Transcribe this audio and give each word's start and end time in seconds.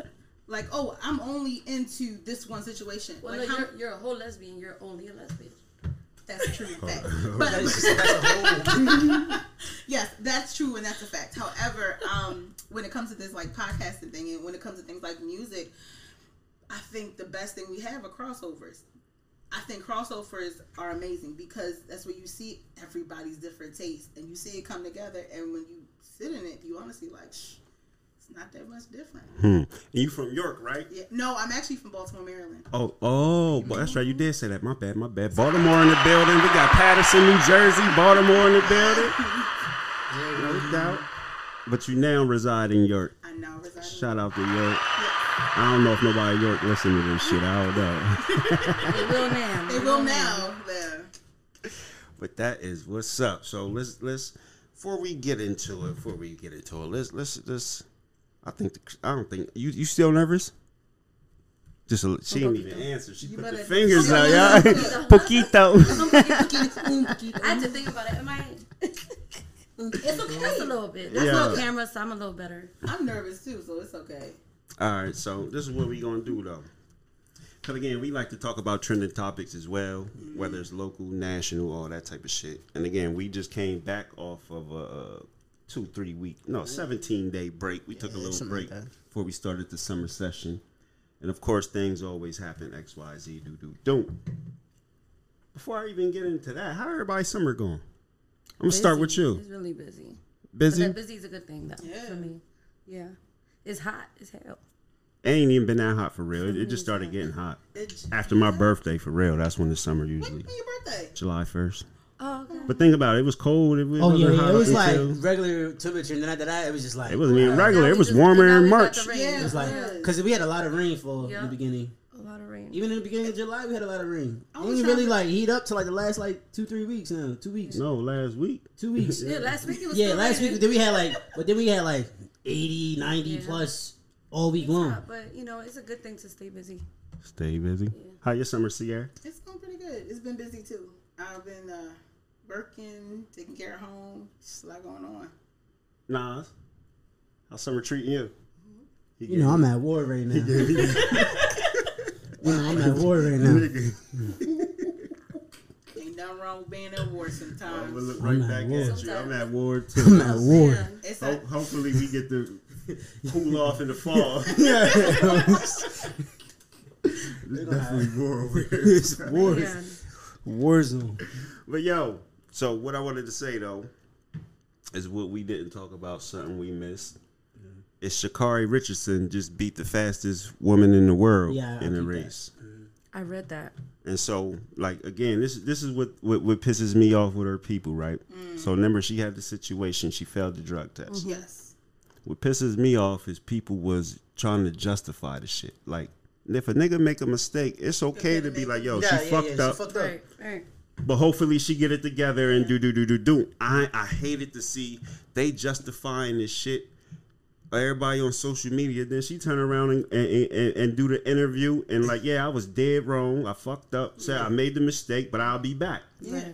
Like, 0.48 0.66
oh, 0.72 0.98
I'm 1.04 1.20
only 1.20 1.62
into 1.68 2.18
this 2.26 2.50
one 2.50 2.64
situation. 2.64 3.16
Well, 3.22 3.38
like, 3.38 3.48
no, 3.48 3.58
you're, 3.60 3.70
you're 3.78 3.92
a 3.94 3.98
whole 3.98 4.16
lesbian. 4.18 4.58
You're 4.58 4.78
only 4.82 5.08
a 5.08 5.14
lesbian. 5.14 5.52
That's 6.30 6.56
true, 6.56 6.68
fact. 6.88 7.06
But 7.38 7.52
that's 7.52 7.84
yes, 9.88 10.14
that's 10.20 10.56
true, 10.56 10.76
and 10.76 10.86
that's 10.86 11.02
a 11.02 11.08
fact. 11.08 11.38
However, 11.38 12.00
um, 12.10 12.54
when 12.70 12.86
it 12.86 12.92
comes 12.92 13.10
to 13.10 13.16
this 13.16 13.34
like 13.34 13.54
podcasting 13.56 14.12
thing, 14.12 14.30
and 14.30 14.46
when 14.46 14.54
it 14.54 14.62
comes 14.62 14.80
to 14.80 14.86
things 14.86 15.02
like 15.02 15.20
music, 15.22 15.72
I 16.70 16.78
think 16.78 17.18
the 17.18 17.26
best 17.26 17.56
thing 17.56 17.66
we 17.70 17.80
have 17.82 18.06
are 18.06 18.10
crossovers. 18.10 18.82
I 19.52 19.60
think 19.62 19.84
crossovers 19.84 20.62
are 20.78 20.92
amazing 20.92 21.34
because 21.34 21.82
that's 21.90 22.06
where 22.06 22.16
you 22.16 22.28
see 22.28 22.60
everybody's 22.84 23.38
different 23.38 23.76
tastes, 23.76 24.10
and 24.16 24.30
you 24.30 24.36
see 24.36 24.60
it 24.60 24.66
come 24.66 24.84
together. 24.84 25.26
And 25.34 25.52
when 25.52 25.66
you 25.70 25.82
sit 26.02 26.32
in 26.32 26.46
it, 26.46 26.60
you 26.64 26.78
honestly 26.78 27.10
like, 27.10 27.34
Shh, 27.34 27.56
not 28.36 28.52
that 28.54 28.68
much 28.70 28.90
different. 28.92 29.26
Hmm. 29.42 29.46
And 29.48 29.68
you 29.94 30.10
from 30.10 30.32
York, 30.34 30.60
right? 30.62 30.86
Yeah, 30.92 31.04
no, 31.12 31.36
I'm 31.38 31.52
actually 31.52 31.76
from 31.78 31.92
Baltimore, 31.92 32.24
Maryland. 32.24 32.64
Oh, 32.74 32.96
oh, 33.02 33.60
well, 33.68 33.80
that's 33.80 33.96
right. 33.96 34.06
You 34.06 34.14
did 34.14 34.34
say 34.34 34.48
that. 34.48 34.64
My 34.64 34.74
bad, 34.74 34.96
my 34.96 35.08
bad. 35.08 35.36
Baltimore 35.36 35.82
in 35.82 35.90
the 35.90 36.00
building. 36.04 36.36
We 36.36 36.48
got 36.50 36.72
Paterson, 36.72 37.26
New 37.26 37.38
Jersey. 37.46 37.84
Baltimore 37.96 38.48
in 38.48 38.54
the 38.54 38.66
building. 38.70 39.12
No 40.42 40.72
doubt. 40.72 41.00
But 41.68 41.88
you 41.88 41.96
now 41.96 42.24
reside 42.24 42.72
in 42.72 42.86
York. 42.86 43.16
I 43.24 43.32
now 43.34 43.58
reside. 43.62 43.84
in- 43.84 43.90
Shout 43.90 44.18
out 44.18 44.34
to 44.34 44.42
York. 44.42 44.78
I 44.82 45.72
don't 45.72 45.84
know 45.84 45.94
if 45.94 46.02
nobody 46.02 46.36
in 46.38 46.42
York 46.42 46.64
listen 46.64 46.96
to 46.96 47.02
this 47.14 47.28
shit. 47.30 47.44
I 47.44 47.64
don't 47.66 47.76
know. 47.78 48.18
They 48.98 49.06
will 49.06 49.30
now. 49.30 49.68
They 49.70 49.80
will 49.80 50.04
now. 50.04 50.56
Yeah. 50.68 51.70
but 52.20 52.38
that 52.38 52.62
is 52.62 52.88
what's 52.88 53.20
up. 53.20 53.46
So 53.46 53.68
let's 53.68 54.02
let's 54.02 54.36
before 54.74 55.00
we 55.00 55.14
get 55.14 55.40
into 55.40 55.86
it. 55.88 55.96
Before 55.96 56.16
we 56.16 56.32
get 56.36 56.54
into 56.54 56.82
it, 56.84 56.88
let's 56.88 57.14
let's 57.14 57.46
let's. 57.48 57.84
I 58.44 58.52
think 58.52 58.74
the, 58.74 58.80
I 59.04 59.16
don't 59.16 59.30
think 59.30 59.50
you 59.54 59.70
you 59.70 59.86
still 59.86 60.12
nervous. 60.12 60.52
Just 61.88 62.04
a, 62.04 62.20
she 62.24 62.40
didn't 62.40 62.58
even 62.58 62.80
answer. 62.82 63.16
She 63.16 63.28
put 63.30 63.50
the 63.52 63.58
fingers 63.58 64.12
out, 64.12 64.30
y'all. 64.30 64.62
Poquito. 65.10 65.74
I 67.44 67.48
had 67.48 67.62
to 67.64 67.68
think 67.70 67.88
about 67.90 68.06
it. 68.08 68.14
Am 68.14 68.30
I? 68.30 68.44
it's 68.82 70.20
okay. 70.20 70.38
That's 70.40 70.60
a 70.60 70.66
little 70.66 70.88
bit. 70.88 71.14
That's 71.14 71.26
Yeah. 71.26 71.32
no 71.32 71.56
camera, 71.56 71.88
so 71.88 72.02
I'm 72.02 72.12
a 72.12 72.16
little 72.16 72.34
better. 72.34 72.70
I'm 72.88 73.06
nervous 73.06 73.44
too, 73.44 73.62
so 73.66 73.80
it's 73.82 73.94
okay. 73.96 74.30
All 74.80 75.04
right, 75.04 75.16
so 75.16 75.46
this 75.46 75.68
is 75.68 75.72
what 75.72 75.88
we're 75.88 76.02
gonna 76.02 76.22
do 76.22 76.44
though. 76.44 76.64
Cause 77.64 77.76
again, 77.76 78.00
we 78.00 78.10
like 78.12 78.30
to 78.30 78.38
talk 78.38 78.58
about 78.58 78.82
trending 78.82 79.12
topics 79.12 79.54
as 79.54 79.68
well, 79.68 80.08
whether 80.36 80.60
it's 80.60 80.72
local, 80.72 81.06
national, 81.06 81.74
all 81.74 81.90
that 81.90 82.06
type 82.06 82.24
of 82.24 82.32
shit. 82.32 82.62
And 82.74 82.86
again, 82.86 83.14
we 83.16 83.28
just 83.28 83.52
came 83.52 83.80
back 83.80 84.08
off 84.16 84.40
of 84.50 84.72
a, 84.72 84.76
uh 84.76 85.20
two, 85.70 85.86
three 85.86 86.14
week, 86.14 86.38
no, 86.48 86.66
seventeen 86.66 87.30
day 87.30 87.50
break. 87.50 87.88
We 87.88 87.96
took 87.96 88.14
a 88.14 88.18
little 88.18 88.34
something 88.34 88.58
like 88.58 88.70
break 88.70 88.84
before 89.08 89.24
we 89.24 89.32
started 89.32 89.70
the 89.70 89.78
summer 89.78 90.08
session, 90.08 90.60
and 91.22 91.30
of 91.30 91.40
course, 91.40 91.68
things 91.68 92.04
always 92.04 92.38
happen. 92.38 92.74
X, 92.74 92.98
Y, 92.98 93.18
Z, 93.18 93.42
do, 93.46 93.52
do, 93.56 93.76
do. 93.84 94.16
Before 95.54 95.80
I 95.80 95.88
even 95.88 96.12
get 96.12 96.26
into 96.26 96.54
that, 96.54 96.76
how 96.76 96.90
everybody 96.90 97.24
summer 97.24 97.54
going? 97.54 97.80
I'm 98.60 98.66
gonna 98.66 98.72
start 98.72 99.00
with 99.00 99.18
you. 99.18 99.38
It's 99.38 99.48
really 99.48 99.74
busy. 99.74 100.18
Busy. 100.58 100.84
that 100.84 100.96
busy 100.96 101.16
is 101.16 101.24
a 101.24 101.30
good 101.30 101.48
thing 101.48 101.68
though 101.68 101.76
Yeah. 101.84 102.06
for 102.06 102.16
me. 102.16 102.42
Yeah. 102.88 103.08
It's 103.64 103.80
hot 103.80 104.08
as 104.20 104.32
hell. 104.32 104.58
It 105.24 105.30
ain't 105.30 105.52
even 105.52 105.68
been 105.68 105.78
that 105.78 105.96
hot 105.96 106.16
for 106.16 106.24
real. 106.24 106.48
It, 106.48 106.58
it 106.58 106.66
just 106.68 106.84
started 106.84 107.12
getting 107.12 107.32
hot 107.32 107.60
It's 107.76 108.08
after 108.12 108.36
my 108.36 108.52
birthday 108.52 108.98
for 108.98 109.12
real. 109.12 109.38
That's 109.38 109.60
when 109.60 109.70
the 109.70 109.76
summer 109.76 110.06
usually. 110.06 110.44
When 110.44 110.56
your 110.56 110.66
birthday? 110.86 111.10
July 111.14 111.44
first. 111.44 111.86
Oh, 112.22 112.42
okay. 112.44 112.60
But 112.68 112.78
think 112.78 112.94
about 112.94 113.16
it, 113.16 113.20
it 113.20 113.24
was 113.26 113.36
cold. 113.36 113.80
It, 113.80 113.86
was 113.86 114.02
Oh 114.02 114.14
yeah, 114.16 114.36
hot 114.36 114.50
it 114.54 114.58
was 114.58 114.72
like 114.72 114.96
until- 114.98 115.22
regular 115.22 115.72
temperature, 115.74 116.14
and 116.16 116.24
then 116.24 116.30
after 116.30 116.46
that, 116.46 116.68
it 116.68 116.72
was 116.72 116.82
just 116.84 116.96
like 116.98 117.12
it 117.14 117.16
wasn't 117.18 117.40
even 117.40 117.56
Now 117.56 117.64
regular. 117.66 117.90
It 117.90 117.98
was 117.98 118.08
just- 118.10 118.20
warmer 118.20 118.46
in 118.58 118.70
March. 118.70 118.98
Yeah. 119.08 119.40
It 119.40 119.44
was 119.44 119.54
like 119.56 119.74
because 119.98 120.22
we 120.22 120.32
had 120.32 120.42
a 120.42 120.46
lot 120.46 120.66
of 120.66 120.74
rainfall 120.74 121.28
in 121.28 121.42
the 121.42 121.48
beginning. 121.48 121.92
A 122.18 122.22
lot 122.22 122.42
of 122.42 122.50
rain. 122.50 122.68
Even 122.74 122.90
in 122.92 122.98
the 122.98 123.04
beginning 123.04 123.28
of 123.28 123.36
July, 123.36 123.66
we 123.66 123.74
had 123.74 123.84
a 123.84 123.88
lot 123.88 124.02
of 124.02 124.08
rain. 124.08 124.44
I 124.54 124.60
It 124.62 124.66
was 124.66 124.76
didn't 124.80 124.90
really 124.92 125.06
to- 125.06 125.10
like 125.10 125.28
heat 125.28 125.50
up 125.50 125.66
to 125.68 125.76
like 125.76 125.86
the 125.86 125.92
last 125.94 126.18
like 126.20 126.52
two, 126.52 126.66
three 126.66 126.86
weeks 126.86 127.10
now. 127.12 127.38
Two 127.40 127.52
weeks. 127.54 127.78
No, 127.78 127.96
last 127.96 128.36
week. 128.36 128.64
Two 128.78 128.92
weeks. 128.92 129.24
Yeah, 129.24 129.38
last 129.40 129.66
week 129.66 129.82
it 129.82 129.88
was. 129.88 129.98
Yeah, 129.98 130.08
still 130.08 130.18
last 130.18 130.38
raining. 130.40 130.52
week 130.54 130.62
then 130.62 130.70
we 130.72 130.78
had 130.78 130.92
like, 130.92 131.16
but 131.38 131.48
then 131.48 131.56
we 131.56 131.68
had 131.68 131.84
like 131.86 132.06
80, 132.46 132.98
90 133.00 133.30
Yeah. 133.30 133.40
plus 133.46 133.94
all 134.30 134.52
week 134.52 134.68
long. 134.68 134.92
hot, 134.92 135.08
but 135.08 135.34
you 135.34 135.46
know, 135.46 135.62
it's 135.62 135.78
a 135.78 135.82
good 135.82 136.04
thing 136.04 136.18
to 136.18 136.28
stay 136.28 136.50
busy. 136.50 136.82
Stay 137.24 137.58
busy. 137.60 137.90
How 138.20 138.32
your 138.32 138.46
summer, 138.46 138.70
Sierra? 138.70 139.10
It's 139.24 139.40
going 139.40 139.60
pretty 139.60 139.78
good. 139.78 140.06
It's 140.10 140.20
been 140.20 140.36
busy 140.36 140.62
too. 140.62 140.90
I've 141.18 141.44
been 141.46 141.70
uh, 141.70 141.90
working, 142.50 143.26
taking 143.36 143.56
care 143.56 143.76
of 143.76 143.82
home. 143.82 144.28
Just 144.42 144.64
a 144.64 144.68
lot 144.68 144.84
going 144.84 145.06
on. 145.06 145.30
Nas, 146.08 146.50
how's 147.50 147.62
summer 147.62 147.82
treating 147.82 148.12
you? 148.12 148.32
He 149.20 149.26
You 149.28 149.38
know, 149.40 149.50
I'm 149.50 149.64
at 149.66 149.80
war 149.80 150.04
right 150.06 150.26
now. 150.26 150.36
you 150.36 150.78
know, 152.44 152.70
I'm 152.70 152.82
at 152.82 152.98
war 152.98 153.18
right 153.20 153.40
now. 153.40 153.58
Ain't 156.00 156.16
nothing 156.16 156.40
wrong 156.40 156.60
with 156.60 156.70
being 156.70 156.94
at 156.94 157.12
war 157.12 157.26
I'm 157.26 157.32
sometimes. 157.32 157.92
gonna 157.92 158.00
look 158.06 158.22
I'm 158.22 158.42
right 158.42 158.50
at 158.64 158.68
war. 158.68 158.82
at 158.82 159.04
you. 159.04 159.14
I'm 159.14 159.32
at 159.32 159.50
war 159.50 159.80
too. 159.82 160.02
I'm 160.06 160.22
at 160.22 160.38
war. 160.38 160.70
Yeah. 161.04 161.14
Ho- 161.22 161.32
a, 161.44 161.48
hopefully 161.48 161.94
we 161.94 162.08
get 162.08 162.30
to 162.30 162.60
cool 163.32 163.62
off 163.62 163.82
in 163.82 163.90
the 163.90 163.94
fall. 163.94 164.42
Definitely 167.04 168.20
war. 168.20 168.42
over 168.42 168.60
here. 168.62 168.68
It's 168.72 169.20
war. 169.20 169.60
Yeah. 169.60 169.82
War 170.46 170.82
zone. 170.82 171.18
But 171.68 171.82
yo, 171.84 172.20
so 172.52 172.74
what 172.74 172.96
I 172.96 173.00
wanted 173.00 173.26
to 173.26 173.32
say 173.32 173.58
though 173.58 173.86
is 174.94 175.08
what 175.08 175.30
we 175.30 175.44
didn't 175.44 175.70
talk 175.72 175.94
about, 175.94 176.22
something 176.22 176.58
we 176.58 176.72
missed. 176.72 177.18
Is 178.02 178.14
Sha'Carri 178.14 178.70
Richardson 178.72 179.30
just 179.30 179.58
beat 179.58 179.76
the 179.76 179.84
fastest 179.84 180.54
woman 180.62 180.94
in 180.94 181.06
the 181.08 181.14
world 181.14 181.54
Yeah, 181.56 181.80
in 181.82 181.88
a 181.88 181.90
peeped 181.90 181.94
that. 181.96 182.04
race. 182.04 182.52
Mm-hmm. 182.58 182.84
I 183.14 183.22
read 183.24 183.50
that. 183.50 183.74
And 184.06 184.18
so, 184.18 184.56
like 184.78 185.04
again, 185.04 185.42
this 185.42 185.58
this 185.60 185.84
is 185.84 185.92
what, 185.92 186.12
what 186.22 186.42
what 186.42 186.62
pisses 186.62 186.96
me 186.96 187.14
off 187.14 187.34
with 187.34 187.46
her 187.46 187.58
people, 187.58 187.94
right? 187.94 188.18
Mm. 188.32 188.58
So 188.58 188.72
remember, 188.72 189.02
she 189.02 189.18
had 189.20 189.36
the 189.36 189.42
situation; 189.42 190.12
she 190.12 190.24
failed 190.24 190.56
the 190.56 190.62
drug 190.62 190.94
test. 190.94 191.12
Mm-hmm. 191.12 191.30
Yes. 191.32 191.76
What 192.24 192.40
pisses 192.40 192.78
me 192.78 192.96
off 192.98 193.28
is 193.28 193.38
people 193.38 193.76
was 193.76 194.20
trying 194.38 194.64
to 194.64 194.72
justify 194.72 195.40
the 195.40 195.48
shit. 195.48 195.74
Like, 195.86 196.10
if 196.48 196.68
a 196.70 196.74
nigga 196.74 197.00
make 197.00 197.20
a 197.22 197.26
mistake, 197.26 197.76
it's 197.80 198.02
okay 198.02 198.40
to 198.40 198.50
be 198.50 198.66
like, 198.66 198.84
"Yo, 198.84 199.02
Yeah, 199.02 199.10
she 199.10 199.26
yeah, 199.26 199.30
fucked 199.30 199.58
yeah, 199.58 199.64
up," 199.66 199.74
She 199.76 199.78
fucked 199.84 199.98
up. 199.98 200.04
Right, 200.04 200.24
right. 200.40 200.66
But 201.06 201.18
hopefully 201.18 201.60
she 201.60 201.76
get 201.76 201.92
it 201.92 202.02
together 202.02 202.52
and 202.52 202.68
do 202.68 202.80
do 202.80 202.92
do 202.92 203.06
do 203.06 203.18
do. 203.18 203.48
I 203.60 203.90
I 203.94 204.06
hated 204.06 204.54
to 204.54 204.62
see 204.62 205.00
they 205.34 205.52
justifying 205.52 206.38
this 206.38 206.52
shit. 206.52 206.88
Everybody 207.72 208.20
on 208.22 208.34
social 208.34 208.74
media, 208.74 209.06
then 209.06 209.22
she 209.22 209.38
turn 209.38 209.60
around 209.60 209.92
and, 209.92 210.06
and, 210.12 210.52
and, 210.52 210.76
and 210.76 210.96
do 210.98 211.08
the 211.08 211.30
interview 211.30 211.84
and 211.88 212.06
like, 212.08 212.24
yeah, 212.24 212.44
I 212.44 212.48
was 212.50 212.66
dead 212.66 213.06
wrong. 213.06 213.46
I 213.46 213.54
fucked 213.54 213.94
up. 213.94 214.20
Say 214.20 214.36
I 214.36 214.50
made 214.50 214.74
the 214.74 214.82
mistake, 214.82 215.32
but 215.32 215.40
I'll 215.40 215.60
be 215.60 215.76
back. 215.76 216.02
Yeah. 216.20 216.46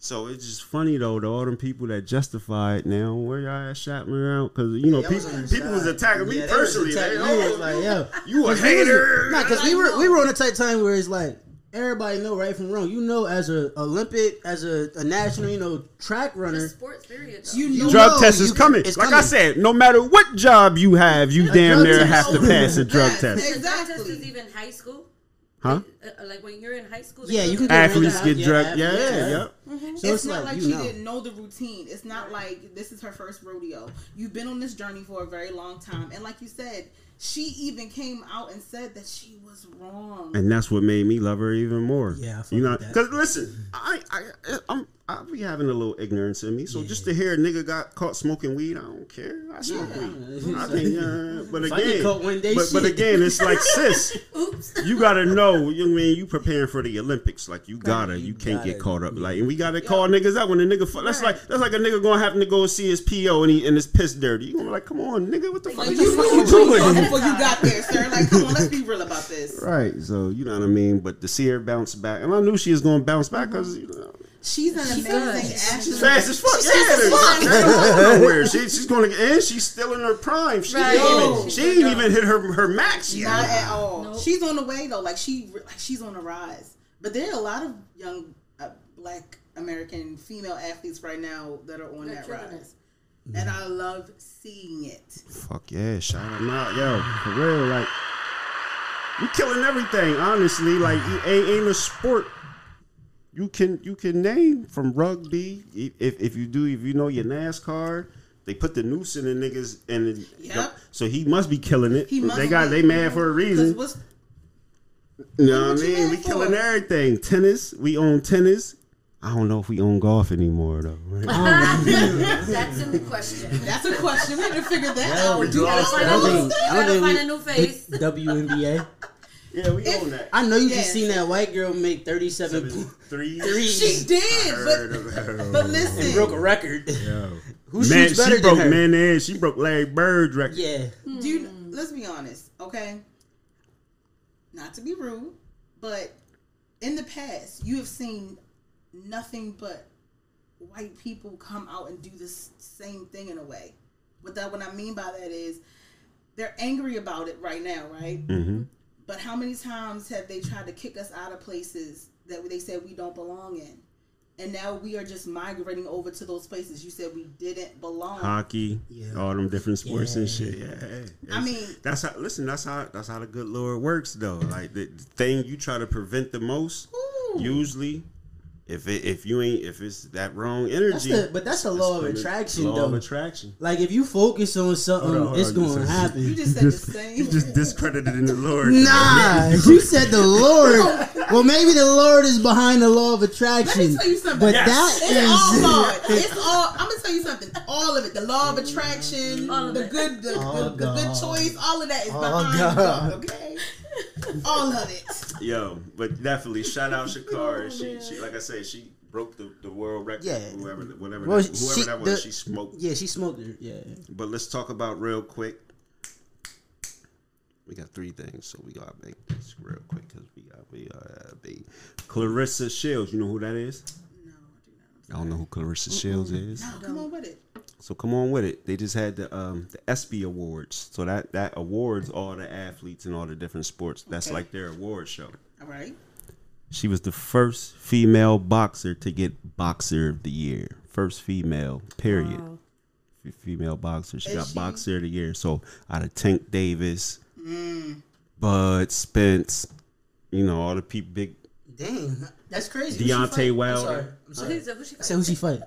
So 0.00 0.26
it's 0.26 0.44
just 0.44 0.64
funny 0.64 0.96
though, 0.96 1.20
to 1.20 1.26
all 1.28 1.44
them 1.44 1.56
people 1.56 1.86
that 1.86 2.02
justify 2.02 2.78
it 2.78 2.86
now. 2.86 3.14
Where 3.14 3.38
y'all 3.38 3.70
at 3.70 3.76
shot 3.76 4.08
me 4.08 4.18
around? 4.18 4.48
Because 4.48 4.74
you 4.82 4.90
know, 4.90 5.02
That 5.02 5.12
was 5.12 5.24
people, 5.24 5.36
on 5.38 5.42
the 5.46 5.48
people 5.54 5.70
was 5.70 5.86
attacking 5.86 6.28
me 6.28 6.38
Yeah, 6.40 6.46
personally. 6.48 6.90
attacking 6.90 7.18
They, 7.20 7.36
you. 7.48 7.54
oh, 7.54 7.56
like, 7.60 7.84
yo, 7.84 8.08
you 8.26 8.44
a 8.44 8.46
'Cause 8.48 8.62
we 8.62 8.74
was- 8.78 8.86
hater? 8.88 9.28
Nah, 9.30 9.42
because 9.44 9.62
we 9.62 9.76
were 9.76 9.96
we 9.98 10.08
were 10.08 10.16
on 10.20 10.28
a 10.28 10.32
tight 10.32 10.56
time 10.56 10.82
where 10.82 10.96
it's 10.96 11.06
like 11.06 11.38
everybody 11.72 12.18
know 12.18 12.36
right 12.36 12.54
from 12.54 12.70
wrong. 12.70 12.88
You 12.90 13.00
know, 13.00 13.26
as 13.26 13.48
a 13.50 13.72
Olympic, 13.78 14.40
as 14.44 14.64
a, 14.64 14.90
a 14.96 15.04
national, 15.04 15.50
you 15.50 15.58
know, 15.60 15.84
track 15.98 16.32
runner, 16.36 16.60
Just 16.60 16.76
sports 16.76 17.06
period. 17.06 17.44
Though. 17.44 17.58
you 17.58 17.84
know 17.84 17.90
drug 17.90 18.20
test 18.20 18.40
is 18.40 18.50
can- 18.52 18.58
coming. 18.58 18.82
it's 18.84 18.96
like 18.96 19.12
I 19.12 19.20
said, 19.22 19.56
no 19.56 19.72
matter 19.72 20.02
what 20.02 20.34
job 20.36 20.78
you 20.78 20.94
have, 20.94 21.32
you 21.32 21.50
damn 21.52 21.82
near 21.82 21.98
test. 21.98 22.10
have 22.30 22.40
to 22.40 22.46
pass 22.46 22.76
a 22.76 22.84
drug 22.84 23.10
test. 23.18 23.54
the 23.54 23.60
drug 23.60 23.86
test 23.86 24.06
is 24.08 24.26
even 24.26 24.46
high 24.52 24.70
school. 24.70 25.06
Huh? 25.60 25.80
Uh, 26.04 26.24
like 26.26 26.42
when 26.42 26.60
you're 26.60 26.74
in 26.74 26.90
high 26.90 27.02
school. 27.02 27.24
Yeah, 27.30 27.44
you 27.44 27.56
can 27.56 27.68
get 27.68 27.90
Athletes 27.90 28.18
that. 28.18 28.24
get 28.24 28.36
Yeah, 28.36 28.46
drug. 28.46 28.66
ath- 28.66 28.78
Yeah, 28.78 28.92
yeah. 28.92 29.28
yeah. 29.28 29.46
So 29.68 29.74
it's, 29.92 30.04
it's 30.04 30.24
not 30.24 30.44
like, 30.44 30.54
like 30.54 30.56
you 30.56 30.62
she 30.62 30.68
know. 30.76 30.82
didn't 30.82 31.04
know 31.04 31.20
the 31.20 31.30
routine. 31.30 31.86
It's 31.88 32.04
not 32.04 32.32
like 32.32 32.74
this 32.74 32.90
is 32.90 33.00
her 33.00 33.12
first 33.12 33.44
rodeo. 33.44 33.88
You've 34.16 34.32
been 34.32 34.48
on 34.48 34.58
this 34.58 34.74
journey 34.74 35.02
for 35.02 35.22
a 35.22 35.26
very 35.26 35.52
long 35.52 35.78
time, 35.78 36.10
and 36.12 36.24
like 36.24 36.42
you 36.42 36.48
said, 36.48 36.88
she 37.24 37.42
even 37.42 37.88
came 37.88 38.24
out 38.32 38.50
and 38.50 38.60
said 38.60 38.96
that 38.96 39.06
she 39.06 39.36
was 39.44 39.64
wrong. 39.78 40.32
And 40.34 40.50
that's 40.50 40.72
what 40.72 40.82
made 40.82 41.06
me 41.06 41.20
love 41.20 41.38
her 41.38 41.52
even 41.52 41.82
more. 41.82 42.16
Yeah, 42.18 42.40
I 42.40 42.42
fuck 42.42 42.50
you 42.50 42.62
know, 42.62 42.76
because 42.76 43.10
listen, 43.10 43.68
I, 43.72 44.00
I, 44.10 44.58
I'm, 44.68 44.88
I 45.20 45.24
be 45.30 45.40
having 45.42 45.68
a 45.68 45.72
little 45.72 45.96
ignorance 45.98 46.42
in 46.42 46.56
me. 46.56 46.66
So 46.66 46.82
just 46.82 47.04
to 47.04 47.14
hear 47.14 47.34
a 47.34 47.36
nigga 47.36 47.66
got 47.66 47.94
caught 47.94 48.16
smoking 48.16 48.54
weed, 48.54 48.76
I 48.76 48.80
don't 48.80 49.08
care. 49.08 49.42
I 49.54 49.60
smoke 49.62 49.94
weed. 49.96 50.54
I 50.56 50.66
think, 50.66 50.98
uh, 50.98 51.50
but 51.50 51.64
If 51.64 51.72
again, 51.72 52.40
day, 52.40 52.54
but, 52.54 52.70
but 52.72 52.84
again, 52.84 53.22
it's 53.22 53.40
like 53.40 53.58
sis. 53.58 54.16
Oops. 54.36 54.74
You 54.84 54.98
gotta 54.98 55.24
know. 55.24 55.68
You 55.70 55.84
know 55.86 55.92
what 55.92 56.00
I 56.00 56.04
mean 56.04 56.16
you 56.16 56.26
preparing 56.26 56.66
for 56.68 56.82
the 56.82 56.98
Olympics? 57.00 57.48
Like 57.48 57.68
you 57.68 57.78
gotta, 57.78 58.18
you, 58.18 58.28
You 58.28 58.34
can't 58.34 58.64
get 58.64 58.78
gotta. 58.78 58.82
caught 58.82 59.02
up. 59.02 59.14
Like, 59.16 59.38
and 59.38 59.46
we 59.46 59.56
gotta 59.56 59.80
call 59.80 60.08
niggas 60.08 60.38
out 60.38 60.48
when 60.48 60.58
the 60.58 60.64
nigga. 60.64 61.04
That's 61.04 61.22
like 61.22 61.40
that's 61.48 61.60
like 61.60 61.72
a 61.72 61.76
nigga 61.78 62.02
gonna 62.02 62.22
have 62.22 62.34
to 62.34 62.46
go 62.46 62.66
see 62.66 62.88
his 62.88 63.00
PO 63.00 63.42
and 63.42 63.50
he 63.50 63.66
and 63.66 63.76
his 63.76 63.86
piss 63.86 64.14
dirty. 64.14 64.46
You 64.46 64.52
gonna 64.54 64.64
be 64.64 64.70
like, 64.70 64.86
come 64.86 65.00
on, 65.00 65.26
nigga, 65.26 65.52
what 65.52 65.62
the 65.62 65.70
fuck? 65.70 65.86
Like, 65.86 65.96
you 65.96 66.02
you 66.02 66.16
knew 66.16 66.40
you 66.40 66.46
doing 66.46 66.94
before 67.02 67.18
you 67.18 67.38
got 67.38 67.60
there, 67.60 67.82
sir. 67.82 68.08
Like, 68.10 68.30
come 68.30 68.44
on, 68.44 68.54
let's 68.54 68.68
be 68.68 68.82
real 68.82 69.02
about 69.02 69.24
this. 69.28 69.60
Right. 69.62 69.94
So 70.00 70.28
you 70.30 70.44
know 70.44 70.58
what 70.58 70.64
I 70.64 70.68
mean. 70.68 71.00
But 71.00 71.20
to 71.20 71.28
see 71.28 71.46
her 71.48 71.58
bounce 71.58 71.94
back, 71.94 72.22
and 72.22 72.32
I 72.34 72.40
knew 72.40 72.56
she 72.56 72.70
was 72.70 72.80
gonna 72.80 73.04
bounce 73.04 73.28
back 73.28 73.50
because 73.50 73.76
you 73.76 73.88
know. 73.88 74.12
She's 74.44 74.72
an 74.72 74.80
amazing 74.80 75.04
good. 75.04 75.36
athlete. 75.36 75.82
She's 75.84 76.00
fast 76.00 76.28
as 76.28 76.40
fuck. 76.40 76.56
She's 76.56 76.66
yeah, 76.66 76.84
fast 76.86 77.02
as 77.02 77.10
fuck. 77.10 77.42
She 77.42 77.48
going 77.48 78.20
nowhere. 78.20 78.46
She, 78.46 78.58
she's 78.60 78.86
going 78.86 79.10
to 79.10 79.32
and 79.34 79.42
she's 79.42 79.64
still 79.64 79.92
in 79.94 80.00
her 80.00 80.14
prime. 80.14 80.62
She 80.64 80.76
Right. 80.76 80.96
ain't 80.98 81.30
even, 81.38 81.44
She's 81.44 81.54
she 81.54 81.62
ain't 81.70 81.78
young. 81.78 81.92
even 81.92 82.10
hit 82.12 82.24
her 82.24 82.52
her 82.54 82.68
max 82.68 83.14
yet. 83.14 83.28
Not 83.28 83.48
at 83.48 83.68
all. 83.70 84.02
Nope. 84.04 84.18
She's 84.20 84.42
on 84.42 84.56
the 84.56 84.64
way 84.64 84.88
though. 84.88 85.00
Like 85.00 85.16
she, 85.16 85.48
like 85.54 85.78
she's 85.78 86.02
on 86.02 86.14
the 86.14 86.20
rise. 86.20 86.76
But 87.00 87.14
there 87.14 87.30
are 87.32 87.38
a 87.38 87.42
lot 87.42 87.62
of 87.64 87.74
young 87.96 88.34
uh, 88.60 88.70
Black 88.96 89.38
American 89.56 90.16
female 90.16 90.54
athletes 90.54 91.02
right 91.02 91.20
now 91.20 91.58
that 91.66 91.80
are 91.80 91.94
on 91.96 92.06
They're 92.06 92.16
that 92.16 92.26
killing 92.26 92.40
rise, 92.56 92.74
and 93.34 93.48
I 93.48 93.66
love 93.66 94.10
seeing 94.18 94.86
it. 94.86 95.02
Fuck 95.48 95.70
yeah, 95.70 95.98
shout 96.00 96.28
them 96.38 96.50
out, 96.50 96.74
yo, 96.74 97.00
for 97.22 97.30
real. 97.40 97.66
Like 97.66 97.86
you 99.20 99.28
killing 99.34 99.62
everything. 99.64 100.14
Honestly, 100.16 100.72
like 100.72 100.98
it 101.04 101.26
ain't, 101.28 101.48
ain't 101.48 101.66
a 101.68 101.74
sport. 101.74 102.26
You 103.34 103.48
can 103.48 103.80
you 103.82 103.94
can 103.96 104.20
name 104.22 104.66
from 104.66 104.92
rugby 104.92 105.64
if 105.74 106.20
if 106.20 106.36
you 106.36 106.46
do 106.46 106.66
if 106.66 106.80
you 106.82 106.92
know 106.94 107.08
your 107.08 107.24
NASCAR. 107.24 108.08
They 108.44 108.54
put 108.54 108.74
the 108.74 108.82
noose 108.82 109.14
in 109.16 109.24
the 109.24 109.34
niggas 109.50 109.78
and 109.88 110.08
it, 110.08 110.26
Yep. 110.40 110.72
so 110.90 111.06
he 111.06 111.24
must 111.24 111.48
be 111.48 111.58
killing 111.58 111.92
it. 111.92 112.08
He 112.10 112.20
must 112.20 112.36
they 112.36 112.48
got 112.48 112.64
be. 112.70 112.80
they 112.80 112.82
mad 112.82 113.12
for 113.12 113.28
a 113.28 113.32
reason. 113.32 113.76
what's- 113.76 113.96
You 115.38 115.46
know 115.46 115.60
what 115.60 115.66
I 115.68 115.70
What 115.74 115.80
you 115.82 115.94
mean? 115.94 116.10
We 116.10 116.16
mad 116.16 116.24
killing 116.24 116.48
for? 116.50 116.56
everything. 116.56 117.18
Tennis, 117.18 117.72
we 117.78 117.96
own 117.96 118.20
tennis. 118.20 118.74
I 119.22 119.32
don't 119.32 119.48
know 119.48 119.60
if 119.60 119.68
we 119.68 119.80
own 119.80 120.00
golf 120.00 120.32
anymore 120.32 120.82
though. 120.82 120.98
right? 121.08 121.24
Oh, 121.28 122.44
that's 122.48 122.80
in 122.82 122.90
the 122.90 122.98
question. 122.98 123.48
That's 123.64 123.84
a 123.84 123.94
question. 123.94 124.36
We 124.38 124.42
didn't 124.48 124.64
figure 124.64 124.92
that 124.92 125.18
out. 125.26 125.38
we 125.38 125.46
Do 125.46 125.52
do. 125.52 125.58
you 125.60 125.64
gotta 125.66 125.84
find 125.86 126.04
I 126.08 126.14
a 126.14 126.18
new- 126.18 126.28
I 126.28 126.38
don't 126.38 126.50
gotta 126.86 127.00
find 127.00 127.18
a 127.18 127.24
new 127.26 127.38
face. 127.38 127.84
the 127.86 127.98
WNBA. 127.98 128.84
yeah, 129.54 129.70
we 129.72 129.86
own 129.88 130.10
that. 130.10 130.28
I 130.32 130.46
know 130.46 130.56
you 130.56 130.68
Yes. 130.68 130.78
just 130.78 130.92
seen 130.92 131.08
that 131.08 131.28
white 131.28 131.52
girl 131.52 131.72
make 131.74 132.04
37 132.04 132.62
po- 132.70 132.90
Three. 133.08 133.38
threes 133.40 133.78
She 133.78 134.04
did, 134.06 134.22
Heard 134.54 134.90
but 134.90 134.98
of 134.98 135.12
her. 135.12 135.52
but 135.52 135.66
and 135.74 136.14
broke 136.14 136.30
a 136.30 136.40
record. 136.40 136.88
Yo. 136.88 137.30
Who 137.70 137.78
Man, 137.88 138.08
shoots 138.08 138.18
better 138.18 138.36
she 138.36 138.42
broke 138.42 138.58
than 138.58 138.70
her? 138.72 138.88
man 138.88 138.94
and 138.94 139.22
she 139.22 139.38
broke 139.38 139.56
Larry 139.56 139.86
Bird's 139.86 140.36
record. 140.36 140.58
Yeah. 140.58 140.86
do 141.06 141.26
you, 141.28 141.50
let's 141.70 141.90
be 141.92 142.04
honest, 142.04 142.50
okay? 142.60 143.00
Not 144.52 144.74
to 144.74 144.80
be 144.82 144.94
rude, 144.94 145.32
but 145.80 146.12
in 146.82 146.96
the 146.96 147.04
past, 147.04 147.64
you 147.64 147.76
have 147.78 147.88
seen 147.88 148.36
nothing 148.92 149.52
but 149.52 149.86
white 150.58 150.96
people 150.98 151.30
come 151.38 151.66
out 151.70 151.88
and 151.88 152.00
do 152.02 152.10
the 152.10 152.28
same 152.28 153.06
thing 153.06 153.30
in 153.30 153.38
a 153.38 153.42
way. 153.42 153.74
But 154.22 154.34
that, 154.34 154.52
what 154.52 154.62
I 154.62 154.70
mean 154.72 154.94
by 154.94 155.10
that 155.18 155.30
is, 155.30 155.60
they're 156.36 156.54
angry 156.58 156.96
about 156.98 157.28
it 157.28 157.38
right 157.40 157.62
now, 157.62 157.86
right? 158.00 158.26
Mm-hmm. 158.26 158.62
But 159.06 159.18
how 159.18 159.36
many 159.36 159.54
times 159.54 160.08
have 160.08 160.28
they 160.28 160.40
tried 160.40 160.66
to 160.66 160.72
kick 160.72 160.96
us 160.96 161.12
out 161.12 161.32
of 161.32 161.40
places 161.40 162.08
that 162.26 162.48
they 162.48 162.58
said 162.58 162.82
we 162.84 162.94
don't 162.94 163.14
belong 163.14 163.56
in? 163.56 163.78
And 164.38 164.52
now 164.52 164.74
we 164.74 164.96
are 164.96 165.04
just 165.04 165.26
migrating 165.26 165.86
over 165.86 166.10
to 166.10 166.24
those 166.24 166.46
places 166.46 166.82
you 166.84 166.90
said 166.90 167.14
we 167.14 167.24
didn't 167.38 167.80
belong. 167.80 168.18
Hockey, 168.20 168.80
Yeah. 168.88 169.14
all 169.14 169.34
them 169.34 169.48
different 169.50 169.78
sports 169.78 170.16
and 170.16 170.28
shit. 170.28 170.56
Yeah, 170.58 170.74
hey, 170.80 171.04
I 171.30 171.44
mean- 171.44 171.76
that's 171.82 172.02
how. 172.02 172.14
Listen, 172.18 172.46
that's 172.46 172.64
how. 172.64 172.88
That's 172.92 173.08
how 173.08 173.18
the 173.18 173.26
good 173.26 173.46
Lord 173.46 173.82
works, 173.82 174.14
though. 174.14 174.38
Like 174.38 174.72
the 174.72 174.86
thing 174.86 175.44
you 175.44 175.56
try 175.58 175.76
to 175.78 175.86
prevent 175.86 176.32
the 176.32 176.40
most, 176.40 176.88
Ooh. 176.94 177.40
usually, 177.42 178.02
if 178.72 178.88
it 178.88 179.04
if 179.04 179.26
you 179.26 179.42
ain't 179.42 179.62
if 179.64 179.80
it's 179.82 180.04
that 180.04 180.34
wrong 180.34 180.64
That's 180.64 180.76
energy, 181.06 181.12
the, 181.12 181.30
but 181.32 181.44
that's 181.44 181.64
a 181.66 181.70
law 181.70 181.98
of 181.98 182.04
attraction, 182.04 182.64
law 182.64 182.76
though. 182.76 182.84
of 182.86 182.94
attraction. 182.94 183.54
Like 183.58 183.80
if 183.80 183.92
you 183.92 184.04
focus 184.04 184.56
on 184.56 184.74
something, 184.76 185.10
Hold 185.10 185.20
on, 185.20 185.26
hold 185.28 185.38
it's 185.38 185.48
on, 185.50 185.54
going 185.54 185.78
to 185.78 185.86
happen. 185.86 186.22
You 186.22 186.34
just 186.34 186.54
said 186.54 186.64
the 186.64 186.72
same. 186.72 187.16
You 187.16 187.24
just 187.28 187.54
discredited 187.54 188.14
in 188.14 188.24
the 188.24 188.34
Lord. 188.34 188.72
Nah, 188.72 189.48
you 189.50 189.80
said 189.80 190.08
the 190.08 190.26
Lord. 190.26 191.21
Well, 191.32 191.42
maybe 191.42 191.72
the 191.72 191.86
Lord 191.86 192.24
is 192.24 192.38
behind 192.38 192.82
the 192.82 192.88
law 192.88 193.14
of 193.14 193.22
attraction. 193.22 193.66
Let 193.66 193.76
me 193.78 193.94
attraction. 193.94 193.98
tell 193.98 194.08
you 194.10 194.16
something. 194.18 194.40
But 194.40 194.54
Yes. 194.54 195.00
that 195.00 195.10
It's 195.10 195.30
all 195.30 195.54
is 195.54 195.60
God. 195.62 196.00
It's 196.10 196.36
all. 196.46 196.66
I'm 196.78 196.88
gonna 196.88 197.00
tell 197.02 197.12
you 197.14 197.22
something. 197.22 197.50
All 197.68 197.96
of 197.96 198.04
it. 198.04 198.14
The 198.14 198.20
law 198.22 198.50
of 198.50 198.58
attraction, 198.58 199.50
All 199.50 199.68
of 199.68 199.74
the 199.74 199.84
it. 199.84 199.90
good, 199.90 200.22
the, 200.22 200.34
Oh, 200.36 200.64
the, 200.64 200.70
the 200.70 200.92
good 200.92 201.14
choice. 201.20 201.56
All 201.62 201.80
of 201.82 201.88
that 201.88 202.06
is 202.06 202.12
Oh, 202.14 202.20
behind 202.20 202.58
God. 202.58 202.76
God. 202.76 203.12
Okay. 203.24 203.56
all 204.44 204.72
of 204.72 204.90
it. 204.90 205.04
Yo, 205.40 205.78
but 205.96 206.22
definitely 206.22 206.62
shout 206.62 206.92
out 206.92 207.08
Shakara. 207.14 207.66
Oh, 207.66 207.68
she, 207.70 208.00
she, 208.00 208.20
like 208.20 208.34
I 208.34 208.38
said, 208.38 208.64
she 208.66 208.92
broke 209.10 209.36
the, 209.36 209.52
the 209.62 209.70
world 209.70 210.06
record. 210.06 210.24
Yeah. 210.24 210.38
whoever, 210.38 210.82
whatever, 210.84 211.26
Well, 211.26 211.42
that, 211.42 211.56
whoever 211.58 211.74
she- 211.74 211.84
that 211.84 212.00
was, 212.00 212.14
the- 212.16 212.20
she 212.20 212.30
smoked. 212.30 212.76
yeah, 212.78 212.94
she 212.94 213.06
smoked 213.06 213.40
it. 213.40 213.56
Yeah, 213.60 213.74
But 214.10 214.28
let's 214.28 214.46
talk 214.46 214.70
about 214.70 215.00
real 215.00 215.20
quick. 215.22 215.58
We 217.66 217.74
got 217.76 217.90
three 217.90 218.10
things, 218.10 218.46
so 218.46 218.58
we 218.64 218.72
gotta 218.72 218.92
make 219.04 219.14
this 219.28 219.54
real 219.60 219.78
quick 219.88 220.06
because 220.08 220.26
we 220.72 220.84
got 220.86 220.94
we 220.94 221.10
uh 221.28 221.34
be 221.42 221.64
Clarissa 222.08 222.70
Shields. 222.70 223.12
You 223.12 223.20
know 223.20 223.26
who 223.28 223.38
that 223.40 223.54
is? 223.54 223.82
No, 224.24 224.32
I 224.32 224.34
do 225.10 225.14
I 225.14 225.16
don't 225.18 225.28
know 225.30 225.36
who 225.36 225.46
Clarissa 225.46 225.90
Shields 225.92 226.30
is. 226.32 226.62
No, 226.62 226.78
come 226.80 226.98
on 226.98 227.10
with 227.10 227.24
it. 227.26 227.38
So 227.78 227.94
come 227.94 228.14
on 228.14 228.30
with 228.30 228.44
it. 228.44 228.64
They 228.66 228.76
just 228.76 228.94
had 228.94 229.16
the 229.16 229.34
um 229.34 229.68
the 229.70 229.78
ESPY 229.90 230.22
Awards. 230.22 230.88
So 230.92 231.04
that 231.04 231.32
that 231.32 231.54
awards 231.56 232.10
all 232.10 232.36
the 232.36 232.50
athletes 232.52 233.06
in 233.06 233.14
all 233.14 233.26
the 233.26 233.34
different 233.36 233.66
sports. 233.66 234.02
That's 234.02 234.28
Okay. 234.28 234.34
like 234.34 234.50
their 234.52 234.68
award 234.68 235.08
show. 235.08 235.28
All 235.60 235.66
right. 235.68 235.94
She 236.70 236.88
was 236.88 237.02
the 237.02 237.12
first 237.12 237.76
female 237.76 238.38
boxer 238.38 238.94
to 238.94 239.10
get 239.12 239.56
Boxer 239.58 240.08
of 240.08 240.22
the 240.22 240.30
Year. 240.30 240.68
First 240.88 241.20
female, 241.22 241.82
period. 241.98 242.40
Wow. 242.40 242.58
female 243.42 243.76
boxer. 243.76 244.18
She 244.20 244.30
Is 244.30 244.36
got 244.36 244.46
she? 244.48 244.54
boxer 244.54 244.96
of 244.96 245.02
the 245.02 245.08
year. 245.08 245.34
So 245.34 245.60
out 245.90 246.02
of 246.02 246.14
Tank 246.14 246.50
Davis, 246.50 247.18
Bud 248.40 248.90
Spence, 248.90 249.66
you 250.32 250.44
know 250.44 250.60
all 250.60 250.74
the 250.74 250.82
people, 250.82 251.12
big 251.14 251.36
Dang, 251.76 252.16
that's 252.50 252.68
crazy. 252.68 252.98
Who 252.98 253.04
she 253.04 253.10
Deontay 253.14 253.30
fight? 253.30 253.48
I'm 253.48 253.56
Wilder. 253.56 253.80
sorry. 253.86 254.00
I'm 254.02 254.08
Oh, 254.28 254.32
sorry. 254.34 254.54
he's 254.54 254.68
a- 254.68 254.84
she 254.84 254.96
I 254.98 255.02
said 255.02 255.16
who 255.16 255.24
she 255.24 255.34
fight? 255.34 255.60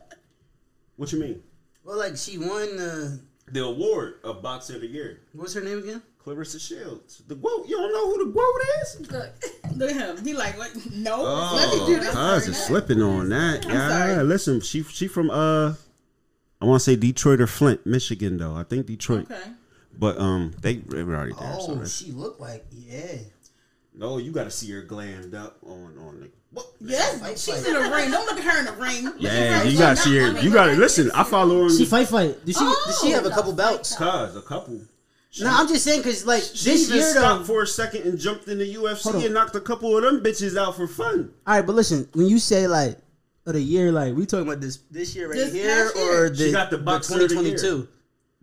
What 0.97 1.11
you 1.11 1.19
mean? 1.19 1.41
Well, 1.83 1.97
like 1.97 2.15
she 2.17 2.37
won. 2.37 2.77
Uh, 2.79 3.17
The 3.51 3.63
award 3.63 4.15
of 4.23 4.41
boxer 4.41 4.75
of 4.75 4.81
the 4.81 4.87
year. 4.87 5.21
what's 5.33 5.53
her 5.53 5.61
name 5.61 5.79
again? 5.79 6.01
Clarissa 6.19 6.59
Shields. 6.59 7.21
The 7.27 7.35
quote. 7.35 7.67
You 7.67 7.77
don't 7.77 7.91
know 7.93 8.11
who 8.11 8.25
the 8.25 8.31
quote 8.31 8.61
is? 8.81 9.11
Look, 9.11 9.31
Look 9.77 9.91
at 9.91 10.17
him. 10.17 10.25
He 10.25 10.33
like 10.33 10.57
what? 10.57 10.71
No. 10.91 11.15
Oh, 11.25 11.53
Let 11.55 11.73
me 11.79 11.85
do 11.95 11.99
this. 11.99 12.13
cuz 12.13 12.47
is 12.47 12.57
slipping 12.65 13.01
on 13.01 13.29
that. 13.29 13.65
Yeah, 13.65 14.21
listen, 14.23 14.61
she 14.61 14.83
she 14.83 15.07
from 15.07 15.29
uh, 15.31 15.73
I 16.61 16.65
want 16.65 16.79
to 16.81 16.83
say 16.83 16.95
Detroit 16.95 17.41
or 17.41 17.47
Flint, 17.47 17.85
Michigan 17.85 18.37
though. 18.37 18.55
I 18.55 18.63
think 18.63 18.85
Detroit, 18.87 19.29
Okay. 19.29 19.41
but 19.99 20.17
um, 20.19 20.53
they, 20.61 20.77
they 20.77 21.03
were 21.03 21.15
already 21.15 21.33
there. 21.33 21.55
Oh, 21.59 21.67
that's- 21.73 21.97
she 21.97 22.11
looked 22.11 22.39
like 22.39 22.65
yeah. 22.71 23.17
No, 23.97 24.17
you 24.17 24.31
got 24.31 24.43
to 24.45 24.51
see 24.51 24.71
her 24.71 24.81
glammed 24.83 25.33
up 25.33 25.57
on 25.65 25.97
on 25.97 26.19
the. 26.21 26.29
What? 26.51 26.67
Yes, 26.79 27.19
Fight, 27.19 27.31
she's 27.37 27.47
fight. 27.65 27.67
in 27.67 27.73
the 27.73 27.89
ring. 27.95 28.11
Don't 28.11 28.25
look 28.27 28.37
at 28.37 28.43
her 28.45 28.59
in 28.59 28.65
the 28.65 28.71
ring. 28.73 29.13
Yeah, 29.19 29.63
you 29.63 29.71
in 29.71 29.77
gotta 29.77 29.95
see 29.97 30.17
her. 30.17 30.39
You 30.39 30.51
got 30.51 30.67
to 30.67 30.73
listen. 30.77 31.11
I 31.13 31.23
follow 31.23 31.63
her 31.63 31.69
She 31.69 31.83
fight 31.85 32.07
fight. 32.07 32.45
Did 32.45 32.55
she? 32.55 32.63
did 32.63 32.95
she 33.01 33.13
oh, 33.13 33.15
have 33.15 33.25
a 33.25 33.29
couple 33.31 33.51
belts? 33.53 33.95
cuz 33.95 34.35
a 34.37 34.41
couple. 34.41 34.79
No, 35.41 35.47
I'm 35.51 35.67
just 35.67 35.83
saying 35.83 35.99
because 35.99 36.25
like 36.25 36.43
She 36.43 36.69
this 36.71 36.83
even 36.87 36.95
year 36.97 37.13
though. 37.13 37.19
stopped 37.19 37.45
for 37.47 37.63
a 37.63 37.67
second 37.67 38.03
and 38.03 38.17
jumped 38.17 38.47
in 38.47 38.57
the 38.57 38.73
UFC 38.75 39.25
and 39.25 39.33
knocked 39.33 39.53
a 39.55 39.59
couple 39.59 39.97
of 39.97 40.03
them 40.03 40.21
bitches 40.23 40.57
out 40.57 40.77
for 40.77 40.87
fun. 40.87 41.33
All 41.45 41.55
right, 41.57 41.65
but 41.65 41.75
listen, 41.75 42.07
when 42.13 42.27
you 42.27 42.39
say 42.39 42.67
like 42.67 42.97
of 43.45 43.53
the 43.53 43.61
year, 43.61 43.91
like 43.91 44.15
we 44.15 44.25
talking 44.25 44.47
about 44.47 44.61
this 44.61 44.77
this 44.89 45.13
year 45.13 45.27
right 45.27 45.35
This 45.35 45.51
here 45.51 45.91
year. 45.93 46.23
or 46.25 46.29
the, 46.29 46.37
She 46.37 46.51
got 46.53 46.69
the 46.71 46.77
boxer 46.77 47.15
the 47.19 47.27
2022, 47.27 47.87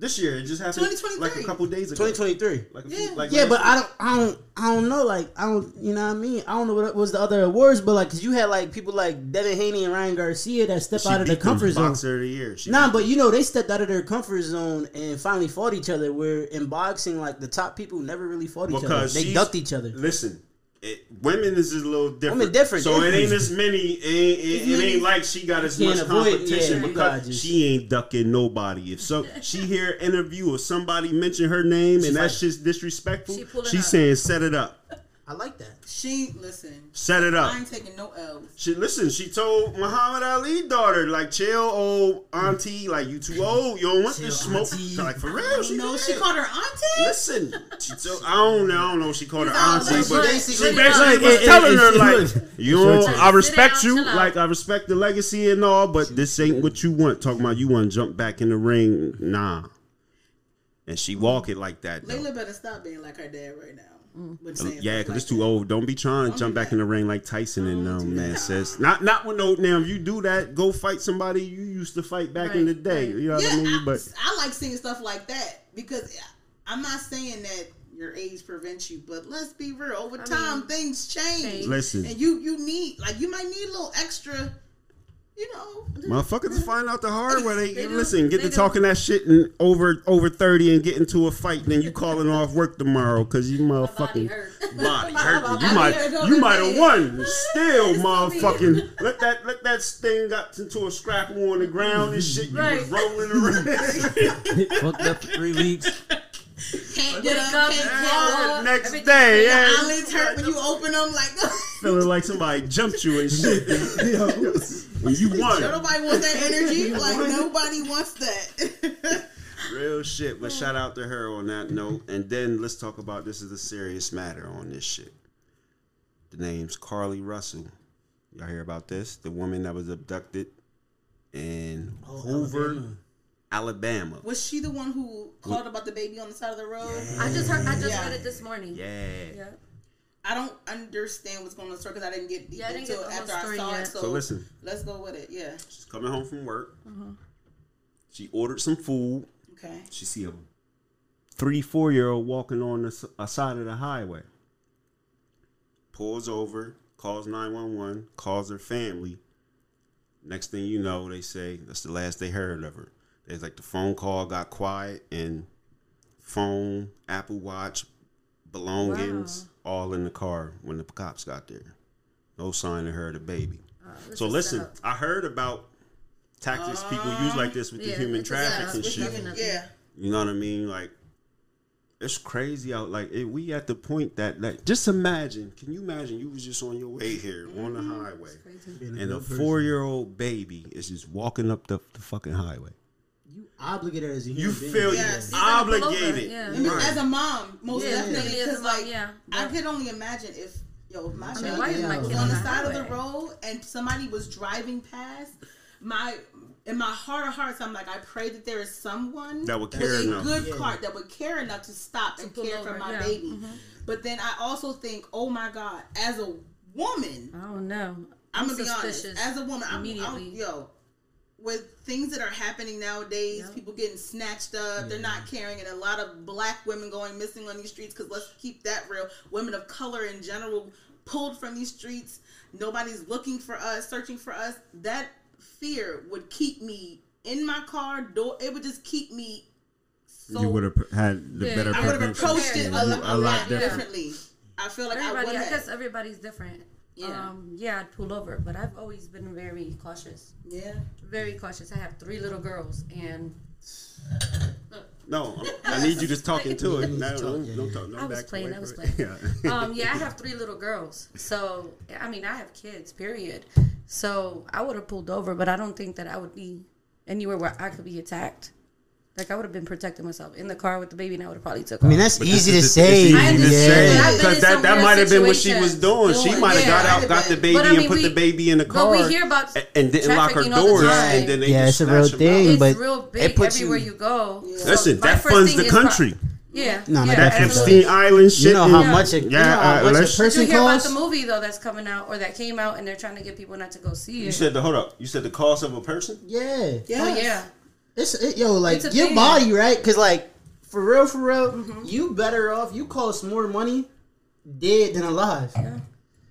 This 0.02 0.18
year, 0.18 0.34
it 0.36 0.46
just 0.46 0.60
happened 0.60 0.88
like 1.20 1.36
a 1.36 1.44
couple 1.44 1.64
days 1.66 1.92
ago. 1.92 2.04
2023. 2.10 2.64
Like 2.72 2.86
a 2.86 2.88
few, 2.88 2.98
Yeah. 2.98 3.10
like 3.14 3.30
Yeah, 3.30 3.42
but 3.44 3.60
week. 3.60 3.66
I 3.68 3.74
don't, 3.76 3.90
I 4.00 4.16
don't, 4.16 4.38
I 4.56 4.74
don't 4.74 4.88
know. 4.88 5.04
Like, 5.04 5.28
I 5.38 5.42
don't, 5.42 5.72
you 5.76 5.94
know 5.94 6.08
what 6.08 6.16
I 6.16 6.18
mean? 6.18 6.42
I 6.44 6.54
don't 6.54 6.66
know 6.66 6.74
what 6.74 6.96
was 6.96 7.12
the 7.12 7.20
other 7.20 7.44
awards, 7.44 7.80
but 7.80 7.92
like, 7.92 8.10
cause 8.10 8.20
you 8.20 8.32
had 8.32 8.46
like 8.46 8.72
people 8.72 8.92
like 8.92 9.30
Devin 9.30 9.56
Haney 9.56 9.84
and 9.84 9.92
Ryan 9.92 10.16
Garcia 10.16 10.66
that 10.66 10.82
stepped 10.82 11.04
She 11.04 11.08
out 11.08 11.20
of 11.20 11.28
their 11.28 11.36
beat 11.36 11.42
them 11.44 11.52
comfort 11.52 11.70
zone. 11.70 11.90
Boxer 11.90 12.16
of 12.16 12.20
the 12.22 12.26
year. 12.28 12.56
She 12.58 12.72
Nah, 12.72 12.88
beat 12.88 12.92
but 12.94 13.04
you 13.04 13.14
know 13.14 13.30
they 13.30 13.44
stepped 13.44 13.70
out 13.70 13.80
of 13.80 13.86
their 13.86 14.02
comfort 14.02 14.42
zone 14.42 14.88
and 14.92 15.20
finally 15.20 15.46
fought 15.46 15.72
each 15.72 15.88
other. 15.88 16.12
Where 16.12 16.46
in 16.46 16.66
boxing, 16.66 17.20
like 17.20 17.38
the 17.38 17.46
top 17.46 17.76
people 17.76 18.00
never 18.00 18.26
really 18.26 18.48
fought 18.48 18.72
each 18.72 18.82
other. 18.82 19.06
They 19.06 19.32
ducked 19.32 19.54
each 19.54 19.72
other. 19.72 19.90
Listen, 19.90 20.42
it, 20.82 21.06
women 21.22 21.54
is 21.54 21.70
just 21.70 21.84
a 21.84 21.88
little 21.88 22.10
different. 22.10 22.38
Women 22.40 22.52
different, 22.52 22.82
So 22.84 23.00
it 23.02 23.14
ain't 23.14 23.30
as 23.32 23.50
many. 23.52 23.78
It 23.78 24.04
ain't, 24.04 24.40
it, 24.40 24.68
it 24.80 24.84
ain't 24.94 25.02
like 25.02 25.22
she 25.24 25.46
got 25.46 25.64
as 25.64 25.78
much 25.78 25.96
can't 25.96 26.10
avoid 26.10 26.26
it, 26.26 26.30
competition 26.38 26.80
yeah, 26.82 26.86
because 26.88 27.26
just- 27.28 27.42
she 27.42 27.64
ain't 27.74 27.88
ducking 27.88 28.32
nobody. 28.32 28.92
If 28.92 29.00
so, 29.00 29.24
she 29.40 29.58
hear 29.58 29.92
an 29.92 30.00
interview 30.00 30.52
or 30.52 30.58
somebody 30.58 31.12
mention 31.12 31.48
her 31.50 31.62
name 31.62 32.02
and 32.04 32.16
that's 32.16 32.40
just 32.40 32.64
disrespectful, 32.64 33.36
She 33.36 33.44
pulling 33.44 33.70
she's 33.70 33.80
up. 33.80 33.86
saying 33.86 34.16
set 34.16 34.42
it 34.42 34.54
up, 34.54 34.76
I 35.32 35.34
like 35.34 35.56
that. 35.58 35.76
She 35.86 36.34
listen. 36.38 36.90
set 36.92 37.22
it 37.22 37.34
up. 37.34 37.54
I 37.54 37.58
ain't 37.58 37.66
taking 37.70 37.96
no 37.96 38.10
L's. 38.12 38.44
She 38.54 38.74
listen. 38.74 39.08
She 39.08 39.30
told 39.30 39.78
Muhammad 39.78 40.22
Ali 40.22 40.68
daughter 40.68 41.06
like, 41.06 41.30
chill, 41.30 41.58
old 41.62 42.24
auntie. 42.34 42.86
Like 42.86 43.08
you 43.08 43.18
too 43.18 43.42
old. 43.42 43.80
You 43.80 43.86
don't 43.94 44.04
want 44.04 44.16
Chill, 44.16 44.26
this 44.26 44.40
smoke. 44.40 44.70
auntie. 44.72 44.96
Like 44.96 45.16
for 45.16 45.30
real. 45.30 45.62
She 45.62 45.78
No, 45.78 45.96
she 45.96 46.12
called 46.16 46.36
her 46.36 46.42
auntie. 46.42 47.00
Listen, 47.06 47.54
she 47.80 47.94
told, 47.94 48.22
I 48.26 48.34
don't 48.34 48.68
know. 48.68 48.76
I 48.76 48.90
don't 48.90 49.00
know. 49.00 49.08
if 49.08 49.16
She 49.16 49.24
called 49.24 49.48
her 49.48 49.54
auntie, 49.54 49.94
but 50.06 50.08
but 50.10 50.26
she 50.26 50.38
she 50.38 50.74
basically- 50.74 50.76
basically 50.76 51.06
Like, 51.06 51.20
was 51.22 51.34
it- 51.34 51.42
it- 51.42 51.46
telling 51.46 51.78
her 51.78 51.92
like, 51.92 52.16
look, 52.34 52.44
you 52.58 52.76
know, 52.76 53.00
Sit 53.00 53.18
I 53.18 53.30
respect 53.30 53.82
you. 53.84 54.04
Like 54.04 54.36
I 54.36 54.44
respect 54.44 54.88
the 54.88 54.94
legacy 54.96 55.50
and 55.50 55.64
all, 55.64 55.88
but 55.88 56.14
this 56.14 56.38
ain't 56.40 56.62
what 56.62 56.82
you 56.82 56.90
want. 56.92 57.22
Talking 57.22 57.40
about 57.40 57.56
you 57.56 57.68
want 57.68 57.90
to 57.90 57.94
jump 57.96 58.18
back 58.18 58.42
in 58.42 58.50
the 58.50 58.56
ring, 58.58 59.14
nah. 59.18 59.64
And 60.86 60.98
she 60.98 61.16
walk 61.16 61.48
it 61.48 61.56
like 61.56 61.80
that. 61.82 62.06
Though. 62.06 62.16
Laila 62.16 62.32
better 62.32 62.52
stop 62.52 62.84
being 62.84 63.00
like 63.00 63.16
her 63.16 63.28
dad 63.28 63.54
right 63.62 63.74
now. 63.74 63.82
With 64.14 64.58
saying 64.58 64.78
Yeah, 64.82 64.96
stuff 65.00 65.06
because 65.06 65.22
it's 65.22 65.30
too 65.30 65.38
that. 65.38 65.44
old. 65.44 65.68
Don't 65.68 65.86
be 65.86 65.94
trying 65.94 66.32
to 66.32 66.38
jump 66.38 66.54
back 66.54 66.68
that. 66.68 66.72
in 66.74 66.78
the 66.78 66.84
ring 66.84 67.06
like 67.08 67.24
Tyson 67.24 67.66
and 67.66 67.84
Don't 67.84 68.00
um, 68.02 68.16
man 68.16 68.36
says. 68.36 68.78
Not 68.78 69.02
not 69.02 69.24
with 69.24 69.36
no 69.38 69.54
now. 69.54 69.78
If 69.80 69.88
you 69.88 69.98
do 69.98 70.20
that, 70.22 70.54
go 70.54 70.72
fight 70.72 71.00
somebody 71.00 71.42
you 71.42 71.62
used 71.62 71.94
to 71.94 72.02
fight 72.02 72.32
back 72.34 72.54
in 72.54 72.66
the 72.66 72.74
day. 72.74 73.06
right. 73.12 73.16
You 73.22 73.28
know 73.28 73.34
what 73.36 73.44
Yeah, 73.44 73.50
I 73.50 73.56
mean? 73.62 73.84
But 73.84 74.06
I 74.22 74.36
like 74.36 74.52
seeing 74.52 74.76
stuff 74.76 75.00
like 75.00 75.26
that 75.28 75.64
because 75.74 76.18
I'm 76.66 76.82
not 76.82 77.00
saying 77.00 77.42
that 77.42 77.68
your 77.94 78.14
age 78.16 78.44
prevents 78.46 78.90
you, 78.90 79.02
but 79.06 79.26
let's 79.28 79.52
be 79.52 79.72
real. 79.72 79.92
Over 79.96 80.20
I 80.20 80.24
time, 80.24 80.58
mean, 80.60 80.68
things 80.68 81.06
change. 81.08 81.42
change. 81.42 81.66
listen, 81.66 82.04
and 82.06 82.18
you 82.20 82.38
you 82.40 82.58
need 82.64 82.98
like 83.00 83.18
you 83.20 83.30
might 83.30 83.44
need 83.44 83.64
a 83.68 83.72
little 83.72 83.92
extra. 83.98 84.52
You 85.34 85.50
know, 85.54 85.86
motherfuckers 86.08 86.64
find 86.64 86.88
out 86.88 87.00
the 87.00 87.10
hard 87.10 87.44
way. 87.44 87.54
They, 87.54 87.72
They 87.74 87.86
listen, 87.86 88.28
get 88.28 88.42
They 88.42 88.50
to 88.50 88.54
talking 88.54 88.82
that 88.82 88.98
shit 88.98 89.26
and 89.26 89.50
over 89.58 90.02
over 90.06 90.28
thirty 90.28 90.74
and 90.74 90.84
get 90.84 90.98
into 90.98 91.26
a 91.26 91.30
fight, 91.32 91.62
and 91.62 91.72
then 91.72 91.82
you 91.82 91.90
calling 91.90 92.28
off 92.28 92.52
work 92.52 92.76
tomorrow 92.78 93.24
because 93.24 93.50
you 93.50 93.58
motherfucking 93.60 94.28
body 94.76 95.12
My 95.14 95.20
hurting. 95.20 95.68
You 95.68 95.74
might 95.74 96.28
you 96.28 96.38
might 96.38 96.56
have 96.56 96.76
won. 96.76 97.24
Still, 97.50 97.86
It's 97.86 98.02
gonna 98.02 98.30
be- 98.30 98.40
motherfucking 98.40 99.00
let 99.00 99.20
that 99.20 99.46
let 99.46 99.62
that 99.64 99.82
thing 99.82 100.28
got 100.28 100.58
into 100.58 100.86
a 100.86 100.90
scrapple 100.90 101.52
on 101.52 101.60
the 101.60 101.66
ground 101.66 102.12
and 102.14 102.22
shit. 102.22 102.50
You 102.50 102.58
Right. 102.58 102.78
was 102.80 102.90
rolling 102.90 103.30
around. 103.32 103.64
Fucked 104.80 105.02
up 105.02 105.24
for 105.24 105.32
three 105.32 105.52
weeks. 105.54 106.02
Can't 107.02 107.22
get 107.22 107.36
up, 107.36 107.54
up, 107.54 107.72
can't 107.72 107.90
yeah. 107.90 108.48
walk. 108.48 108.64
Next 108.64 108.86
everything- 108.86 109.06
day, 109.06 109.42
Your 109.42 109.52
yeah. 109.52 109.76
eyelids 109.78 110.12
hurt 110.12 110.36
when 110.36 110.46
you 110.46 110.58
open 110.58 110.92
them. 110.92 111.12
Like 111.12 111.30
feeling 111.80 112.08
like 112.08 112.24
somebody 112.24 112.66
jumped 112.66 113.04
you 113.04 113.20
and 113.20 113.30
shit. 113.30 113.66
when 115.02 115.14
you 115.14 115.40
won. 115.40 115.60
nobody 115.60 116.04
wants 116.04 116.32
that 116.32 116.52
energy. 116.52 116.94
Like 116.94 117.16
nobody 117.28 117.82
wants 117.88 118.12
that. 118.14 119.26
Real 119.72 120.02
shit. 120.02 120.40
But 120.40 120.52
shout 120.52 120.76
out 120.76 120.94
to 120.96 121.02
her 121.04 121.30
on 121.30 121.46
that 121.46 121.70
note. 121.70 122.08
And 122.08 122.28
then 122.28 122.60
let's 122.60 122.76
talk 122.76 122.98
about 122.98 123.24
this 123.24 123.42
is 123.42 123.52
a 123.52 123.58
serious 123.58 124.12
matter 124.12 124.46
on 124.46 124.70
this 124.70 124.84
shit. 124.84 125.12
The 126.30 126.44
name's 126.44 126.76
Carlee 126.76 127.24
Russell. 127.24 127.66
Y'all 128.34 128.48
hear 128.48 128.62
about 128.62 128.88
this? 128.88 129.16
The 129.16 129.30
woman 129.30 129.64
that 129.64 129.74
was 129.74 129.88
abducted 129.88 130.46
in 131.32 131.92
oh, 132.08 132.18
Hoover, 132.18 132.70
Alabama. 132.70 132.96
Alabama. 133.52 134.18
Was 134.22 134.44
she 134.44 134.60
the 134.60 134.70
one 134.70 134.92
who 134.92 135.30
called 135.42 135.66
about 135.66 135.84
the 135.84 135.92
baby 135.92 136.18
on 136.18 136.28
the 136.28 136.34
side 136.34 136.50
of 136.52 136.56
the 136.56 136.66
road? 136.66 136.90
I 137.20 137.30
just 137.32 137.48
heard. 137.50 137.66
I 137.66 137.74
just 137.74 137.88
Yeah. 137.90 138.02
read 138.04 138.12
it 138.12 138.22
this 138.24 138.40
morning. 138.42 138.74
Yeah. 138.74 139.24
Yeah. 139.36 139.50
I 140.24 140.34
don't 140.34 140.52
understand 140.68 141.42
what's 141.42 141.54
going 141.54 141.68
on 141.70 141.76
in 141.76 141.82
because 141.82 142.02
I 142.02 142.10
didn't 142.10 142.28
get 142.28 142.48
deep 142.48 142.60
Yeah, 142.60 142.68
I 142.68 142.72
didn't 142.72 142.88
into 142.88 142.92
get 142.92 143.00
it 143.02 143.08
the 143.08 143.14
after 143.32 143.32
I 143.52 143.56
saw 143.56 143.70
yet. 143.72 143.80
it. 143.82 143.86
So, 143.88 144.00
So 144.02 144.10
listen, 144.10 144.46
let's 144.62 144.82
go 144.84 145.02
with 145.02 145.14
it. 145.16 145.28
Yeah. 145.30 145.56
she's 145.68 145.84
coming 145.84 146.10
home 146.10 146.24
from 146.24 146.44
work. 146.46 146.76
Uh-huh. 146.86 147.10
She 148.12 148.30
ordered 148.32 148.60
some 148.60 148.76
food. 148.76 149.26
Okay. 149.54 149.82
She 149.90 150.04
see 150.04 150.24
a 150.24 150.32
three, 151.34 151.60
four 151.60 151.92
year 151.92 152.08
old 152.08 152.26
walking 152.26 152.62
on 152.62 152.82
the 152.82 152.88
s- 152.88 153.04
a 153.18 153.26
side 153.28 153.56
of 153.58 153.64
the 153.64 153.76
highway. 153.76 154.22
Pulls 155.92 156.28
over, 156.28 156.76
calls 156.96 157.26
911, 157.26 158.08
calls 158.16 158.48
her 158.50 158.58
family. 158.58 159.18
Next 160.24 160.50
thing 160.52 160.64
you 160.64 160.80
know, 160.80 161.08
they 161.08 161.20
say 161.20 161.56
that's 161.56 161.82
the 161.82 161.92
last 161.92 162.18
they 162.20 162.30
heard 162.30 162.62
of 162.64 162.76
her. 162.76 162.92
There's 163.26 163.42
like 163.42 163.56
the 163.56 163.62
phone 163.62 163.94
call 163.94 164.26
got 164.26 164.50
quiet 164.50 165.04
and 165.12 165.46
phone, 166.20 166.90
Apple 167.08 167.38
Watch, 167.38 167.84
belongings, 168.50 169.48
all 169.64 169.94
in 169.94 170.04
the 170.04 170.10
car 170.10 170.52
when 170.62 170.78
the 170.78 170.84
cops 170.84 171.24
got 171.24 171.48
there. 171.48 171.74
No 172.38 172.52
sign 172.52 172.86
of 172.86 172.94
her, 172.94 173.12
the 173.12 173.20
baby. 173.20 173.60
This 174.08 174.18
So 174.18 174.26
listen, 174.26 174.60
set. 174.60 174.80
I 174.82 174.92
heard 174.92 175.24
about 175.24 175.68
tactics 176.40 176.82
people 176.84 177.10
use 177.22 177.36
like 177.36 177.52
this 177.52 177.70
with 177.72 177.82
Yeah, 177.82 177.94
the 177.94 178.00
human 178.00 178.20
it's 178.20 178.30
a 178.30 178.34
setup. 178.36 178.58
trafficking 178.72 178.90
shit. 178.90 179.38
Yeah. 179.38 179.64
You 179.96 180.10
know 180.10 180.18
what 180.18 180.28
I 180.28 180.32
mean? 180.32 180.68
Like, 180.68 180.90
it's 182.00 182.18
crazy 182.18 182.74
out. 182.74 182.88
Like, 182.90 183.12
it, 183.12 183.24
we 183.26 183.52
at 183.52 183.66
the 183.66 183.74
point 183.76 184.16
that, 184.16 184.40
like, 184.40 184.64
just 184.64 184.88
imagine. 184.88 185.52
Can 185.56 185.72
you 185.72 185.80
imagine? 185.80 186.18
You 186.18 186.30
was 186.30 186.44
just 186.44 186.62
on 186.62 186.76
your 186.78 186.88
way 186.88 187.16
here 187.16 187.48
on 187.58 187.74
the 187.74 187.82
highway, 187.82 188.30
and 188.80 189.12
a 189.12 189.20
four 189.20 189.60
year 189.60 189.82
old 189.82 190.16
baby 190.18 190.66
is 190.72 190.88
just 190.88 191.08
walking 191.08 191.50
up 191.50 191.66
the, 191.68 191.78
the 191.92 192.00
fucking 192.00 192.32
highway. 192.32 192.70
You 193.62 193.68
obligated 193.68 194.10
as 194.10 194.26
a 194.26 194.30
human 194.30 194.42
You 194.42 194.52
being. 194.60 194.72
feel 194.72 194.94
Yes. 194.94 195.30
you 195.30 195.36
He's 195.36 195.44
gonna 195.44 195.64
pull 195.64 195.74
over, 195.74 195.86
obligated. 195.86 196.30
yeah. 196.30 196.46
I 196.48 196.50
mean, 196.50 196.66
Right. 196.70 196.84
as 196.90 196.96
a 196.96 197.04
mom, 197.04 197.58
most 197.62 197.84
Yeah, 197.84 197.90
definitely, 197.90 198.14
definitely 198.14 198.40
as 198.40 198.46
a 198.46 198.50
because 198.50 198.62
mom, 198.64 198.74
like 198.80 198.86
yeah. 198.90 199.08
I 199.32 199.46
could 199.46 199.66
only 199.66 199.88
imagine 199.88 200.30
if 200.34 200.56
yo, 200.90 201.08
if 201.10 201.14
my 201.16 201.30
I 201.30 201.34
child 201.34 201.58
why 201.58 201.72
my 201.76 201.98
was 201.98 202.08
on 202.08 202.14
on 202.16 202.28
the 202.28 202.34
the 202.34 202.42
side 202.42 202.64
of 202.66 202.74
the 202.74 202.84
road 202.84 203.30
and 203.42 203.64
somebody 203.64 204.08
was 204.08 204.28
driving 204.28 204.80
past, 204.80 205.32
my 205.80 206.16
in 206.64 206.78
my 206.78 206.84
heart 206.90 207.26
of 207.26 207.34
hearts, 207.34 207.60
I'm 207.60 207.72
like, 207.72 207.88
I 207.88 207.98
pray 207.98 208.28
that 208.30 208.44
there 208.44 208.60
is 208.60 208.72
someone 208.72 209.44
That 209.46 209.58
would 209.58 209.72
with 209.72 209.80
care 209.80 209.94
a 209.96 210.02
enough. 210.02 210.22
good 210.24 210.46
Yeah. 210.46 210.56
heart 210.56 210.82
that 210.82 210.94
would 210.94 211.08
care 211.08 211.38
enough 211.40 211.62
to 211.62 211.72
stop 211.72 212.20
and 212.20 212.32
pull 212.32 212.44
care 212.44 212.62
for 212.62 212.70
over, 212.70 212.78
my 212.78 212.92
yeah. 212.92 213.02
baby. 213.02 213.26
Mm-hmm. 213.30 213.46
But 213.84 214.04
then 214.04 214.20
I 214.20 214.34
also 214.38 214.72
think, 214.72 215.06
oh 215.12 215.28
my 215.28 215.50
God, 215.50 215.82
as 215.96 216.20
a 216.20 216.32
woman, 216.74 217.30
I 217.34 217.40
don't 217.52 217.66
know. 217.66 217.96
I'm, 218.34 218.42
I'm, 218.42 218.46
gonna 218.46 218.62
be 218.62 218.68
honest. 218.70 219.06
As 219.06 219.36
a 219.38 219.44
woman, 219.44 219.66
I'm, 219.68 219.74
I'm 219.74 219.80
immediately. 219.80 220.28
yo. 220.38 220.70
With 221.42 221.78
things 221.84 222.10
that 222.16 222.20
are 222.20 222.30
happening 222.30 222.78
nowadays, 222.78 223.40
Yep. 223.46 223.54
people 223.54 223.72
getting 223.72 223.96
snatched 223.96 224.54
up, 224.54 224.88
they're 224.88 224.98
not 225.00 225.26
caring, 225.26 225.58
and 225.58 225.68
a 225.68 225.74
lot 225.76 225.98
of 225.98 226.24
black 226.24 226.64
women 226.66 226.88
going 226.90 227.18
missing 227.18 227.48
on 227.48 227.56
these 227.56 227.70
streets. 227.70 227.94
Because 227.94 228.10
let's 228.10 228.32
keep 228.38 228.62
that 228.62 228.84
real. 228.88 229.08
Women 229.30 229.54
of 229.54 229.66
color 229.66 230.04
in 230.04 230.22
general 230.22 230.70
pulled 231.04 231.38
from 231.40 231.54
these 231.56 231.74
streets. 231.74 232.20
Nobody's 232.58 233.08
looking 233.08 233.38
for 233.38 233.56
us, 233.56 233.88
searching 233.88 234.18
for 234.18 234.32
us. 234.32 234.54
That 234.82 235.08
fear 235.38 236.04
would 236.10 236.30
keep 236.30 236.62
me 236.62 237.00
in 237.24 237.44
my 237.46 237.60
car 237.66 238.02
door, 238.02 238.36
it 238.40 238.52
would 238.52 238.62
just 238.62 238.84
keep 238.84 239.12
me. 239.12 239.48
So 240.06 240.40
you 240.40 240.48
would 240.48 240.62
have 240.64 240.74
had 240.92 241.38
the 241.38 241.46
Yeah, 241.48 241.54
better 241.56 241.72
I 241.74 241.78
I 241.78 241.80
would 241.80 242.00
have 242.00 242.14
prevention. 242.16 242.24
approached 242.24 242.56
it 242.56 242.72
a, 242.72 242.76
a 242.76 242.84
a 242.84 242.86
lot 242.86 243.18
lot 243.18 243.48
different. 243.48 243.60
differently. 243.78 244.12
I 244.58 244.68
feel 244.68 244.88
like 244.88 244.98
I 244.98 245.08
Everybody, 245.08 245.26
would 245.28 245.36
I 245.36 245.40
have. 245.40 245.50
guess 245.50 245.68
everybody's 245.68 246.18
different. 246.18 246.62
Yeah. 246.94 247.06
Um, 247.30 247.50
yeah, 247.54 247.80
I'd 247.80 247.90
pull 247.92 248.12
over, 248.12 248.38
but 248.44 248.54
I've 248.54 248.76
always 248.76 249.06
been 249.08 249.34
very 249.34 249.74
cautious. 249.82 250.32
yeah. 250.48 250.74
Very 251.12 251.34
cautious. 251.34 251.70
I 251.72 251.76
have 251.76 251.98
three 251.98 252.18
little 252.20 252.38
girls, 252.40 252.84
and 252.96 253.34
No, 255.06 255.34
I'm- 255.36 255.46
I 255.64 255.82
need 255.86 256.00
you 256.00 256.08
to 256.08 256.22
talk 256.22 256.46
into 256.46 256.78
it. 256.78 256.88
No, 256.88 257.06
yeah, 257.44 257.54
don't 257.54 257.70
talk. 257.70 257.88
No 257.90 257.98
I 257.98 258.06
was 258.06 258.20
back 258.22 258.28
playing, 258.28 258.54
I 258.54 258.58
was 258.58 258.70
it. 258.72 258.90
Yeah. 259.44 259.52
um, 259.52 259.74
yeah, 259.74 259.92
I 259.92 259.98
have 259.98 260.16
three 260.16 260.34
little 260.34 260.56
girls. 260.56 261.10
So 261.14 261.74
I 262.00 262.08
mean, 262.08 262.24
I 262.24 262.34
have 262.34 262.54
kids. 262.54 262.94
Period. 262.94 263.44
So 263.84 264.46
I 264.54 264.62
would 264.62 264.74
have 264.74 264.88
pulled 264.88 265.10
over, 265.10 265.34
but 265.34 265.50
I 265.50 265.56
don't 265.56 265.76
think 265.76 265.96
that 265.96 266.06
I 266.06 266.16
would 266.16 266.34
be 266.34 266.62
anywhere 267.06 267.36
where 267.36 267.54
I 267.60 267.68
could 267.68 267.84
be 267.84 267.98
attacked. 267.98 268.52
Like 269.18 269.30
I 269.30 269.36
would 269.36 269.44
have 269.44 269.52
been 269.52 269.66
protecting 269.66 270.06
myself 270.06 270.34
in 270.36 270.48
the 270.48 270.54
car 270.54 270.78
with 270.78 270.88
the 270.88 270.96
baby, 270.96 271.16
and 271.16 271.22
I 271.22 271.26
would 271.26 271.34
have 271.34 271.42
probably 271.42 271.64
took. 271.64 271.84
I 271.84 271.86
mean, 271.86 271.98
that's 271.98 272.16
But 272.18 272.28
easy 272.28 272.52
to 272.52 272.62
say. 272.62 273.10
it's 273.10 273.42
easy 273.42 273.50
say 273.50 273.98
I've 273.98 274.16
because 274.16 274.36
in 274.36 274.40
that, 274.40 274.62
that 274.62 274.82
might 274.82 274.96
have 274.96 275.10
been 275.10 275.26
what 275.26 275.36
she 275.36 275.52
was 275.52 275.72
situations. 275.72 276.22
doing. 276.22 276.34
She 276.34 276.40
might 276.40 276.54
have 276.56 276.60
yeah, 276.64 276.82
got 276.82 277.02
out, 277.02 277.08
got 277.10 277.24
the 277.26 277.36
baby, 277.36 277.52
But 277.52 277.66
I 277.66 277.74
and 277.74 277.86
put 277.88 277.96
we- 277.98 278.02
the 278.08 278.14
baby 278.14 278.48
in 278.48 278.56
the 278.56 278.64
car. 278.64 278.90
but 278.90 278.96
car, 279.00 279.06
we 279.08 279.12
hear 279.12 279.26
about 279.26 279.54
and 279.76 279.92
didn't 279.92 280.16
lock 280.16 280.30
her 280.32 280.42
trafficking 280.44 280.50
the 280.52 280.56
doors, 280.56 280.84
and 280.88 281.28
then 281.28 281.40
they 281.40 281.48
Yeah, 281.48 281.66
just 281.66 281.82
it's 281.82 281.90
a 281.90 281.92
real 281.92 282.08
thing, 282.08 282.46
out. 282.46 282.50
it's 282.52 282.58
but 282.58 282.76
real 282.78 283.00
it 283.02 283.12
big 283.12 283.36
puts 283.36 283.56
everywhere 283.56 283.78
you- 283.78 283.84
you 283.84 283.92
go. 283.92 284.44
So 284.56 284.70
Listen, 284.70 284.98
my 285.00 285.06
that 285.08 285.22
funds 285.22 285.54
the 285.56 285.64
is 285.66 285.70
pro- 285.70 285.82
country. 285.82 286.14
yeah, 286.54 286.80
No, 286.88 287.04
no, 287.04 287.10
yeah, 287.12 287.16
That 287.16 287.32
absolutely. 287.34 287.78
Epstein 287.80 287.94
Island 287.94 288.32
shit. 288.32 288.42
You 288.46 288.52
know 288.54 288.68
how 288.68 288.82
much 288.84 289.12
it, 289.12 289.24
you 289.24 289.30
Yeah, 289.30 289.42
know 289.44 289.44
how 289.60 289.60
uh, 289.60 289.82
much 289.82 289.82
a 289.82 289.92
let's- 289.92 290.10
Did 290.16 290.18
you 290.18 290.24
person 290.24 290.46
hear 290.46 290.60
about 290.62 290.82
the 290.84 290.90
movie 290.90 291.24
though 291.26 291.40
that's 291.42 291.58
coming 291.58 291.86
out 291.86 292.06
or 292.08 292.16
that 292.16 292.34
came 292.34 292.58
out 292.58 292.78
and 292.78 292.88
they're 292.88 292.96
trying 292.96 293.16
to 293.16 293.22
get 293.22 293.36
people 293.36 293.58
not 293.58 293.72
to 293.72 293.78
go 293.78 293.92
see 293.92 294.22
it? 294.22 294.24
You 294.24 294.32
said 294.32 294.54
the 294.54 294.62
hold 294.62 294.74
up. 294.74 294.94
You 294.98 295.06
said 295.06 295.22
the 295.22 295.28
cost 295.30 295.62
of 295.62 295.74
a 295.76 295.82
person. 295.82 296.18
Yeah, 296.26 296.78
Yeah. 296.86 297.04
oh 297.04 297.14
yeah, 297.14 297.42
it's 297.96 298.14
it, 298.14 298.36
yo 298.38 298.54
like 298.54 298.84
It's 298.84 298.94
your 298.94 299.06
thing. 299.06 299.14
body 299.14 299.52
right 299.52 299.76
because 299.76 299.96
like 299.96 300.30
for 300.62 300.84
real 300.84 301.06
for 301.06 301.18
real 301.18 301.52
Mm-hmm. 301.52 301.82
you 301.84 302.14
better 302.14 302.52
off 302.52 302.74
you 302.74 302.86
cost 302.86 303.24
more 303.24 303.46
money 303.48 303.84
dead 304.58 304.94
than 304.94 305.02
alive. 305.04 305.52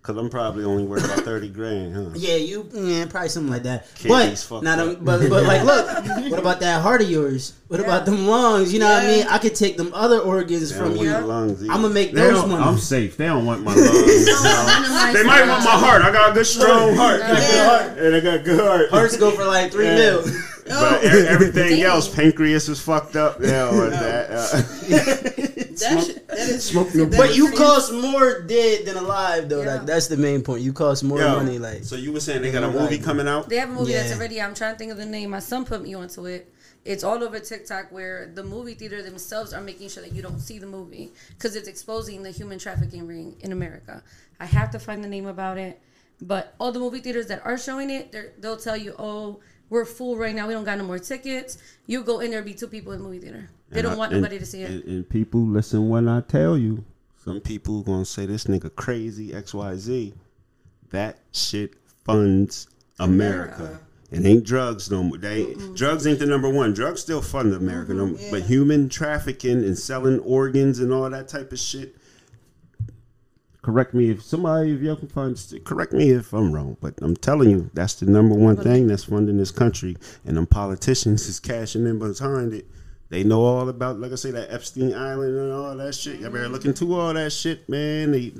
Cause 0.03 0.17
I'm 0.17 0.31
probably 0.31 0.63
only 0.63 0.83
worth 0.83 1.05
about 1.05 1.23
thirty 1.23 1.47
grand, 1.47 1.93
huh? 1.95 2.09
Yeah, 2.15 2.33
you 2.37 2.67
yeah 2.73 3.05
probably 3.05 3.29
something 3.29 3.51
like 3.53 3.61
that. 3.63 3.85
Kidneys 3.93 4.43
but 4.47 4.63
not 4.63 4.79
up. 4.79 5.05
but 5.05 5.29
but 5.29 5.43
like 5.43 5.63
look, 5.63 5.85
what 6.31 6.39
about 6.39 6.59
that 6.61 6.81
heart 6.81 7.03
of 7.03 7.09
yours? 7.11 7.53
What 7.67 7.79
about 7.79 8.05
them 8.07 8.25
lungs? 8.25 8.73
You 8.73 8.79
know 8.79 8.89
what 8.89 9.03
I 9.03 9.07
mean? 9.07 9.27
I 9.27 9.37
could 9.37 9.53
take 9.53 9.77
them 9.77 9.91
other 9.93 10.17
organs 10.19 10.71
They 10.73 10.77
from 10.79 10.95
you. 10.95 11.11
lungs 11.19 11.63
either. 11.63 11.71
I'ma 11.71 11.89
make 11.89 12.13
They 12.13 12.21
those 12.21 12.41
don't- 12.41 12.49
money. 12.49 12.63
I'm 12.63 12.79
safe. 12.79 13.15
They 13.15 13.27
don't 13.27 13.45
want 13.45 13.61
my 13.63 13.75
lungs. 13.75 14.25
no. 14.25 15.11
They 15.13 15.23
might 15.23 15.47
want 15.47 15.63
my 15.65 15.77
heart. 15.77 16.01
I 16.01 16.11
got 16.11 16.31
a 16.31 16.33
good 16.33 16.47
strong 16.47 16.95
heart. 16.95 17.21
I 17.21 17.27
got 17.29 17.37
a 17.37 17.45
good 17.45 17.65
heart, 17.67 17.97
and 17.99 18.15
I 18.15 18.19
got 18.21 18.33
a 18.39 18.39
good 18.43 18.59
heart. 18.59 18.89
Hearts 18.89 19.17
go 19.17 19.29
for 19.29 19.45
like 19.45 19.71
three 19.71 19.85
Yeah. 19.85 19.95
mil. 19.97 20.23
But 20.65 21.03
e- 21.03 21.07
everything 21.27 21.81
else, 21.81 22.13
pancreas 22.13 22.69
is 22.69 22.79
fucked 22.79 23.15
up. 23.15 23.39
Yeah, 23.41 23.69
or 23.69 23.89
that. 23.89 24.29
Uh, 24.31 25.47
That, 25.81 26.03
shit, 26.05 26.27
that 26.27 26.37
is 26.37 26.63
Smoke 26.65 26.93
your 26.93 27.07
that 27.07 27.17
But 27.17 27.35
you 27.35 27.51
cost 27.53 27.91
more 27.91 28.41
dead 28.41 28.85
than 28.85 28.97
alive 28.97 29.49
though. 29.49 29.63
Yeah. 29.63 29.75
Like 29.77 29.85
that's 29.87 30.07
the 30.07 30.17
main 30.17 30.43
point. 30.43 30.61
You 30.61 30.73
cost 30.73 31.03
more 31.03 31.17
yo, 31.19 31.37
money. 31.37 31.57
Like 31.57 31.83
so 31.85 31.95
you 31.95 32.11
were 32.13 32.19
saying 32.19 32.43
they 32.43 32.51
got 32.51 32.63
a 32.63 32.67
Right. 32.67 32.81
movie 32.81 32.99
coming 32.99 33.27
out? 33.27 33.49
They 33.49 33.55
have 33.57 33.69
a 33.69 33.73
movie 33.73 33.93
that's 33.93 34.13
already. 34.13 34.39
I'm 34.39 34.53
trying 34.53 34.75
to 34.75 34.77
think 34.77 34.91
of 34.91 34.97
the 34.97 35.05
name. 35.07 35.31
My 35.31 35.39
son 35.39 35.65
put 35.65 35.81
me 35.81 35.95
onto 35.95 36.25
it. 36.25 36.53
It's 36.85 37.03
all 37.03 37.23
over 37.23 37.39
TikTok 37.39 37.91
where 37.91 38.31
the 38.33 38.43
movie 38.43 38.73
theater 38.75 39.01
themselves 39.01 39.53
are 39.53 39.61
making 39.61 39.89
sure 39.89 40.03
that 40.03 40.13
you 40.13 40.21
don't 40.21 40.39
see 40.39 40.59
the 40.59 40.67
movie 40.67 41.11
because 41.29 41.55
it's 41.55 41.67
exposing 41.67 42.21
the 42.21 42.31
human 42.31 42.59
trafficking 42.59 43.07
ring 43.07 43.35
in 43.39 43.51
America. 43.51 44.03
I 44.39 44.45
have 44.45 44.69
to 44.71 44.79
find 44.79 45.03
the 45.03 45.07
name 45.09 45.25
about 45.25 45.57
it, 45.57 45.79
but 46.21 46.53
all 46.59 46.71
the 46.71 46.79
movie 46.79 46.99
theaters 46.99 47.27
that 47.27 47.43
are 47.45 47.57
showing 47.57 47.89
it, 47.89 48.15
they'll 48.39 48.57
tell 48.57 48.77
you, 48.77 48.93
"Oh, 48.99 49.39
we're 49.71 49.85
full 49.85 50.15
right 50.17 50.35
now. 50.35 50.47
We 50.47 50.53
don't 50.53 50.63
got 50.65 50.77
no 50.77 50.83
more 50.83 50.99
tickets." 50.99 51.57
You 51.87 52.03
go 52.03 52.19
in 52.19 52.29
there, 52.29 52.43
be 52.43 52.53
two 52.53 52.67
people 52.67 52.91
in 52.91 52.99
the 52.99 53.05
movie 53.05 53.17
theater. 53.17 53.49
They 53.69 53.79
And 53.79 53.85
don't 53.87 53.95
I- 53.95 53.97
want 53.97 54.11
and- 54.13 54.21
nobody 54.21 54.37
to 54.37 54.45
see 54.45 54.61
it. 54.61 54.69
And, 54.69 54.83
and 54.83 55.09
people 55.09 55.41
listen 55.41 55.89
when 55.89 56.07
I 56.07 56.21
tell 56.21 56.55
you. 56.57 56.83
Some 57.23 57.39
people 57.39 57.81
gonna 57.83 58.05
say 58.05 58.25
this 58.25 58.45
nigga 58.45 58.75
crazy 58.75 59.33
X 59.33 59.53
Y 59.53 59.75
Z. 59.77 60.13
That 60.91 61.19
shit 61.31 61.73
funds 62.05 62.67
America. 62.99 63.79
It 64.11 64.25
ain't 64.25 64.43
drugs 64.43 64.91
no 64.91 65.03
more. 65.03 65.17
They 65.17 65.55
drugs 65.73 66.05
ain't 66.05 66.19
the 66.19 66.25
number 66.25 66.49
one. 66.49 66.73
Drugs 66.73 66.99
still 67.01 67.21
fund 67.21 67.53
America, 67.53 67.93
no, 67.93 68.07
mm-hmm. 68.07 68.29
but 68.31 68.41
human 68.43 68.89
trafficking 68.89 69.63
and 69.63 69.77
selling 69.77 70.19
organs 70.19 70.79
and 70.79 70.91
all 70.91 71.09
that 71.09 71.29
type 71.29 71.51
of 71.53 71.59
shit. 71.59 71.95
Correct 73.61 73.93
me 73.93 74.09
if 74.09 74.23
somebody 74.23 74.71
if 74.71 74.81
y'all 74.81 74.95
can 74.95 75.07
find. 75.07 75.39
Correct 75.63 75.93
me 75.93 76.09
if 76.09 76.33
I'm 76.33 76.51
wrong, 76.51 76.77
but 76.81 76.95
I'm 77.01 77.15
telling 77.15 77.49
you 77.51 77.69
that's 77.75 77.93
the 77.93 78.07
number 78.07 78.33
one 78.33 78.57
thing 78.57 78.87
that's 78.87 79.03
funding 79.03 79.37
this 79.37 79.51
country, 79.51 79.97
and 80.25 80.35
them 80.35 80.47
politicians 80.47 81.27
is 81.27 81.39
cashing 81.39 81.85
in 81.85 81.99
behind 81.99 82.53
it. 82.53 82.65
They 83.09 83.25
know 83.25 83.41
all 83.41 83.67
about, 83.67 83.99
like 83.99 84.13
I 84.13 84.15
say, 84.15 84.31
that 84.31 84.51
Epstein 84.53 84.93
Island 84.95 85.37
and 85.37 85.51
all 85.51 85.75
that 85.75 85.93
shit. 85.93 86.21
Y'all 86.21 86.31
better 86.31 86.47
look 86.47 86.63
into 86.63 86.97
all 86.97 87.13
that 87.13 87.31
shit, 87.33 87.67
man. 87.67 88.13
They, 88.13 88.31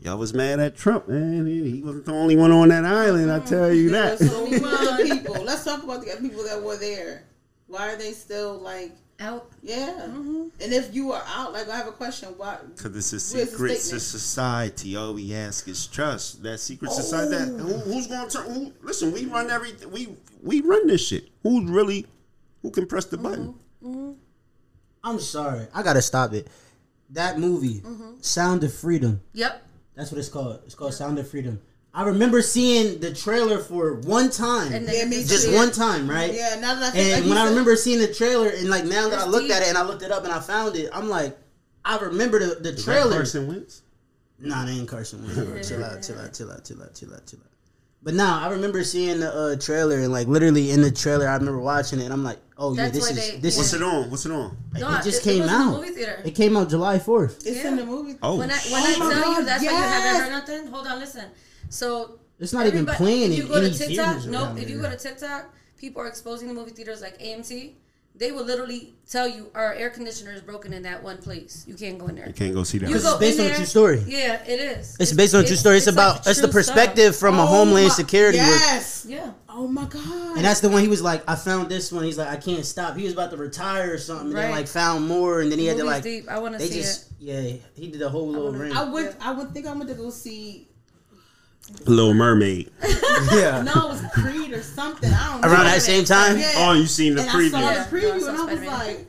y'all 0.00 0.16
was 0.16 0.32
mad 0.32 0.60
at 0.60 0.76
Trump, 0.76 1.08
man. 1.08 1.44
He, 1.44 1.68
he 1.68 1.82
wasn't 1.82 2.06
the 2.06 2.12
only 2.12 2.36
one 2.36 2.52
on 2.52 2.68
that 2.68 2.84
island. 2.84 3.32
I 3.32 3.40
tell 3.40 3.72
you 3.72 3.90
that. 3.90 4.20
There's 4.20 4.30
so 4.30 4.46
many 4.46 4.64
other 4.64 5.04
people. 5.04 5.42
Let's 5.42 5.64
talk 5.64 5.82
about 5.82 6.02
the 6.02 6.16
people 6.20 6.44
that 6.44 6.62
were 6.62 6.76
there. 6.76 7.24
Why 7.66 7.92
are 7.92 7.96
they 7.96 8.12
still 8.12 8.58
like? 8.58 8.92
Out. 9.20 9.50
Yeah. 9.62 10.06
Mm-hmm. 10.08 10.48
And 10.60 10.72
if 10.72 10.94
you 10.94 11.12
are 11.12 11.22
out, 11.26 11.52
like 11.52 11.68
I 11.68 11.76
have 11.76 11.86
a 11.86 11.92
question. 11.92 12.30
Why? 12.36 12.58
Because 12.74 12.96
it's 12.96 13.12
a 13.12 13.20
secret 13.20 13.78
statement? 13.78 14.02
society. 14.02 14.96
All 14.96 15.14
we 15.14 15.32
ask 15.34 15.68
is 15.68 15.86
trust. 15.86 16.42
That 16.42 16.58
secret 16.58 16.90
oh. 16.90 16.94
society. 16.94 17.30
That, 17.36 17.48
who, 17.48 17.78
who's 17.78 18.08
going 18.08 18.28
to 18.28 18.36
turn? 18.36 18.50
Who, 18.52 18.72
listen, 18.82 19.12
we 19.12 19.26
run 19.26 19.50
everything. 19.50 19.90
We 19.92 20.16
we 20.42 20.60
run 20.60 20.88
this 20.88 21.06
shit. 21.06 21.28
Who's 21.42 21.70
really? 21.70 22.06
Who 22.62 22.70
can 22.70 22.86
press 22.86 23.04
the 23.04 23.18
button? 23.18 23.54
Mm-hmm. 23.82 23.88
Mm-hmm. 23.88 24.12
I'm 25.04 25.18
sorry, 25.18 25.66
I 25.74 25.82
gotta 25.82 26.02
stop 26.02 26.32
it. 26.32 26.46
That 27.10 27.38
movie, 27.38 27.80
Mm-hmm. 27.80 28.20
Sound 28.20 28.64
of 28.64 28.72
Freedom. 28.72 29.20
Yep. 29.34 29.66
That's 29.94 30.10
what 30.10 30.18
it's 30.18 30.28
called. 30.28 30.60
It's 30.64 30.74
called 30.74 30.94
Sound 30.94 31.18
of 31.18 31.28
Freedom. 31.28 31.60
I 31.94 32.04
remember 32.04 32.40
seeing 32.40 33.00
the 33.00 33.12
trailer 33.12 33.58
for 33.58 33.94
one 33.96 34.30
time, 34.30 34.72
And 34.72 34.86
then 34.88 34.94
Yeah, 34.94 35.04
me 35.04 35.24
just 35.24 35.46
too. 35.48 35.54
one 35.54 35.70
time, 35.72 36.08
right? 36.08 36.32
Yeah. 36.32 36.56
Now 36.58 36.74
that 36.76 36.82
I 36.84 36.90
think, 36.90 37.12
And 37.16 37.24
you 37.24 37.28
when 37.30 37.38
I 37.38 37.44
said- 37.44 37.50
remember 37.50 37.76
seeing 37.76 37.98
the 37.98 38.08
trailer, 38.14 38.48
and 38.48 38.70
like 38.70 38.84
now 38.86 39.08
that 39.10 39.18
I 39.18 39.26
looked 39.26 39.48
deep. 39.48 39.56
at 39.56 39.62
it 39.62 39.68
and 39.68 39.76
I 39.76 39.82
looked 39.82 40.02
it 40.02 40.10
up 40.10 40.24
and 40.24 40.32
I 40.32 40.40
found 40.40 40.74
it, 40.76 40.88
I'm 40.92 41.08
like, 41.10 41.36
I 41.84 41.98
remember 41.98 42.38
the, 42.38 42.54
the 42.60 42.70
Is 42.70 42.76
that 42.86 42.92
trailer. 42.92 43.16
Carson 43.16 43.46
Wentz? 43.48 43.82
Nah, 44.38 44.64
they 44.64 44.72
ain't 44.72 44.88
Carson 44.88 45.22
Wentz. 45.22 45.36
chill 45.68 45.84
out, 45.84 46.02
chill 46.02 46.18
out, 46.18 46.32
chill 46.32 46.50
out, 46.50 46.64
chill 46.64 46.82
out, 46.82 46.94
chill 46.94 47.12
out, 47.14 47.26
chill 47.26 47.40
out. 47.40 47.46
But 48.04 48.14
now 48.14 48.40
I 48.40 48.48
remember 48.50 48.82
seeing 48.84 49.20
the 49.20 49.32
uh, 49.32 49.56
trailer 49.56 49.98
and 50.00 50.10
like 50.12 50.26
literally 50.28 50.70
in 50.70 50.80
the 50.82 50.90
trailer, 50.90 51.28
I 51.28 51.34
remember 51.34 51.60
watching 51.60 52.00
it 52.00 52.04
and 52.04 52.12
I'm 52.12 52.24
like, 52.24 52.38
oh 52.58 52.74
yeah, 52.74 52.88
this 52.88 53.08
is 53.10 53.16
they- 53.32 53.36
this 53.38 53.56
What's 53.58 53.74
is. 53.74 53.80
it 53.80 53.82
on? 53.84 54.10
What's 54.10 54.24
it 54.26 54.32
on? 54.32 54.56
No, 54.78 54.90
it 54.94 55.04
just 55.04 55.18
it- 55.18 55.20
it 55.20 55.22
came 55.30 55.42
was 55.42 55.52
in 55.52 55.94
the 55.94 56.10
out. 56.10 56.26
It 56.26 56.30
came 56.34 56.56
out 56.56 56.68
July 56.70 56.98
fourth. 56.98 57.46
it's 57.46 57.64
in 57.64 57.76
the 57.76 57.84
movie. 57.84 58.16
Oh, 58.22 58.38
When 58.38 58.50
I 58.50 58.54
when 58.54 58.72
Oh 58.72 58.76
I 58.76 58.98
my 58.98 59.12
tell 59.12 59.18
you 59.30 59.36
God, 59.36 59.44
that's 59.46 59.62
why 59.64 59.70
you 59.70 59.76
haven't 59.76 60.20
heard 60.22 60.30
nothing, 60.30 60.66
hold 60.72 60.86
on, 60.88 60.98
listen. 60.98 61.24
So 61.72 62.18
It's 62.38 62.52
not 62.52 62.66
even 62.66 62.80
everybody- 62.80 62.96
playing 62.98 63.32
If 63.32 63.38
you 63.38 63.42
in 63.44 63.48
go 63.48 63.60
to 63.60 63.66
any 63.66 63.74
TikTok, 63.76 64.06
theaters 64.06 64.26
nope. 64.26 64.58
If 64.58 64.68
you 64.68 64.78
go 64.80 64.90
to 64.90 64.96
TikTok, 64.96 65.54
people 65.78 66.02
are 66.02 66.06
exposing 66.08 66.48
the 66.48 66.54
movie 66.54 66.72
theaters 66.72 67.00
like 67.00 67.18
AMC. 67.18 67.74
They 68.14 68.30
will 68.30 68.44
literally 68.44 68.92
tell 69.08 69.26
you 69.26 69.50
our 69.54 69.72
air 69.72 69.88
conditioner 69.88 70.32
is 70.32 70.42
broken 70.42 70.74
in 70.74 70.82
that 70.82 71.02
one 71.02 71.16
place. 71.16 71.64
You 71.66 71.74
can't 71.74 71.98
go 71.98 72.08
in 72.08 72.16
there. 72.16 72.26
You 72.26 72.34
can't 72.34 72.52
go 72.52 72.62
see 72.62 72.76
that. 72.78 72.90
You 72.90 72.96
It's 72.96 73.14
based 73.14 73.38
in 73.38 73.46
on 73.46 73.52
a 73.52 73.56
true 73.56 73.64
story. 73.64 74.04
Yeah, 74.06 74.44
it 74.44 74.60
is. 74.60 74.96
It's 75.00 75.14
based 75.14 75.34
on 75.34 75.44
a 75.44 75.46
true 75.46 75.56
story. 75.56 75.78
It's, 75.78 75.86
about 75.86 76.16
like 76.18 76.26
it's 76.26 76.40
the 76.42 76.48
true 76.48 76.62
stuff. 76.62 76.74
perspective 76.76 77.16
from 77.16 77.38
a 77.38 77.44
Oh 77.44 77.46
Homeland 77.46 77.88
my- 77.88 77.94
Security 77.94 78.36
worker. 78.38 78.50
Yes. 78.50 79.06
Yeah. 79.08 79.30
Oh 79.48 79.66
my 79.66 79.86
god. 79.86 80.36
And 80.36 80.44
that's 80.44 80.60
the 80.60 80.68
one 80.68 80.82
he 80.82 80.88
was 80.88 81.00
like, 81.00 81.22
I 81.26 81.36
found 81.36 81.70
this 81.70 81.90
one. 81.90 82.04
He's 82.04 82.18
like, 82.18 82.28
I 82.28 82.36
can't 82.36 82.66
stop. 82.66 82.96
He 82.98 83.04
was 83.04 83.14
about 83.14 83.30
to 83.30 83.38
retire 83.38 83.94
or 83.94 83.98
something. 83.98 84.28
And 84.28 84.36
then 84.36 84.50
like 84.50 84.68
found 84.68 85.08
more, 85.08 85.40
and 85.40 85.50
then 85.50 85.58
he 85.58 85.64
had 85.66 85.78
to 85.78 85.84
like. 85.84 86.02
deep. 86.02 86.28
I 86.28 86.38
want 86.38 86.52
to 86.54 86.58
They 86.58 86.68
see 86.68 86.80
just 86.82 87.12
it. 87.12 87.16
yeah, 87.18 87.56
he 87.74 87.88
did 87.90 88.02
a 88.02 88.10
whole 88.10 88.28
little 88.28 88.46
wanna- 88.48 88.58
ring. 88.58 88.72
I 88.72 88.84
would. 88.84 89.16
I 89.22 89.32
would 89.32 89.54
think 89.54 89.66
I'm 89.66 89.78
gonna 89.78 89.94
go 89.94 90.10
see. 90.10 90.68
Little 91.86 92.14
Mermaid. 92.14 92.70
yeah. 93.32 93.62
No, 93.62 93.72
it 93.72 93.88
was 93.90 94.02
Creed 94.12 94.52
or 94.52 94.62
something. 94.62 95.12
I 95.12 95.32
don't 95.32 95.40
know. 95.42 95.48
Around 95.48 95.64
that 95.64 95.82
same 95.82 96.04
time. 96.04 96.38
Yeah. 96.38 96.52
Oh, 96.56 96.72
you 96.72 96.86
seen 96.86 97.14
the 97.14 97.22
and 97.22 97.30
preview? 97.30 97.54
I 97.54 97.74
saw 97.74 97.90
the 97.90 97.96
preview, 97.96 98.20
No, 98.20 98.28
and 98.28 98.38
I 98.38 98.44
was 98.54 98.62
like, 98.64 99.06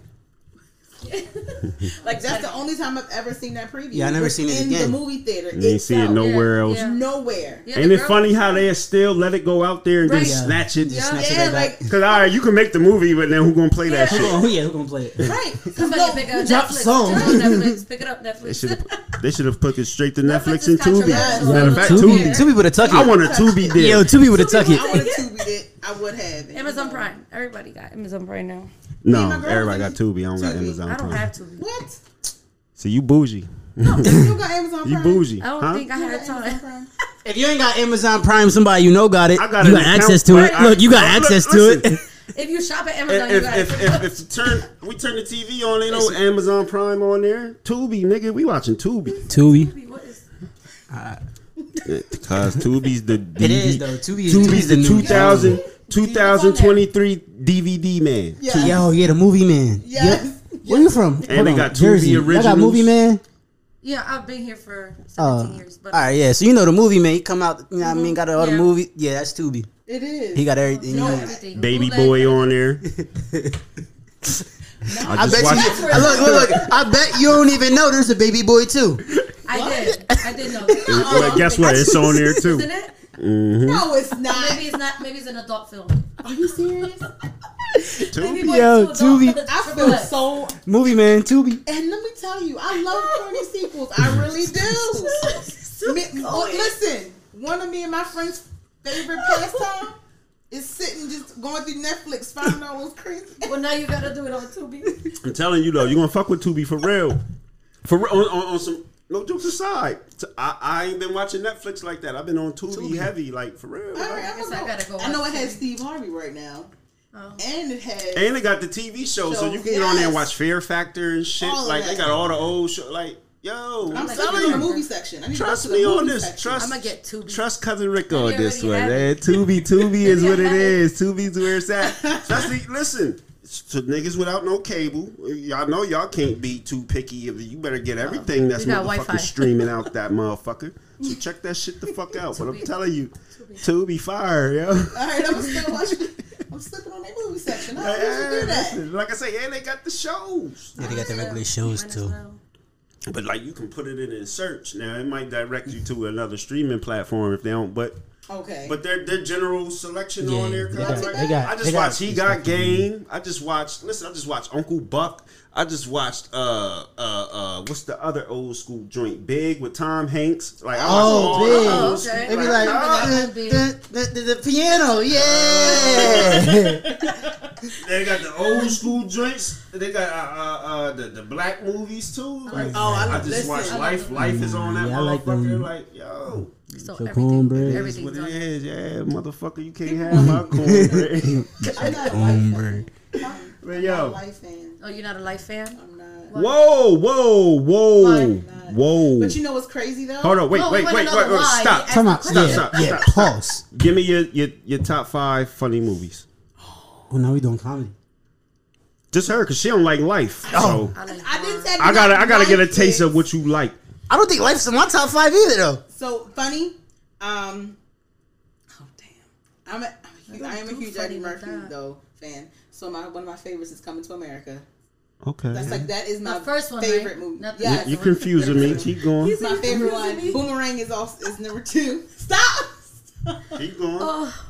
like 2.05 2.21
that's 2.21 2.41
the 2.41 2.51
only 2.53 2.75
time 2.75 2.97
I've 2.97 3.09
ever 3.11 3.33
seen 3.33 3.53
that 3.55 3.71
preview. 3.71 3.89
Yeah, 3.91 4.07
I 4.07 4.11
never 4.11 4.25
was 4.25 4.35
seen 4.35 4.49
it 4.49 4.61
in 4.61 4.67
again. 4.67 4.91
the 4.91 4.97
movie 4.97 5.19
theater. 5.19 5.57
You 5.57 5.69
ain't 5.69 5.81
see 5.81 5.95
it 5.95 6.09
nowhere 6.11 6.57
Yeah, 6.57 6.61
else. 6.63 6.77
yeah. 6.77 6.93
Nowhere. 6.93 7.61
Yeah, 7.65 7.79
Ain't 7.79 7.89
the 7.89 7.95
it 7.95 8.01
funny 8.01 8.33
how 8.33 8.51
they 8.51 8.73
still 8.73 9.13
let 9.13 9.33
it 9.33 9.45
go 9.45 9.63
out 9.63 9.83
there 9.85 10.01
and 10.03 10.11
Right. 10.11 10.19
just 10.23 10.31
Yeah. 10.41 10.45
snatch 10.45 10.77
it? 10.77 10.87
Yeah. 10.89 11.01
Snatch 11.01 11.31
Yeah, 11.31 11.43
right 11.45 11.51
back. 11.51 11.81
like 11.81 11.91
Cause 11.91 12.01
all 12.03 12.19
right, 12.19 12.31
you 12.31 12.41
can 12.41 12.53
make 12.53 12.73
the 12.73 12.79
movie, 12.79 13.13
but 13.13 13.29
then 13.29 13.43
who 13.43 13.53
gonna 13.53 13.69
play 13.69 13.89
that 13.89 14.09
shit? 14.09 14.21
Oh 14.23 14.45
yeah, 14.47 14.63
who 14.63 14.71
gonna 14.71 14.87
play 14.87 15.05
it? 15.05 15.29
right. 15.29 15.53
'Cause 15.63 15.75
Somebody 15.83 16.01
no, 16.01 16.13
pick 16.13 16.33
up 16.33 16.47
drop 16.47 16.65
Netflix. 16.65 16.71
some. 16.73 17.13
Turn 17.13 17.41
on 17.41 17.59
Netflix. 17.61 17.87
Pick 17.89 18.01
it 18.01 18.07
up, 18.07 18.23
Netflix. 18.23 19.21
they 19.21 19.31
should 19.31 19.45
have 19.45 19.59
put 19.61 19.77
it 19.77 19.85
straight 19.85 20.15
to 20.15 20.21
Netflix 20.21 20.43
Netflix 20.43 20.67
and 20.67 20.79
Tubi. 20.79 20.83
controversial. 20.83 21.53
Matter 21.53 21.67
of 21.69 21.75
fact, 21.75 21.91
Tubi, 21.91 22.17
Tubi. 22.17 22.37
Tubi 22.37 22.55
would 22.55 22.65
have 22.65 22.73
tuck 22.73 22.89
it. 22.89 22.95
I 22.95 23.05
want 23.05 23.21
a 23.23 23.27
Tubi 23.27 23.71
deal. 23.73 23.99
Yo, 23.99 24.03
Tubi 24.03 24.29
would 24.29 24.39
have 24.39 24.49
tuck 24.51 24.67
I 24.69 24.73
it. 24.73 24.81
would 24.81 25.07
have 25.07 25.07
tubied 25.07 25.47
it. 25.47 25.69
I 25.85 25.91
would 25.93 26.15
have. 26.15 26.49
Amazon 26.51 26.89
Prime. 26.89 27.25
Everybody 27.31 27.71
got 27.71 27.91
Amazon 27.91 28.25
Prime 28.25 28.47
now. 28.47 28.63
No, 29.03 29.27
my 29.27 29.35
everybody 29.47 29.81
was 29.83 29.93
got 29.93 29.97
Tubi. 29.99 30.19
I 30.19 30.23
don't 30.23 30.41
got 30.41 30.53
Tubi. 30.55 30.57
Amazon 30.57 30.89
I 30.89 30.95
don't 30.95 31.07
Prime. 31.09 31.17
have 31.19 31.31
Tubi. 31.31 31.59
What? 31.59 31.99
So 32.73 32.89
you 32.89 33.01
bougie. 33.01 33.47
No, 33.75 33.97
you 33.97 34.37
got 34.37 34.51
Amazon 34.51 34.89
You 34.89 34.97
bougie. 34.99 35.41
I 35.41 35.45
don't 35.47 35.63
huh? 35.63 35.73
think 35.73 35.91
I 35.91 35.97
You 35.97 36.03
had 36.07 36.27
got 36.27 36.29
Amazon 36.29 36.43
time. 36.51 36.59
Prime. 36.59 36.87
If 37.25 37.37
you 37.37 37.47
ain't 37.47 37.59
got 37.59 37.77
Amazon 37.77 38.21
Prime, 38.21 38.49
somebody 38.49 38.83
you 38.83 38.91
know 38.91 39.07
got 39.09 39.31
it. 39.31 39.39
I 39.39 39.47
got 39.49 39.65
you 39.65 39.71
got 39.71 39.85
access 39.85 40.23
to 40.23 40.37
it. 40.43 40.53
I- 40.53 40.63
Look, 40.63 40.79
you 40.81 40.91
got 40.91 41.03
Look, 41.03 41.23
access 41.23 41.45
to 41.47 41.71
it. 41.71 41.99
If 42.37 42.49
you 42.49 42.61
shop 42.63 42.87
at 42.87 42.95
Amazon, 42.95 43.29
you 43.29 43.41
gotta 43.41 43.59
if, 43.59 43.81
if, 43.81 44.21
if, 44.21 44.29
turn 44.29 44.63
we 44.81 44.95
turn 44.95 45.17
the 45.17 45.21
TV 45.23 45.61
on, 45.63 45.83
ain't 45.83 45.91
no 45.91 46.09
Amazon 46.15 46.65
Prime 46.65 47.01
on 47.03 47.21
there. 47.21 47.53
Tubi, 47.65 48.05
nigga, 48.05 48.31
we 48.33 48.45
watching 48.45 48.75
Tubi. 48.75 49.11
Tubi. 49.27 49.87
What 49.87 50.03
is- 50.05 50.25
Because 52.09 52.55
Tubi's 52.63 53.03
the 53.03 53.15
It 53.35 53.51
is 53.51 53.77
though. 53.77 53.97
Tubi 53.97 54.23
is 54.25 54.35
Tubi's 54.35 54.67
the 54.69 54.77
new 54.77 55.01
2000, 55.01 55.59
2023 55.93 57.15
DVD 57.43 58.01
man. 58.01 58.35
Yeah. 58.41 58.65
Yo, 58.65 58.91
yeah, 58.91 59.07
the 59.07 59.15
movie 59.15 59.45
man. 59.45 59.81
Yes. 59.85 60.23
Yep. 60.51 60.61
Where 60.65 60.81
you 60.81 60.89
from? 60.89 61.23
And 61.29 61.47
they 61.47 61.55
got 61.55 61.71
Tubi 61.71 61.79
Jersey. 61.79 62.09
Y'all 62.11 62.43
got 62.43 62.57
movie 62.57 62.83
man. 62.83 63.19
Yeah, 63.81 64.01
I've 64.07 64.25
been 64.25 64.41
here 64.43 64.55
for 64.55 64.95
17 65.07 65.55
Uh, 65.55 65.57
years, 65.57 65.77
but 65.77 65.93
all 65.93 65.99
right, 65.99 66.11
yeah. 66.11 66.31
So 66.31 66.45
you 66.45 66.53
know 66.53 66.63
the 66.63 66.71
movie 66.71 66.99
man. 66.99 67.13
He 67.15 67.19
come 67.21 67.41
out. 67.41 67.63
You 67.69 67.79
know 67.79 67.85
what 67.87 67.97
I 67.97 68.01
mean? 68.01 68.13
Got 68.13 68.29
all 68.29 68.45
the 68.45 68.53
movie. 68.53 68.89
Yeah, 68.95 69.15
that's 69.15 69.33
Tubi. 69.33 69.65
It 69.85 70.01
is. 70.01 70.37
He 70.37 70.45
got 70.45 70.57
everything. 70.57 70.95
No, 70.95 71.07
everything. 71.07 71.59
Baby 71.59 71.89
Bootleg. 71.89 72.07
boy 72.07 72.31
on 72.31 72.47
there. 72.49 72.79
I 75.05 75.13
I 75.13 75.27
bet 75.27 75.31
just 75.31 75.43
watched. 75.43 75.79
you. 75.79 75.85
Look, 76.01 76.19
look, 76.21 76.49
look. 76.49 76.59
I 76.71 76.89
bet 76.89 77.19
you 77.19 77.27
don't 77.27 77.49
even 77.49 77.75
know 77.75 77.91
there's 77.91 78.09
a 78.09 78.15
baby 78.15 78.41
boy 78.41 78.63
too. 78.65 78.97
I 79.49 79.69
did. 79.69 80.05
I 80.09 80.33
did 80.33 80.53
know. 80.53 80.65
Isn't 80.65 80.87
Well, 80.87 81.37
guess 81.37 81.59
what? 81.59 81.75
It's 81.75 81.93
on 81.95 82.15
there 82.15 82.33
too. 82.33 82.59
it? 82.59 82.91
Mm-hmm. 83.13 83.67
no, 83.67 83.93
it's 83.95 84.15
not. 84.17 84.49
Maybe 84.49 84.67
it's 84.67 84.77
not. 84.77 84.99
Maybe 85.01 85.17
it's 85.19 85.27
an 85.27 85.37
adult 85.37 85.69
film. 85.69 85.87
Are 86.25 86.33
you 86.33 86.47
serious? 86.47 86.93
Tubi. 87.77 88.33
Maybe 88.33 88.47
Yo, 88.49 88.89
it's. 88.89 89.01
Tubi. 89.01 89.37
I 89.49 89.73
feel 89.75 89.93
so. 89.97 90.47
Movie 90.65 90.95
man, 90.95 91.21
Tubi. 91.21 91.51
And 91.67 91.89
let 91.89 92.03
me 92.03 92.09
tell 92.19 92.41
you, 92.43 92.57
I 92.59 92.81
love 92.81 93.03
corny 93.19 93.43
sequels. 93.45 93.91
I 93.97 94.17
really 94.19 94.45
do. 95.83 95.93
Me- 95.93 96.23
well, 96.23 96.47
listen, 96.47 97.11
one 97.33 97.61
of 97.61 97.69
me 97.69 97.83
and 97.83 97.91
my 97.91 98.03
friends' 98.03 98.47
favorite 98.83 99.19
pastime 99.27 99.93
is 100.49 100.67
sitting 100.67 101.09
just 101.09 101.41
going 101.41 101.63
through 101.63 101.81
Netflix, 101.83 102.33
finding 102.33 102.63
all 102.63 102.79
those 102.79 102.93
crazy. 102.93 103.25
Well, 103.49 103.59
now 103.59 103.73
you 103.73 103.85
gotta 103.87 104.13
do 104.15 104.25
it 104.25 104.33
on 104.33 104.43
Tubi. 104.43 105.23
I'm 105.25 105.33
telling 105.33 105.63
you 105.63 105.71
though, 105.71 105.83
you're 105.85 105.95
gonna 105.95 106.07
fuck 106.07 106.29
with 106.29 106.43
Tubi 106.43 106.65
for 106.65 106.77
real. 106.77 107.19
For 107.85 107.97
real, 107.97 108.07
on, 108.11 108.25
on, 108.29 108.47
on 108.53 108.59
some 108.59 108.85
no 109.13 109.25
jokes 109.25 109.45
aside. 109.45 109.99
I 110.37 110.85
ain't 110.85 110.99
been 110.99 111.13
watching 111.13 111.41
Netflix 111.41 111.83
like 111.83 112.01
that. 112.01 112.15
I've 112.15 112.25
been 112.25 112.37
on 112.37 112.53
Tubi, 112.53 112.97
heavy, 112.97 113.31
like 113.31 113.57
for 113.57 113.67
real. 113.67 113.89
All 113.89 113.93
right, 113.93 114.23
like- 114.23 114.25
I'm 114.33 114.37
guess 114.37 114.51
I 114.51 114.67
gotta 114.67 114.91
go 114.91 114.97
I 114.99 115.11
know 115.11 115.23
it 115.25 115.33
has 115.33 115.53
Steve 115.53 115.79
Harvey 115.79 116.09
right 116.09 116.33
now, 116.33 116.65
Oh. 117.15 117.31
and 117.45 117.71
it 117.71 117.81
has. 117.83 118.03
And 118.17 118.35
they 118.35 118.41
got 118.41 118.59
the 118.59 118.67
TV 118.67 119.05
show, 119.05 119.33
so 119.33 119.45
you 119.45 119.53
Shows, 119.57 119.63
can 119.63 119.73
get 119.73 119.81
on 119.83 119.95
there 119.95 120.05
and 120.05 120.13
watch 120.13 120.35
Fear 120.35 120.59
Factor 120.61 121.11
and 121.11 121.25
shit. 121.25 121.49
All 121.49 121.67
like 121.67 121.85
they 121.85 121.95
got 121.95 122.09
all 122.09 122.27
the 122.27 122.33
old 122.33 122.69
show. 122.71 122.91
Like 122.91 123.17
yo, 123.43 123.91
I'm 123.91 123.97
I'm 123.97 124.07
telling 124.07 124.17
telling 124.17 124.41
you, 124.43 124.51
the 124.53 124.57
movie 124.57 124.81
section. 124.81 125.23
I 125.23 125.27
need 125.27 125.37
Trust 125.37 125.63
to 125.63 125.69
go 125.69 125.75
to 125.75 125.79
me 125.81 125.85
on 125.85 126.07
this. 126.07 126.23
section. 126.23 126.51
Trust. 126.51 126.71
I'ma 126.73 126.81
get 126.81 127.03
Tubi. 127.03 127.33
Trust 127.33 127.61
cousin 127.61 127.89
Rico 127.89 128.27
on 128.27 128.37
this 128.37 128.63
one, 128.63 128.71
man. 128.71 128.91
it. 128.91 129.19
Tubi, 129.19 129.59
Tubi 129.61 130.05
is 130.05 130.23
what 130.23 130.39
it 130.39 130.45
have 130.47 130.55
it. 130.55 130.61
is. 130.61 130.99
Tubi's 130.99 131.37
where 131.37 131.57
it's 131.57 131.69
at. 131.69 131.91
Especially, 132.03 132.61
listen, 132.73 133.19
to 133.61 133.81
niggas 133.81 134.17
without 134.17 134.43
no 134.45 134.59
cable, 134.59 135.11
y'all 135.27 135.67
know 135.67 135.83
y'all 135.83 136.07
can't 136.07 136.41
be 136.41 136.59
too 136.59 136.83
picky. 136.83 137.27
If 137.27 137.39
you 137.41 137.57
better 137.57 137.79
get 137.79 137.97
everything 137.97 138.47
that's 138.47 138.65
We 138.65 138.71
got 138.71 138.83
motherfucking 138.85 138.95
Wi-Fi. 138.97 139.17
streaming 139.17 139.69
out 139.69 139.93
that 139.93 140.11
motherfucker. 140.11 140.73
So 141.01 141.15
check 141.15 141.41
that 141.43 141.55
shit 141.55 141.81
the 141.81 141.87
fuck 141.87 142.15
out. 142.15 142.37
But 142.39 142.47
I'm 142.49 142.59
telling 142.61 142.93
you, 142.93 143.07
Tubi 143.55 143.99
fire, 143.99 144.53
yo. 144.53 144.67
All 144.69 144.73
right, 144.75 145.23
I'm 145.27 145.41
still 145.41 145.63
watching. 145.73 146.07
I'm 146.51 146.59
slipping 146.59 146.91
on 146.93 147.01
that 147.01 147.13
movie 147.25 147.39
section. 147.39 147.75
How 147.77 147.91
Yeah, 147.91 147.97
did 148.29 148.33
you 148.33 148.39
do 148.41 148.45
that? 148.47 148.93
like 148.97 149.11
I 149.11 149.15
say, 149.15 149.43
and 149.43 149.51
they 149.53 149.61
got 149.61 149.83
the 149.83 149.89
shows. 149.91 150.75
Yeah, 150.79 150.87
they 150.87 150.95
got 150.95 151.07
the 151.07 151.15
regular 151.15 151.43
shows 151.43 151.83
too. 151.83 152.09
well. 152.09 152.35
But 153.11 153.25
like 153.25 153.43
you 153.43 153.51
can 153.53 153.67
put 153.69 153.87
it 153.87 153.99
in 153.99 154.11
and 154.13 154.27
search. 154.29 154.75
Now 154.75 154.95
it 154.97 155.05
might 155.07 155.29
direct 155.29 155.67
you 155.67 155.81
to 155.81 156.05
another 156.07 156.37
streaming 156.37 156.79
platform 156.79 157.33
if 157.33 157.43
they 157.43 157.49
don't. 157.49 157.73
But 157.73 157.97
Okay. 158.29 158.67
but 158.69 158.83
their 158.83 159.05
their 159.05 159.21
general 159.23 159.69
selection 159.69 160.29
Yeah, 160.29 160.39
on 160.41 160.51
there. 160.51 160.67
they 160.69 160.77
got- 160.83 161.01
they 161.01 161.27
got- 161.27 161.49
I 161.49 161.53
just 161.53 161.65
they 161.65 161.71
got 161.73 161.77
watched 161.87 161.99
He 161.99 162.13
Got. 162.13 162.43
Game. 162.43 163.05
I 163.09 163.19
just 163.19 163.41
watched. 163.41 163.83
Listen, 163.83 164.07
I 164.07 164.13
just 164.13 164.27
watched 164.27 164.53
Uncle 164.55 164.79
Buck. 164.79 165.25
I 165.55 165.65
just 165.65 165.87
watched 165.87 166.29
uh 166.33 166.85
uh 166.97 167.27
uh 167.31 167.61
what's 167.67 167.83
the 167.83 168.01
other 168.03 168.25
old 168.27 168.55
school 168.57 168.85
joint? 168.87 169.27
Big 169.27 169.59
with 169.61 169.73
Tom 169.75 170.07
Hanks. 170.07 170.63
Like 170.63 170.79
I 170.79 170.85
watched 170.85 170.95
Oh, 170.95 171.27
all 171.27 171.39
Big. 171.45 171.53
old 171.53 171.67
Oh, 171.67 171.93
okay. 171.95 172.25
They 172.29 172.35
be 172.35 172.43
like, 172.47 172.69
ah, 172.69 173.29
the, 173.33 173.79
the, 173.91 173.99
the, 174.13 174.21
the 174.21 174.35
piano, 174.41 174.99
yeah. 175.01 176.79
they 177.87 178.05
got 178.05 178.21
the 178.21 178.33
old 178.37 178.69
school 178.71 179.03
joints. 179.07 179.63
They 179.71 179.91
got 179.91 180.09
uh, 180.09 180.15
uh, 180.15 180.67
uh 180.67 180.91
the 180.93 181.03
the 181.09 181.23
black 181.23 181.63
movies 181.63 182.15
too. 182.15 182.49
Like, 182.49 182.71
Oh, 182.75 182.93
I 182.93 183.15
I 183.15 183.17
just 183.19 183.29
listen. 183.29 183.49
watched 183.49 183.73
I 183.73 183.77
Life. 183.77 184.09
Life 184.11 184.41
is 184.41 184.55
on 184.55 184.73
that 184.75 184.89
Yeah, 184.89 184.97
I 184.97 185.01
like 185.01 185.23
motherfucker. 185.25 185.59
Like 185.61 185.93
yo. 185.93 186.47
So 186.79 186.95
So 186.95 187.05
everything, 187.05 187.29
cornbread. 187.29 187.75
Everything's 187.75 188.05
what 188.05 188.15
it 188.15 188.19
on 188.23 188.29
there. 188.29 188.41
is, 188.41 188.63
yeah, 188.63 188.73
motherfucker. 189.13 189.63
You 189.63 189.71
can't 189.71 189.91
have 189.97 190.27
my 190.27 190.43
cornbread. 190.43 191.23
I'm 191.79 191.91
not 191.93 192.13
a 192.13 192.17
life 192.17 192.53
Cornbread. 192.53 192.91
fan. 192.91 192.91
but 193.13 193.21
I'm 193.23 193.67
not 193.67 193.75
a 193.77 193.81
yo, 193.81 194.09
life 194.11 194.37
fan. 194.37 194.69
Oh, 194.83 194.89
you're 194.89 195.03
not 195.03 195.15
a 195.15 195.19
life 195.19 195.41
fan? 195.41 195.67
I'm 195.67 195.97
not. 195.97 196.05
whoa, 196.43 196.93
whoa, 196.97 197.59
whoa, 197.61 198.35
whoa. 198.73 199.19
But 199.19 199.35
you 199.35 199.43
know 199.43 199.53
what's 199.53 199.67
crazy 199.67 200.05
though? 200.05 200.15
Hold 200.15 200.39
on, 200.39 200.49
wait, 200.49 200.57
No, 200.59 200.71
we 200.71 200.77
wait, 200.77 200.83
wanna 200.85 200.95
wait, 200.97 201.05
wait, 201.15 201.27
wait, 201.29 201.31
why. 201.31 201.59
stop. 201.61 201.83
Ask 201.83 201.93
Come 201.93 202.07
on, 202.07 202.15
question. 202.17 202.35
yeah, 202.43 202.47
stop, 202.53 202.73
yeah. 202.79 202.99
stop. 202.99 203.01
Pause. 203.15 203.63
Give 203.77 203.95
me 203.95 204.01
your, 204.01 204.21
your 204.23 204.47
your 204.65 204.79
top 204.79 205.07
five 205.07 205.49
funny 205.49 205.79
movies. 205.79 206.27
Oh, 207.11 207.17
now 207.17 207.31
we 207.33 207.39
doing 207.39 207.57
comedy. 207.59 207.91
Just 209.11 209.27
her, 209.29 209.45
cause 209.45 209.57
she 209.59 209.69
don't 209.69 209.83
like 209.83 209.99
life. 209.99 210.43
Oh. 210.55 210.91
So 210.91 210.99
I, 210.99 211.05
like 211.05 211.21
I 211.25 211.41
didn't 211.43 211.61
say 211.61 211.77
I 211.79 211.93
gotta 211.93 212.19
I 212.19 212.25
gotta 212.25 212.45
get 212.47 212.59
a 212.59 212.65
taste 212.67 212.95
is- 212.95 213.01
of 213.01 213.13
what 213.15 213.31
you 213.31 213.41
like. 213.41 213.71
I 214.09 214.17
don't 214.17 214.29
think 214.29 214.41
life's 214.41 214.67
in 214.67 214.73
my 214.75 214.87
top 214.87 215.09
five 215.09 215.33
either, 215.33 215.55
though. 215.57 215.83
So 215.89 216.25
funny. 216.35 216.73
Um. 217.21 217.77
Oh 218.79 218.85
damn. 218.97 219.75
I'm 219.75 219.83
a, 219.83 219.85
I'm 219.87 219.93
a 220.13 220.31
huge, 220.31 220.41
I 220.43 220.55
am 220.57 220.69
a 220.69 220.73
huge 220.73 220.97
Eddie 220.97 221.19
Murphy 221.19 221.45
that. 221.45 221.69
though 221.69 221.97
fan. 222.15 222.49
So 222.71 222.89
my 222.89 223.07
one 223.07 223.23
of 223.23 223.29
my 223.29 223.35
favorites 223.37 223.71
is 223.71 223.79
Coming 223.79 224.03
to 224.03 224.13
America. 224.13 224.61
Okay. 225.25 225.53
That's 225.53 225.71
like 225.71 225.87
that 225.87 226.07
is 226.07 226.19
my 226.19 226.37
The 226.39 226.43
first 226.45 226.71
one, 226.73 226.81
favorite 226.81 227.11
right? 227.11 227.17
movie. 227.19 227.39
Not 227.41 227.57
Yes. 227.59 227.87
you 227.87 227.97
are 227.97 228.01
confusing 228.03 228.59
me. 228.59 228.75
Keep 228.79 229.03
going. 229.03 229.25
He's 229.27 229.39
my 229.41 229.55
favorite 229.55 229.93
one. 229.93 230.19
Boomerang 230.33 230.79
is 230.79 230.91
also 230.91 231.25
is 231.27 231.39
number 231.39 231.61
two. 231.61 232.03
Stop. 232.17 232.65
Keep 233.57 233.77
going. 233.79 233.97
Oh, 234.01 234.45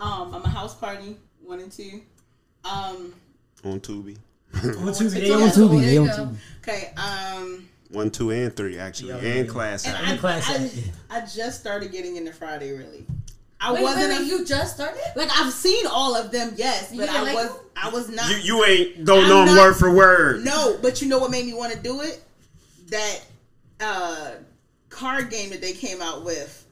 Um, 0.00 0.34
I'm 0.34 0.42
a 0.44 0.48
house 0.48 0.74
party 0.74 1.16
one 1.42 1.60
and 1.60 1.72
two. 1.72 2.02
Um, 2.64 3.14
On 3.64 3.80
Tubi. 3.80 4.16
On 4.54 4.60
Tubi. 4.92 5.10
They 5.12 5.30
on 5.32 5.40
Tubi. 5.50 5.70
There 5.70 5.80
They 5.80 5.92
you 5.94 6.00
on 6.02 6.06
go. 6.06 6.12
Tubi. 6.14 6.36
okay. 6.62 6.92
Um, 6.96 7.68
One, 7.90 8.10
two, 8.10 8.30
and 8.30 8.54
three 8.54 8.78
actually, 8.78 9.12
and 9.12 9.48
class 9.48 9.86
and 9.86 9.94
act. 9.96 10.08
I, 10.08 10.16
class 10.16 10.50
I, 10.50 10.54
act, 10.64 10.74
yeah. 10.76 10.82
I 11.10 11.20
just 11.26 11.60
started 11.60 11.92
getting 11.92 12.16
into 12.16 12.32
Friday 12.32 12.72
really. 12.72 13.06
I 13.60 13.72
wait, 13.72 13.82
wasn't 13.82 14.08
wait, 14.08 14.16
a- 14.16 14.20
wait, 14.22 14.26
you 14.28 14.44
just 14.44 14.74
started? 14.74 15.00
like 15.14 15.30
I've 15.38 15.52
seen 15.52 15.86
all 15.86 16.16
of 16.16 16.30
them, 16.32 16.52
yes, 16.56 16.92
but 16.96 17.08
I 17.08 17.22
like 17.22 17.34
was 17.34 17.48
them? 17.48 17.56
I 17.76 17.88
was 17.90 18.08
not. 18.08 18.28
You 18.30 18.36
you 18.36 18.64
ain't 18.64 19.04
don't 19.04 19.22
I'm 19.24 19.28
know 19.28 19.44
them 19.46 19.54
not- 19.54 19.60
word 19.62 19.74
for 19.74 19.94
word. 19.94 20.44
No, 20.44 20.78
but 20.82 21.00
you 21.00 21.08
know 21.08 21.18
what 21.18 21.30
made 21.30 21.46
me 21.46 21.54
want 21.54 21.72
to 21.72 21.78
do 21.78 22.00
it? 22.00 22.22
That 22.88 23.20
uh 23.80 24.30
card 24.90 25.30
game 25.30 25.50
that 25.50 25.60
they 25.60 25.72
came 25.72 26.02
out 26.02 26.24
with 26.24 26.66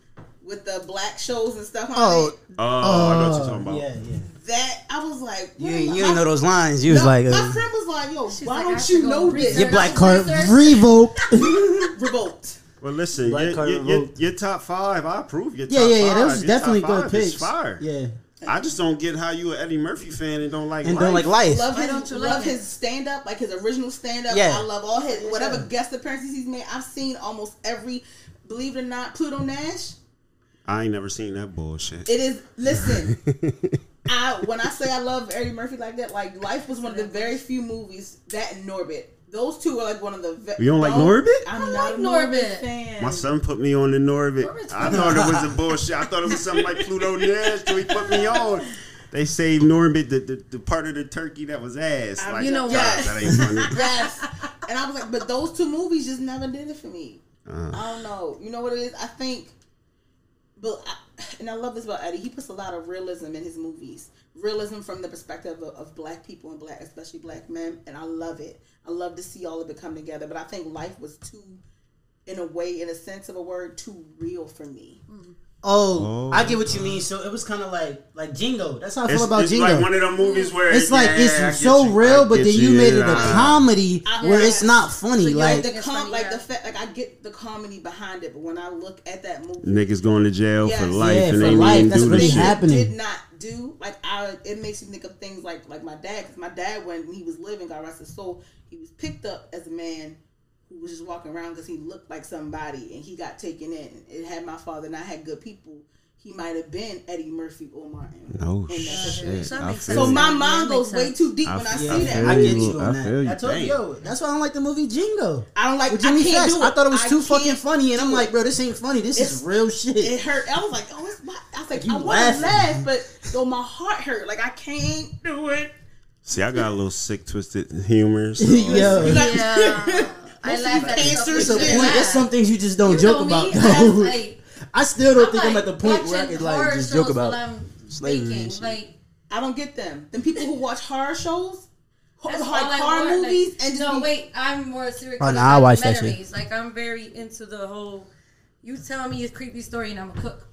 with 0.45 0.65
the 0.65 0.83
black 0.87 1.19
shows 1.19 1.57
and 1.57 1.65
stuff 1.65 1.91
on 1.91 1.97
Oh, 1.97 2.29
it. 2.29 2.35
Oh, 2.59 2.65
I 2.67 3.15
know 3.23 3.31
what 3.31 3.37
you're 3.39 3.47
talking 3.47 3.63
about. 3.63 3.75
Yeah, 3.81 3.95
yeah. 4.11 4.19
That 4.51 4.85
I 4.91 5.05
was 5.05 5.21
like, 5.23 5.53
You 5.59 5.67
what 5.67 5.75
ain't, 5.75 5.97
you 5.97 6.05
I- 6.05 6.07
ain't 6.09 6.17
know 6.17 6.25
those 6.25 6.43
lines. 6.43 6.85
You 6.85 6.93
was 6.93 7.03
No, 7.03 7.07
like, 7.09 7.25
my 7.27 7.31
uh, 7.31 7.53
friend 7.53 7.71
was 7.73 7.87
like, 7.89 8.13
"Yo, 8.15 8.29
She's 8.31 8.47
why 8.47 8.57
like, 8.57 8.67
don't 8.67 8.89
you 8.89 9.03
know 9.07 9.31
research. 9.31 9.51
this?" 9.55 9.61
your 9.61 9.71
black 9.71 9.95
card 9.95 10.27
Research. 10.27 10.49
revoked. 10.49 11.21
Well, 12.83 12.95
listen, 12.95 13.29
Black 13.31 13.55
your, 13.55 13.69
your, 13.69 13.83
your, 13.85 14.09
your 14.17 14.33
top 14.33 14.63
five, 14.63 15.05
I 15.05 15.21
approve 15.21 15.55
your 15.55 15.67
top 15.67 15.75
yeah, 15.79 15.87
yeah, 15.87 15.97
yeah. 15.97 16.07
five. 16.09 16.17
That 16.17 16.25
was 16.25 16.43
Your 16.43 16.47
definitely 16.49 16.81
top 16.81 16.89
good 16.91 17.03
five 17.03 17.11
picks. 17.11 17.35
Fire. 17.35 17.79
Yeah, 17.83 18.07
I 18.49 18.61
just 18.61 18.79
don't 18.79 18.99
get 18.99 19.17
how 19.17 19.33
you 19.33 19.53
an 19.53 19.61
Eddie 19.61 19.77
Murphy 19.77 20.11
fan 20.11 20.41
and 20.41 20.51
don't 20.51 20.71
like 20.71 20.87
and 20.87 20.95
life. 20.95 21.05
don't 21.05 21.13
like 21.13 21.27
life. 21.27 21.59
Love 21.59 21.75
Why 21.75 21.83
his, 21.83 21.91
don't 21.91 22.11
you 22.11 22.17
love 22.17 22.37
like 22.39 22.45
his 22.45 22.67
stand 22.67 23.07
up, 23.07 23.27
like 23.27 23.37
his 23.37 23.53
original 23.53 23.91
stand 23.91 24.25
up. 24.27 24.35
Yeah. 24.35 24.55
I 24.57 24.63
love 24.63 24.83
all 24.83 25.03
his 25.03 25.23
whatever 25.31 25.59
guest 25.69 25.93
appearances 25.93 26.31
he's 26.35 26.47
made. 26.47 26.65
I've 26.73 26.83
seen 26.85 27.17
almost 27.17 27.59
every. 27.65 28.03
Believe 28.49 28.77
it 28.77 28.81
or 28.81 28.87
not, 28.87 29.15
Pluto 29.15 29.39
Nash. 29.41 29.93
I 30.67 30.85
ain't 30.85 30.93
never 30.93 31.11
seen 31.11 31.35
that 31.35 31.49
bullshit. 31.55 32.09
It 32.09 32.19
is. 32.21 32.41
Listen, 32.57 33.19
I 34.11 34.41
when 34.47 34.61
I 34.61 34.65
say 34.71 34.91
I 34.93 34.99
love 34.99 35.31
Eddie 35.35 35.53
Murphy 35.53 35.77
like 35.77 35.97
that, 35.97 36.13
like 36.13 36.43
Life 36.43 36.69
was 36.69 36.81
one 36.81 36.93
of 36.93 36.99
the 36.99 37.07
very 37.07 37.37
few 37.39 37.63
movies 37.63 38.19
that 38.29 38.53
and 38.55 38.69
Norbit. 38.69 39.05
Those 39.31 39.59
two 39.59 39.79
are 39.79 39.85
like 39.85 40.03
one 40.03 40.13
of 40.13 40.23
the. 40.23 40.35
Ve- 40.35 40.55
You 40.65 40.73
don't 40.73 40.81
like 40.81 40.95
Norbit? 40.95 41.29
I'm 41.47 41.63
I 41.63 41.73
not 41.73 41.73
like 41.73 41.95
a 41.95 41.99
Norbit, 41.99 42.33
Norbit. 42.43 42.61
fan. 42.61 43.03
My 43.05 43.11
son 43.13 43.39
put 43.39 43.61
me 43.61 43.75
on 43.77 43.93
the 43.93 43.99
Norbit. 43.99 44.45
Norbit's 44.45 44.73
I 44.73 44.91
thought 44.91 45.17
it 45.17 45.33
was 45.33 45.53
a 45.53 45.55
bullshit. 45.57 45.95
I 45.97 46.05
thought 46.05 46.25
it 46.25 46.29
was 46.31 46.43
something 46.43 46.65
like 46.65 46.79
Pluto 46.81 47.15
Nash, 47.17 47.65
so 47.65 47.77
he 47.77 47.85
put 47.85 48.11
me 48.11 48.27
on. 48.27 48.61
They 49.13 49.25
saved 49.25 49.63
Norbit, 49.65 50.09
the, 50.09 50.19
the, 50.21 50.45
the 50.51 50.59
part 50.59 50.87
of 50.89 50.95
the 50.97 51.05
turkey 51.05 51.45
that 51.47 51.61
was 51.61 51.77
ass. 51.77 52.25
Like, 52.33 52.45
you 52.45 52.51
know 52.51 52.69
God, 52.69 52.75
what? 52.75 53.05
That 53.05 53.23
ain't 53.23 53.35
funny. 53.37 53.77
yes, 53.77 54.27
and 54.69 54.77
I 54.79 54.87
was 54.91 55.01
like, 55.01 55.11
but 55.13 55.29
those 55.29 55.57
two 55.57 55.69
movies 55.69 56.07
just 56.07 56.21
never 56.21 56.49
did 56.49 56.69
it 56.69 56.77
for 56.77 56.89
me. 56.89 57.21
Uh, 57.49 57.71
I 57.73 57.93
don't 57.93 58.03
know. 58.03 58.37
You 58.41 58.51
know 58.51 58.61
what 58.63 58.73
it 58.73 58.81
is? 58.81 58.95
I 58.95 59.07
think, 59.07 59.49
but 60.61 60.87
and 61.39 61.49
I 61.49 61.55
love 61.55 61.75
this 61.75 61.85
about 61.85 62.03
Eddie. 62.03 62.19
He 62.19 62.29
puts 62.29 62.49
a 62.49 62.53
lot 62.53 62.75
of 62.75 62.89
realism 62.89 63.35
in 63.35 63.43
his 63.43 63.57
movies. 63.57 64.11
Realism 64.35 64.81
from 64.81 65.03
the 65.03 65.09
perspective 65.09 65.63
of, 65.63 65.75
of 65.75 65.95
black 65.95 66.27
people 66.27 66.51
and 66.51 66.61
black, 66.61 66.81
especially 66.81 67.19
black 67.21 67.49
men, 67.51 67.81
and 67.87 67.97
I 67.97 68.05
love 68.05 68.41
it. 68.41 68.61
I 68.87 68.91
love 68.91 69.17
to 69.17 69.23
see 69.23 69.47
all 69.47 69.61
of 69.61 69.69
it 69.71 69.81
come 69.81 69.95
together. 69.95 70.27
But 70.27 70.37
I 70.37 70.45
think 70.45 70.73
life 70.73 70.99
was 71.01 71.19
too, 71.19 71.43
in 72.27 72.39
a 72.39 72.47
way, 72.47 72.81
in 72.81 72.89
a 72.89 72.95
sense 72.95 73.29
of 73.29 73.37
a 73.37 73.43
word, 73.43 73.79
too 73.79 74.05
real 74.19 74.47
for 74.47 74.67
me. 74.67 75.03
Mm. 75.11 75.35
Oh, 75.63 76.31
Oh. 76.31 76.31
I 76.33 76.45
get 76.45 76.57
what 76.57 76.73
you 76.75 76.81
oh. 76.81 76.85
mean. 76.85 77.01
So 77.03 77.23
it 77.23 77.31
was 77.31 77.45
kind 77.45 77.63
of 77.63 77.71
like 77.71 78.03
like 78.15 78.35
Jingo. 78.35 78.79
That's 78.79 78.95
how 78.95 79.05
I 79.05 79.09
feel 79.09 79.17
It's, 79.17 79.25
about 79.27 79.43
it's 79.43 79.51
Jingo. 79.51 79.65
like 79.67 79.83
one 79.83 79.93
of 79.95 80.01
them 80.01 80.17
movies 80.17 80.53
where 80.55 80.73
it's 80.73 80.91
like 80.91 81.09
yeah, 81.09 81.19
it's 81.19 81.39
get 81.39 81.55
so 81.55 81.85
you, 81.85 81.91
real, 81.93 82.27
but 82.29 82.37
then 82.39 82.47
you 82.55 82.71
made 82.71 82.95
it 82.95 83.01
a 83.01 83.15
comedy 83.15 84.03
I- 84.07 84.25
where 84.27 84.41
yeah. 84.41 84.47
it's 84.47 84.63
not 84.63 84.91
funny. 84.91 85.33
So 85.33 85.39
like 85.39 85.63
the 85.63 85.73
com- 85.73 85.83
funny, 85.83 86.11
like 86.11 86.23
yeah. 86.25 86.31
the 86.31 86.39
fact, 86.39 86.65
like 86.65 86.77
I 86.77 86.87
get 86.87 87.23
the 87.23 87.31
comedy 87.31 87.79
behind 87.79 88.25
it, 88.25 88.33
but 88.33 88.41
when 88.43 88.57
I 88.59 88.69
look 88.71 89.01
at 89.07 89.23
that 89.25 89.45
movie, 89.45 89.61
Niggas 89.67 90.03
going 90.03 90.25
to 90.25 90.31
jail 90.31 90.69
Yes. 90.69 90.81
for 90.81 90.87
life 90.87 91.17
Yeah, 91.17 91.23
and 91.25 91.33
for 91.33 91.39
they 91.39 91.45
didn't 91.51 91.61
life, 91.61 91.89
that's 91.89 92.03
do 92.03 92.09
really 92.09 92.19
this 92.21 92.33
shit. 92.35 92.43
happening. 92.43 92.77
did 92.77 92.93
not 92.97 93.19
do 93.39 93.77
like 93.81 93.97
I. 94.05 94.37
It 94.45 94.61
makes 94.63 94.81
you 94.83 94.89
think 94.89 95.05
of 95.05 95.19
things 95.19 95.45
like 95.45 95.69
like 95.69 95.83
my 95.83 95.97
dad, 95.97 96.23
because 96.23 96.37
my 96.39 96.49
dad 96.51 96.87
when 96.87 97.13
he 97.13 97.23
was 97.23 97.39
living, 97.39 97.69
God 97.69 97.83
rest 97.85 97.99
his 97.99 98.15
soul, 98.15 98.43
he 98.71 98.77
was 98.79 98.91
picked 98.93 99.27
up 99.27 99.49
as 99.53 99.67
a 99.67 99.71
man 99.71 100.17
who 100.71 100.79
was 100.81 100.93
just 100.93 101.05
walking 101.07 101.33
around 101.33 101.51
because 101.51 101.67
he 101.67 101.77
looked 101.77 102.09
like 102.09 102.25
somebody, 102.25 102.95
and 102.95 103.05
he 103.05 103.17
got 103.17 103.39
taken 103.39 103.73
in. 103.73 104.03
It 104.09 104.25
had 104.27 104.47
my 104.47 104.57
father 104.57 104.89
not 104.89 105.03
had 105.03 105.25
good 105.25 105.41
people. 105.43 105.83
He 106.23 106.33
might 106.35 106.55
have 106.55 106.71
been 106.71 107.01
Eddie 107.09 107.31
Murphy 107.31 107.71
or 107.75 107.89
Martin. 107.89 108.37
No 108.39 108.67
shit. 108.69 108.81
situation. 108.83 109.57
That 109.57 109.63
I 109.63 109.67
makes 109.73 109.87
feel 109.87 109.95
So 109.97 110.03
sense. 110.05 110.15
my 110.15 110.31
mind 110.31 110.69
goes 110.69 110.93
makes 110.93 111.05
way 111.11 111.13
too 111.15 111.35
deep 111.35 111.49
I 111.49 111.57
when 111.57 111.67
I 111.67 111.71
see 111.71 111.89
I 111.89 111.99
that. 111.99 112.13
feel 112.13 112.29
I 112.29 112.35
get 112.35 112.57
you. 112.57 112.63
you 112.63 112.81
on 112.81 112.83
I 112.83 112.93
that. 112.93 113.05
feel. 113.05 113.29
I 113.31 113.35
told 113.37 113.53
Damn. 113.53 113.61
you, 113.63 113.67
yo, 113.69 113.95
that's 113.95 114.21
why 114.21 114.27
I 114.29 114.31
don't 114.33 114.41
like 114.41 114.53
the 114.53 114.61
movie 114.61 114.87
Django. 114.87 115.47
I 115.57 115.69
don't 115.71 115.79
like. 115.79 115.93
With 115.93 116.05
I 116.05 116.09
Jimmy 116.11 116.25
can't 116.25 116.51
do 116.51 116.57
it. 116.57 116.63
I 116.63 116.71
thought 116.73 116.87
it 116.87 116.91
was 116.91 117.05
I 117.05 117.09
too 117.09 117.23
fucking 117.23 117.55
funny, 117.55 117.93
and 117.93 118.03
I'm 118.03 118.09
do 118.09 118.15
like, 118.17 118.31
bro, 118.33 118.43
this 118.43 118.61
ain't 118.61 118.77
funny. 118.77 119.01
This 119.01 119.17
It's- 119.17 119.33
is 119.41 119.45
real 119.45 119.71
shit. 119.71 119.97
It 119.97 120.21
hurt. 120.21 120.45
I 120.55 120.61
was 120.61 120.71
like, 120.71 120.85
oh, 120.93 121.07
it's. 121.07 121.21
what? 121.25 121.41
I 121.57 121.61
was 121.63 121.71
like, 121.71 121.87
You 121.87 121.95
I 121.95 121.97
want 121.97 122.37
to 122.37 122.43
laugh, 122.43 122.85
but 122.85 123.19
though 123.33 123.47
my 123.47 123.63
heart 123.63 124.01
hurt, 124.03 124.29
like 124.29 124.45
I 124.45 124.51
can't 124.51 125.23
do 125.25 125.49
it. 125.49 125.73
See, 126.21 126.43
I 126.43 126.53
got 126.53 126.69
a 126.69 126.75
little 126.75 126.91
sick, 126.91 127.25
twisted 127.27 127.73
humor. 127.87 128.35
So. 128.35 128.45
Yo, 128.53 129.07
You 130.45 130.51
got- 130.51 130.59
Yeah. 130.61 130.69
I 130.69 130.73
laugh 130.75 130.83
of 130.83 130.89
at 130.91 130.99
you 130.99 131.05
stuff 131.05 131.17
cancer 131.27 131.33
There's 131.33 131.49
like 131.51 131.61
a 131.61 131.65
shit. 131.65 131.81
point. 131.81 131.93
There's 131.95 132.07
some 132.09 132.29
things 132.29 132.51
you 132.51 132.59
just 132.59 132.79
don't 132.79 132.93
You 132.93 132.99
joke 132.99 133.27
about. 133.27 133.47
me, 133.55 133.61
though. 133.61 133.85
like, 134.05 134.43
I 134.75 134.85
still 134.85 135.15
don't 135.15 135.27
I'm 135.27 135.33
think 135.33 135.45
I'm 135.45 135.57
at 135.57 135.65
the 135.67 135.73
point 135.73 136.05
where 136.07 136.19
I 136.19 136.23
watching 136.25 136.37
could 136.39 136.41
like 136.45 136.73
just 136.75 136.93
joke 136.93 137.11
about. 137.11 137.33
slavery 137.89 138.21
and 138.21 138.29
baking. 138.31 138.51
shit. 138.51 138.63
Like 138.63 138.89
I 139.31 139.41
don't 139.41 139.57
get 139.57 139.77
them. 139.77 140.09
Them 140.11 140.23
people 140.23 140.45
who 140.47 140.55
watch 140.55 140.81
horror 140.81 141.15
shows, 141.15 141.67
that's 142.25 142.41
like 142.41 142.63
I 142.65 142.79
horror 142.79 143.05
want, 143.11 143.23
movies, 143.23 143.49
like, 143.59 143.63
and 143.63 143.79
just 143.79 143.81
no, 143.81 143.99
be- 143.99 144.03
wait, 144.03 144.31
I'm 144.35 144.71
more 144.71 144.91
serious. 144.93 145.19
Oh, 145.21 145.31
nah, 145.31 145.57
I 145.57 145.59
watch 145.59 145.81
that 145.81 145.97
shit. 145.99 146.31
Like 146.33 146.53
I'm 146.53 146.73
very 146.73 147.15
into 147.17 147.47
the 147.47 147.67
whole. 147.67 148.07
You 148.63 148.77
tell 148.77 149.09
me 149.09 149.25
a 149.25 149.29
creepy 149.29 149.63
story 149.63 149.91
and 149.93 150.01
I'm 150.01 150.11
a 150.11 150.21
cook. 150.21 150.47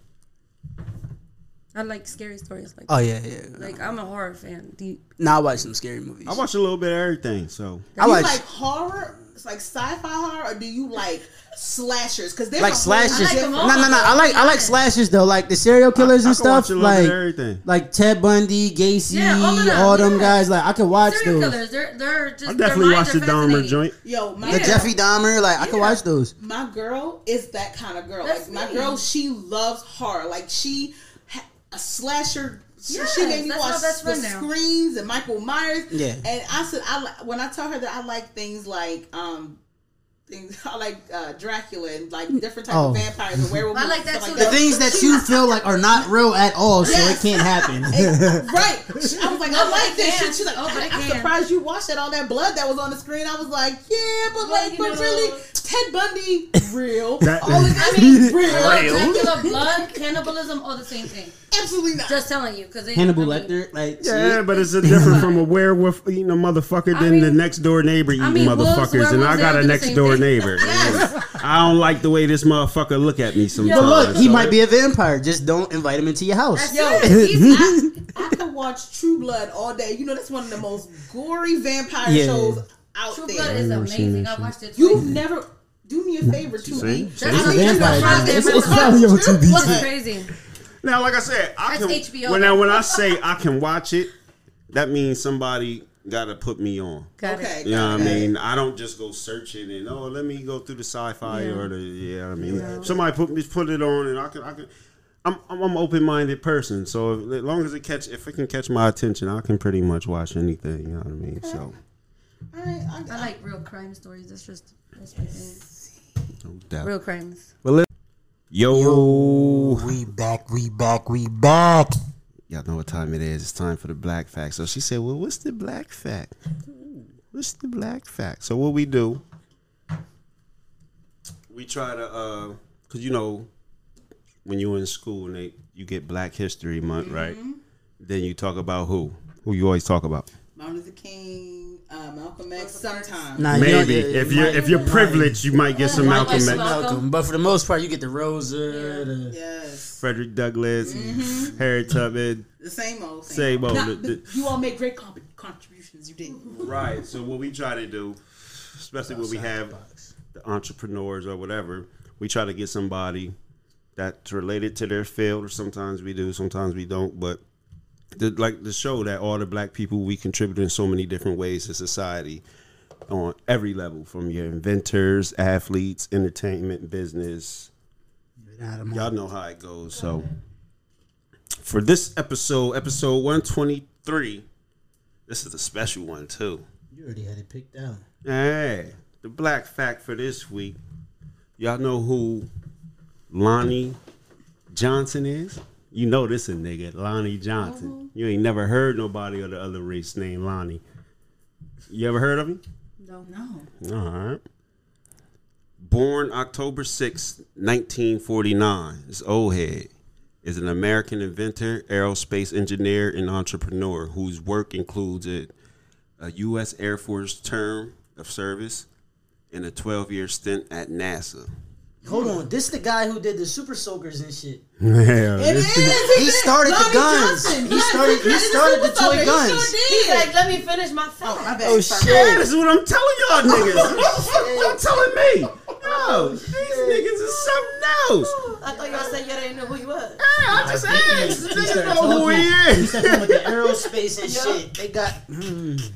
I 1.76 1.84
like 1.84 2.08
scary 2.08 2.38
stories 2.40 2.74
like. 2.78 2.88
Oh 2.90 2.98
yeah, 2.98 3.20
yeah. 3.24 3.42
Like 3.58 3.80
I'm 3.80 4.00
a 4.00 4.06
horror 4.06 4.34
fan. 4.34 4.74
Deep. 4.78 5.14
Now 5.20 5.38
I 5.38 5.42
watch 5.42 5.60
some 5.60 5.74
scary 5.76 6.00
movies. 6.00 6.28
I 6.28 6.34
watch 6.34 6.56
a 6.56 6.60
little 6.60 6.78
bit 6.78 6.92
of 6.92 6.98
everything. 6.98 7.50
So 7.50 7.82
I 8.00 8.06
you 8.06 8.12
watch 8.12 8.24
like 8.24 8.42
horror, 8.42 9.20
it's 9.38 9.46
like 9.46 9.58
sci-fi 9.58 10.08
horror, 10.08 10.52
or 10.52 10.54
do 10.60 10.66
you 10.66 10.88
like 10.90 11.22
slashers? 11.56 12.32
Because 12.34 12.50
they're 12.50 12.62
like 12.62 12.74
slashers. 12.74 13.22
I 13.32 13.42
like 13.46 13.52
No, 13.52 13.68
no, 13.68 13.88
no. 13.90 14.02
I 14.04 14.16
like 14.16 14.34
I 14.36 14.46
like 14.46 14.60
slashers 14.60 15.10
though, 15.12 15.26
like 15.26 15.48
the 15.48 15.56
serial 15.56 15.92
killers 15.92 16.26
I 16.26 16.30
and 16.30 16.36
stuff. 16.36 16.64
watch 16.64 16.70
a 16.72 16.76
little 16.76 16.90
bit 16.90 16.98
of 17.00 17.06
Like 17.06 17.12
everything. 17.12 17.62
like 17.66 17.92
Ted 17.92 18.20
Bundy, 18.22 18.72
Gacy, 18.72 19.14
Yeah, 19.18 19.38
all 19.40 19.58
of 19.60 19.66
them, 19.66 19.78
all 19.78 19.98
them 19.98 20.14
yeah. 20.14 20.20
guys. 20.20 20.50
Like 20.50 20.66
I 20.66 20.74
could 20.74 20.88
watch 20.90 21.14
Serial 21.14 21.40
those. 21.42 21.52
killers. 21.52 21.70
They're 21.72 21.94
they're 21.98 22.30
just. 22.32 22.50
I 22.50 22.54
definitely 22.56 22.94
watch 22.96 23.12
the 23.12 23.20
are 23.20 23.26
Dahmer 23.28 23.68
joint. 23.68 23.94
Yo, 24.04 24.36
my 24.36 24.52
The 24.52 24.60
Yeah. 24.60 24.66
Jeffrey 24.66 24.94
Dahmer, 24.94 25.42
like 25.42 25.60
I 25.60 25.66
could 25.66 25.76
Yeah. 25.76 25.82
watch 25.82 26.02
those. 26.04 26.34
my 26.42 26.70
girl 26.74 27.22
is 27.28 27.50
that 27.52 27.76
kind 27.76 27.98
of 27.98 28.08
girl. 28.08 28.26
That's 28.26 28.50
like 28.50 28.70
my 28.70 28.74
girl, 28.76 28.98
she 28.98 29.30
loves 29.30 29.84
horror. 29.84 30.28
Like 30.28 30.46
she 30.50 30.96
ha- 31.28 31.46
a 31.72 31.78
slasher. 31.80 32.62
She- 32.88 32.94
Yes, 32.96 33.16
she 33.16 33.26
made 33.26 33.44
me 33.44 33.50
that's 33.50 33.62
my 33.64 33.70
watch 33.72 33.82
best 33.82 34.04
the 34.06 34.16
now. 34.16 34.42
screams 34.42 34.98
and 34.98 35.08
Michael 35.08 35.40
Myers. 35.40 35.86
Yeah. 35.92 36.16
And 36.26 36.42
I 36.52 36.64
said, 36.64 36.82
I 36.86 37.14
when 37.26 37.40
I 37.40 37.50
tell 37.50 37.70
her 37.72 37.78
that 37.80 37.94
I 37.94 38.06
like 38.06 38.30
things 38.34 38.66
like 38.68 39.06
um. 39.14 39.60
Things, 40.30 40.60
I 40.66 40.76
like 40.76 40.98
uh, 41.14 41.32
Dracula 41.40 41.90
and 41.90 42.12
like 42.12 42.28
different 42.42 42.66
types 42.66 42.76
Oh. 42.76 42.90
of 42.90 42.98
vampires 42.98 43.40
and 43.40 43.50
werewolves. 43.50 43.80
I 43.82 43.88
like 43.88 44.00
and 44.00 44.10
that 44.10 44.22
stuff 44.22 44.38
too. 44.38 44.44
The 44.44 44.50
things 44.52 44.78
that 44.80 45.02
you 45.02 45.22
feel 45.22 45.48
like 45.48 45.66
are 45.66 45.78
not 45.78 46.10
real 46.10 46.36
at 46.36 46.54
all, 46.54 46.84
so 46.84 46.92
Yes. 46.92 47.24
it 47.24 47.26
can't 47.30 47.42
happen. 47.42 47.82
Right. 48.54 48.78
She- 49.02 49.18
I 49.24 49.32
was 49.32 49.40
like, 49.40 49.52
No, 49.52 49.64
I 49.66 49.70
like 49.70 49.92
it 49.94 49.96
this 49.96 50.18
shit. 50.20 50.36
She's 50.36 50.46
like, 50.46 50.58
Oh, 50.58 50.70
but 50.74 50.84
it 50.84 50.94
I'm 50.94 51.02
surprised 51.04 51.50
you 51.50 51.62
watched 51.62 51.88
that 51.88 51.98
all 51.98 52.12
that 52.12 52.28
blood 52.28 52.58
that 52.58 52.68
was 52.68 52.78
on 52.78 52.90
the 52.90 52.98
screen. 52.98 53.26
I 53.26 53.38
was 53.38 53.48
like, 53.48 53.72
yeah, 53.90 53.98
but 54.34 54.50
Well, 54.50 54.52
like, 54.52 54.74
you 54.74 54.78
but 54.80 54.96
know- 54.96 55.00
really, 55.02 55.40
Ted 55.54 55.94
Bundy, 55.94 56.50
real. 56.74 57.20
That- 57.20 57.44
all 57.44 57.64
of 57.66 57.74
I 57.78 57.98
mean, 57.98 58.34
real. 58.36 58.52
Dracula, 58.52 59.40
blood, 59.44 59.94
cannibalism, 59.96 60.62
all 60.62 60.76
the 60.76 60.84
same 60.84 61.06
thing. 61.08 61.32
Absolutely 61.62 61.96
not. 61.96 62.10
Just 62.10 62.28
telling 62.30 62.56
you, 62.58 62.66
because 62.66 62.88
Hannibal 62.94 63.32
I 63.32 63.40
mean, 63.40 63.50
Lecter, 63.50 63.74
like 63.74 64.00
Yeah, 64.04 64.38
shit. 64.38 64.46
but 64.48 64.58
it's 64.58 64.74
a 64.74 64.82
different 64.94 65.22
from 65.22 65.38
a 65.38 65.44
werewolf 65.44 66.08
eating 66.08 66.30
a 66.30 66.34
motherfucker 66.36 66.96
I 66.96 67.00
than 67.02 67.12
mean- 67.14 67.22
the 67.22 67.32
next 67.32 67.60
door 67.60 67.84
neighbor 67.84 68.12
eating 68.14 68.34
mean, 68.34 68.46
wolves, 68.48 68.64
motherfuckers, 68.64 69.14
and 69.14 69.24
I 69.24 69.38
got 69.38 69.56
a 69.56 69.66
next 69.66 69.94
door 69.94 70.12
thing. 70.12 70.22
neighbor. 70.22 70.58
I 71.44 71.66
don't 71.68 71.78
like 71.80 72.02
the 72.02 72.10
way 72.10 72.26
this 72.26 72.44
motherfucker 72.44 73.00
look 73.00 73.20
at 73.20 73.36
me 73.36 73.48
sometimes. 73.48 73.80
But 73.80 73.88
look, 73.88 74.16
he 74.18 74.26
so- 74.26 74.32
might 74.32 74.52
be 74.52 74.62
a 74.62 74.68
vampire. 74.68 75.20
Just 75.20 75.46
don't 75.46 75.72
invite 75.72 76.00
him 76.00 76.08
into 76.08 76.26
your 76.26 76.36
house. 76.36 76.72
That's 76.72 77.04
Yo. 77.04 77.26
He's 77.26 77.56
I, 78.16 78.26
I 78.26 78.30
could 78.36 78.54
watch 78.54 79.00
True 79.00 79.20
Blood 79.20 79.50
all 79.52 79.74
day. 79.74 79.94
You 79.98 80.06
know, 80.06 80.16
that's 80.16 80.30
one 80.32 80.44
of 80.44 80.50
the 80.50 80.58
most 80.58 80.90
gory 81.14 81.56
vampire 81.62 82.12
Yeah. 82.14 82.26
shows 82.26 82.60
out 82.96 83.16
True 83.16 83.28
there. 83.28 83.36
Blood 83.38 83.56
is 83.56 83.70
amazing. 83.72 84.24
that 84.24 84.38
I 84.38 84.42
watched 84.42 84.64
it. 84.64 84.78
You've 84.78 85.06
never. 85.06 85.48
Do 85.88 86.06
me 86.06 86.18
a 86.18 86.24
favor, 86.24 86.58
too. 86.58 86.74
See? 86.76 87.04
H. 87.06 87.12
See? 87.20 87.26
I 87.26 87.30
It's 87.30 87.46
a 87.46 87.50
need 87.52 87.62
you 87.64 87.74
to 87.74 87.80
vampire. 87.80 88.02
watch 88.20 88.30
It's, 88.30 88.48
it's 88.48 88.68
probably 88.68 89.06
on 89.06 89.10
Blood. 89.16 89.22
TV. 89.22 89.52
What's 89.54 89.80
crazy? 89.80 90.26
Now, 90.88 91.02
like 91.02 91.14
I 91.16 91.20
said, 91.20 91.54
I 91.58 91.78
That's 91.78 91.86
can. 92.10 92.22
HBO 92.24 92.32
When, 92.32 92.42
now, 92.42 92.58
when 92.58 92.70
I 92.70 92.82
say 92.82 93.20
I 93.22 93.36
can 93.36 93.60
watch 93.60 93.92
it, 93.94 94.08
that 94.70 94.90
means 94.90 95.22
somebody 95.22 95.84
got 96.08 96.26
to 96.26 96.36
put 96.36 96.60
me 96.62 96.80
on. 96.80 97.06
Got 97.18 97.40
Okay. 97.40 97.60
it. 97.62 97.66
You 97.68 97.74
know 97.76 97.92
what 97.92 98.02
I 98.02 98.04
got 98.04 98.08
it. 98.08 98.20
mean? 98.22 98.38
I 98.38 98.56
don't 98.56 98.78
just 98.78 98.98
go 98.98 99.12
searching 99.12 99.70
and 99.70 99.90
oh, 99.90 100.04
let 100.08 100.24
me 100.24 100.42
go 100.44 100.60
through 100.60 100.76
the 100.76 100.84
sci-fi 100.86 101.42
or 101.44 101.68
the 101.68 101.78
yeah. 101.78 102.28
I 102.30 102.36
mean, 102.36 102.84
somebody 102.84 103.16
put 103.16 103.30
me 103.30 103.44
put 103.44 103.70
it 103.70 103.82
on 103.82 104.08
and 104.08 104.18
I 104.18 104.30
can 104.30 104.44
I 104.44 104.54
can. 104.54 104.68
I'm 105.26 105.36
I'm 105.50 105.62
an 105.62 105.76
open 105.76 106.04
minded 106.04 106.42
person, 106.42 106.86
so 106.86 107.14
if, 107.16 107.20
as 107.34 107.44
long 107.44 107.66
as 107.66 107.74
it 107.74 107.84
catch 107.84 108.08
if 108.08 108.26
it 108.30 108.32
can 108.34 108.48
catch 108.48 108.70
my 108.70 108.88
attention, 108.88 109.28
I 109.28 109.42
can 109.42 109.58
pretty 109.58 109.82
much 109.82 110.08
watch 110.08 110.38
anything. 110.38 110.86
You 110.88 110.94
know 110.94 110.98
what 111.00 111.08
I 111.08 111.10
mean? 111.10 111.44
So 111.44 111.74
All 112.56 112.64
right, 112.66 112.82
I, 112.90 113.04
I 113.12 113.20
like 113.20 113.40
real 113.44 113.60
crime 113.60 113.94
stories. 113.94 114.28
That's 114.30 114.46
just 114.46 114.74
that's 114.98 115.18
my 115.18 115.26
thing. 115.26 116.24
no 116.46 116.52
doubt. 116.70 116.86
Real 116.88 117.00
crimes. 117.00 117.56
Well, 117.64 117.84
let- 118.52 118.58
yo, 118.60 119.80
We 119.86 120.06
back, 120.06 120.50
we 120.50 120.70
back, 120.70 121.10
we 121.10 121.28
back. 121.28 121.88
y'all 122.50 122.64
know 122.66 122.76
what 122.78 122.88
time 122.88 123.14
it 123.14 123.22
is. 123.22 123.42
It's 123.42 123.52
time 123.52 123.78
for 123.78 123.88
the 123.88 123.94
black 123.94 124.28
fact. 124.28 124.56
So 124.56 124.66
she 124.66 124.80
said, 124.80 125.00
"Well, 125.00 125.20
what's 125.20 125.38
the 125.38 125.52
black 125.52 125.90
fact? 125.90 126.34
What's 127.32 127.54
the 127.54 127.68
black 127.68 128.06
fact?" 128.06 128.44
So 128.44 128.56
what 128.56 128.74
we 128.74 128.86
do? 128.86 129.22
We 131.50 131.66
try 131.66 131.96
to, 131.96 132.08
uh, 132.14 132.48
cause 132.88 133.02
you 133.02 133.10
know, 133.10 133.48
when 134.44 134.60
you're 134.60 134.78
in 134.78 134.86
school 134.86 135.26
and 135.26 135.36
they 135.36 135.54
you 135.74 135.86
get 135.86 136.08
Black 136.08 136.34
History 136.34 136.80
Month, 136.82 137.10
right? 137.10 137.36
Then 138.00 138.24
you 138.24 138.34
talk 138.34 138.58
about 138.58 138.86
who? 138.86 139.12
Who 139.44 139.54
you 139.54 139.66
always 139.66 139.84
talk 139.84 140.04
about? 140.04 140.32
Martin 140.56 140.76
Luther 140.78 140.92
King, 140.92 141.57
uh, 141.90 142.12
Malcolm 142.16 142.52
X, 142.54 142.74
sometimes. 142.74 143.40
Nah, 143.40 143.56
you 143.56 143.64
don't- 143.66 143.88
Maybe 143.88 143.94
yeah, 143.96 144.22
if 144.22 144.32
you 144.32 144.40
you're 144.42 144.50
if 144.50 144.70
you're 144.70 144.86
privileged, 144.88 145.44
you 145.46 145.54
might 145.54 145.78
get 145.78 145.90
some 145.90 146.08
Malcolm 146.08 146.36
X, 146.36 146.46
Malcolm. 146.48 146.82
Malcolm, 146.82 147.10
but 147.10 147.24
for 147.24 147.32
the 147.32 147.38
most 147.40 147.66
part, 147.68 147.82
you 147.82 147.88
get 147.88 148.02
the 148.02 148.10
Rosa. 148.10 148.56
The, 148.58 149.32
Yes. 149.34 150.00
Frederick 150.00 150.36
Douglass, 150.36 150.94
Harriet 151.58 151.90
Tubman. 151.90 152.46
The 152.60 152.70
same 152.70 153.02
old 153.04 153.26
thing. 153.26 153.36
Same 153.36 153.64
old. 153.64 153.76
Nah, 153.76 153.86
The- 153.86 153.96
the- 153.96 154.22
you 154.34 154.46
all 154.48 154.58
make 154.58 154.78
great 154.78 154.96
comp- 154.96 155.20
contributions. 155.36 156.10
You 156.10 156.16
did. 156.16 156.34
Right. 156.60 157.06
So 157.06 157.24
what 157.24 157.40
we 157.40 157.52
try 157.52 157.76
to 157.76 157.88
do, 157.88 158.16
especially 158.78 159.16
when 159.16 159.30
we 159.30 159.38
have 159.38 159.74
the 160.34 160.48
entrepreneurs 160.48 161.26
or 161.26 161.36
whatever, 161.36 161.88
we 162.20 162.28
try 162.28 162.46
to 162.46 162.54
get 162.54 162.68
somebody 162.70 163.34
that's 163.96 164.32
related 164.32 164.76
to 164.78 164.88
their 164.88 165.04
field. 165.06 165.46
Or 165.46 165.50
sometimes 165.50 166.04
we 166.04 166.14
do, 166.14 166.32
sometimes 166.34 166.76
we 166.76 166.86
don't. 166.86 167.20
But 167.20 167.40
the, 168.18 168.32
like 168.32 168.64
to 168.64 168.72
show 168.72 169.04
that 169.04 169.20
all 169.20 169.38
the 169.38 169.46
black 169.46 169.74
people 169.74 170.04
we 170.04 170.18
contribute 170.18 170.62
in 170.62 170.70
so 170.70 170.88
many 170.88 171.06
different 171.06 171.38
ways 171.38 171.68
to 171.68 171.74
society 171.74 172.44
on 173.10 173.34
every 173.48 173.74
level, 173.74 174.06
from 174.06 174.30
your 174.30 174.46
inventors, 174.46 175.34
athletes, 175.38 176.08
entertainment, 176.12 176.90
business. 176.90 177.72
Y'all 178.60 179.12
know 179.12 179.28
how 179.28 179.48
it 179.48 179.60
goes. 179.60 179.94
So 179.94 180.24
for 181.62 181.82
this 181.82 182.14
episode, 182.18 182.74
episode 182.74 183.24
one 183.24 183.42
twenty 183.42 183.88
three. 184.04 184.44
This 185.28 185.46
is 185.46 185.54
a 185.54 185.60
special 185.60 186.06
one 186.06 186.28
too. 186.28 186.66
You 186.96 187.06
already 187.06 187.26
had 187.26 187.38
it 187.38 187.50
picked 187.50 187.76
out. 187.76 187.98
Hey, 188.24 188.94
the 189.22 189.30
black 189.30 189.66
fact 189.66 190.02
for 190.02 190.16
this 190.16 190.50
week. 190.50 190.76
Y'all 191.58 191.78
know 191.78 192.02
who 192.02 192.50
Lonnie 193.30 193.94
Johnson 194.74 195.26
is? 195.26 195.60
You 195.92 196.06
know 196.06 196.28
this 196.28 196.50
a 196.50 196.54
nigga, 196.54 196.94
Lonnie 196.94 197.38
Johnson. 197.38 197.92
Mm-hmm. 197.92 198.20
You 198.20 198.28
ain't 198.28 198.44
never 198.44 198.68
heard 198.68 198.98
nobody 198.98 199.42
of 199.42 199.52
the 199.52 199.62
other 199.62 199.82
race 199.82 200.18
named 200.18 200.44
Lonnie. 200.44 200.82
You 201.90 202.08
ever 202.08 202.20
heard 202.20 202.40
of 202.40 202.50
him? 202.50 202.62
No. 203.00 203.26
No. 203.80 203.96
All 203.98 204.12
right. 204.12 204.42
Born 205.80 206.32
October 206.34 206.84
6, 206.84 207.38
1949, 207.56 209.04
this 209.08 209.24
old 209.26 209.56
head 209.56 209.88
is 210.44 210.58
an 210.58 210.68
American 210.68 211.22
inventor, 211.22 211.84
aerospace 211.90 212.56
engineer, 212.56 213.10
and 213.10 213.30
entrepreneur 213.30 214.08
whose 214.08 214.42
work 214.42 214.74
includes 214.74 215.26
a, 215.28 215.48
a 216.20 216.32
U.S. 216.32 216.76
Air 216.80 216.98
Force 216.98 217.40
term 217.40 217.94
of 218.18 218.30
service 218.30 218.88
and 219.52 219.66
a 219.66 219.72
12 219.72 220.12
year 220.12 220.28
stint 220.28 220.68
at 220.72 220.90
NASA. 220.90 221.50
Hold 222.10 222.28
on, 222.28 222.50
this 222.50 222.66
is 222.66 222.72
the 222.72 222.80
guy 222.80 223.08
who 223.10 223.20
did 223.20 223.38
the 223.38 223.46
super 223.46 223.76
soakers 223.76 224.22
and 224.22 224.34
shit. 224.34 224.64
Yeah, 224.82 225.38
It 225.42 225.54
this- 225.56 225.76
He 225.76 226.26
did. 226.26 226.34
started 226.36 226.72
the 226.74 226.90
guns. 226.94 227.44
Johnson. 227.44 227.66
He 227.68 227.80
started- 227.82 228.22
he 228.22 228.38
started 228.40 228.80
the 228.82 228.96
Super 228.96 229.16
toy 229.18 229.26
guns. 229.26 229.72
He 229.72 229.78
sure 229.78 229.90
He's 229.90 230.10
like, 230.26 230.34
let 230.34 230.48
me 230.48 230.58
finish 230.60 230.92
my 230.92 231.08
fact. 231.10 231.22
Oh, 231.26 231.36
my 231.44 231.58
bad. 231.58 231.68
Oh 231.70 231.80
Sorry. 231.82 232.04
shit! 232.14 232.38
That's 232.38 232.54
what 232.56 232.68
I'm 232.68 232.86
telling 232.86 233.16
y'all 233.22 233.42
niggas. 233.52 233.76
What 233.98 234.62
Y'all 234.62 234.78
telling 234.78 235.16
me. 235.16 235.42
Yo, 235.88 236.30
these 236.30 236.48
niggas 236.48 237.22
is 237.28 237.36
something 237.48 237.82
else. 238.10 238.30
I 238.64 238.72
thought 238.76 238.92
y'all 238.92 239.10
said 239.12 239.28
y'all 239.28 239.40
didn't 239.42 239.58
know 239.58 239.66
who 239.66 239.76
you 239.76 239.88
was. 239.88 240.12
Hey, 240.14 240.46
I 240.48 240.66
just 240.72 240.86
asked. 240.86 241.42
The 241.44 241.50
He 241.50 241.56
niggas 241.56 241.68
started 241.68 241.96
know 241.96 242.20
who 242.20 242.30
he 242.30 242.50
talking- 242.50 242.76
He 242.76 242.82
is. 242.82 242.90
started 242.90 243.08
talking 243.10 243.20
with 243.22 243.30
the 243.30 243.50
aerospace 243.50 244.22
and 244.22 244.32
shit. 244.62 244.74
They 244.76 244.88
got. 244.90 245.14
mm. 245.28 245.92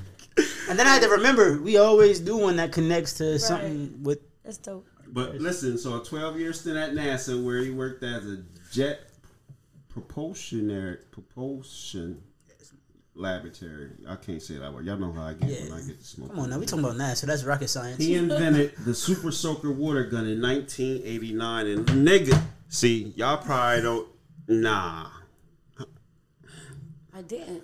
And 0.70 0.80
then 0.80 0.88
I 0.88 0.92
had 0.94 1.02
to 1.04 1.10
remember, 1.10 1.62
we 1.62 1.78
always 1.78 2.20
do 2.20 2.38
one 2.38 2.56
that 2.58 2.72
connects 2.72 3.14
to 3.16 3.38
something 3.40 4.02
with. 4.04 4.20
That's 4.44 4.58
dope. 4.58 4.88
But 5.12 5.36
listen, 5.36 5.78
so 5.78 6.00
a 6.02 6.04
12 6.04 6.40
year 6.40 6.54
stint 6.54 6.78
at 6.78 6.94
NASA 6.94 7.44
where 7.44 7.60
he 7.60 7.70
worked 7.70 8.02
as 8.04 8.26
a 8.26 8.44
jet 8.72 9.02
propulsionary 9.94 11.00
propulsion 11.12 12.22
laboratory. 13.14 13.90
I 14.08 14.16
can't 14.16 14.42
say 14.42 14.56
that 14.58 14.74
word. 14.74 14.86
Y'all 14.86 14.98
know 14.98 15.12
how 15.12 15.24
I 15.24 15.34
get 15.34 15.50
Yeah. 15.50 15.64
when 15.70 15.74
I 15.74 15.86
get 15.86 16.00
to 16.00 16.06
smoke. 16.06 16.30
Come 16.30 16.40
on, 16.40 16.50
now 16.50 16.60
we 16.60 16.66
talking 16.66 16.86
about 16.86 16.96
NASA. 16.98 17.24
That's 17.26 17.44
rocket 17.44 17.68
science. 17.68 17.98
He 18.02 18.16
invented 18.16 18.74
the 18.86 18.94
Super 18.94 19.32
Soaker 19.32 19.72
water 19.72 20.06
gun 20.06 20.26
in 20.28 20.42
1989, 20.42 21.68
and 21.68 21.86
nigga, 21.88 22.42
see, 22.70 23.12
y'all 23.18 23.38
probably 23.38 23.82
don't. 23.82 24.08
Nah, 24.48 25.08
I 27.14 27.22
didn't. 27.22 27.64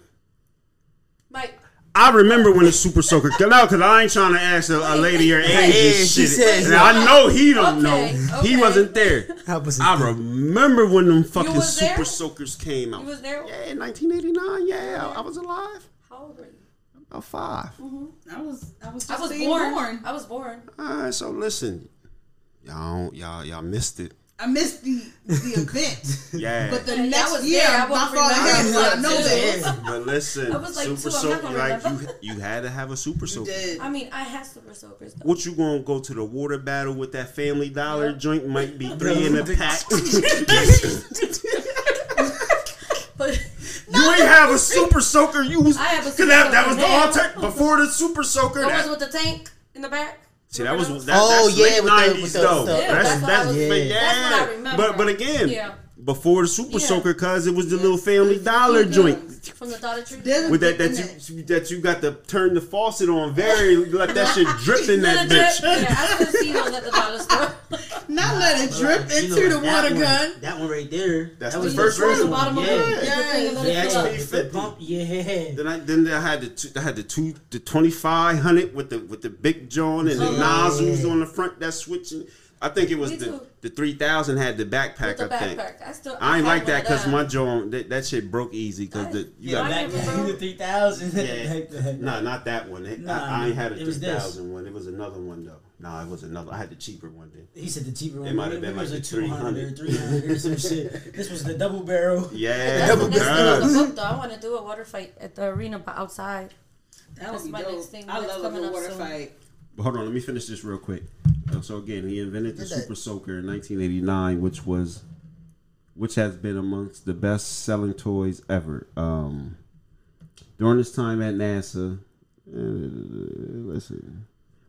Mike, 1.30 1.58
I 1.98 2.12
remember 2.12 2.52
when 2.52 2.66
the 2.66 2.72
Super 2.72 3.02
Soaker 3.02 3.30
came 3.38 3.52
out 3.52 3.70
because 3.70 3.82
I 3.82 4.04
ain't 4.04 4.12
trying 4.14 4.34
to 4.34 4.39
ask 4.39 4.70
a, 4.70 4.78
a 4.78 4.95
lady 4.95 5.26
your 5.26 5.41
age 5.41 5.50
Yeah, 5.50 5.60
and 5.62 5.74
she 6.08 6.22
shit. 6.22 6.30
says 6.30 6.66
and. 6.68 6.76
I 6.76 7.04
know 7.06 7.28
he 7.28 7.54
don't 7.54 7.84
Okay, 7.86 8.14
know. 8.32 8.41
He 8.41 8.56
wasn't 8.56 8.93
there. 8.93 9.28
I 9.48 9.58
was 9.58 9.80
I 9.80 10.00
remember 10.00 10.86
when 10.86 11.08
them 11.08 11.24
fucking 11.24 11.56
was 11.56 11.76
Super 11.76 11.95
there? 11.95 12.06
Soakers 12.06 12.56
came 12.56 12.93
out. 12.93 13.02
you 13.02 13.08
was 13.08 13.22
there? 13.22 13.45
Yeah, 13.48 13.64
in 13.72 13.80
1989. 13.80 14.68
Yeah, 14.68 15.08
I, 15.08 15.18
I 15.18 15.22
was 15.22 15.38
alive. 15.38 15.89
How 16.10 16.18
old 16.18 16.38
were 16.38 16.45
you? 16.45 16.52
About 17.10 17.24
five. 17.24 17.70
Mm-hmm. 17.82 18.06
I 18.36 18.41
was, 18.41 18.74
I 18.84 18.89
was 18.91 19.08
just 19.08 19.20
I 19.20 19.22
was 19.22 19.38
born. 19.38 19.74
born. 19.74 20.02
I 20.06 20.12
was 20.14 20.26
born. 20.26 20.62
All 20.78 20.86
right, 20.98 21.14
so 21.14 21.30
listen, 21.32 21.89
y'all, 22.64 23.14
y'all, 23.16 23.43
y'all 23.45 23.62
missed 23.62 24.00
it. 24.00 24.14
I 24.39 24.45
missed 24.45 24.83
the 24.83 25.01
the 25.25 25.53
event, 25.61 26.19
Yeah. 26.33 26.69
but 26.69 26.85
the 26.85 26.95
Yeah, 26.95 27.05
next 27.05 27.31
was 27.31 27.45
year, 27.49 27.59
there. 27.61 27.69
I 27.81 27.85
my 27.88 27.89
won't 27.91 28.13
father 28.15 28.33
had 28.35 28.65
remember. 28.65 28.71
so 28.71 28.79
I 28.79 28.91
I 28.91 29.01
know 29.01 29.15
was 29.17 29.29
this. 29.29 29.71
But 29.83 30.05
listen, 30.05 30.51
I 30.53 30.57
was 30.57 30.75
like 30.75 30.85
super 30.85 31.01
two, 31.01 31.09
soaker, 31.11 31.49
like 31.49 31.83
you, 31.83 31.89
remember. 31.89 32.15
you 32.21 32.39
had 32.39 32.61
to 32.63 32.69
have 32.69 32.91
a 32.91 32.97
super 32.97 33.25
You 33.25 33.27
soaker. 33.27 33.51
I 33.81 33.89
mean, 33.89 34.09
I 34.11 34.21
had 34.23 34.45
super 34.45 34.75
soakers 34.75 35.15
though. 35.15 35.27
What 35.27 35.43
you 35.43 35.53
gonna 35.53 35.79
go 35.79 35.99
to 35.99 36.13
the 36.13 36.23
water 36.23 36.59
battle 36.59 36.93
with 36.93 37.13
that 37.13 37.35
Family 37.35 37.69
Dollar 37.71 38.11
Yeah. 38.11 38.17
joint? 38.17 38.47
Might 38.47 38.77
be 38.77 38.89
three 38.99 39.25
in 39.25 39.35
a 39.38 39.43
pack. 39.43 39.81
But 43.17 43.35
you 43.91 44.11
ain't 44.11 44.21
have 44.21 44.51
a 44.51 44.59
super 44.59 45.01
soaker. 45.01 45.41
You 45.41 45.61
was 45.61 45.77
I 45.77 45.85
have 45.85 46.05
a 46.05 46.11
super 46.11 46.27
that, 46.29 46.51
that 46.51 46.67
was 46.67 46.75
the 46.75 46.83
now. 46.83 47.05
alter 47.07 47.33
before 47.39 47.77
the 47.77 47.88
super 47.88 48.21
soaker. 48.23 48.61
that 48.61 48.85
was 48.88 48.89
with 48.99 49.11
the 49.11 49.17
tank 49.17 49.49
in 49.73 49.81
the 49.81 49.89
back. 49.89 50.19
See, 50.50 50.64
that 50.64 50.78
was 50.78 51.06
that, 51.06 51.18
Oh, 51.20 51.30
that's 51.45 51.58
yeah, 51.58 51.64
late 51.64 51.84
with 51.84 51.91
the- 51.91 51.98
nineties 51.98 52.24
with 52.24 52.34
the- 52.34 52.39
though. 52.39 52.66
the- 52.66 52.72
Yeah, 52.78 52.93
that's 52.93 53.10
that's 53.10 53.22
what 53.22 53.28
that's 53.28 53.48
was- 53.48 53.56
but 53.56 53.64
yeah. 53.64 53.84
yeah. 53.84 54.00
That's 54.00 54.32
what 54.32 54.34
I 54.50 54.52
remember. 54.54 54.88
But 54.88 54.98
but 54.98 55.08
again, 55.08 55.50
Yeah. 55.50 55.72
Before 56.08 56.41
the 56.43 56.47
super 56.47 56.80
Yeah. 56.80 56.88
soaker, 56.88 57.14
cause 57.14 57.47
it 57.47 57.53
was 57.53 57.70
the 57.70 57.76
little 57.76 57.97
Family 57.97 58.39
Dollar 58.39 58.86
joint. 58.86 59.20
From 59.55 59.70
the 59.70 59.78
Dollar 59.78 60.03
Tree. 60.03 60.18
With 60.49 60.62
that, 60.62 60.78
that 60.78 61.30
you 61.30 61.43
that 61.43 61.70
you 61.70 61.80
got 61.80 62.01
to 62.01 62.14
turn 62.28 62.53
the 62.53 62.62
faucet 62.62 63.10
on 63.10 63.34
very 63.36 63.76
let 64.01 64.16
that 64.16 64.34
shit 64.34 64.47
drip 64.64 64.88
in 64.89 65.01
that 65.01 65.28
Let 65.28 65.58
it 65.58 65.62
drip. 65.62 65.74
bitch. 65.74 65.82
Yeah, 65.84 65.95
I 65.99 66.05
still 66.24 66.41
see 66.41 66.51
those 66.53 66.74
at 66.74 66.84
the 66.86 66.91
dollar 66.91 67.20
store. 67.20 67.53
Not 68.10 68.38
let 68.38 68.64
it 68.64 68.74
uh, 68.74 68.80
drip 68.80 69.10
You 69.12 69.18
into 69.36 69.49
know, 69.49 69.60
the 69.60 69.68
water 69.68 69.89
one- 69.93 69.99
gun. 70.01 70.32
That 70.41 70.60
one 70.60 70.70
right 70.70 70.89
there. 70.89 71.32
That's 71.39 71.55
that 71.55 71.62
the 71.62 71.72
first 71.72 71.99
one. 72.01 72.30
bottom 72.30 72.58
of 72.58 72.64
Yeah. 72.66 72.72
it. 72.72 72.86
Put 72.86 72.99
the 73.01 73.05
thing 73.24 73.47
and 73.47 73.55
let 73.58 73.66
Yeah, 73.68 73.84
it 73.84 74.32
yeah, 74.32 74.41
the 74.43 74.49
pump. 74.53 74.76
Yeah. 74.80 75.51
Then 75.55 75.68
I 75.68 75.80
then 75.80 76.08
I 76.08 76.22
had 76.22 76.41
the 76.41 76.47
two, 76.49 76.70
I 76.78 76.82
had 76.82 76.95
the 76.95 77.03
two 77.03 77.34
the 77.49 77.60
twenty 77.60 77.91
five 77.91 78.39
hundred 78.39 78.74
with 78.74 78.89
the 78.91 78.99
with 78.99 79.22
the 79.24 79.30
big 79.30 79.70
joint 79.70 80.08
and 80.10 80.20
the 80.22 80.28
oh, 80.30 80.38
nozzles 80.38 81.03
on 81.03 81.20
the 81.20 81.26
front 81.26 81.60
that 81.60 81.74
switching. 81.74 82.26
I 82.62 82.70
think 82.70 82.89
it 82.89 82.97
was 82.97 83.12
the 83.18 83.26
too. 83.26 83.41
The 83.70 83.76
three 83.76 83.93
thousand 83.93 84.38
had 84.38 84.57
the 84.57 84.65
backpack. 84.65 85.20
With 85.20 85.30
the 85.30 85.36
I 85.36 85.39
think. 85.39 85.59
backpack. 85.59 85.88
I 85.88 85.91
still. 85.91 86.18
I 86.22 86.38
ain't 86.38 86.45
like 86.45 86.65
that 86.68 86.84
because 86.84 87.05
um, 87.05 87.11
my 87.11 87.24
joint 87.26 87.72
that, 87.72 87.89
that 87.89 88.05
shit 88.05 88.32
broke 88.32 88.53
easy 88.53 88.86
because 88.86 89.11
the 89.11 89.20
you 89.39 89.51
Yeah, 89.51 89.53
got 89.61 89.65
I 89.65 89.70
back 89.88 89.91
the 89.91 90.34
three 90.38 90.53
thousand. 90.55 91.11
yeah 91.13 91.91
nah 91.99 92.22
not 92.22 92.45
that 92.45 92.70
one. 92.70 92.86
It- 92.86 92.99
Nah, 93.01 93.13
I, 93.13 93.43
I 93.43 93.45
ain't 93.47 93.55
had 93.55 93.72
a 93.72 93.76
it 93.76 93.78
three 93.80 93.86
was 93.88 93.99
this. 93.99 94.22
thousand 94.24 94.51
one. 94.53 94.65
It 94.65 94.74
was 94.74 94.88
another 94.88 95.20
one 95.20 95.45
though. 95.45 95.57
Nah, 95.80 96.01
it 96.03 96.07
was 96.09 96.24
another. 96.24 96.51
I 96.51 96.57
had 96.57 96.70
the 96.72 96.76
cheaper 96.76 97.09
one 97.09 97.32
then. 97.36 97.47
He 97.53 97.70
said 97.70 97.86
the 97.86 97.91
cheaper 97.91 98.20
one. 98.20 98.28
It 98.30 98.34
might 98.34 98.51
have 98.51 98.61
been 98.61 98.72
it 98.72 98.78
like 98.78 98.89
the 98.89 98.99
200 98.99 99.78
300. 99.78 99.78
300 99.78 100.32
or 100.32 100.39
some 100.39 100.57
shit. 100.57 101.13
This 101.13 101.30
was 101.30 101.43
the 101.43 101.53
double 101.53 101.82
barrel. 101.84 102.30
Yeah, 102.34 102.88
That's 102.88 102.99
the 102.99 103.09
next 103.09 103.20
thing 103.22 103.30
on 103.30 103.59
the 103.59 103.65
yes. 103.68 103.74
book, 103.78 103.95
though. 103.95 104.01
I 104.03 104.15
want 104.18 104.34
to 104.34 104.39
do 104.39 104.55
a 104.55 104.63
water 104.63 104.86
fight 104.86 105.13
at 105.22 105.36
the 105.36 105.43
arena 105.45 105.78
but 105.80 105.95
outside. 105.95 106.53
That 107.15 107.32
That's 107.32 107.45
my 107.45 107.61
dope. 107.61 107.74
next 107.74 107.86
thing 107.88 108.09
I 108.09 108.20
that's 108.22 108.34
love 108.34 108.39
a 108.39 108.43
coming 108.47 108.61
good 108.61 108.68
up 108.70 108.74
water 108.74 108.89
soon. 108.89 108.97
fight. 108.99 109.32
Hold 109.80 109.97
on, 109.97 110.05
let 110.05 110.13
me 110.13 110.19
finish 110.19 110.47
this 110.47 110.63
real 110.63 110.78
quick. 110.80 111.03
Uh, 111.51 111.61
So 111.61 111.78
again, 111.78 112.07
he 112.07 112.19
invented 112.19 112.57
the 112.57 112.65
Super 112.82 112.95
Soaker 112.95 113.39
in 113.39 113.45
1989, 113.47 114.41
which 114.41 114.65
was, 114.65 115.03
which 115.93 116.15
has 116.15 116.36
been 116.36 116.57
amongst 116.57 117.05
the 117.05 117.13
best-selling 117.13 117.93
toys 117.93 118.41
ever. 118.49 118.88
Um, 118.97 119.57
during 120.57 120.80
his 120.80 120.91
time 120.91 121.21
at 121.21 121.36
NASA, 121.36 121.99
uh, 122.51 122.57
listen, 122.57 124.25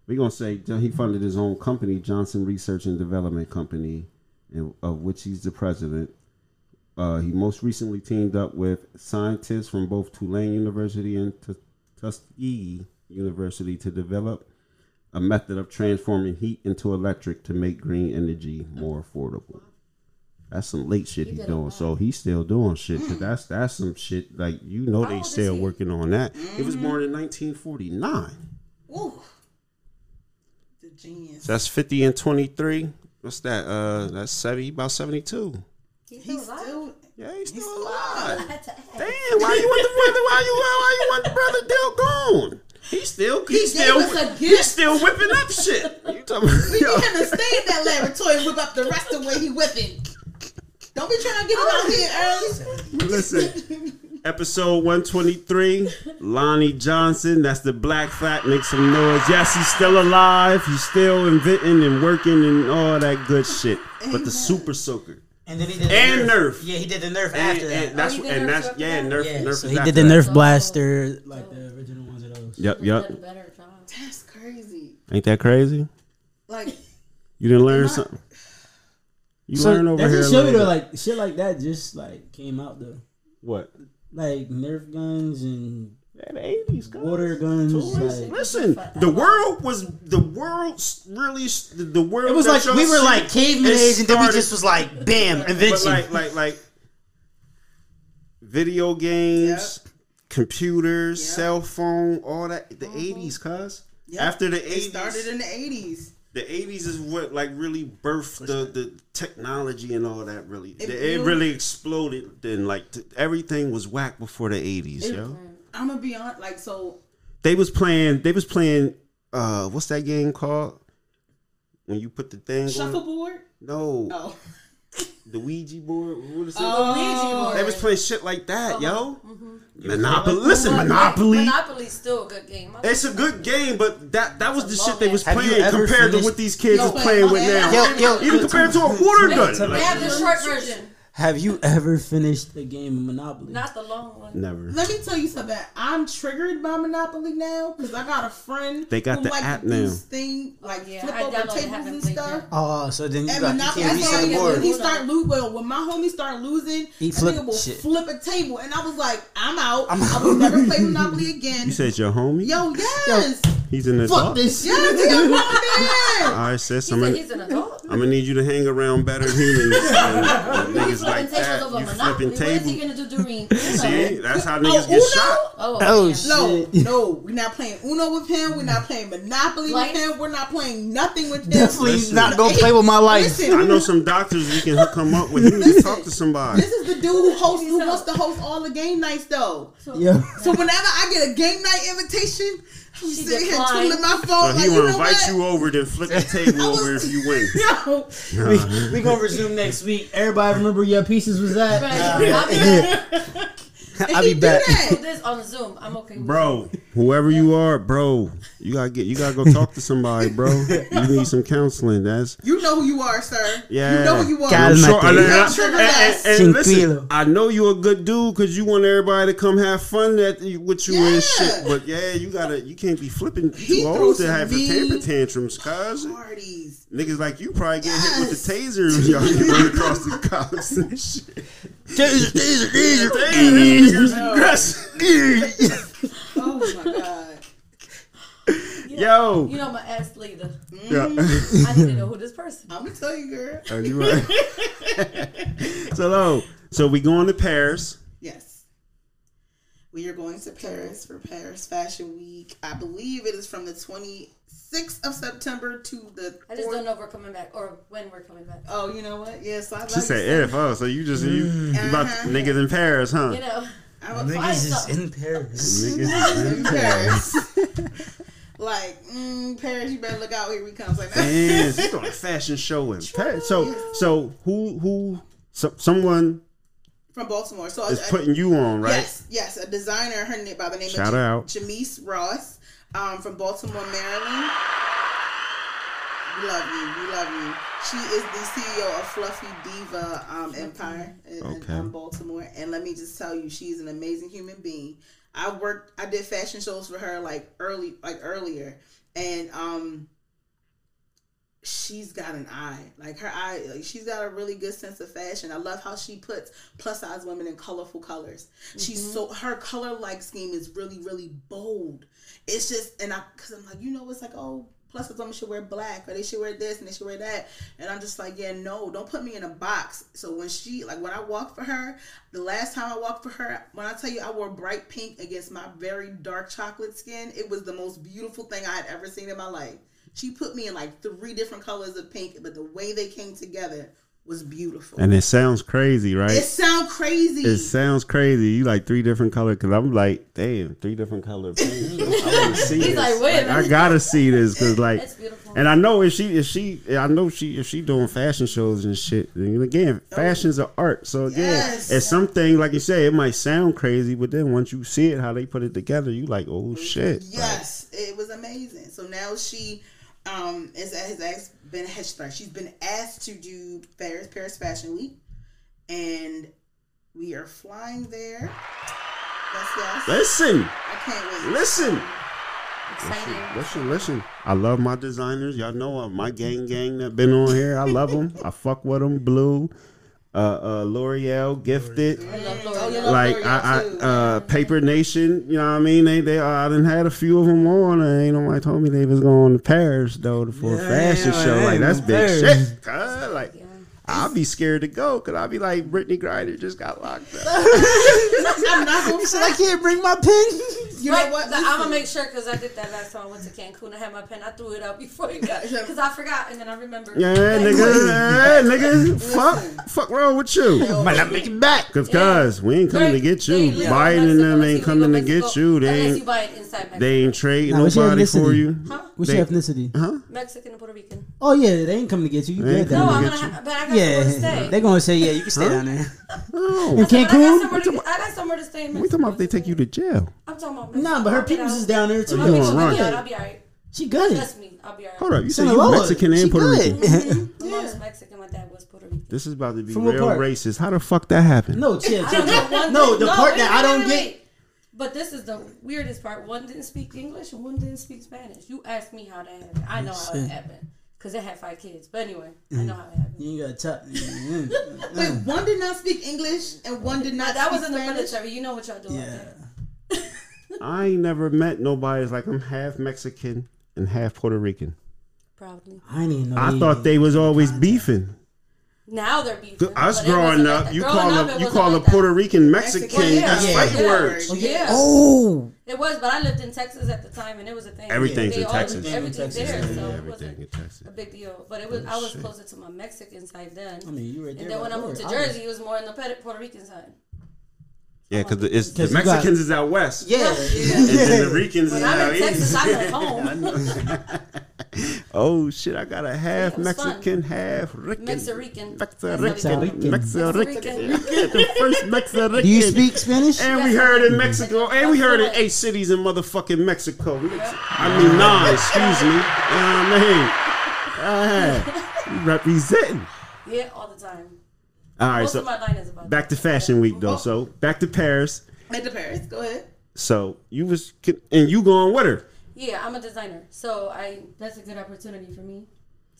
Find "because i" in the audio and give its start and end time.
147.76-148.06, 402.26-402.56, 405.62-406.08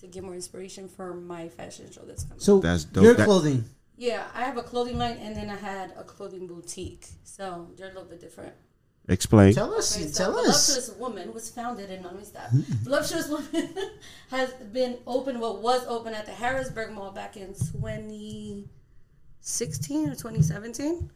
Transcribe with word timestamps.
to 0.01 0.07
get 0.07 0.23
more 0.23 0.35
inspiration 0.35 0.89
for 0.89 1.15
my 1.15 1.49
fashion 1.49 1.91
show 1.91 2.03
that's 2.03 2.23
coming. 2.23 2.39
So 2.39 2.61
That's 2.61 2.85
dope. 2.85 3.03
your 3.03 3.15
clothing. 3.17 3.65
yeah, 3.97 4.23
I 4.33 4.43
have 4.45 4.57
a 4.57 4.63
clothing 4.63 4.97
line, 4.99 5.17
and 5.17 5.35
then 5.35 5.51
I 5.51 5.57
had 5.57 5.93
a 5.97 6.05
clothing 6.05 6.47
boutique, 6.47 7.09
so 7.25 7.71
they're 7.77 7.87
a 7.91 7.93
little 7.93 8.05
bit 8.09 8.21
different. 8.21 8.53
Explain. 9.09 9.55
Tell 9.55 9.73
us. 9.75 9.97
Okay, 9.97 10.07
so 10.07 10.25
tell 10.25 10.39
us. 10.39 10.67
Voluptuous 10.67 10.99
Woman 10.99 11.33
was 11.33 11.49
founded 11.49 11.89
in, 11.91 12.03
let 12.03 12.15
me 12.15 12.25
stop. 12.25 12.51
Voluptuous 12.51 13.29
Woman 13.29 13.75
has 14.31 14.53
been 14.73 14.99
open, 15.07 15.41
what 15.41 15.63
was 15.63 15.87
open 15.87 16.13
at 16.13 16.27
the 16.27 16.33
Harrisburg 16.33 16.93
Mall 16.93 17.11
back 17.11 17.39
in 17.39 17.55
2016 17.55 20.09
or 20.09 20.15
2017. 20.15 21.11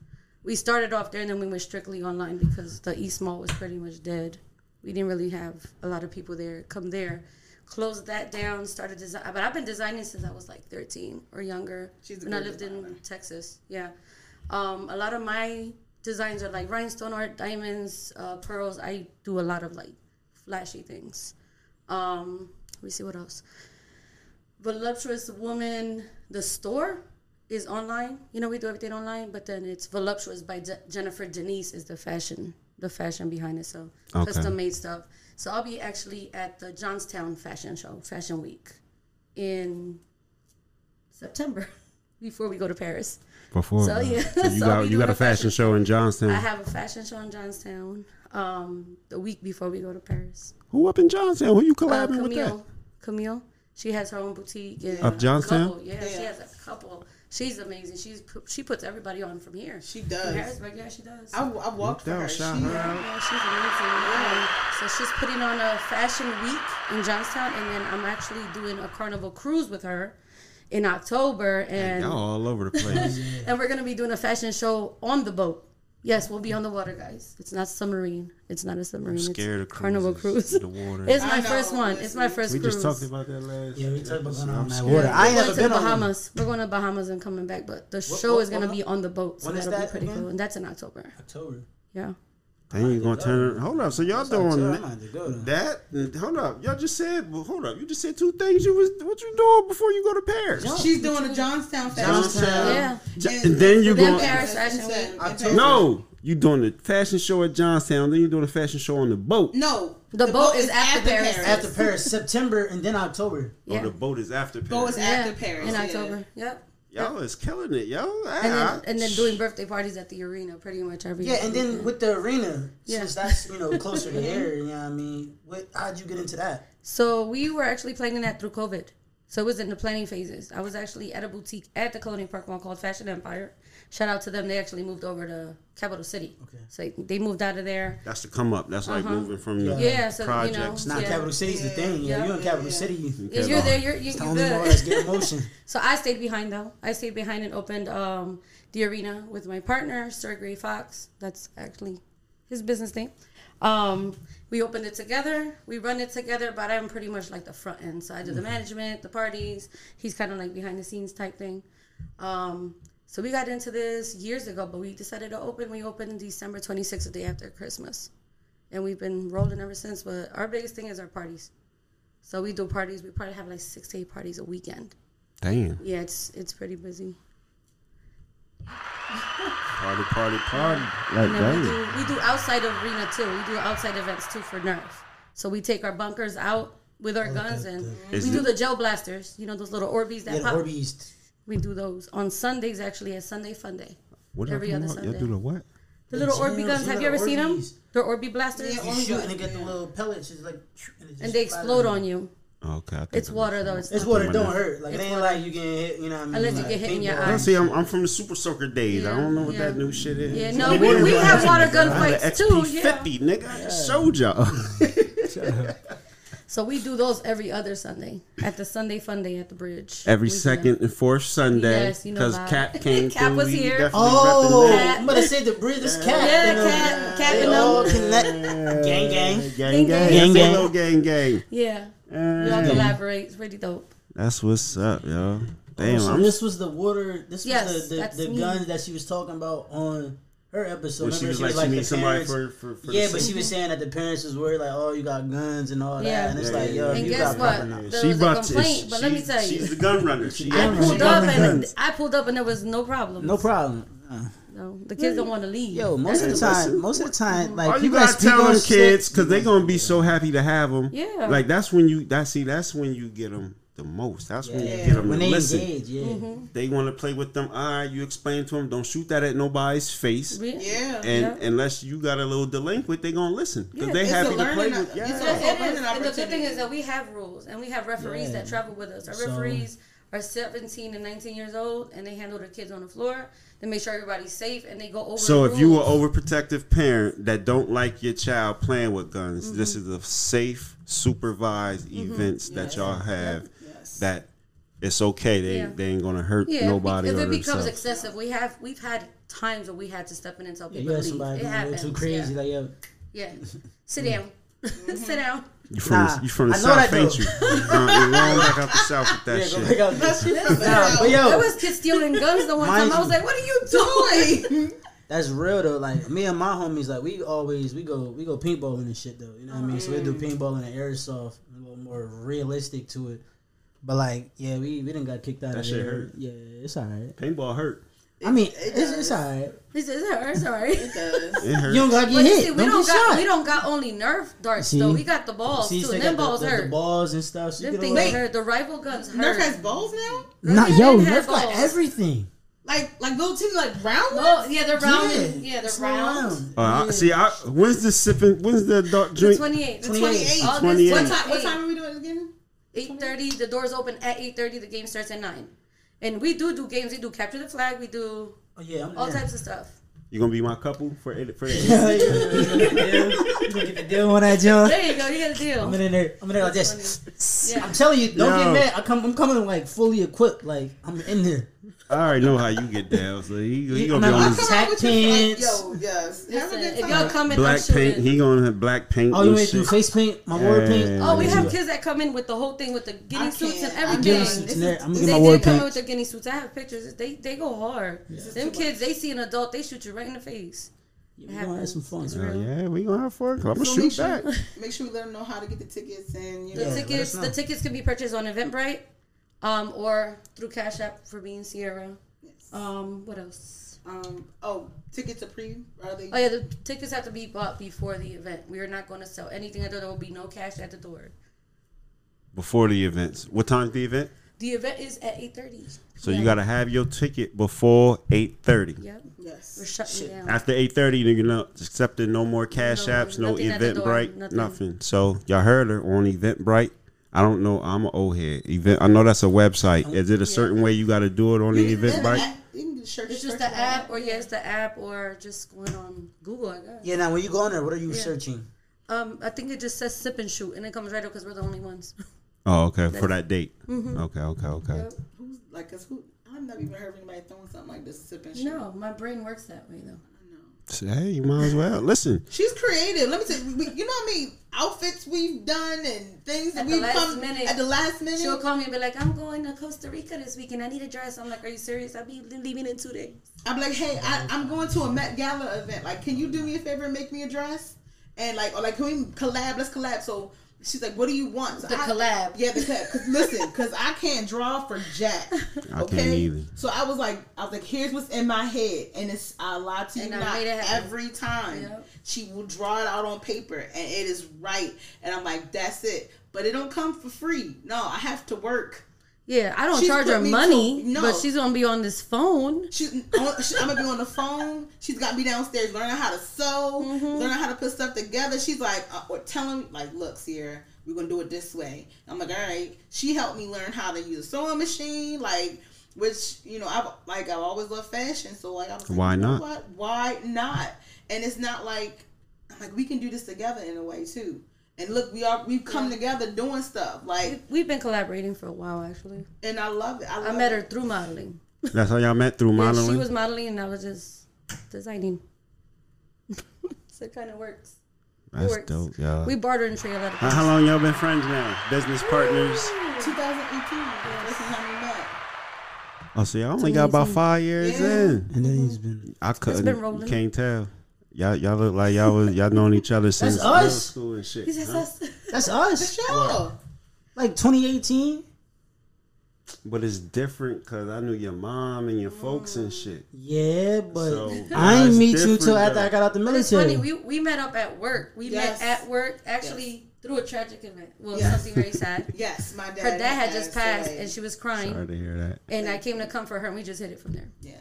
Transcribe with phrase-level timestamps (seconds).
[0.44, 3.52] We started off there and then we went strictly online because the East Mall was
[3.52, 4.38] pretty much dead.
[4.82, 7.22] We didn't really have a lot of people there come there.
[7.66, 9.22] Closed that down, started design.
[9.32, 11.92] But I've been designing since I was like 13 or younger.
[12.02, 12.96] She's when I good lived in.
[13.04, 13.58] Texas.
[13.68, 13.90] Yeah.
[14.50, 15.68] Um, a lot of my
[16.02, 18.78] designs are like rhinestone art, diamonds, uh, pearls.
[18.78, 19.92] I do a lot of like
[20.32, 21.34] flashy things.
[21.88, 23.42] Um, let me see what else.
[24.60, 27.02] Voluptuous Woman, the store
[27.48, 28.18] is online.
[28.32, 31.84] You know, we do everything online, but then it's Voluptuous by Je- Jennifer Denise is
[31.84, 33.66] the fashion, the fashion behind it.
[33.66, 34.24] So Okay.
[34.32, 35.06] custom made stuff.
[35.36, 38.70] So I'll be actually at the Johnstown Fashion Show, Fashion Week,
[39.34, 39.98] in
[41.10, 41.68] September,
[42.20, 43.18] before we go to Paris.
[43.52, 43.84] Before.
[43.84, 44.20] So, yeah.
[44.20, 46.30] So you So got you got a a fashion fashion- show in Johnstown.
[46.30, 50.54] I have a fashion show in Johnstown um, the week before we go to Paris.
[50.70, 51.48] Who up in Johnstown?
[51.54, 52.48] Who you Uh, collabing with that?
[52.48, 52.66] Camille,
[53.02, 53.42] Camille,
[53.74, 54.82] she has her own boutique.
[54.84, 55.68] And Of Johnstown?
[55.68, 57.04] Couple, yeah, she has a couple.
[57.30, 57.96] She's amazing.
[57.96, 59.80] She's she puts everybody on from here.
[59.80, 60.34] She From does.
[60.34, 61.32] Harrisburg, yeah, she does.
[61.32, 62.28] I, I walked for Down, her.
[62.28, 62.94] shout She, her out.
[62.94, 63.92] yeah, she's amazing.
[64.12, 64.48] Um,
[64.78, 68.88] so she's putting on a fashion week in Johnstown, and then I'm actually doing a
[68.88, 70.14] carnival cruise with her
[70.72, 73.20] in October, and Y'all all over the place.
[73.46, 75.68] and we're gonna be doing a fashion show on the boat.
[76.04, 77.36] Yes, we'll be on the water, guys.
[77.38, 78.32] It's not submarine.
[78.48, 79.18] It's not a submarine.
[79.20, 80.50] scared it's of carnival cruise.
[80.50, 81.04] the water.
[81.08, 81.96] It's my know, first one.
[81.98, 82.74] It's my first we cruise.
[82.82, 83.78] just talked about that last.
[83.78, 84.92] Yeah, we talked about going on I'm that scared.
[84.92, 85.10] water.
[85.14, 85.82] I ain't We're never going to been the on.
[85.84, 86.30] Bahamas.
[86.34, 88.76] We're going to Bahamas and coming back, but the show what- is going to what-
[88.76, 90.18] be on the boat, so that'll that be pretty again?
[90.22, 90.28] cool.
[90.30, 91.12] And that's in October.
[91.20, 91.62] October.
[91.94, 92.14] Yeah.
[92.72, 93.56] Then you gonna turn?
[93.58, 93.92] Uh, hold up.
[93.92, 95.44] So y'all October, doing I might have to go then.
[96.12, 96.18] that?
[96.18, 96.64] Hold up.
[96.64, 97.30] Y'all just said.
[97.30, 97.78] Well, hold up.
[97.78, 98.64] You just said two things.
[98.64, 100.82] You was what you doing before you go to Paris?
[100.82, 102.44] she's doing the Johnstown fashion Johnstown.
[102.44, 102.72] show.
[102.72, 102.98] Yeah.
[103.18, 104.20] J- And then you Then going?
[104.24, 105.14] Paris Fashion Week.
[105.14, 105.54] In October.
[105.54, 108.10] No, you doing the fashion show at Johnstown.
[108.10, 109.54] Then you doing the fashion show on the boat.
[109.54, 109.96] No.
[110.14, 111.38] The boat is after Paris.
[111.38, 113.54] After Paris, September and then October.
[113.68, 114.70] Oh, the boat is after Paris.
[114.70, 115.04] Boat is Yeah.
[115.04, 115.68] after Paris.
[115.68, 115.82] In yeah.
[115.82, 116.24] October.
[116.34, 116.68] Yep.
[116.92, 118.02] Y'all is killing it, yo.
[118.04, 121.42] And Ah, then, and then doing birthday parties at the arena pretty much every Yeah,
[121.44, 122.98] and then with the arena, Yeah.
[122.98, 125.38] since that's you know closer to here, you know what I mean.
[125.46, 125.68] What?
[125.74, 126.68] How'd you get into that?
[126.82, 128.88] So we were actually planning that through COVID.
[129.26, 130.52] So it was in the planning phases.
[130.52, 133.54] I was actually at a boutique at the Colonial Park Mall called Fashion Empire.
[133.92, 134.48] Shout out to them.
[134.48, 136.34] They actually moved over to Capital City.
[136.44, 136.64] Okay.
[136.70, 138.00] So they moved out of there.
[138.06, 138.70] That's the come up.
[138.70, 139.82] That's like moving from the Uh-huh.
[139.82, 140.86] Yeah, so, you know, projects.
[140.86, 141.08] Now Yeah.
[141.08, 142.02] Capital City's the thing.
[142.02, 142.26] Yeah, Yeah.
[142.26, 142.94] you in Capital City.
[142.94, 144.52] You, If you're there, you're, you, it's the you're only good.
[144.52, 144.64] more
[144.96, 145.42] get emotion.
[145.66, 146.72] So I stayed behind though.
[146.82, 148.40] I stayed behind and opened um,
[148.72, 151.08] the arena with my partner, Sir Gray Fox.
[151.18, 152.00] That's actually
[152.48, 153.10] his business name.
[153.60, 154.16] Um,
[154.48, 155.54] we opened it together.
[155.66, 158.02] We run it together, but I'm pretty much like the front end.
[158.02, 159.68] So I do the management, the parties.
[159.98, 161.62] He's kind of like behind the scenes type thing.
[162.18, 162.74] Um,
[163.12, 165.68] so we got into this years ago, but we decided to open.
[165.68, 168.08] We opened December 26th, the day after Christmas,
[168.70, 170.02] and we've been rolling ever since.
[170.02, 171.50] But our biggest thing is our parties.
[172.22, 173.02] So we do parties.
[173.02, 174.94] We probably have like six to eight parties a weekend.
[175.42, 175.78] Damn.
[175.82, 177.14] Yeah, it's it's pretty busy.
[178.64, 180.80] Party, party, party.
[180.80, 183.30] Like And then we do we do outside of arena too.
[183.30, 184.80] We do outside events too for Nerf.
[185.34, 189.34] So we take our bunkers out with our guns and we do the gel blasters.
[189.38, 190.54] You know those little Orbeez that Yeah, pop.
[190.54, 191.12] Orbeez.
[191.52, 192.80] We do those on Sundays.
[192.80, 193.98] Actually, a Sunday Fun Day.
[194.34, 195.02] What every other Sunday.
[195.02, 195.26] Y'all Sunday.
[195.26, 195.62] do the what?
[196.08, 196.86] The little gels, Orbeez guns.
[196.86, 197.58] Have you ever the seen them?
[197.58, 197.74] Orbeez.
[197.92, 198.74] The Orbeez blasters.
[198.74, 201.22] Yeah, You Only shoot and they get the little pellets, just like, and, it just
[201.24, 202.30] And they explode on on you.
[202.62, 202.96] Oh, okay.
[202.96, 203.76] I think It's water though.
[203.76, 204.80] It's, It's not- water, don't hurt.
[204.80, 205.34] Like it It's ain't water.
[205.34, 206.00] like you getting hit.
[206.00, 206.34] You know what I mean?
[206.36, 207.26] Unless you like get hit in your paintball.
[207.26, 207.34] eye.
[207.34, 207.54] I see.
[207.54, 209.04] I'm, I'm from the Super Soaker days.
[209.04, 209.58] I don't know what yeah.
[209.66, 210.32] that new shit is.
[210.32, 212.54] Yeah, no, we, we have water gun I had fights an too.
[212.62, 213.36] XP50, Yeah.
[213.36, 213.48] nigga.
[213.50, 214.46] I just showed y'all.
[216.52, 220.04] So we do those every other Sunday at the Sunday Fun Day at the bridge.
[220.06, 221.86] Every We do second and fourth Sunday.
[221.86, 223.36] Yes, you know Because about Cat came Cat through.
[223.36, 223.90] was here.
[223.94, 224.98] Oh, repping.
[224.98, 226.08] I'm gonna say the bridge is cat.
[226.08, 226.68] Yeah, you know?
[226.68, 227.92] Cat- Cat They and all them.
[227.94, 228.84] connect.
[228.84, 229.40] Gang, gang.
[229.40, 229.88] Gang, Gang, gang.
[229.88, 230.32] gang.
[230.34, 230.72] Gang, gang.
[230.72, 231.42] gang, gang.
[231.48, 233.24] Yeah, we all collaborate.
[233.28, 233.94] It's pretty dope.
[234.14, 235.40] That's what's up, yo.
[235.40, 235.46] Oh,
[235.76, 237.24] Damn, so this was the water.
[237.30, 238.38] This Yes, was the the, the me.
[238.38, 240.18] guns that she was talking about on
[240.52, 241.04] her episode.
[241.04, 243.12] when she Remember, was like, she the needs somebody parents- for, for, for yeah, the
[243.14, 245.82] but she was saying that the parents was worried, like, oh, you got guns and
[245.82, 246.26] all Yeah.
[246.26, 246.90] that, and it's Yeah, like, yeah, yo.
[246.92, 247.90] And you guess got what?
[247.90, 249.48] There she was a about to- complaint, but let me tell you.
[249.48, 250.30] She's the gun runner.
[250.38, 251.06] She I Yeah, pulled yeah.
[251.06, 251.74] up and Guns.
[251.76, 253.26] I pulled up and there was no problem.
[253.26, 253.86] No problem.
[254.10, 254.24] Uh,
[254.54, 255.72] No, the kids don't want to leave.
[255.74, 258.22] yo, most of the time, most of the time, like All you people that gotta
[258.22, 260.90] tell them kids because they're gonna be so happy to have them.
[260.92, 261.28] Yeah.
[261.30, 264.28] like that's when you that see that's when you get them the most.
[264.28, 265.60] That's when you get them when to they listen.
[265.60, 266.02] engage, yeah.
[266.04, 266.44] Mm-hmm.
[266.52, 267.48] They want to play with them.
[267.52, 268.68] All right, you explain to them.
[268.68, 270.38] Don't shoot that at nobody's face.
[270.38, 270.96] Yeah.
[271.04, 271.06] And
[271.40, 271.46] Yeah.
[271.48, 274.34] unless you got a little delinquent, they gonna listen because Yeah, they it's happy to
[274.36, 274.86] play learning- with.
[274.88, 275.20] it's Yeah, a- It is.
[275.60, 278.32] learning And the good thing is that we have rules and we have referees Yeah.
[278.42, 279.08] that travel with us.
[279.08, 279.78] Our So- referees
[280.12, 283.30] are 17 and 19 years old and they handle the kids on the floor.
[283.62, 285.16] They make sure everybody's safe and they go over.
[285.18, 286.10] So the if you are an rules.
[286.16, 289.56] overprotective parent that don't like your child playing with guns, Mm-hmm.
[289.56, 293.48] this is a safe, supervised events that y'all have Yes.
[294.02, 294.28] That
[294.80, 295.40] it's okay.
[295.40, 295.70] They Yeah.
[295.74, 297.66] they ain't gonna hurt yeah, nobody if or it becomes themselves.
[297.68, 300.80] excessive, we have we've had times where we had to step in and tell Yeah,
[300.80, 301.10] people you to had leave.
[301.10, 301.82] somebody It being a little happens.
[301.82, 302.38] too crazy, Yeah.
[302.40, 302.68] like, yo,
[303.12, 303.30] yeah.
[303.86, 304.30] Sit down.
[304.96, 305.44] Sit down.
[305.70, 307.16] you from Nah, the, you from the I know south, that ain't though.
[307.18, 307.24] you?
[307.28, 309.66] Uh, you're going back out the south with that yeah, shit.
[309.68, 310.58] pick out That's this.
[310.60, 312.98] Nah, but There was kids stealing guns the one Mind time.
[312.98, 313.60] I was like, "What are you
[314.58, 314.72] doing?"
[315.08, 315.78] that's real though.
[315.78, 319.18] Like me and my homies, like we always we go we go paintballing and shit
[319.18, 319.34] though.
[319.38, 319.80] You know what I mean?
[319.80, 323.22] So we do paintballing and airsoft, a little more realistic to it.
[323.84, 325.90] But like, yeah, we we didn't got kicked out That of shit there.
[325.90, 326.12] hurt.
[326.16, 326.30] Yeah,
[326.62, 327.16] it's alright.
[327.16, 327.84] Paintball hurt.
[328.24, 329.50] I mean, it it's, it's alright.
[329.72, 330.34] He says, "It's her.
[330.36, 331.44] Sorry." It does.
[331.44, 331.74] It hurt.
[331.74, 332.44] You don't gotta get But you hit.
[332.44, 333.18] see, we don't, don't get got shot.
[333.18, 334.78] we don't got only Nerf darts See?
[334.78, 334.92] though.
[334.92, 335.86] We got the balls See, too.
[335.88, 336.62] so And them got balls the, the, hurt.
[336.64, 337.54] the balls and stuff.
[337.54, 338.10] So you them things away.
[338.12, 338.32] hurt.
[338.32, 339.20] The rival guns hurt.
[339.36, 340.24] Nerf has balls now.
[340.44, 341.58] Not Yeah, yo, Nerf got balls.
[341.58, 342.28] everything.
[342.64, 344.52] Like like little teeny like round No, ones.
[344.52, 345.10] yeah, they're round.
[345.10, 346.30] and- Yeah, they're round.
[346.30, 346.54] round.
[346.56, 348.40] Uh, I- see, I, when's the sipping?
[348.44, 349.38] When's the adult The drink?
[349.38, 349.82] 28.
[349.82, 350.44] The 28.
[350.44, 350.92] August 28.
[350.92, 351.30] What time?
[351.30, 352.28] What time are we doing it again?
[352.74, 353.38] 8.30.
[353.38, 354.60] The doors open at 8.30.
[354.60, 355.48] The game starts at 9.
[356.00, 356.92] And we do do games.
[356.92, 357.78] We do capture the flag.
[357.80, 359.20] We do Oh yeah, I'm all there.
[359.20, 359.68] types of stuff.
[360.10, 361.38] You gonna be my couple for it?
[361.38, 361.56] For it?
[361.64, 363.48] Yeah, yeah, yeah.
[363.48, 364.68] Gonna get the deal on that, John.
[364.68, 365.06] There you go.
[365.08, 365.64] You got a deal.
[365.64, 366.16] I'm in there.
[366.20, 367.50] I'm in there like this.
[367.54, 367.64] Yeah.
[367.64, 368.44] I'm telling you, don't Yo.
[368.44, 368.72] get mad.
[368.76, 369.02] I come.
[369.04, 370.44] I'm coming like fully equipped.
[370.44, 371.48] Like I'm in there.
[371.92, 373.22] I already know how you get down.
[373.22, 375.40] So he, he gonna be not- on I'm his Tack with your- pants.
[375.42, 376.26] Yo, yes.
[376.28, 377.92] Listen, if y'all come in, black I'm shooting.
[377.94, 377.98] paint.
[378.06, 379.12] He gonna have black paint.
[379.14, 381.02] Oh, you and went through face paint, my war paint.
[381.02, 383.62] Oh, we have kids that come in with the whole thing with the ghillie suits
[383.62, 383.88] and can't.
[383.88, 384.24] I everything.
[384.24, 384.78] Suits in there.
[384.80, 386.26] I'm gonna They get my war did come in with the ghillie suits.
[386.26, 386.94] I have pictures.
[386.94, 388.06] They they go hard.
[388.08, 390.70] Them kids, they see an adult, they shoot you right in the face.
[391.18, 392.04] Yeah, we gonna have some fun.
[392.06, 393.36] It's Oh, yeah, we gonna have fun.
[393.36, 394.24] I'm gonna So shoot make sure, back.
[394.60, 396.68] make sure we let them know how to get the tickets and you The know.
[396.68, 398.80] Yeah, let tickets, the tickets can be purchased on Eventbrite,
[399.42, 401.90] um, or through Cash App for being Sierra.
[402.22, 402.48] Yes.
[402.52, 403.80] Um, what else?
[403.84, 404.26] Um.
[404.42, 405.56] Oh, tickets are pre.
[405.82, 406.10] Are they?
[406.12, 408.42] Oh yeah, the tickets have to be bought before the event.
[408.48, 410.76] We are not going to sell anything until there will be no cash at the
[410.76, 411.10] door.
[412.34, 413.28] Before the events.
[413.28, 414.10] What time's the event?
[414.38, 415.66] The event is at eight thirty.
[415.96, 418.74] So you gotta have your ticket before eight thirty.
[418.80, 419.54] Yep, Yes.
[419.56, 419.74] we're Yes.
[419.74, 420.28] shutting down.
[420.28, 423.74] After eight thirty, you're not accepting no more cash No, apps, no nothing at the
[423.74, 424.36] door, Eventbrite, nothing.
[424.36, 424.80] nothing.
[424.80, 426.70] So y'all heard her on Eventbrite.
[427.12, 427.60] I don't know.
[427.62, 428.42] I'm an old head.
[428.48, 428.80] Event.
[428.80, 429.92] I know that's a website.
[429.92, 432.36] Is it a certain way you got to do it on the You can- Eventbrite?
[432.54, 433.10] You search.
[433.10, 436.50] It's just the app, or yeah, it's the app, or just going on Google.
[436.50, 436.80] I guess.
[436.84, 438.02] Yeah, now when you go on there, what are you Yeah.
[438.02, 438.46] searching?
[438.88, 441.24] Um, I think it just says sip and shoot, and it comes right up because
[441.24, 441.94] we're the only ones.
[442.44, 442.88] Oh, okay.
[442.98, 443.54] For that date.
[443.68, 443.98] Mm-hmm.
[443.98, 444.88] Okay, okay, okay.
[445.16, 445.70] Who's like?
[445.70, 446.02] Cause who?
[446.34, 448.04] I've never even heard anybody throwing something like this.
[448.04, 448.46] Sipping shoot.
[448.46, 449.94] no, my brain works that way though.
[450.68, 450.94] I know.
[450.94, 452.24] Say, Hey, you might as well listen.
[452.30, 453.08] She's creative.
[453.08, 456.60] Let me tell you, we, you know how many outfits we've done and things that
[456.60, 457.48] At we've come minute.
[457.48, 458.20] at the last minute.
[458.20, 460.62] She'll call me and be like, "I'm going to Costa Rica this weekend.
[460.62, 461.96] I need a dress." I'm like, "Are you serious?
[461.96, 463.14] I'll be leaving in two days."
[463.46, 465.84] I'm like, hey, I, I'm going to a Met Gala event.
[465.84, 467.76] Like, can you do me a favor and make me a dress?
[468.18, 469.56] And like, or like, can we collab?
[469.56, 470.02] Let's collab.
[470.02, 470.32] So
[470.62, 471.60] she's like, what do you want?
[471.60, 472.32] So The I- collab.
[472.36, 472.90] Yeah, the collab.
[472.92, 475.32] Cause listen, cause I can't draw for Jack.
[475.74, 475.96] I Okay.
[475.96, 476.42] can't either.
[476.54, 479.56] So I was like, I was like, here's what's in my head, and it's I
[479.56, 480.84] lie to you And I not made it happen.
[480.86, 481.62] every time.
[481.62, 481.86] Yep.
[482.04, 484.72] She will draw it out on paper, and it is right.
[485.02, 486.10] And I'm like, that's it.
[486.32, 487.54] But it don't come for free.
[487.64, 488.84] No, I have to work.
[489.26, 491.00] Yeah, I don't She's charge her money, to- no.
[491.02, 492.70] but she's gonna be on this phone.
[492.72, 494.66] She's, on, she, I'm gonna be on the phone.
[494.80, 497.06] She's got me downstairs learning how to sew, Mm-hmm.
[497.06, 498.38] learning how to put stuff together.
[498.40, 501.86] She's like, uh, or telling like, look, Sierra, we're gonna do it this way.
[502.08, 502.76] I'm like, all right.
[502.90, 505.62] She helped me learn how to use a sewing machine, like,
[505.94, 509.14] which you know, I've like I've always loved fashion, so like, I was like, Why
[509.14, 509.40] you know not?
[509.40, 509.68] What?
[509.76, 510.70] Why not?
[511.10, 511.96] And it's not like
[512.50, 514.40] I'm like we can do this together in a way too.
[514.78, 518.52] And look, we are we've come together doing stuff like, We've been collaborating for a
[518.52, 519.26] while, actually.
[519.42, 520.10] and I love it.
[520.10, 521.40] I, love I met her through modeling.
[521.62, 522.90] That's how y'all met through Yeah, modeling.
[522.90, 524.26] she was modeling, and I was just
[524.70, 525.20] designing.
[526.90, 527.76] so it kind of works.
[528.32, 528.64] That's works.
[528.66, 529.26] dope, y'all.
[529.26, 530.32] We barter and trade a lot of how, things.
[530.34, 531.56] how long y'all been friends now?
[531.68, 532.62] Business partners.
[533.04, 533.04] 2018.
[534.24, 535.06] This is how we met.
[536.16, 537.86] Oh, so y'all only got about five years Yeah.
[537.86, 538.30] in.
[538.34, 539.14] And then he's been.
[539.20, 539.60] I couldn't.
[539.60, 540.08] It's been rolling.
[540.08, 540.66] Can't tell.
[541.14, 543.86] Y'all, y'all look like y'all was y'all known each other since middle us.
[543.90, 544.46] school and shit.
[544.46, 544.84] He says huh?
[545.00, 545.94] that's That's us.
[545.94, 546.52] Sure.
[547.14, 548.24] Like 2018.
[549.64, 552.84] But it's different because I knew your mom and your folks and mm.
[552.84, 553.06] shit.
[553.12, 555.86] Yeah, but So, I ain't that's meet you till after though.
[555.86, 556.76] I got out the But it's military.
[556.76, 556.94] funny.
[556.94, 558.12] We we met up at work.
[558.16, 558.60] We Yes.
[558.60, 560.90] met at work actually through a tragic event.
[560.98, 561.32] Well, Yes.
[561.44, 562.06] something very sad.
[562.16, 562.78] Yes, my dad.
[562.78, 563.98] Her dad had just passed, away.
[563.98, 565.38] and she was crying, Sorry to hear that.
[565.48, 567.28] and I came to comfort her, and we just hit it from there.
[567.42, 567.56] yeah.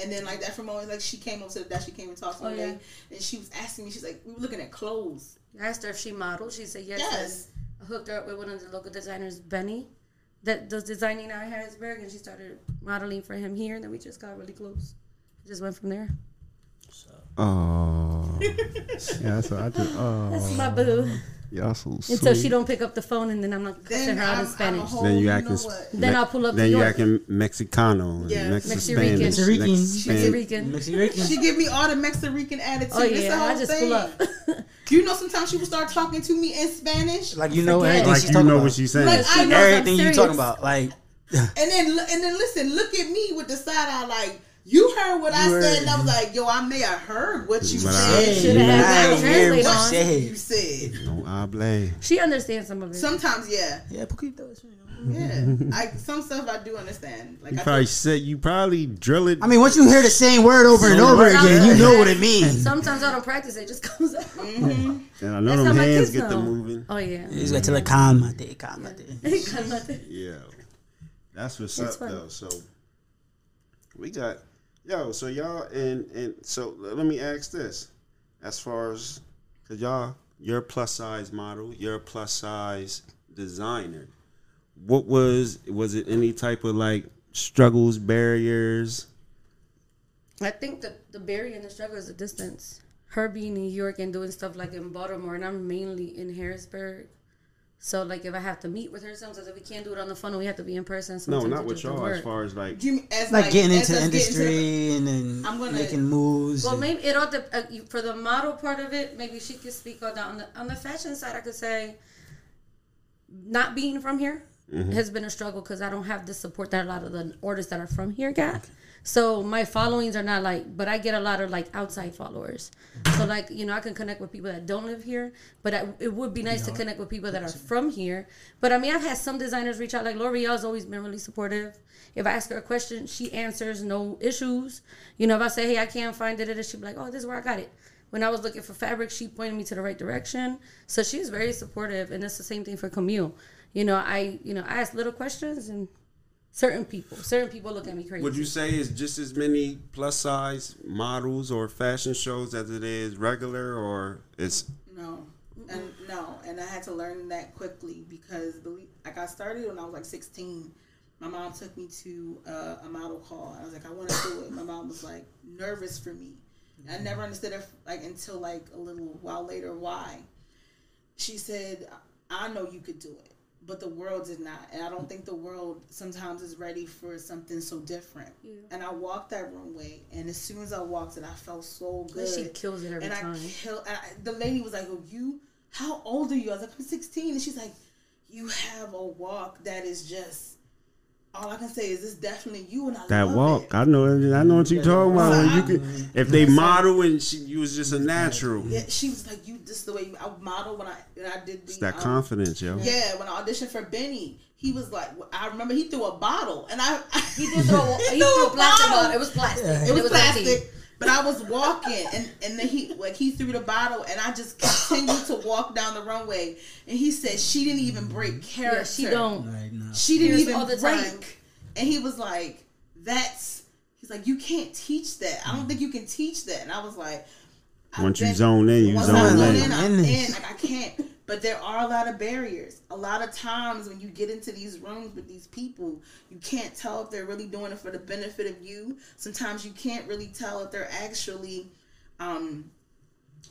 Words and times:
And 0.00 0.10
then 0.10 0.24
like 0.24 0.40
that 0.40 0.54
from 0.54 0.70
always 0.70 0.88
like 0.88 1.00
she 1.00 1.18
came 1.18 1.42
up 1.42 1.50
to 1.50 1.60
the 1.60 1.64
desk, 1.66 1.86
she 1.86 1.92
came 1.92 2.08
and 2.08 2.16
talked 2.16 2.38
to 2.38 2.46
oh, 2.46 2.50
me 2.50 2.56
Oh, 2.56 2.66
one 2.66 2.68
yeah. 2.70 3.16
and 3.16 3.22
she 3.22 3.36
was 3.36 3.50
asking 3.54 3.84
me, 3.84 3.90
she's 3.90 4.04
like, 4.04 4.22
we 4.24 4.32
were 4.32 4.40
looking 4.40 4.60
at 4.60 4.70
clothes. 4.70 5.38
I 5.60 5.66
asked 5.66 5.82
her 5.82 5.90
if 5.90 5.98
she 5.98 6.12
modeled. 6.12 6.52
She 6.52 6.64
said 6.64 6.84
yes. 6.84 7.00
Yes. 7.00 7.48
And 7.78 7.88
I 7.88 7.92
hooked 7.92 8.08
her 8.08 8.18
up 8.18 8.26
with 8.26 8.38
one 8.38 8.48
of 8.48 8.60
the 8.60 8.70
local 8.70 8.90
designers, 8.90 9.38
Benny, 9.38 9.86
that 10.44 10.70
does 10.70 10.84
designing 10.84 11.30
out 11.30 11.44
in 11.44 11.50
Harrisburg, 11.50 12.00
and 12.00 12.10
she 12.10 12.18
started 12.18 12.58
modeling 12.80 13.22
for 13.22 13.34
him 13.34 13.54
here, 13.54 13.74
and 13.74 13.84
then 13.84 13.90
we 13.90 13.98
just 13.98 14.20
got 14.20 14.38
really 14.38 14.54
close. 14.54 14.94
Just 15.46 15.62
went 15.62 15.76
from 15.76 15.90
there. 15.90 16.08
So. 16.90 17.10
Oh, 17.36 18.38
yeah. 18.40 19.40
So 19.40 19.58
I 19.58 19.68
just 19.70 19.94
oh, 19.96 20.30
That's 20.30 20.56
my 20.56 20.70
boo. 20.70 21.10
Y'all 21.52 21.74
so 21.74 21.98
sweet. 22.00 22.18
Until 22.18 22.34
she 22.34 22.48
don't 22.48 22.66
pick 22.66 22.80
up 22.82 22.94
the 22.94 23.02
phone, 23.02 23.30
and 23.30 23.42
then 23.42 23.52
I'm 23.52 23.62
not 23.64 23.84
cussing 23.84 24.06
Then 24.06 24.16
her 24.16 24.22
out 24.24 24.34
I'm, 24.38 24.40
in 24.46 24.50
Spanish. 24.50 24.88
whole, 24.88 25.02
Then 25.02 25.12
you 25.14 25.18
you 25.20 25.26
know 25.26 25.32
acting. 25.32 25.56
what? 25.56 25.88
Then 25.92 26.16
I'll 26.16 26.26
pull 26.26 26.46
up 26.46 26.54
Then 26.54 26.70
to 26.70 26.76
you 26.78 26.82
acting 26.82 27.18
Mexicano. 27.20 28.28
Yes. 28.30 28.50
Mex- 28.50 28.68
Mexican. 28.68 29.18
Mexican. 29.18 30.72
Mexican. 30.72 30.72
Mexican. 30.72 31.26
She 31.26 31.36
give 31.38 31.56
me 31.56 31.68
all 31.68 31.88
the 31.88 31.96
Mexican 31.96 32.60
attitude. 32.60 32.92
Oh 32.94 33.02
yeah, 33.04 33.38
whole 33.38 33.48
I 33.48 33.58
just 33.58 33.70
thing. 33.70 33.80
pull 33.84 33.94
up. 33.94 34.10
You 34.90 35.02
know, 35.06 35.14
sometimes 35.14 35.48
she 35.48 35.56
would 35.56 35.64
start 35.66 35.88
talking 35.88 36.20
to 36.20 36.34
me 36.38 36.60
in 36.60 36.68
Spanish, 36.68 37.34
Like 37.34 37.54
you 37.54 37.62
know 37.62 37.82
everything 37.82 38.08
Like 38.08 38.16
she's 38.16 38.28
you 38.28 38.32
talking 38.34 38.48
know 38.48 38.54
about. 38.56 38.64
what 38.64 38.72
she's 38.72 38.92
saying. 38.92 39.06
Like, 39.06 39.24
I 39.26 39.44
know 39.46 39.56
everything 39.56 39.92
you 39.94 39.98
serious. 40.00 40.16
talking 40.16 40.34
about. 40.34 40.62
Like 40.62 40.90
and 41.32 41.50
then 41.56 41.86
and 41.98 42.22
then 42.22 42.34
listen, 42.34 42.74
look 42.74 42.92
at 42.94 43.08
me 43.10 43.32
with 43.34 43.48
the 43.48 43.56
side 43.56 43.74
eye 43.88 44.04
like. 44.06 44.38
You 44.64 44.94
heard 44.96 45.20
what 45.20 45.32
I 45.34 45.48
You 45.48 45.60
said, 45.60 45.78
and 45.82 45.90
I 45.90 45.96
was 45.96 46.06
like, 46.06 46.34
"Yo, 46.34 46.46
I 46.46 46.62
may 46.66 46.80
have 46.80 47.00
heard 47.00 47.48
what 47.48 47.62
you 47.64 47.80
But 47.80 47.94
I- 47.94 48.22
said." 48.24 48.36
Shoulda 48.42 48.60
had 48.64 48.80
that 48.84 49.12
I 49.12 49.16
hear 49.16 49.48
translate 49.54 49.64
what 49.64 49.76
on. 49.76 49.92
you 49.92 50.28
You 50.28 50.34
said. 50.36 50.94
said 50.94 51.04
no 51.04 51.48
hable. 51.50 51.90
she 52.00 52.20
understands 52.20 52.68
some 52.68 52.82
of 52.82 52.90
it. 52.92 52.94
sometimes, 52.94 53.48
yeah, 53.48 53.80
Yeah, 53.90 54.04
poquito. 54.04 54.54
yeah. 55.08 55.76
I 55.76 55.86
some 55.96 56.22
stuff 56.22 56.48
I 56.48 56.62
do 56.62 56.76
understand. 56.76 57.38
Like 57.42 57.54
You 57.54 57.58
I 57.58 57.62
probably 57.64 57.82
feel- 57.86 57.88
said 57.88 58.20
you 58.20 58.38
probably 58.38 58.86
drill 58.86 59.26
it. 59.26 59.40
I 59.42 59.48
mean, 59.48 59.58
once 59.58 59.74
you 59.74 59.88
hear 59.88 60.00
the 60.00 60.08
same 60.10 60.44
word 60.44 60.64
over 60.66 60.86
and 60.88 61.00
over 61.00 61.26
again, 61.26 61.66
you 61.66 61.74
know 61.74 61.98
what 61.98 62.06
it 62.06 62.20
means. 62.20 62.62
Sometimes 62.62 63.02
I 63.02 63.10
don't 63.10 63.24
practice; 63.24 63.56
it 63.56 63.66
just 63.66 63.82
comes 63.82 64.14
out. 64.14 64.22
Mm-hmm. 64.22 65.24
and 65.26 65.36
I 65.36 65.40
know 65.40 65.56
That's 65.56 65.62
them 65.68 65.76
hands 65.76 66.10
get 66.10 66.28
the 66.28 66.38
moving. 66.38 66.86
Oh 66.88 66.98
yeah. 66.98 67.28
You 67.30 67.40
just 67.40 67.52
got 67.52 67.64
to 67.64 67.72
like 67.72 67.84
calmate, 67.86 68.56
calmate. 68.60 69.00
Yeah, 70.08 70.34
that's 71.34 71.58
what's 71.58 71.76
It's 71.80 71.94
up 71.94 71.98
fun. 71.98 72.08
though. 72.10 72.28
So 72.28 72.48
we 73.96 74.10
got 74.10 74.38
yo. 74.84 75.12
So 75.12 75.26
y'all 75.26 75.62
and 75.62 76.10
and 76.12 76.34
so 76.42 76.74
let 76.78 77.06
me 77.06 77.20
ask 77.20 77.50
this: 77.50 77.88
as 78.42 78.58
far 78.58 78.92
as 78.92 79.20
because 79.62 79.80
y'all, 79.80 80.16
you're 80.40 80.58
a 80.58 80.62
plus 80.62 80.92
size 80.92 81.32
model, 81.32 81.72
you're 81.74 81.96
a 81.96 82.00
plus 82.00 82.32
size 82.32 83.02
designer. 83.34 84.08
What 84.86 85.06
was 85.06 85.58
was 85.66 85.94
it 85.94 86.08
any 86.08 86.32
type 86.32 86.64
of 86.64 86.74
like 86.74 87.06
struggles, 87.32 87.98
barriers? 87.98 89.06
I 90.40 90.50
think 90.50 90.80
the 90.80 90.94
the 91.12 91.20
barrier 91.20 91.54
and 91.54 91.64
the 91.64 91.70
struggle 91.70 91.96
is 91.96 92.08
the 92.08 92.14
distance. 92.14 92.80
Her 93.06 93.28
being 93.28 93.56
in 93.56 93.62
New 93.62 93.70
York 93.70 93.98
and 93.98 94.12
doing 94.12 94.30
stuff 94.30 94.56
like 94.56 94.72
in 94.72 94.88
Baltimore, 94.88 95.34
and 95.34 95.44
I'm 95.44 95.68
mainly 95.68 96.18
in 96.18 96.34
Harrisburg. 96.34 97.08
So 97.84 98.04
like, 98.04 98.24
if 98.24 98.32
I 98.32 98.38
have 98.38 98.60
to 98.60 98.68
meet 98.68 98.92
with 98.92 99.02
her, 99.02 99.12
sometimes 99.16 99.48
if 99.48 99.56
we 99.56 99.60
can't 99.60 99.82
do 99.84 99.92
it 99.92 99.98
on 99.98 100.06
the 100.08 100.14
phone, 100.14 100.36
we 100.36 100.46
have 100.46 100.54
to 100.54 100.62
be 100.62 100.76
in 100.76 100.84
person. 100.84 101.16
No, 101.26 101.40
Sometimes 101.40 101.50
not 101.50 101.64
with 101.64 101.82
y'all. 101.82 102.06
As 102.06 102.20
far 102.22 102.44
as 102.44 102.54
like 102.54 102.84
you 102.84 103.02
as 103.10 103.32
Like 103.32 103.50
getting 103.50 103.76
as 103.76 103.90
into 103.90 103.92
the 103.92 103.98
us 103.98 104.08
getting 104.08 104.34
to 104.36 104.42
industry 104.46 104.96
and 104.96 105.06
then 105.08 105.42
I'm 105.44 105.58
gonna- 105.58 105.72
making 105.72 106.04
moves. 106.04 106.62
Well, 106.62 106.74
and- 106.74 106.80
maybe 106.80 107.02
it 107.02 107.16
all 107.16 107.28
dep- 107.28 107.52
uh, 107.52 107.62
for 107.88 108.00
the 108.00 108.14
model 108.14 108.52
part 108.52 108.78
of 108.78 108.92
it. 108.92 109.18
Maybe 109.18 109.40
she 109.40 109.54
could 109.54 109.72
speak 109.72 110.00
on 110.00 110.14
the 110.14 110.20
on 110.22 110.38
the, 110.38 110.46
on 110.54 110.68
the 110.68 110.76
fashion 110.76 111.16
side. 111.16 111.34
I 111.34 111.40
could 111.40 111.56
say, 111.56 111.96
not 113.28 113.74
being 113.74 114.00
from 114.00 114.20
here 114.20 114.44
has 114.92 115.10
been 115.10 115.24
a 115.24 115.30
struggle 115.30 115.60
because 115.60 115.82
I 115.82 115.90
don't 115.90 116.04
have 116.04 116.24
the 116.24 116.32
support 116.32 116.70
that 116.70 116.86
a 116.86 116.88
lot 116.88 117.02
of 117.02 117.10
the 117.12 117.34
artists 117.42 117.68
that 117.70 117.80
are 117.80 117.86
from 117.88 118.12
here 118.12 118.30
got. 118.32 118.62
So 119.04 119.42
my 119.42 119.64
followings 119.64 120.14
are 120.14 120.22
not 120.22 120.42
like, 120.42 120.76
but 120.76 120.86
I 120.86 120.98
get 120.98 121.14
a 121.14 121.20
lot 121.20 121.40
of 121.40 121.50
like 121.50 121.66
outside 121.74 122.14
followers. 122.14 122.70
So 123.16 123.24
like 123.24 123.50
you 123.50 123.66
know, 123.66 123.72
I 123.72 123.80
can 123.80 123.94
connect 123.94 124.20
with 124.20 124.30
people 124.30 124.52
that 124.52 124.66
don't 124.66 124.86
live 124.86 125.02
here, 125.02 125.32
but 125.62 125.74
I, 125.74 125.88
it 125.98 126.12
would 126.12 126.32
be 126.32 126.42
nice 126.42 126.64
to 126.66 126.72
connect 126.72 127.00
with 127.00 127.08
people 127.08 127.32
that 127.32 127.42
are 127.42 127.48
from 127.48 127.90
here. 127.90 128.28
But 128.60 128.72
I 128.72 128.78
mean, 128.78 128.94
I've 128.94 129.02
had 129.02 129.16
some 129.16 129.38
designers 129.38 129.78
reach 129.80 129.94
out. 129.94 130.04
Like 130.04 130.16
L'Oreal's 130.16 130.64
always 130.64 130.84
been 130.84 131.02
really 131.02 131.18
supportive. 131.18 131.78
If 132.14 132.26
I 132.26 132.32
ask 132.32 132.50
her 132.50 132.58
a 132.58 132.62
question, 132.62 133.06
she 133.06 133.32
answers, 133.32 133.82
no 133.82 134.18
issues. 134.20 134.82
You 135.16 135.26
know, 135.26 135.36
if 135.36 135.42
I 135.42 135.48
say, 135.48 135.66
hey, 135.66 135.78
I 135.80 135.86
can't 135.86 136.14
find 136.14 136.38
it, 136.38 136.64
she'd 136.64 136.80
be 136.80 136.86
like, 136.86 136.96
oh, 136.98 137.06
this 137.06 137.22
is 137.22 137.26
where 137.26 137.38
I 137.38 137.40
got 137.40 137.58
it. 137.58 137.72
When 138.10 138.22
I 138.22 138.28
was 138.28 138.42
looking 138.42 138.60
for 138.60 138.74
fabric, 138.74 139.10
she 139.10 139.26
pointed 139.26 139.54
me 139.54 139.64
to 139.64 139.74
the 139.74 139.80
right 139.80 139.96
direction. 139.96 140.58
So 140.86 141.02
she's 141.02 141.30
very 141.30 141.52
supportive, 141.52 142.10
and 142.10 142.22
it's 142.22 142.36
the 142.36 142.44
same 142.44 142.62
thing 142.62 142.76
for 142.76 142.90
Camille. 142.90 143.34
You 143.72 143.84
know, 143.84 143.96
I 143.96 144.38
you 144.44 144.52
know 144.52 144.62
I 144.68 144.82
ask 144.82 144.92
little 144.92 145.12
questions, 145.12 145.70
and 145.70 145.88
certain 146.52 146.84
people, 146.84 147.16
certain 147.16 147.48
people 147.48 147.72
look 147.72 147.88
at 147.88 147.96
me 147.96 148.04
crazy. 148.04 148.22
Would 148.22 148.36
you 148.36 148.44
say 148.44 148.70
it's 148.70 148.90
just 148.90 149.18
as 149.18 149.34
many 149.34 149.78
plus 149.92 150.16
size 150.16 150.76
models 150.84 151.50
or 151.50 151.68
fashion 151.68 152.14
shows 152.14 152.54
as 152.54 152.70
it 152.70 152.84
is 152.84 153.16
regular, 153.16 153.74
or 153.74 154.20
it's 154.38 154.70
No, 154.96 155.26
and 155.68 155.90
no, 156.08 156.38
and 156.46 156.60
I 156.60 156.66
had 156.66 156.84
to 156.84 156.92
learn 156.92 157.28
that 157.30 157.56
quickly 157.56 158.04
because 158.08 158.56
believe 158.56 158.88
I 159.04 159.10
got 159.10 159.30
started 159.30 159.66
when 159.66 159.78
I 159.78 159.84
was 159.84 159.94
like 159.94 160.04
16. 160.04 160.70
My 161.18 161.28
mom 161.28 161.52
took 161.52 161.76
me 161.76 161.86
to 162.02 162.40
uh, 162.48 162.76
a 162.84 162.88
model 162.88 163.20
call. 163.20 163.56
I 163.58 163.64
was 163.64 163.72
like, 163.72 163.86
I 163.86 163.90
want 163.90 164.08
to 164.10 164.28
do 164.28 164.40
it. 164.42 164.50
My 164.50 164.64
mom 164.64 164.88
was 164.88 165.04
like 165.04 165.24
nervous 165.44 165.98
for 165.98 166.12
me. 166.12 166.34
I 166.90 166.98
never 166.98 167.22
understood 167.22 167.52
it 167.52 167.64
like 167.86 168.02
until 168.02 168.38
like 168.38 168.66
a 168.74 168.78
little 168.78 169.18
while 169.22 169.46
later 169.46 169.72
why. 169.76 170.18
She 171.16 171.38
said, 171.38 171.88
"I 172.28 172.48
know 172.48 172.68
you 172.68 172.80
could 172.80 172.98
do 172.98 173.16
it." 173.24 173.31
But 173.66 173.80
the 173.80 173.88
world 173.88 174.26
did 174.26 174.40
not. 174.40 174.68
And 174.72 174.82
I 174.82 174.88
don't 174.90 175.08
think 175.08 175.24
the 175.24 175.34
world 175.34 175.82
sometimes 175.90 176.42
is 176.42 176.56
ready 176.56 176.86
for 176.86 177.18
something 177.18 177.60
so 177.60 177.78
different. 177.80 178.30
And 178.70 178.82
I 178.82 178.90
walked 178.92 179.30
that 179.30 179.52
runway, 179.52 180.00
and 180.12 180.28
as 180.28 180.36
soon 180.36 180.62
as 180.62 180.72
I 180.72 180.82
walked 180.82 181.16
it, 181.16 181.24
I 181.24 181.34
felt 181.34 181.64
so 181.64 182.06
good. 182.12 182.26
and 182.26 182.46
She 182.46 182.52
kills 182.52 182.82
it 182.82 182.92
every 182.92 183.04
and 183.04 183.12
time. 183.14 183.34
I 183.34 183.50
kill. 183.62 183.78
And 183.80 183.96
I, 183.96 184.00
the 184.22 184.32
lady 184.32 184.60
was 184.60 184.72
like, 184.72 184.86
"Oh, 184.90 185.02
you? 185.08 185.40
How 185.70 186.02
old 186.04 186.32
are 186.32 186.36
you?" 186.36 186.50
I 186.50 186.54
was 186.54 186.62
like, 186.62 186.70
"I'm 186.78 186.84
16," 186.84 187.32
and 187.32 187.42
she's 187.42 187.56
like, 187.56 187.72
"You 188.28 188.48
have 188.48 188.94
a 188.94 189.04
walk 189.04 189.62
that 189.64 189.84
is 189.84 190.08
just." 190.08 190.56
All 191.34 191.48
I 191.48 191.56
can 191.56 191.68
say 191.68 191.88
is 191.90 192.02
this 192.02 192.14
definitely 192.14 192.66
you 192.68 192.88
and 192.88 192.96
I 192.96 193.06
That 193.06 193.26
love 193.28 193.36
walk, 193.36 193.62
it. 193.64 193.74
I 193.74 193.84
know, 193.84 194.04
I 194.06 194.42
know 194.42 194.56
what 194.56 194.70
you 194.70 194.82
talking 194.82 195.14
about. 195.14 195.30
When 195.30 195.44
you 195.70 195.78
Listen, 195.78 196.10
could, 196.12 196.20
if 196.20 196.28
they 196.28 196.44
model 196.46 197.00
and 197.02 197.22
she, 197.22 197.38
you 197.38 197.60
was 197.60 197.74
just 197.74 197.94
a 197.94 197.98
natural. 197.98 198.64
Yeah, 198.66 198.82
she 198.88 199.08
was 199.08 199.26
like, 199.26 199.48
"You 199.48 199.58
this 199.64 199.78
is 199.78 199.84
the 199.84 199.94
way 199.94 200.02
you, 200.02 200.16
I 200.20 200.30
model 200.40 200.76
when 200.76 200.88
I 200.88 200.96
when 201.14 201.26
I 201.26 201.42
did 201.44 201.60
the 201.66 201.72
It's 201.72 201.78
that 201.78 201.94
um, 201.96 202.00
confidence, 202.02 202.60
yo. 202.60 202.76
Yeah, 202.82 203.16
when 203.16 203.28
I 203.28 203.42
auditioned 203.42 203.68
for 203.68 203.80
Benny, 203.80 204.40
he 204.56 204.72
was 204.72 204.92
like, 204.92 205.08
I 205.32 205.48
remember 205.48 205.72
he 205.72 205.84
threw 205.84 206.04
a 206.04 206.16
bottle, 206.18 206.68
and 206.70 206.80
I 206.82 207.00
He 207.36 207.46
did 207.46 207.64
throw. 207.64 207.96
He 208.10 208.18
threw 208.20 208.46
a 208.46 208.50
plastic 208.50 208.90
bottle. 208.90 209.12
It 209.12 209.18
was 209.18 209.30
plastic. 209.30 209.64
It 209.64 209.94
was 209.94 210.04
empty. 210.04 210.08
plastic. 210.10 210.74
But 211.04 211.10
I 211.10 211.24
was 211.24 211.42
walking, 211.44 212.04
and 212.14 212.30
and 212.44 212.58
then 212.58 212.68
he 212.68 212.94
like 212.94 213.16
he 213.16 213.32
threw 213.32 213.50
the 213.52 213.60
bottle, 213.60 214.04
and 214.08 214.20
I 214.20 214.32
just 214.32 214.58
continued 214.58 215.26
to 215.26 215.36
walk 215.46 215.74
down 215.74 215.94
the 215.94 216.02
runway. 216.02 216.56
And 216.86 216.96
he 216.98 217.10
said 217.10 217.38
she 217.40 217.64
didn't 217.64 217.80
even 217.80 218.06
break 218.06 218.42
character. 218.42 218.78
Yeah, 218.78 218.84
she 218.84 219.04
don't. 219.06 219.46
Right 219.52 219.72
now. 219.72 219.92
She 219.92 220.18
didn't 220.18 220.36
Tears 220.36 220.42
even 220.42 220.54
all 220.54 220.66
the 220.66 220.76
break. 220.76 221.00
time. 221.00 221.20
And 221.76 221.88
he 221.88 221.98
was 221.98 222.18
like, 222.18 222.62
"That's." 223.02 223.62
He's 224.00 224.10
like, 224.10 224.26
"You 224.26 224.36
can't 224.36 224.72
teach 224.74 225.18
that. 225.20 225.40
I 225.46 225.56
don't 225.56 225.66
think 225.66 225.80
you 225.80 225.90
can 225.90 226.06
teach 226.06 226.44
that." 226.46 226.62
And 226.62 226.70
I 226.72 226.84
was 226.84 226.96
like, 226.96 227.26
Once 227.98 228.20
you 228.20 228.32
zone 228.34 228.68
in, 228.68 228.86
you 228.86 228.98
zone 229.00 229.14
I 229.16 229.28
zone 229.30 229.54
in. 229.56 229.62
in, 229.64 229.72
I'm 229.72 229.92
In 229.98 230.04
in. 230.04 230.32
Like 230.32 230.50
I 230.50 230.54
can't. 230.54 230.94
But 231.32 231.40
there 231.40 231.56
are 231.62 231.86
a 231.86 231.88
lot 231.88 232.08
of 232.08 232.18
barriers. 232.18 232.82
A 232.90 232.94
lot 232.94 233.26
of 233.26 233.32
times 233.32 233.88
when 233.88 233.98
you 233.98 234.08
get 234.08 234.28
into 234.28 234.52
these 234.52 234.78
rooms 234.80 235.16
with 235.16 235.26
these 235.26 235.46
people, 235.46 235.98
you 236.28 236.36
can't 236.40 236.74
tell 236.74 237.02
if 237.02 237.08
they're 237.08 237.24
really 237.24 237.46
doing 237.46 237.72
it 237.72 237.78
for 237.78 237.90
the 237.90 237.98
benefit 237.98 238.50
of 238.50 238.60
you. 238.60 238.98
Sometimes 239.16 239.64
you 239.64 239.72
can't 239.72 240.06
really 240.06 240.26
tell 240.26 240.62
if 240.62 240.70
they're 240.70 240.90
actually 241.02 241.68
um, 242.20 242.70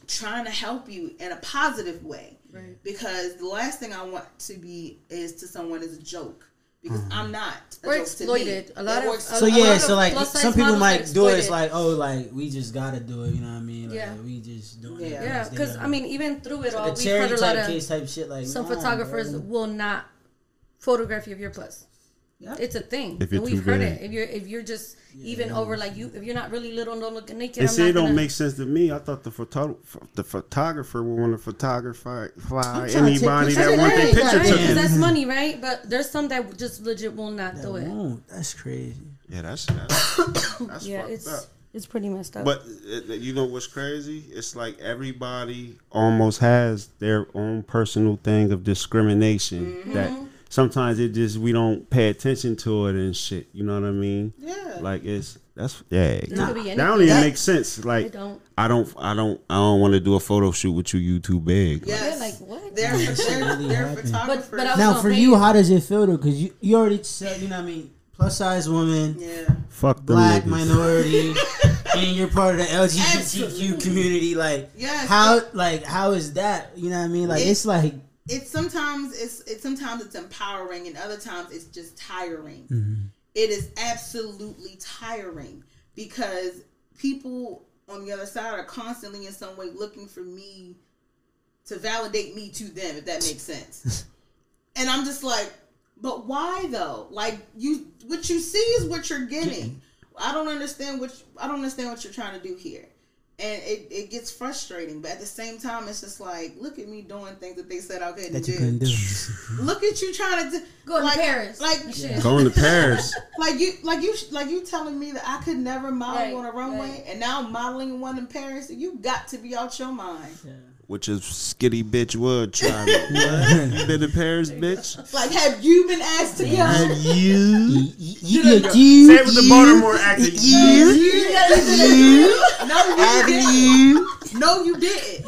trying 0.08 0.46
to 0.46 0.52
help 0.52 0.92
you 0.92 1.16
in 1.20 1.32
a 1.32 1.38
positive 1.38 2.06
way. 2.06 2.38
Right. 2.54 2.78
Because 2.84 3.38
the 3.38 3.48
last 3.48 3.80
thing 3.80 3.94
I 3.94 4.04
want 4.04 4.26
to 4.42 4.54
be 4.60 5.00
is 5.10 5.34
to 5.38 5.48
someone 5.48 5.82
is 5.82 5.98
a 5.98 6.02
joke. 6.04 6.51
Because 6.82 7.02
hmm. 7.02 7.14
I'm 7.14 7.32
not. 7.32 7.58
A 7.84 7.88
Or 7.88 7.96
joke 7.96 8.08
to 8.08 8.26
me. 8.26 8.32
exploited. 8.42 8.74
A 8.76 8.84
lot 8.84 9.06
of- 9.06 9.14
ex- 9.14 9.32
a 9.32 9.36
So 9.36 9.46
lot 9.46 9.58
yeah, 9.58 9.74
of 9.74 9.82
so 9.82 9.96
like 9.96 10.14
some 10.26 10.54
people 10.54 10.78
might 10.78 11.12
do 11.14 11.28
it. 11.28 11.38
It's 11.38 11.50
like, 11.50 11.72
oh, 11.74 11.90
like 11.90 12.32
we 12.32 12.50
just 12.50 12.74
gotta 12.74 13.00
do 13.00 13.24
it. 13.24 13.34
You 13.34 13.42
know 13.42 13.50
what 13.50 13.58
I 13.58 13.60
mean? 13.62 13.90
Like, 13.90 13.98
Yeah. 13.98 14.16
we 14.16 14.40
just 14.42 14.82
doing 14.82 15.06
it. 15.06 15.12
Yeah. 15.12 15.24
Yeah, 15.24 15.50
because 15.50 15.76
gotta 15.76 15.86
I 15.86 15.88
mean, 15.88 16.06
even 16.06 16.42
through 16.42 16.64
it 16.64 16.74
all, 16.74 16.88
like 16.90 16.98
we've 16.98 17.08
heard 17.08 17.32
a 17.32 17.42
lot 17.42 17.58
of 17.58 17.68
case 17.68 17.88
type 17.88 18.08
shit. 18.08 18.30
Like 18.30 18.48
some 18.48 18.68
nah, 18.68 18.76
photographers 18.76 19.32
bro. 19.32 19.42
will 19.42 19.68
not 19.68 20.06
photograph 20.80 21.28
you 21.28 21.34
if 21.34 21.40
you're 21.40 21.52
plus. 21.52 21.86
Yep. 22.42 22.60
It's 22.60 22.76
a 22.76 22.80
thing. 22.82 23.18
If 23.22 23.32
you're 23.32 23.44
and 23.44 23.52
we've 23.52 23.64
heard 23.64 23.80
big. 23.82 24.02
it. 24.02 24.02
If 24.06 24.12
you're 24.12 24.24
if 24.40 24.48
you're 24.48 24.64
just 24.64 24.98
even 25.22 25.52
over 25.52 25.78
like 25.78 25.96
you 25.96 26.10
if 26.16 26.24
you're 26.24 26.34
not 26.34 26.50
really 26.52 26.72
little 26.72 26.94
and 26.94 27.02
don't 27.02 27.14
look 27.14 27.30
naked, 27.34 27.60
And 27.60 27.70
I'm 27.70 27.76
see, 27.76 27.82
not 27.84 27.90
it 27.90 27.94
don't 27.94 28.04
gonna- 28.06 28.16
make 28.16 28.32
sense 28.32 28.56
to 28.56 28.66
me. 28.66 28.92
I 28.92 28.98
thought 28.98 29.22
the 29.24 29.30
photo, 29.32 29.78
the 30.16 30.24
photographer 30.24 31.04
would 31.04 31.20
want 31.22 31.34
to 31.34 31.38
photography 31.38 32.00
fly 32.40 32.64
trying 32.64 32.88
to 32.88 32.94
take 32.94 33.02
anybody 33.04 33.54
that 33.54 33.74
of 33.74 33.78
want 33.80 33.96
their 33.96 34.06
that. 34.08 34.16
picture 34.16 34.38
Right, 34.38 34.46
taken. 34.48 34.66
'cause 34.68 34.76
that's 34.76 34.96
money, 34.98 35.26
right? 35.26 35.62
But 35.62 35.88
there's 35.90 36.10
some 36.10 36.28
that 36.30 36.58
just 36.58 36.82
legit 36.82 37.16
will 37.16 37.30
not 37.32 37.56
That 37.56 37.62
do 37.62 37.76
it. 37.76 37.88
won't. 37.88 38.28
That's 38.28 38.54
crazy. 38.56 38.96
Yeah, 39.30 39.44
that's 39.44 39.66
that's, 39.68 40.18
that's 40.66 40.86
Yeah, 40.92 41.02
fucked 41.02 41.12
it's 41.14 41.28
up. 41.28 41.44
it's 41.74 41.86
pretty 41.86 42.10
messed 42.10 42.36
up. 42.38 42.44
But 42.46 42.64
uh, 42.66 43.14
you 43.14 43.34
know 43.34 43.46
what's 43.46 43.68
crazy? 43.68 44.24
It's 44.32 44.56
like 44.56 44.80
everybody 44.80 45.78
almost 45.92 46.40
has 46.40 46.88
their 47.00 47.28
own 47.36 47.64
personal 47.64 48.18
thing 48.24 48.52
of 48.52 48.64
discrimination 48.64 49.66
Mm-hmm. 49.86 49.94
that 49.94 50.12
sometimes 50.52 51.00
it 51.00 51.14
just 51.14 51.38
we 51.38 51.52
don't 51.54 51.90
pay 51.90 52.10
attention 52.10 52.56
to 52.58 52.88
it 52.88 52.96
and 52.96 53.16
shit. 53.16 53.48
You 53.54 53.64
know 53.64 53.80
what 53.80 53.88
I 53.88 53.92
mean? 53.92 54.34
Yeah. 54.38 54.78
Like 54.82 55.04
it's 55.06 55.40
that's 55.56 55.82
yeah. 55.90 56.20
could 56.20 56.30
be 56.56 56.64
that 56.64 56.78
don't 56.78 57.02
even 57.02 57.22
make 57.22 57.38
sense. 57.38 57.84
Like 57.84 58.08
It 58.08 58.12
don't. 58.14 58.42
I 58.58 58.68
don't 58.68 58.94
I 58.98 59.14
don't 59.16 59.42
I 59.50 59.56
don't 59.56 59.80
want 59.80 59.94
to 59.94 60.00
do 60.00 60.16
a 60.16 60.20
photo 60.20 60.52
shoot 60.52 60.74
with 60.74 60.94
you. 60.94 61.00
You 61.00 61.20
too 61.20 61.40
big. 61.40 61.88
Yes. 61.88 62.14
Yeah, 62.20 62.26
like, 62.26 62.36
what? 62.50 62.76
They're, 62.76 62.92
they're, 62.98 63.46
really 63.46 63.68
they're 63.68 63.96
photographers. 63.96 64.12
But- 64.12 64.52
but 64.52 64.78
Now 64.78 65.02
for 65.02 65.10
you, 65.10 65.32
you. 65.32 65.36
how 65.38 65.54
does 65.54 65.70
it 65.70 65.84
feel 65.84 66.06
though? 66.06 66.18
Because 66.18 66.42
you 66.42 66.54
you 66.62 66.76
already 66.78 67.02
said 67.04 67.42
you 67.42 67.48
know 67.48 67.58
what 67.58 67.64
I 67.64 67.68
mean. 67.68 67.92
Plus 68.14 68.38
size 68.38 68.70
woman, 68.70 69.16
yeah. 69.18 69.50
Fuck 69.70 69.98
them 69.98 70.06
black 70.18 70.44
niggas. 70.44 70.48
minority, 70.48 71.34
and 71.98 72.16
you're 72.16 72.28
part 72.28 72.54
of 72.56 72.60
the 72.60 72.66
LGBTQ 72.66 73.18
Absolutely. 73.18 73.78
community. 73.82 74.36
Like 74.36 74.70
Yes. 74.78 75.08
how 75.08 75.42
like 75.54 75.84
how 75.84 76.12
is 76.12 76.34
that? 76.34 76.78
You 76.78 76.92
know 76.92 77.00
what 77.00 77.06
I 77.06 77.08
mean? 77.08 77.28
Like 77.30 77.42
It- 77.42 77.50
it's 77.50 77.66
like 77.66 77.94
it's 78.28 78.50
sometimes 78.50 79.20
it's 79.20 79.42
it's 79.42 79.64
sometimes 79.64 80.04
it's 80.04 80.16
empowering 80.16 80.88
and 80.88 80.98
other 80.98 81.18
times 81.18 81.52
it's 81.52 81.66
just 81.66 81.98
tiring. 81.98 82.68
Mm-hmm. 82.72 83.06
It 83.34 83.50
is 83.50 83.72
absolutely 83.78 84.78
tiring 84.80 85.64
because 85.96 86.64
people 86.98 87.66
on 87.90 88.06
the 88.06 88.12
other 88.12 88.26
side 88.26 88.54
are 88.54 88.64
constantly 88.64 89.26
in 89.26 89.34
some 89.34 89.56
way 89.58 89.68
looking 89.70 90.08
for 90.08 90.22
me 90.22 90.76
to 91.66 91.78
validate 91.78 92.36
me 92.36 92.50
to 92.50 92.66
them, 92.66 92.98
if 92.98 93.06
that 93.06 93.24
makes 93.26 93.42
sense. 93.42 94.06
and 94.76 94.90
I'm 94.90 95.06
just 95.06 95.24
like, 95.24 95.52
but 96.02 96.26
why 96.26 96.68
though? 96.70 97.08
Like 97.10 97.40
you, 97.56 97.88
what 98.08 98.30
you 98.30 98.40
see 98.40 98.58
is 98.58 98.86
what 98.86 99.10
you're 99.10 99.26
getting. 99.26 99.82
I 100.18 100.32
don't 100.34 100.48
understand 100.48 101.00
what 101.00 101.22
I 101.38 101.48
don't 101.48 101.58
understand 101.58 101.90
what 101.90 102.04
you're 102.04 102.14
trying 102.14 102.40
to 102.40 102.48
do 102.48 102.56
here. 102.56 102.88
And 103.44 103.62
it, 103.64 103.88
it 103.90 104.12
gets 104.12 104.30
frustrating, 104.32 105.02
but 105.02 105.10
at 105.12 105.20
the 105.20 105.26
same 105.26 105.58
time, 105.58 105.88
it's 105.88 106.02
just 106.02 106.20
like, 106.20 106.54
look 106.60 106.78
at 106.78 106.88
me 106.88 107.02
doing 107.02 107.34
things 107.38 107.56
that 107.56 107.68
they 107.68 107.80
said 107.80 108.04
I 108.04 108.12
couldn't 108.12 108.34
that 108.34 108.48
you 108.48 108.54
do. 108.54 108.60
couldn't 108.60 108.78
do. 108.80 108.96
Look 109.64 109.84
at 109.84 110.00
you 110.02 110.14
trying 110.14 110.46
to 110.52 110.60
do, 110.60 110.66
Go 110.86 111.02
to 111.02 111.18
Paris. 111.20 111.60
like, 111.60 111.80
Shit. 111.92 112.22
Going 112.22 112.46
to 112.46 112.52
Paris. 112.52 113.16
like 113.40 113.60
you, 113.60 113.74
like 113.82 114.04
you, 114.04 114.14
like 114.32 114.48
you 114.50 114.64
telling 114.64 115.00
me 115.00 115.12
that 115.14 115.24
I 115.28 115.42
could 115.44 115.58
never 115.58 115.92
model 115.92 116.22
Right, 116.22 116.34
on 116.36 116.46
a 116.46 116.52
runway, 116.52 116.90
right. 116.90 117.04
and 117.08 117.20
now 117.20 117.40
I'm 117.44 117.52
modeling 117.52 118.00
one 118.00 118.20
in 118.20 118.28
Paris. 118.28 118.70
You 118.70 118.98
got 119.00 119.28
to 119.30 119.38
be 119.40 119.56
out 119.56 119.80
your 119.80 119.92
mind. 119.92 120.38
Which 120.92 121.08
is 121.08 121.22
skitty 121.22 121.86
bitch 121.86 122.18
would 122.18 122.54
try. 122.54 122.70
What? 122.70 123.80
You 123.80 123.88
been 123.88 124.02
to 124.02 124.10
Paris, 124.10 124.52
bitch? 124.52 125.14
Like, 125.14 125.32
have 125.32 125.64
you 125.64 125.88
been 125.88 126.02
asked 126.02 126.36
to 126.40 126.44
go? 126.44 126.58
Have 126.58 126.98
you? 126.98 127.94
You, 128.24 128.44
you, 128.74 129.08
Say 129.08 129.16
it 129.16 129.26
with 129.26 129.36
the 129.36 129.48
Baltimore 129.50 129.96
accent. 129.96 130.34
You. 130.42 130.92
No, 132.68 132.84
you 132.98 133.26
didn't. 133.26 134.40
No, 134.40 134.64
you 134.66 134.78
didn't. 134.78 135.26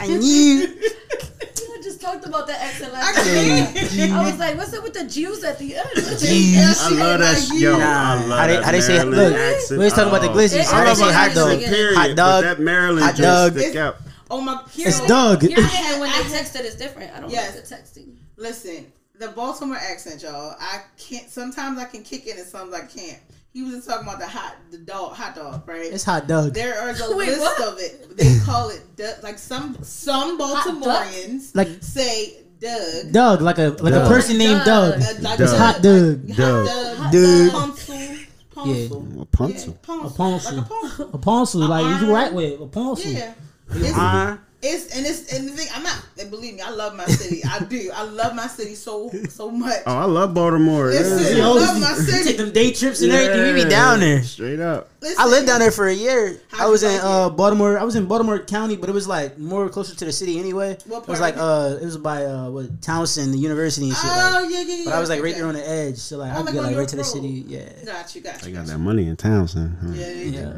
I 0.00 0.06
knew. 0.08 0.66
I 0.66 1.82
just 1.82 2.00
talked 2.00 2.26
about 2.26 2.48
that 2.48 2.60
accent 2.60 2.92
last 2.92 3.14
can't. 3.24 3.74
night. 3.74 4.10
I 4.10 4.30
was 4.30 4.38
like, 4.38 4.56
what's 4.56 4.74
up 4.74 4.82
with 4.82 4.94
the 4.94 5.04
Jews 5.04 5.44
at 5.44 5.58
the 5.60 5.76
end? 5.76 5.88
Yeah, 5.94 6.72
I 6.76 6.90
love 6.90 7.18
that. 7.20 7.34
like 7.34 7.38
sh- 7.38 7.50
you. 7.52 7.70
Yo, 7.70 7.78
I 7.78 8.24
love 8.26 8.38
how 8.38 8.46
they- 8.48 8.52
that 8.54 8.64
how 8.64 8.72
they 8.72 8.80
say- 8.80 8.94
Maryland 9.04 9.16
look, 9.16 9.34
accent. 9.34 9.78
we 9.78 9.84
was 9.84 9.92
talking 9.94 10.08
about 10.08 10.22
the 10.22 10.30
oh. 10.30 10.34
glizzies. 10.34 10.58
It- 10.60 10.66
How 10.66 10.84
they 10.84 10.90
I 10.90 10.94
say 10.94 11.04
love 11.06 11.14
hot 11.14 11.34
dog? 11.34 11.48
Period, 11.60 11.68
Period. 11.70 11.96
Hot 11.96 12.08
But 12.08 12.16
dog. 12.16 12.44
that 12.44 12.60
Maryland 12.60 13.04
Hot 13.06 13.14
just 13.14 13.54
dog. 13.54 13.58
stick 13.60 13.76
out. 13.76 13.96
Oh 14.34 14.40
my! 14.40 14.62
It's 14.76 15.06
Doug. 15.06 15.42
Your 15.42 15.62
hand 15.62 16.00
when 16.00 16.10
I 16.10 16.16
they 16.18 16.22
had- 16.24 16.32
text 16.32 16.56
it 16.56 16.64
is 16.64 16.74
different. 16.76 17.12
I 17.16 17.20
don't 17.20 17.30
Yes. 17.30 17.54
like 17.54 17.64
the 17.64 17.74
texting. 17.74 18.16
Listen, 18.36 18.86
the 19.18 19.28
Baltimore 19.28 19.76
accent, 19.76 20.22
y'all. 20.22 20.54
I 20.58 20.82
can't. 20.98 21.28
Sometimes 21.30 21.78
I 21.78 21.84
can 21.84 22.02
kick 22.02 22.26
it, 22.26 22.36
and 22.36 22.46
sometimes 22.46 22.74
I 22.74 22.86
can't. 22.86 23.18
He 23.52 23.62
was 23.62 23.74
just 23.76 23.88
talking 23.88 24.08
about 24.08 24.18
the 24.18 24.26
hot, 24.26 24.56
the 24.72 24.78
dog, 24.78 25.12
hot 25.12 25.36
dog, 25.36 25.68
right? 25.68 25.92
It's 25.92 26.02
hot 26.02 26.26
dog. 26.26 26.52
There 26.54 26.88
is 26.90 27.00
a 27.08 27.16
Wait, 27.16 27.28
list 27.28 27.40
what? 27.40 27.60
of 27.72 27.78
it. 27.78 28.16
They 28.16 28.38
call 28.44 28.70
it 28.70 28.82
du- 28.96 29.14
like 29.22 29.38
some 29.38 29.76
some 29.82 30.36
Baltimoreans 30.38 31.54
Like 31.54 31.68
say 31.80 32.38
Doug. 32.58 33.12
Doug, 33.12 33.40
like 33.42 33.58
a 33.58 33.68
like 33.68 33.94
Doug. 33.94 34.06
a 34.06 34.08
person 34.08 34.38
named 34.38 34.62
Doug. 34.64 34.98
Doug. 35.00 35.22
Like 35.22 35.38
Doug. 35.38 35.48
Doug, 35.48 35.58
Hot 35.58 35.82
Doug. 35.82 36.28
Like, 36.28 36.36
Doug. 36.36 36.66
Hot 36.68 37.12
Doug. 37.12 37.52
Doug. 37.52 37.52
Ponsul. 37.76 38.26
Ponsul. 38.54 39.22
A 39.22 39.24
pencil. 39.26 39.78
Yeah, 39.82 39.94
ponsul. 39.94 40.04
A 40.04 40.10
ponsul. 40.10 40.56
Like 40.56 40.66
a 40.66 40.68
ponsul. 40.68 41.14
A 41.14 41.18
ponsul, 41.18 41.68
like 41.68 41.84
you 42.00 42.06
iron. 42.06 42.08
right 42.08 42.32
with 42.34 42.60
a 42.60 42.66
ponsul. 42.66 43.12
Yeah. 43.14 43.34
It's, 43.70 43.96
Uh, 43.96 44.36
it's 44.62 44.96
and 44.96 45.06
it's 45.06 45.32
and 45.32 45.48
the 45.48 45.52
thing 45.52 45.68
I'm 45.74 45.82
not 45.82 45.98
and 46.18 46.30
believe 46.30 46.54
me 46.54 46.60
I 46.62 46.70
love 46.70 46.94
my 46.96 47.04
city 47.06 47.42
I 47.44 47.58
do 47.60 47.90
I 47.94 48.04
love 48.04 48.34
my 48.34 48.46
city 48.46 48.74
so 48.74 49.10
so 49.28 49.50
much. 49.50 49.80
oh, 49.86 49.98
I 49.98 50.04
love 50.04 50.32
Baltimore. 50.34 50.86
Listen, 50.88 51.36
Yeah. 51.38 51.44
I 51.44 51.48
love 51.48 51.80
my 51.80 51.92
city. 51.94 52.24
take 52.24 52.36
them 52.38 52.52
day 52.52 52.72
trips 52.72 53.02
and 53.02 53.12
everything. 53.12 53.54
We 53.54 53.64
be 53.64 53.68
down 53.68 54.00
there. 54.00 54.22
Straight 54.22 54.60
up. 54.60 54.88
Listen, 55.04 55.16
I 55.20 55.26
lived 55.26 55.46
down 55.46 55.60
there 55.60 55.70
for 55.70 55.86
a 55.86 55.92
year. 55.94 56.40
I 56.58 56.66
was 56.66 56.82
in 56.82 56.92
like 56.92 57.04
uh. 57.04 57.28
Baltimore. 57.30 57.78
I 57.78 57.84
was 57.84 57.94
in 57.94 58.06
Baltimore 58.06 58.38
County, 58.38 58.76
but 58.76 58.88
it 58.88 58.92
was 58.92 59.06
like 59.06 59.38
more 59.38 59.68
closer 59.68 59.94
to 59.94 60.04
the 60.04 60.12
city 60.12 60.38
anyway. 60.38 60.78
What 60.86 61.02
it 61.02 61.08
was 61.08 61.20
like 61.20 61.36
uh, 61.36 61.76
it 61.80 61.84
was 61.84 61.98
by 61.98 62.24
uh, 62.24 62.48
what 62.50 62.80
Towson, 62.80 63.30
the 63.30 63.38
university 63.38 63.88
and 63.88 63.96
shit. 63.96 64.04
Oh 64.10 64.40
like, 64.42 64.50
yeah 64.50 64.62
yeah 64.62 64.74
yeah. 64.76 64.84
but 64.86 64.94
I 64.94 65.00
was 65.00 65.10
like 65.10 65.22
right 65.22 65.30
okay. 65.32 65.40
there 65.40 65.48
on 65.48 65.54
the 65.54 65.68
edge, 65.68 65.98
so 65.98 66.16
like 66.16 66.30
Oh, 66.32 66.34
I 66.34 66.36
like 66.38 66.46
could 66.46 66.54
get 66.54 66.62
like 66.64 66.76
right 66.76 66.88
to 66.88 66.96
the 66.96 67.04
city. 67.04 67.44
Yeah, 67.46 67.68
Got 67.84 68.14
you, 68.14 68.22
got 68.22 68.40
They 68.40 68.48
you. 68.48 68.54
got 68.54 68.60
got 68.60 68.66
that 68.68 68.78
you. 68.78 68.78
money 68.78 69.06
in 69.08 69.16
Towson. 69.16 69.78
Huh? 69.80 69.92
Yeah, 69.92 70.06
they 70.06 70.24
do. 70.24 70.30
yeah. 70.30 70.52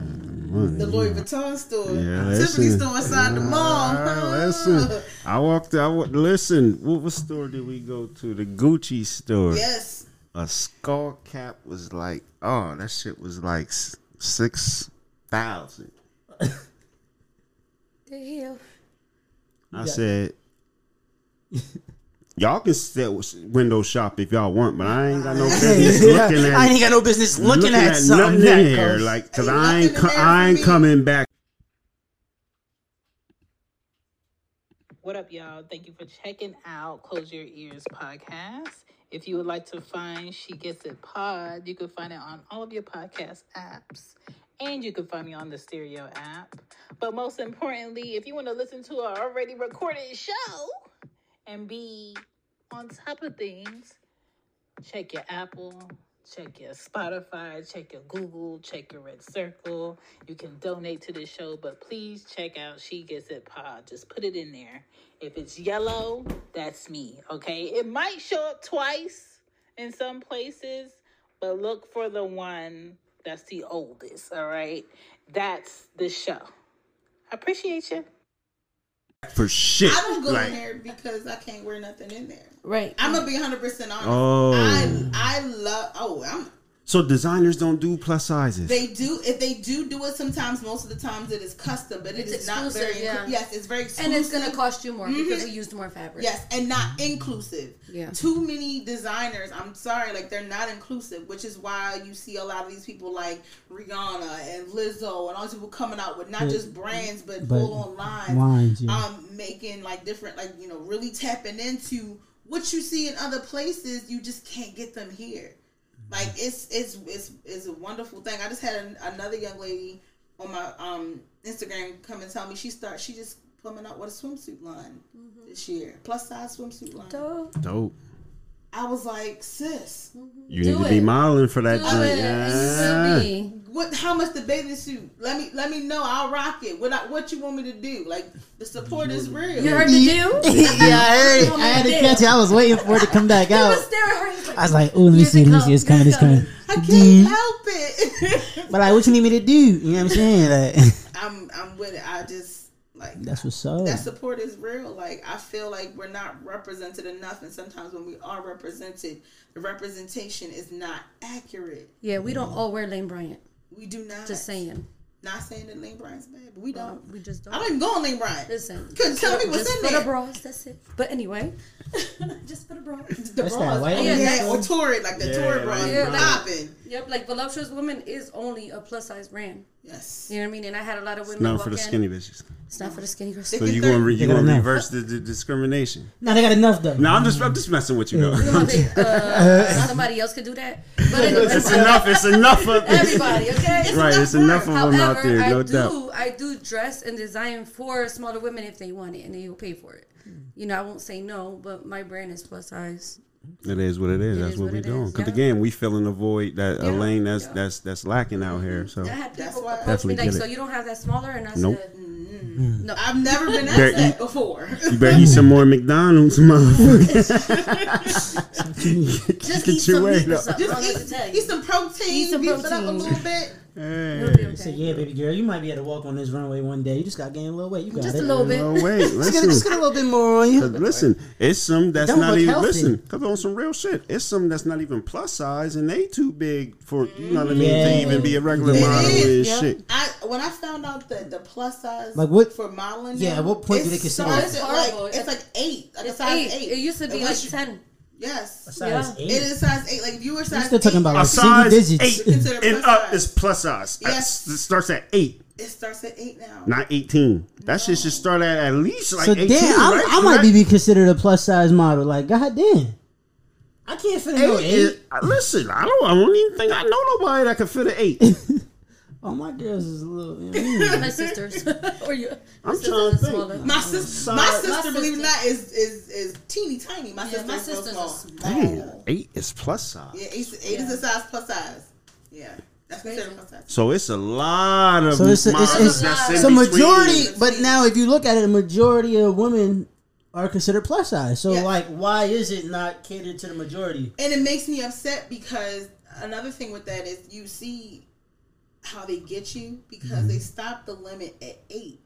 Money. 0.47 0.79
The 0.79 0.87
Louis 0.87 1.11
Vuitton 1.11 1.57
store, 1.59 1.91
Yeah, 1.91 2.39
Tiffany 2.39 2.69
store 2.71 2.97
inside 2.97 3.35
the 3.35 3.41
mall. 3.41 4.31
Listen, 4.31 5.03
I 5.27 5.39
walked. 5.41 5.75
I 5.75 5.89
wa- 5.89 6.05
listen. 6.09 6.75
What, 6.85 7.01
what 7.03 7.13
store 7.13 7.49
did 7.49 7.67
we 7.67 7.81
go 7.81 8.07
to? 8.07 8.33
The 8.35 8.47
Gucci 8.47 9.05
store. 9.05 9.55
Yes. 9.57 10.07
A 10.37 10.47
skull 10.47 11.19
cap 11.25 11.57
was 11.65 11.93
like, 11.93 12.23
oh, 12.43 12.77
that 12.77 12.91
shit 12.91 13.19
was 13.19 13.43
like 13.43 13.67
s- 13.69 13.97
six 14.19 14.91
thousand. 15.29 15.93
The 18.09 18.41
hell? 18.41 18.59
I 19.73 19.85
said, 19.85 20.33
y'all 22.37 22.61
can 22.61 22.73
still 22.73 23.21
window 23.49 23.83
shop 23.83 24.21
if 24.21 24.31
y'all 24.31 24.53
want, 24.53 24.79
but 24.79 24.87
I 24.87 25.09
ain't 25.09 25.25
got 25.25 25.35
no 25.35 25.45
business 25.49 26.05
looking 26.05 26.45
at. 26.45 26.55
I 26.55 26.69
ain't 26.69 26.81
got 26.81 26.91
no 26.93 27.01
business 27.01 27.39
looking, 27.41 27.75
at, 27.75 27.97
something 27.97 28.27
nothing 28.27 28.41
that 28.43 28.59
in 28.61 28.67
here, 28.67 28.99
like, 28.99 29.33
cause 29.33 29.49
Ain't 29.49 29.57
I 29.57 29.81
ain't, 29.81 29.97
co- 29.97 30.17
I 30.17 30.49
ain't 30.51 30.63
coming 30.63 31.03
back. 31.03 31.27
What 35.01 35.17
up, 35.17 35.33
y'all? 35.33 35.65
Thank 35.69 35.87
you 35.89 35.95
for 35.99 36.05
checking 36.05 36.55
out 36.65 37.03
Close 37.03 37.33
Your 37.33 37.45
Ears 37.45 37.83
podcast. 37.93 38.85
If 39.17 39.27
you 39.27 39.39
would 39.39 39.47
like 39.47 39.65
to 39.71 39.81
find 39.81 40.35
She 40.35 40.53
Gets 40.53 40.85
It 40.85 41.01
Pod, 41.01 41.67
you 41.67 41.75
can 41.75 41.89
find 41.89 42.13
it 42.13 42.21
on 42.21 42.43
all 42.51 42.63
of 42.63 42.71
your 42.71 42.83
podcast 42.83 43.45
apps. 43.57 44.15
And 44.61 44.85
you 44.85 44.93
can 44.93 45.07
find 45.07 45.25
me 45.25 45.33
on 45.33 45.49
the 45.49 45.57
Stereo 45.57 46.11
app. 46.15 46.55
But 47.01 47.15
most 47.15 47.41
importantly, 47.41 48.17
if 48.17 48.27
you 48.27 48.35
want 48.35 48.47
to 48.49 48.53
listen 48.53 48.83
to 48.83 48.97
our 48.99 49.19
already 49.19 49.55
recorded 49.55 50.15
show 50.15 50.69
and 51.47 51.67
be 51.67 52.15
on 52.71 52.89
top 52.89 53.23
of 53.23 53.39
things, 53.39 53.95
check 54.85 55.15
your 55.15 55.25
Apple, 55.31 55.89
check 56.35 56.61
your 56.61 56.73
Spotify, 56.73 57.71
check 57.73 57.93
your 57.93 58.03
Google, 58.09 58.59
check 58.59 58.93
your 58.93 59.03
Red 59.03 59.23
Circle. 59.23 59.99
You 60.27 60.35
can 60.35 60.59
donate 60.59 61.03
to 61.03 61.13
the 61.13 61.27
show, 61.27 61.57
but 61.57 61.81
please 61.81 62.25
check 62.25 62.59
out 62.59 62.81
She 62.81 63.05
Gets 63.05 63.29
It 63.29 63.45
Pod. 63.45 63.87
Just 63.87 64.09
put 64.09 64.25
it 64.25 64.35
in 64.35 64.53
there. 64.53 64.85
If 65.21 65.37
it's 65.37 65.59
yellow, 65.59 66.27
that's 66.55 66.91
me, 66.91 67.21
okay? 67.31 67.65
It 67.65 67.87
might 67.89 68.21
show 68.21 68.51
up 68.51 68.65
twice 68.65 69.41
in 69.77 69.93
some 69.93 70.21
places, 70.21 70.93
but 71.41 71.61
look 71.61 71.93
for 71.93 72.09
the 72.09 72.25
one 72.25 72.99
that's 73.25 73.45
the 73.45 73.65
oldest, 73.65 74.33
all 74.33 74.49
right? 74.49 74.85
That's 75.33 75.89
the 75.97 76.09
show. 76.09 76.41
I 77.31 77.35
appreciate 77.35 77.91
you. 77.91 78.05
For 79.37 79.49
shit. 79.49 79.93
I 79.93 80.01
don't 80.01 80.23
go 80.23 80.31
like, 80.33 80.49
in 80.49 80.55
there 80.55 80.75
because 80.75 81.27
I 81.27 81.37
can't 81.37 81.65
wear 81.65 81.81
nothing 81.81 82.11
in 82.11 82.29
there. 82.29 82.49
Right. 82.63 82.95
I'm 82.99 83.13
gonna 83.13 83.27
be 83.27 83.35
100 83.35 83.61
percent 83.61 83.93
honest. 83.93 84.09
Oh. 84.09 84.53
I 84.55 85.11
I 85.15 85.41
love. 85.47 85.93
Oh, 85.95 86.25
I'm. 86.25 86.51
So 86.89 87.03
designers 87.07 87.57
don't 87.57 87.81
do 87.81 87.97
plus 87.99 88.25
sizes. 88.27 88.69
They 88.69 88.87
do 88.87 89.19
if 89.25 89.39
they 89.41 89.55
do 89.55 89.89
do 89.89 90.03
it. 90.05 90.15
Sometimes, 90.15 90.63
most 90.63 90.85
of 90.85 90.91
the 90.91 90.97
times, 90.97 91.33
it 91.33 91.43
is 91.43 91.53
custom, 91.53 92.01
but 92.03 92.15
it 92.15 92.29
It's 92.29 92.47
not 92.47 92.73
very. 92.73 93.03
yeah. 93.03 93.27
Yes, 93.27 93.53
it's 93.53 93.67
very 93.67 93.83
exclusive. 93.83 94.13
and 94.13 94.15
it's 94.15 94.31
gonna 94.33 94.53
cost 94.55 94.85
you 94.85 94.93
more 94.93 95.09
because 95.09 95.43
Mhm. 95.43 95.47
we 95.47 95.51
used 95.51 95.73
more 95.75 95.91
fabric. 95.91 96.23
Yes, 96.25 96.41
and 96.53 96.69
not 96.69 96.99
inclusive. 97.01 97.75
Yeah. 97.93 98.11
Too 98.11 98.41
many 98.41 98.85
designers, 98.85 99.51
I'm 99.53 99.75
sorry, 99.75 100.13
like 100.15 100.31
they're 100.31 100.45
not 100.45 100.69
inclusive, 100.69 101.29
which 101.29 101.45
is 101.45 101.59
why 101.59 102.01
you 102.07 102.15
see 102.15 102.37
a 102.37 102.45
lot 102.45 102.65
of 102.65 102.71
these 102.71 102.85
people 102.85 103.13
like 103.13 103.43
Rihanna 103.71 104.55
and 104.55 104.69
Lizzo 104.69 105.29
and 105.29 105.37
all 105.37 105.43
these 105.43 105.55
people 105.55 105.69
coming 105.69 105.99
out 106.01 106.17
with 106.19 106.31
not 106.31 106.43
But- 106.43 106.51
just 106.51 106.73
brands 106.73 107.21
but, 107.23 107.47
but 107.49 107.59
full 107.59 107.75
on 107.75 107.97
lines. 107.97 108.39
lines, 108.39 108.81
yeah. 108.81 108.97
Um, 108.97 109.27
making 109.33 109.83
like 109.83 110.05
different, 110.05 110.37
like 110.37 110.53
you 110.61 110.69
know, 110.69 110.79
really 110.79 111.11
tapping 111.11 111.59
into 111.59 112.19
what 112.45 112.73
you 112.73 112.81
see 112.81 113.09
in 113.09 113.17
other 113.17 113.41
places. 113.41 114.03
You 114.09 114.21
just 114.21 114.45
can't 114.45 114.75
get 114.77 114.95
them 114.95 115.11
here. 115.11 115.55
Like 116.11 116.29
it's 116.37 116.69
it's 116.71 116.99
it's 117.07 117.33
it's 117.45 117.67
a 117.67 117.73
wonderful 117.73 118.21
thing. 118.21 118.39
I 118.45 118.49
just 118.49 118.63
had 118.63 118.77
an, 118.85 118.97
another 119.03 119.37
young 119.37 119.59
lady 119.59 120.01
on 120.39 120.53
my 120.53 120.73
um 120.79 121.21
Instagram 121.45 122.01
come 122.03 122.21
and 122.23 122.31
tell 122.31 122.47
me 122.49 122.55
she 122.55 122.71
start 122.71 123.01
she 123.01 123.13
just 123.13 123.39
coming 123.63 123.85
out 123.87 123.99
with 123.99 124.11
a 124.11 124.27
swimsuit 124.27 124.63
line 124.63 125.01
this 125.49 125.69
year, 125.69 125.99
plus 126.05 126.29
size 126.29 126.57
swimsuit 126.57 126.95
line. 126.95 127.09
Dope. 127.09 127.61
Dope. 127.61 127.95
I 128.73 128.85
was 128.85 129.07
like, 129.07 129.43
sis, 129.43 130.11
You 130.49 130.63
Do 130.65 130.73
need 130.79 130.85
to 130.85 130.91
be 130.91 131.01
modeling 131.01 131.49
for 131.49 131.63
that 131.63 131.79
Do 131.79 131.85
joint. 131.85 132.19
it. 132.19 132.19
And 132.21 133.25
you 133.25 133.51
will 133.51 133.63
be. 133.65 133.66
What? 133.77 133.95
How 133.95 134.15
much 134.15 134.33
the 134.33 134.41
bathing 134.41 134.75
suit? 134.75 135.11
Let 135.19 135.39
me 135.39 135.51
let 135.53 135.71
me 135.71 135.81
know. 135.81 136.01
I'll 136.03 136.31
rock 136.31 136.65
it. 136.65 136.81
What 136.81 136.95
I, 136.95 137.07
what 137.09 137.31
you 137.31 137.41
want 137.41 137.57
me 137.57 137.63
to 137.65 137.75
do? 137.75 138.05
Like 138.09 138.25
the 138.59 138.65
support 138.65 139.11
is 139.11 139.29
real. 139.29 139.63
You 139.63 139.71
heard 139.71 139.89
the 139.89 139.93
do? 139.93 140.07
yeah, 140.87 140.99
I 140.99 141.19
heard 141.19 141.43
it. 141.43 141.51
Oh 141.53 141.57
I 141.61 141.67
had 141.67 141.85
to 141.85 141.93
catch 142.01 142.23
it. 142.23 142.27
I 142.27 142.37
was 142.39 142.51
waiting 142.51 142.79
for 142.79 142.97
it 142.97 143.01
to 143.01 143.07
come 143.07 143.29
back 143.29 143.49
He 143.49 143.55
out. 143.55 143.69
was 143.77 143.87
staring 143.87 144.11
at 144.11 144.17
her. 144.17 144.31
He's 144.33 144.49
like, 144.49 144.59
I 144.59 144.63
was 144.63 144.73
like, 144.73 144.93
oh, 144.95 145.01
let 145.03 145.13
me 145.13 145.19
Here 145.19 145.27
see, 145.27 145.43
it 145.43 145.49
let 145.49 145.59
me 145.59 145.61
see. 145.61 145.75
It's 145.75 145.85
coming, 145.85 146.07
it's 146.09 146.17
coming. 146.17 146.47
I 146.71 146.75
can't 146.77 146.87
Dude. 146.87 147.27
help 147.27 147.61
it. 147.67 148.67
But 148.71 148.81
like, 148.81 148.93
what 148.95 149.07
you 149.07 149.13
need 149.13 149.23
me 149.23 149.31
to 149.31 149.41
do? 149.41 149.53
You 149.53 149.79
know 149.79 149.93
what 149.93 150.01
I'm 150.01 150.09
saying? 150.09 150.75
Like, 150.77 150.95
I'm 151.23 151.51
I'm 151.55 151.77
with 151.77 151.93
it. 151.95 152.03
I 152.07 152.23
just 152.23 152.71
like 152.95 153.21
that's 153.23 153.45
what's 153.45 153.65
up. 153.67 153.85
that 153.85 153.99
support 153.99 154.39
is 154.39 154.57
real. 154.57 154.91
Like 154.91 155.23
I 155.29 155.37
feel 155.37 155.71
like 155.71 155.93
we're 155.97 156.09
not 156.09 156.43
represented 156.45 157.05
enough, 157.05 157.43
and 157.43 157.53
sometimes 157.53 157.93
when 157.93 158.07
we 158.07 158.17
are 158.23 158.41
represented, 158.41 159.21
the 159.53 159.61
representation 159.61 160.51
is 160.51 160.73
not 160.73 161.03
accurate. 161.23 161.91
yeah, 162.01 162.19
we 162.19 162.33
don't 162.33 162.53
all 162.53 162.73
wear 162.73 162.87
Lane 162.87 163.07
Bryant. 163.07 163.41
We 163.77 163.87
do 163.87 164.05
not. 164.05 164.27
Just 164.27 164.45
saying. 164.47 164.87
Not 165.23 165.41
saying 165.43 165.67
that 165.67 165.81
Lane 165.81 165.97
Bryant's 165.97 166.27
bad, 166.27 166.51
but 166.55 166.63
we 166.63 166.73
don't. 166.73 167.05
we 167.11 167.19
just 167.19 167.45
don't. 167.45 167.55
I 167.55 167.59
don't 167.59 167.67
even 167.69 167.79
go 167.81 167.91
on 167.97 168.03
Lane 168.03 168.19
Bryant. 168.19 168.49
Listen. 168.49 168.87
Couldn't 168.95 169.17
tell 169.17 169.37
me 169.39 169.47
what's 169.47 169.65
just 169.65 169.71
in 169.79 169.85
for 169.85 169.91
there. 169.91 169.99
the 170.01 170.05
bras, 170.05 170.41
that's 170.41 170.67
it. 170.67 170.79
But 170.97 171.11
anyway, 171.11 171.53
just 172.47 172.69
for 172.69 172.75
the 172.75 172.81
bras. 172.83 173.05
The 173.09 173.15
That's 173.43 173.57
bras. 173.57 173.75
that 173.75 173.81
white 173.81 173.95
Oh, 173.95 173.97
one? 173.97 174.05
yeah, 174.21 174.49
or 174.49 174.63
Torrid, 174.63 175.03
like 175.03 175.19
the 175.19 175.27
Yeah, 175.29 175.39
Torrid 175.43 175.65
bras, 175.65 175.83
like- 175.83 175.91
Yeah, 175.93 176.09
like- 176.11 176.69
Yep, 176.87 177.09
like 177.11 177.27
Voluptuous 177.27 177.71
Woman 177.71 178.03
is 178.07 178.31
only 178.35 178.71
a 178.71 178.81
plus 178.81 179.07
size 179.09 179.27
brand. 179.29 179.65
Yes. 179.87 180.29
You 180.31 180.39
know 180.39 180.43
what 180.43 180.49
I 180.49 180.53
mean? 180.53 180.65
And 180.65 180.77
I 180.77 180.83
had 180.83 180.99
a 180.99 181.03
lot 181.03 181.19
of 181.19 181.29
women. 181.29 181.45
Not 181.45 181.55
walk 181.55 181.65
for 181.65 181.71
the 181.71 181.77
in. 181.77 181.83
skinny 181.83 182.09
bitches. 182.09 182.43
It's 182.67 182.81
not 182.81 182.93
for 182.93 183.01
the 183.01 183.07
skinny 183.07 183.33
girls. 183.33 183.47
So 183.47 183.65
you 183.65 183.81
gonna 183.87 184.01
re- 184.01 184.15
you 184.15 184.27
gonna 184.27 184.43
reverse 184.57 184.89
the, 184.89 184.99
the 184.99 185.21
discrimination? 185.21 186.11
no, 186.21 186.35
they 186.35 186.43
got 186.43 186.51
enough 186.51 186.83
though. 186.83 186.97
No, 186.97 187.15
I'm 187.15 187.23
just 187.25 187.41
I'm 187.41 187.55
just 187.55 187.71
messing 187.71 187.97
with 187.97 188.13
you 188.13 188.21
though. 188.21 188.37
You 188.37 188.53
know, 188.53 188.65
they, 188.65 188.89
uh, 188.97 189.87
somebody 189.87 190.19
else 190.21 190.33
could 190.33 190.45
do 190.45 190.55
that. 190.55 190.85
But 190.97 191.21
anyway, 191.21 191.47
it's 191.49 191.71
enough. 191.73 192.07
It's 192.09 192.25
enough 192.25 192.67
of 192.67 192.83
everybody, 192.87 193.51
okay? 193.53 193.95
Right, 193.95 194.15
it's 194.17 194.35
enough 194.35 194.63
of 194.63 194.75
them 194.75 194.95
However, 194.95 195.19
out 195.19 195.23
there, 195.23 195.39
no 195.39 195.61
I 195.61 195.63
doubt. 195.63 195.91
do 195.91 196.11
I 196.13 196.31
do 196.31 196.59
dress 196.59 197.03
and 197.03 197.17
design 197.17 197.65
for 197.65 198.09
smaller 198.09 198.41
women 198.41 198.65
if 198.65 198.79
they 198.79 198.91
want 198.91 199.15
it 199.15 199.25
and 199.25 199.33
they 199.33 199.49
will 199.49 199.55
pay 199.57 199.73
for 199.73 199.95
it. 199.95 200.11
You 200.57 200.67
know, 200.67 200.77
I 200.77 200.83
won't 200.83 201.01
say 201.01 201.21
no, 201.21 201.61
but 201.63 201.87
my 201.87 202.03
brand 202.03 202.33
is 202.33 202.43
plus 202.43 202.69
size. 202.71 203.21
It 203.65 203.79
is 203.81 203.99
what 203.99 204.11
it 204.11 204.21
is. 204.21 204.39
It 204.39 204.41
that's 204.43 204.55
is 204.55 204.61
what, 204.61 204.67
what 204.67 204.73
we're 204.75 204.83
doing. 204.83 205.03
is, 205.05 205.13
Because 205.13 205.27
yeah. 205.29 205.33
again, 205.35 205.61
we 205.61 205.71
filling 205.71 206.05
the 206.05 206.13
void 206.13 206.57
that 206.57 206.81
a 206.81 206.85
Yeah, 206.85 206.91
lane 206.93 207.25
that's 207.25 207.47
yeah. 207.47 207.53
that's 207.55 207.81
that's 207.81 208.07
lacking 208.07 208.43
out 208.45 208.61
here. 208.63 208.87
So 208.87 209.03
I 209.05 209.09
had 209.09 209.35
That's 209.35 209.55
people 209.57 209.65
why- 209.67 209.77
Definitely 209.79 210.17
like, 210.17 210.25
get 210.31 210.35
so 210.35 210.45
you 210.45 210.57
don't 210.57 210.71
have 210.71 210.85
that 210.87 210.99
smaller, 210.99 211.31
and 211.31 211.49
I 211.49 211.53
Nope. 211.57 211.79
said, 211.81 211.95
Mm. 211.97 212.85
no. 212.85 212.95
I've 212.97 213.17
never 213.23 213.47
been 213.51 213.69
asked 213.69 213.77
that 213.97 214.15
eat- 214.15 214.19
before. 214.19 214.69
you 214.91 214.99
better 214.99 215.19
eat 215.19 215.27
some 215.27 215.47
more 215.47 215.67
McDonald's, 215.67 216.39
motherfucker. 216.41 217.13
Just 219.41 219.65
Get 219.67 219.75
eat 219.75 219.87
your 219.89 219.97
some 219.97 220.03
weight 220.05 220.27
meat 220.29 220.35
up. 220.35 220.41
something. 220.43 220.65
I 220.71 220.75
don't 220.75 220.83
know 220.83 220.89
what 220.89 220.97
to 220.97 221.09
Just 221.09 221.29
eat, 221.29 221.35
eat 221.35 221.43
some 221.43 221.63
protein, 221.63 222.09
Eat 222.11 222.31
some 222.31 222.41
beef 222.41 222.51
it 222.59 222.65
up 222.67 222.85
a 222.85 222.91
little 222.93 223.19
bit. 223.23 223.53
It'll 223.77 224.35
be 224.37 224.47
okay. 224.47 224.57
Say, 224.57 224.71
yeah, 224.71 224.95
baby 224.95 225.13
girl, 225.13 225.33
you 225.35 225.43
might 225.45 225.61
be 225.61 225.71
able 225.71 225.83
to 225.83 225.89
walk 225.89 226.07
on 226.07 226.17
this 226.17 226.31
runway 226.31 226.63
one 226.63 226.83
day. 226.83 226.97
You 226.97 227.05
just 227.05 227.19
got 227.19 227.27
to 227.27 227.31
gain 227.33 227.49
a 227.49 227.53
little 227.53 227.69
weight. 227.71 227.85
You 227.85 227.93
got 227.93 228.05
Just 228.05 228.17
it. 228.17 228.21
a 228.21 228.23
little 228.23 228.47
bit. 228.47 228.59
No 228.59 228.73
wait, 228.73 229.01
Just 229.01 229.13
get, 229.13 229.19
listen. 229.19 229.51
just 229.51 229.65
get 229.65 229.73
a 229.73 229.77
little 229.77 229.93
bit 229.93 230.05
more 230.07 230.41
on 230.43 230.51
you. 230.53 230.65
Listen, 230.65 231.21
it's 231.39 231.59
some 231.59 231.93
that's 231.93 232.11
Don't 232.11 232.21
not 232.21 232.31
look 232.31 232.39
even 232.39 232.55
healthy. 232.55 232.67
listen. 232.69 233.03
Cause 233.09 233.23
on 233.23 233.37
some 233.37 233.55
real 233.55 233.73
shit, 233.75 234.03
it's 234.09 234.25
some 234.25 234.49
that's 234.49 234.65
not 234.65 234.81
even 234.81 235.03
plus 235.03 235.33
size 235.33 235.77
and 235.77 235.91
they 235.91 236.07
too 236.07 236.33
big 236.33 236.81
for 236.83 237.07
you 237.19 237.31
know 237.35 237.45
what 237.45 237.53
I 237.53 237.55
mean 237.55 237.69
Yeah. 237.69 237.85
to 237.91 238.01
even 238.01 238.23
be 238.23 238.37
a 238.37 238.41
regular 238.41 238.75
It 238.75 238.81
model 238.81 239.11
is, 239.11 239.25
and 239.37 239.47
yeah. 239.47 239.61
shit. 239.61 239.85
I 239.91 240.09
when 240.27 240.41
I 240.41 240.49
found 240.49 240.87
out 240.87 241.07
that 241.11 241.31
the 241.31 241.41
plus 241.41 241.83
size 241.83 242.17
Like 242.17 242.31
what- 242.31 242.53
for 242.55 242.71
modeling, 242.73 243.19
Yeah, 243.19 243.39
at 243.39 243.45
what 243.45 243.61
point 243.63 243.83
do 243.83 243.89
it 243.89 243.91
they 243.91 243.99
consider 243.99 244.31
starts 244.31 244.55
it? 244.55 244.59
It's. 244.59 244.63
Like, 244.99 245.15
it's 245.15 245.27
like 245.29 245.45
eight, 245.55 245.91
like 245.97 246.07
It's 246.07 246.15
a 246.15 246.17
size 246.17 246.53
eight. 246.55 246.63
eight. 246.63 246.73
It 246.73 246.79
used 246.79 246.99
to 246.99 247.09
be 247.09 247.19
Unless 247.19 247.53
like 247.53 247.67
ten. 247.67 247.81
Yes, 248.19 248.67
A 248.67 248.73
size 248.73 248.89
Yeah. 249.19 249.25
eight. 249.25 249.31
it 249.31 249.43
is 249.43 249.59
size 249.61 249.93
eight. 249.93 250.03
Like 250.03 250.15
if 250.15 250.25
you 250.25 250.35
were 250.37 250.45
size, 250.45 250.67
still 250.67 250.79
talking 250.79 250.99
eight, 250.99 251.01
about 251.03 251.17
A 251.17 251.19
like 251.19 251.27
single 251.27 251.53
size 251.71 251.89
digits. 251.89 252.21
eight 252.21 252.27
and 252.65 252.83
plus 252.83 252.85
up 252.87 253.05
size. 253.11 253.15
is 253.15 253.27
plus 253.29 253.63
size. 253.63 253.99
Yes. 254.01 254.47
It 254.47 254.57
starts 254.59 254.91
at 254.91 255.05
eight, 255.13 255.43
it 255.59 255.67
starts 255.69 256.03
at 256.05 256.15
eight 256.19 256.41
now. 256.41 256.63
not 256.67 256.87
eighteen. 256.91 257.47
That 257.65 257.81
shit 257.81 257.99
should 257.99 258.13
start 258.13 258.41
at 258.43 258.57
at 258.59 258.73
least 258.75 259.13
like 259.13 259.27
so 259.27 259.33
eighteen. 259.33 259.49
damn, 259.49 259.81
I'm- 259.81 259.93
right? 259.95 260.05
I 260.09 260.21
might 260.23 260.41
be, 260.43 260.53
be 260.53 260.65
considered 260.65 261.09
a 261.09 261.15
plus 261.15 261.45
size 261.45 261.73
model. 261.73 262.05
Like, 262.07 262.27
god 262.27 262.57
damn, 262.57 262.95
I 263.87 263.97
can't 263.97 264.23
fit 264.23 264.35
in 264.35 264.41
no 264.41 264.59
Eight 264.59 264.65
eight. 264.65 264.75
is- 264.79 264.97
uh, 265.13 265.19
listen, 265.23 265.71
I 265.71 265.85
don't. 265.85 266.05
I 266.11 266.15
don't 266.15 266.35
even 266.37 266.59
think 266.59 266.73
I 266.73 266.83
know 266.85 267.03
nobody 267.19 267.45
that 267.45 267.57
can 267.59 267.67
fit 267.67 267.87
an 267.89 267.95
eight. 267.99 268.23
Oh, 269.29 269.35
my 269.35 269.51
girls 269.51 269.85
is 269.85 270.03
a 270.03 270.07
little. 270.07 270.41
You 270.41 270.51
know 270.53 270.59
what 270.61 270.89
I 270.89 270.91
mean? 270.93 271.01
My 271.01 271.09
sisters 271.09 271.67
or 272.07 272.13
you. 272.15 272.31
I'm 272.65 272.77
sisters 272.77 272.89
trying 272.89 273.01
to 273.01 273.07
are 273.07 273.11
think. 273.19 273.33
smaller. 273.33 273.59
My 273.59 273.81
sister, 273.81 274.33
my 274.33 274.45
Size- 274.47 274.63
sister, 274.63 274.91
My 274.93 274.95
believe 274.99 275.13
it 275.15 275.19
or 275.19 275.23
not, 275.23 275.45
is 275.45 275.73
is 275.73 276.09
is 276.11 276.35
teeny 276.49 276.79
tiny. 276.79 277.13
My 277.13 277.25
Yeah, 277.25 277.31
sister 277.31 277.47
my 277.49 277.55
is 277.57 277.63
sisters 277.63 277.91
small. 277.93 278.05
are 278.05 278.09
small. 278.09 278.37
Damn, 278.39 278.91
eight 279.09 279.31
is 279.35 279.53
plus 279.53 279.83
size. 279.83 280.15
Yeah, 280.15 280.27
eight, 280.31 280.59
eight 280.63 280.81
is 280.81 280.93
a 280.93 280.97
size 280.99 281.23
plus 281.29 281.47
size. 281.49 281.83
Yeah, 282.31 282.55
that's 282.89 283.03
considered 283.03 283.35
plus 283.37 283.51
size. 283.51 283.65
So 283.67 283.91
it's 283.91 284.09
a 284.11 284.17
lot 284.17 285.03
of 285.03 285.15
So 285.15 285.25
it's, 285.27 285.45
it's, 285.47 285.59
it's, 285.81 286.01
that's 286.03 286.29
in 286.29 286.35
it's 286.37 286.45
a 286.45 286.51
majority, 286.51 287.25
but 287.41 287.59
now 287.61 287.85
if 287.85 287.97
you 287.97 288.07
look 288.09 288.25
at 288.27 288.37
it, 288.39 288.45
a 288.45 288.49
majority 288.49 289.17
of 289.19 289.37
women 289.37 289.89
are 290.35 290.49
considered 290.49 290.85
plus 290.85 291.09
size. 291.11 291.41
So 291.41 291.53
Yeah. 291.55 291.63
like, 291.63 291.87
why 291.87 292.25
is 292.27 292.53
it 292.53 292.67
not 292.67 293.03
catered 293.03 293.41
to 293.41 293.49
the 293.49 293.55
majority? 293.55 294.13
And 294.21 294.33
it 294.33 294.41
makes 294.43 294.69
me 294.69 294.83
upset 294.85 295.29
because 295.29 295.89
another 296.19 296.51
thing 296.53 296.71
with 296.73 296.85
that 296.87 297.07
is 297.09 297.21
you 297.35 297.47
see 297.49 298.06
how 298.87 299.05
they 299.05 299.19
get 299.21 299.55
you 299.55 299.81
because 299.91 300.11
Mm-hmm. 300.11 300.29
they 300.29 300.39
stop 300.39 300.87
the 300.87 300.93
limit 300.95 301.35
at 301.43 301.59
eight. 301.71 302.01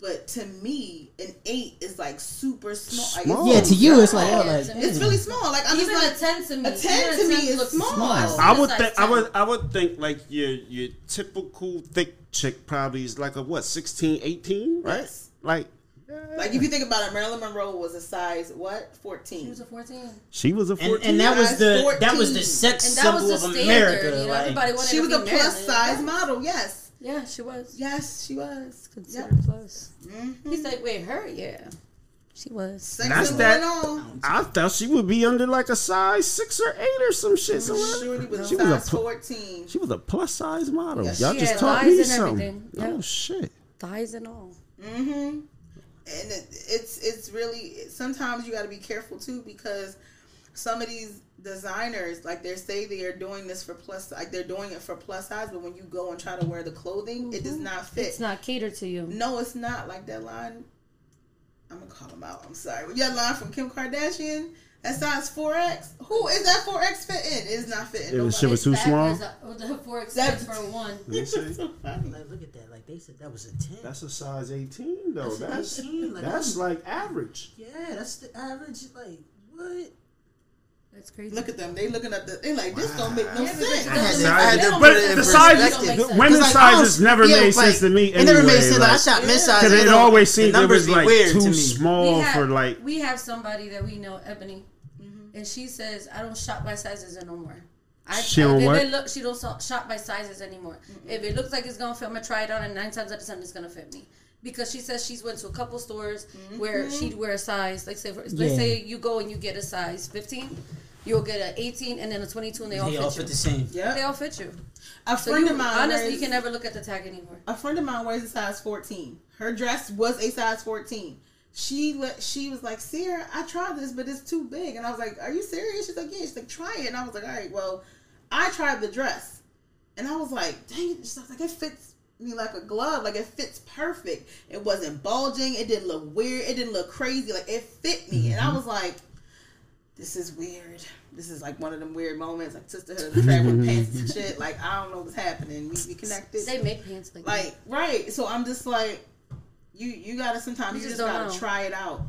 But 0.00 0.26
to 0.28 0.44
me, 0.46 1.12
an 1.20 1.32
eight 1.46 1.74
is 1.80 1.96
like 1.96 2.18
super 2.18 2.74
small. 2.74 3.24
Like, 3.44 3.54
Yeah, 3.54 3.60
to 3.60 3.74
you 3.74 4.00
it's 4.00 4.12
like, 4.12 4.32
oh, 4.32 4.38
like 4.38 4.66
to. 4.66 4.76
It's 4.78 4.98
really 4.98 5.16
small. 5.16 5.52
Like 5.52 5.62
I'm 5.68 5.76
Even 5.78 5.94
just 5.94 6.22
a 6.22 6.26
like 6.26 6.36
ten 6.40 6.44
to 6.48 6.56
me. 6.56 6.70
a 6.70 6.76
10 6.76 7.18
to 7.20 7.28
me 7.28 7.34
10 7.36 7.44
is 7.44 7.56
looks 7.58 7.70
small. 7.72 8.02
I've 8.02 8.30
seen 8.30 8.40
I 8.40 8.52
a 8.56 8.60
would 8.60 8.70
size 8.70 8.78
think 8.80 8.98
I 8.98 9.08
would 9.10 9.30
I 9.34 9.42
would 9.44 9.72
think 9.72 10.00
like 10.00 10.18
your 10.28 10.50
your 10.50 10.88
typical 11.06 11.80
thick 11.92 12.16
chick 12.32 12.66
probably 12.66 13.04
is 13.04 13.16
like 13.18 13.36
a 13.36 13.42
what 13.42 13.64
16, 13.64 14.20
18, 14.24 14.82
right? 14.82 15.02
Yes. 15.02 15.28
Like 15.42 15.68
Like 16.36 16.54
if 16.54 16.62
you 16.62 16.68
think 16.68 16.84
about 16.86 17.06
it, 17.08 17.12
Marilyn 17.14 17.40
Monroe 17.40 17.76
was 17.76 17.94
a 17.94 18.00
size 18.00 18.52
what? 18.54 18.94
fourteen. 19.02 19.40
She 19.40 19.44
Fourteen. 19.46 19.48
was 19.50 19.60
a 19.60 19.66
14. 19.66 20.10
She 20.30 20.52
was 20.52 20.70
a 20.70 20.76
14. 20.76 21.10
and 21.10 21.20
that 21.20 21.36
was 21.38 21.48
Size 21.50 21.58
the 21.58 21.96
that 22.00 22.14
was 22.16 22.32
the 22.34 22.40
14. 22.40 22.42
sex 22.44 22.88
And 22.88 23.06
that 23.06 23.14
was 23.14 23.22
symbol 23.22 23.28
the 23.28 23.34
of 23.60 23.64
standard. 23.66 23.88
America. 23.98 24.04
you 24.04 24.26
know, 24.26 24.32
like, 24.32 24.40
everybody 24.42 24.72
wanted 24.72 24.88
She 24.88 24.96
to 24.96 25.00
was 25.02 25.08
be 25.08 25.14
a 25.14 25.18
plus 25.18 25.32
Marilyn. 25.32 25.64
size 25.66 25.96
Yeah. 25.98 26.02
model. 26.04 26.42
Yes. 26.42 26.90
Yeah, 27.00 27.24
she 27.24 27.42
was. 27.42 27.74
Yes, 27.76 28.24
she 28.26 28.36
was. 28.36 28.88
Considered 28.94 29.38
plus. 29.44 29.90
Mm-hmm. 30.06 30.50
He's 30.50 30.62
like, 30.64 30.84
wait, 30.84 31.02
her? 31.02 31.26
Yeah. 31.26 31.68
She 32.34 32.50
was. 32.52 32.82
Sex 32.82 33.08
That's 33.08 33.30
that- 33.32 33.62
and. 33.62 34.20
I 34.24 34.42
thought 34.44 34.72
she 34.72 34.86
would 34.86 35.06
be 35.06 35.26
under 35.26 35.46
like 35.46 35.68
a 35.68 35.76
size 35.76 36.26
six 36.26 36.60
or 36.60 36.74
eight 36.78 37.02
or 37.08 37.12
some 37.12 37.36
shit. 37.36 37.62
somewhere. 37.62 37.86
Shorty 38.04 38.26
was 38.26 38.48
She 38.48 38.56
was 38.56 38.86
a 38.86 38.90
pl- 38.90 39.00
fourteen. 39.02 39.66
She 39.68 39.78
was 39.78 39.90
a 39.90 39.98
plus 39.98 40.32
size 40.32 40.70
model. 40.70 41.04
Yes, 41.04 41.20
Y'all 41.20 41.32
she 41.34 41.40
just 41.40 41.52
had 41.52 41.60
taught 41.60 41.84
me 41.86 42.02
something. 42.04 42.30
everything. 42.46 42.68
Yeah. 42.72 42.86
Oh 42.96 43.00
shit. 43.00 43.52
Thighs 43.78 44.14
and 44.14 44.26
all. 44.28 44.52
Mm-hmm. 44.82 45.40
And 46.20 46.30
it, 46.30 46.46
it's 46.50 46.98
it's 46.98 47.30
really 47.30 47.74
sometimes 47.88 48.46
you 48.46 48.52
got 48.52 48.62
to 48.62 48.68
be 48.68 48.76
careful 48.76 49.18
too 49.18 49.42
because 49.42 49.96
some 50.54 50.82
of 50.82 50.88
these 50.88 51.20
designers 51.42 52.24
like 52.24 52.42
they 52.42 52.54
say 52.54 52.84
they 52.84 53.04
are 53.04 53.16
doing 53.16 53.46
this 53.46 53.64
for 53.64 53.74
plus 53.74 54.12
like 54.12 54.30
they're 54.30 54.44
doing 54.44 54.70
it 54.72 54.80
for 54.80 54.96
plus 54.96 55.28
size, 55.28 55.50
but 55.50 55.62
when 55.62 55.74
you 55.74 55.82
go 55.84 56.10
and 56.10 56.20
try 56.20 56.38
to 56.38 56.46
wear 56.46 56.62
the 56.62 56.70
clothing, 56.70 57.32
it 57.32 57.42
does 57.42 57.54
mm-hmm. 57.54 57.64
not 57.64 57.86
fit. 57.86 58.06
It's 58.06 58.20
not 58.20 58.42
catered 58.42 58.74
to 58.76 58.86
you. 58.86 59.06
No, 59.08 59.38
it's 59.38 59.54
not 59.54 59.88
like 59.88 60.06
that 60.06 60.22
line. 60.22 60.64
I'm 61.70 61.78
gonna 61.78 61.90
call 61.90 62.08
them 62.08 62.22
out. 62.22 62.44
I'm 62.46 62.54
sorry. 62.54 62.92
That 62.94 63.16
line 63.16 63.34
from 63.34 63.50
Kim 63.50 63.70
Kardashian, 63.70 64.50
that 64.82 64.94
size 64.96 65.30
4X. 65.34 65.92
Who 66.06 66.28
is 66.28 66.44
that 66.44 66.64
4X 66.66 67.06
fit 67.06 67.24
in? 67.32 67.46
It's 67.58 67.68
not 67.68 67.88
fitting. 67.88 68.08
It 68.18 68.22
was- 68.22 68.34
nobody. 68.34 68.36
shit 68.38 68.50
was 68.50 68.64
too 68.64 68.74
small. 68.76 69.10
Uh, 69.12 69.54
the 69.54 69.78
four 69.84 69.98
That- 70.00 70.34
expense 70.34 70.44
for 70.44 70.54
one. 70.70 70.98
Let 71.06 71.34
like, 71.34 72.28
look 72.30 72.42
at 72.42 72.52
that. 72.54 72.70
Like 72.70 72.86
they 72.86 72.98
said, 72.98 73.18
that 73.20 73.30
was 73.30 73.46
a 73.46 73.56
ten. 73.62 73.78
That's 73.82 74.02
a 74.02 74.10
size 74.10 74.50
18 74.50 75.14
though. 75.14 75.30
That's 75.34 75.38
That's 75.76 75.80
18, 75.80 76.14
like, 76.14 76.24
that's 76.24 76.56
like 76.56 76.82
average. 76.86 77.52
yeah, 77.56 77.66
that's 77.90 78.16
the 78.16 78.36
average. 78.36 78.78
Like 78.94 79.20
what? 79.54 79.92
That's 80.92 81.10
crazy. 81.10 81.34
Look 81.34 81.48
at 81.48 81.56
them. 81.56 81.74
They 81.74 81.88
looking 81.88 82.12
at 82.12 82.26
the. 82.26 82.38
They 82.42 82.54
like 82.54 82.74
this 82.74 82.94
don't 82.98 83.14
make 83.16 83.24
no 83.34 83.40
Yeah, 83.42 83.52
sense. 83.52 83.86
it 83.86 83.90
I 83.90 83.94
had 83.94 84.02
doesn't 84.02 84.20
to- 84.24 84.28
make 84.28 84.32
I 84.38 84.42
had 84.42 84.60
to 84.60 84.78
put 84.78 84.90
it 84.92 84.96
in 85.04 85.08
make 85.08 85.16
The 85.16 85.24
size, 85.24 85.58
It 85.58 85.70
don't 85.70 85.86
make 85.86 85.98
sense. 86.00 86.18
women's 86.18 86.40
like, 86.40 86.52
sizes 86.52 87.00
oh, 87.00 87.04
never 87.04 87.24
yeah, 87.24 87.36
made 87.36 87.44
like, 87.44 87.52
sense 87.54 87.78
to 87.80 87.88
me. 87.88 88.04
It 88.12 88.24
never 88.24 88.42
made 88.42 88.60
sense. 88.60 88.78
Like, 88.78 88.88
I 88.88 88.92
like- 88.92 89.00
shot 89.00 89.22
mid 89.26 89.40
size. 89.40 89.62
Because 89.62 89.72
it 89.84 89.88
always 89.88 90.30
seemed 90.34 90.48
it 90.50 90.52
numbers 90.52 90.80
was 90.80 90.88
like 90.90 91.06
weird 91.06 91.32
to 91.32 91.40
too 91.40 91.54
small 91.54 92.22
for 92.24 92.46
like. 92.46 92.78
we 92.84 92.98
have 92.98 93.18
somebody 93.18 93.68
that 93.70 93.82
we 93.84 93.96
know, 93.96 94.20
Ebony, 94.26 94.66
and 95.34 95.46
she 95.46 95.66
says 95.66 96.08
I 96.14 96.22
don't 96.22 96.36
shop 96.36 96.64
by 96.64 96.74
sizes 96.74 97.22
no 97.24 97.36
more. 97.36 97.64
I, 98.06 98.20
She 98.20 98.42
I- 98.42 98.46
don't 98.46 98.60
if 98.60 98.66
what? 98.66 98.86
look, 98.88 99.08
she 99.08 99.20
don't 99.20 99.38
shop 99.38 99.88
by 99.88 99.96
sizes 99.96 100.40
anymore. 100.40 100.78
If 101.06 101.22
it 101.22 101.36
looks 101.36 101.52
like 101.52 101.66
it's 101.66 101.76
gonna 101.76 101.94
fit, 101.94 102.06
I'm 102.06 102.14
gonna 102.14 102.24
try 102.24 102.42
it 102.42 102.50
on, 102.50 102.62
and 102.62 102.74
nine 102.74 102.90
times 102.90 103.12
out 103.12 103.20
of 103.20 103.26
ten, 103.26 103.38
it's 103.38 103.52
gonna 103.52 103.68
fit 103.68 103.92
me. 103.94 104.06
Because 104.42 104.72
she 104.72 104.80
says 104.80 105.06
she's 105.06 105.22
went 105.22 105.38
to 105.38 105.46
a 105.46 105.52
couple 105.52 105.78
stores 105.78 106.26
mm-hmm. 106.26 106.58
where 106.58 106.84
mm-hmm. 106.84 106.98
she'd 106.98 107.14
wear 107.14 107.32
a 107.32 107.38
size. 107.38 107.86
Like 107.86 107.96
say, 107.96 108.12
for, 108.12 108.22
let's 108.22 108.56
say 108.56 108.82
you 108.82 108.98
go 108.98 109.20
and 109.20 109.30
you 109.30 109.36
get 109.36 109.54
a 109.56 109.62
size 109.62 110.08
15, 110.08 110.56
you'll 111.04 111.22
get 111.22 111.40
an 111.40 111.54
18 111.56 112.00
and 112.00 112.10
then 112.10 112.20
a 112.22 112.26
22, 112.26 112.64
and 112.64 112.72
they 112.72 112.78
all 112.80 112.86
They 112.86 112.96
fit 112.96 113.04
all 113.04 113.10
you. 113.10 113.16
fit 113.18 113.26
the 113.28 113.36
same. 113.36 113.68
Yeah, 113.70 113.94
they 113.94 114.02
all 114.02 114.12
fit 114.12 114.40
you. 114.40 114.52
A 115.06 115.16
So 115.16 115.30
friend 115.30 115.46
you 115.46 115.52
of 115.52 115.58
mine. 115.58 115.78
honestly, 115.78 116.08
wears, 116.08 116.14
you 116.14 116.20
can 116.20 116.30
never 116.30 116.50
look 116.50 116.64
at 116.64 116.74
the 116.74 116.80
tag 116.80 117.06
anymore. 117.06 117.38
A 117.46 117.56
friend 117.56 117.78
of 117.78 117.84
mine 117.84 118.04
wears 118.04 118.24
a 118.24 118.28
size 118.28 118.60
14. 118.60 119.18
Her 119.38 119.52
dress 119.52 119.90
was 119.90 120.20
a 120.20 120.30
size 120.30 120.64
14. 120.64 121.18
She 121.54 121.94
let 121.94 122.22
she 122.22 122.48
was 122.48 122.62
like, 122.62 122.80
Sierra, 122.80 123.26
I 123.34 123.46
tried 123.46 123.76
this, 123.76 123.92
but 123.92 124.08
it's 124.08 124.20
too 124.20 124.44
big. 124.44 124.76
And 124.76 124.86
I 124.86 124.90
was 124.90 124.98
like, 124.98 125.18
Are 125.20 125.32
you 125.32 125.42
serious? 125.42 125.86
She's 125.86 125.96
like, 125.96 126.10
Yeah. 126.10 126.20
She's 126.20 126.36
like, 126.36 126.48
Try 126.48 126.74
it. 126.78 126.86
And 126.86 126.96
I 126.96 127.04
was 127.04 127.14
like, 127.14 127.24
All 127.24 127.30
right, 127.30 127.50
well, 127.52 127.84
I 128.30 128.50
tried 128.50 128.80
the 128.80 128.88
dress, 128.88 129.42
and 129.96 130.08
I 130.08 130.16
was 130.16 130.32
like, 130.32 130.66
Dang 130.68 130.92
it! 130.92 130.96
She's 130.98 131.18
like, 131.28 131.40
It 131.40 131.50
fits 131.50 131.92
me 132.22 132.34
like 132.34 132.54
a 132.54 132.60
glove. 132.60 133.04
Like 133.04 133.16
it 133.16 133.26
fits 133.26 133.60
perfect. 133.74 134.30
It 134.48 134.64
wasn't 134.64 135.02
bulging. 135.02 135.54
It 135.54 135.68
didn't 135.68 135.88
look 135.88 136.14
weird. 136.14 136.42
It 136.42 136.56
didn't 136.56 136.72
look 136.72 136.90
crazy. 136.90 137.32
Like 137.32 137.48
it 137.48 137.62
fit 137.62 138.10
me. 138.10 138.32
And 138.32 138.40
I 138.40 138.44
mm-hmm. 138.44 138.56
was 138.56 138.66
like, 138.66 138.94
This 139.96 140.16
is 140.16 140.32
weird. 140.32 140.82
This 141.12 141.28
is 141.28 141.42
like 141.42 141.60
one 141.60 141.74
of 141.74 141.80
them 141.80 141.92
weird 141.92 142.18
moments, 142.18 142.54
like 142.54 142.70
sisterhood 142.70 143.06
of 143.08 143.14
the 143.14 143.22
traveling 143.22 143.64
pants 143.64 143.98
and 143.98 144.10
shit. 144.10 144.38
Like 144.38 144.58
I 144.62 144.82
don't 144.82 144.92
know 144.92 145.00
what's 145.00 145.14
happening. 145.14 145.68
We 145.68 145.76
be 145.86 145.94
connected. 145.94 146.46
They 146.46 146.62
make 146.62 146.84
pants 146.84 147.10
like, 147.14 147.26
Like 147.26 147.54
right, 147.66 148.10
so 148.12 148.26
I'm 148.26 148.44
just 148.44 148.66
like, 148.66 149.06
you 149.74 149.88
you 149.88 150.18
gotta 150.18 150.40
sometimes 150.40 150.74
You 150.74 150.82
you, 150.82 150.88
just 150.88 151.00
just, 151.00 151.12
gotta 151.12 151.32
know. 151.32 151.38
try 151.38 151.62
it 151.62 151.72
out. 151.72 152.02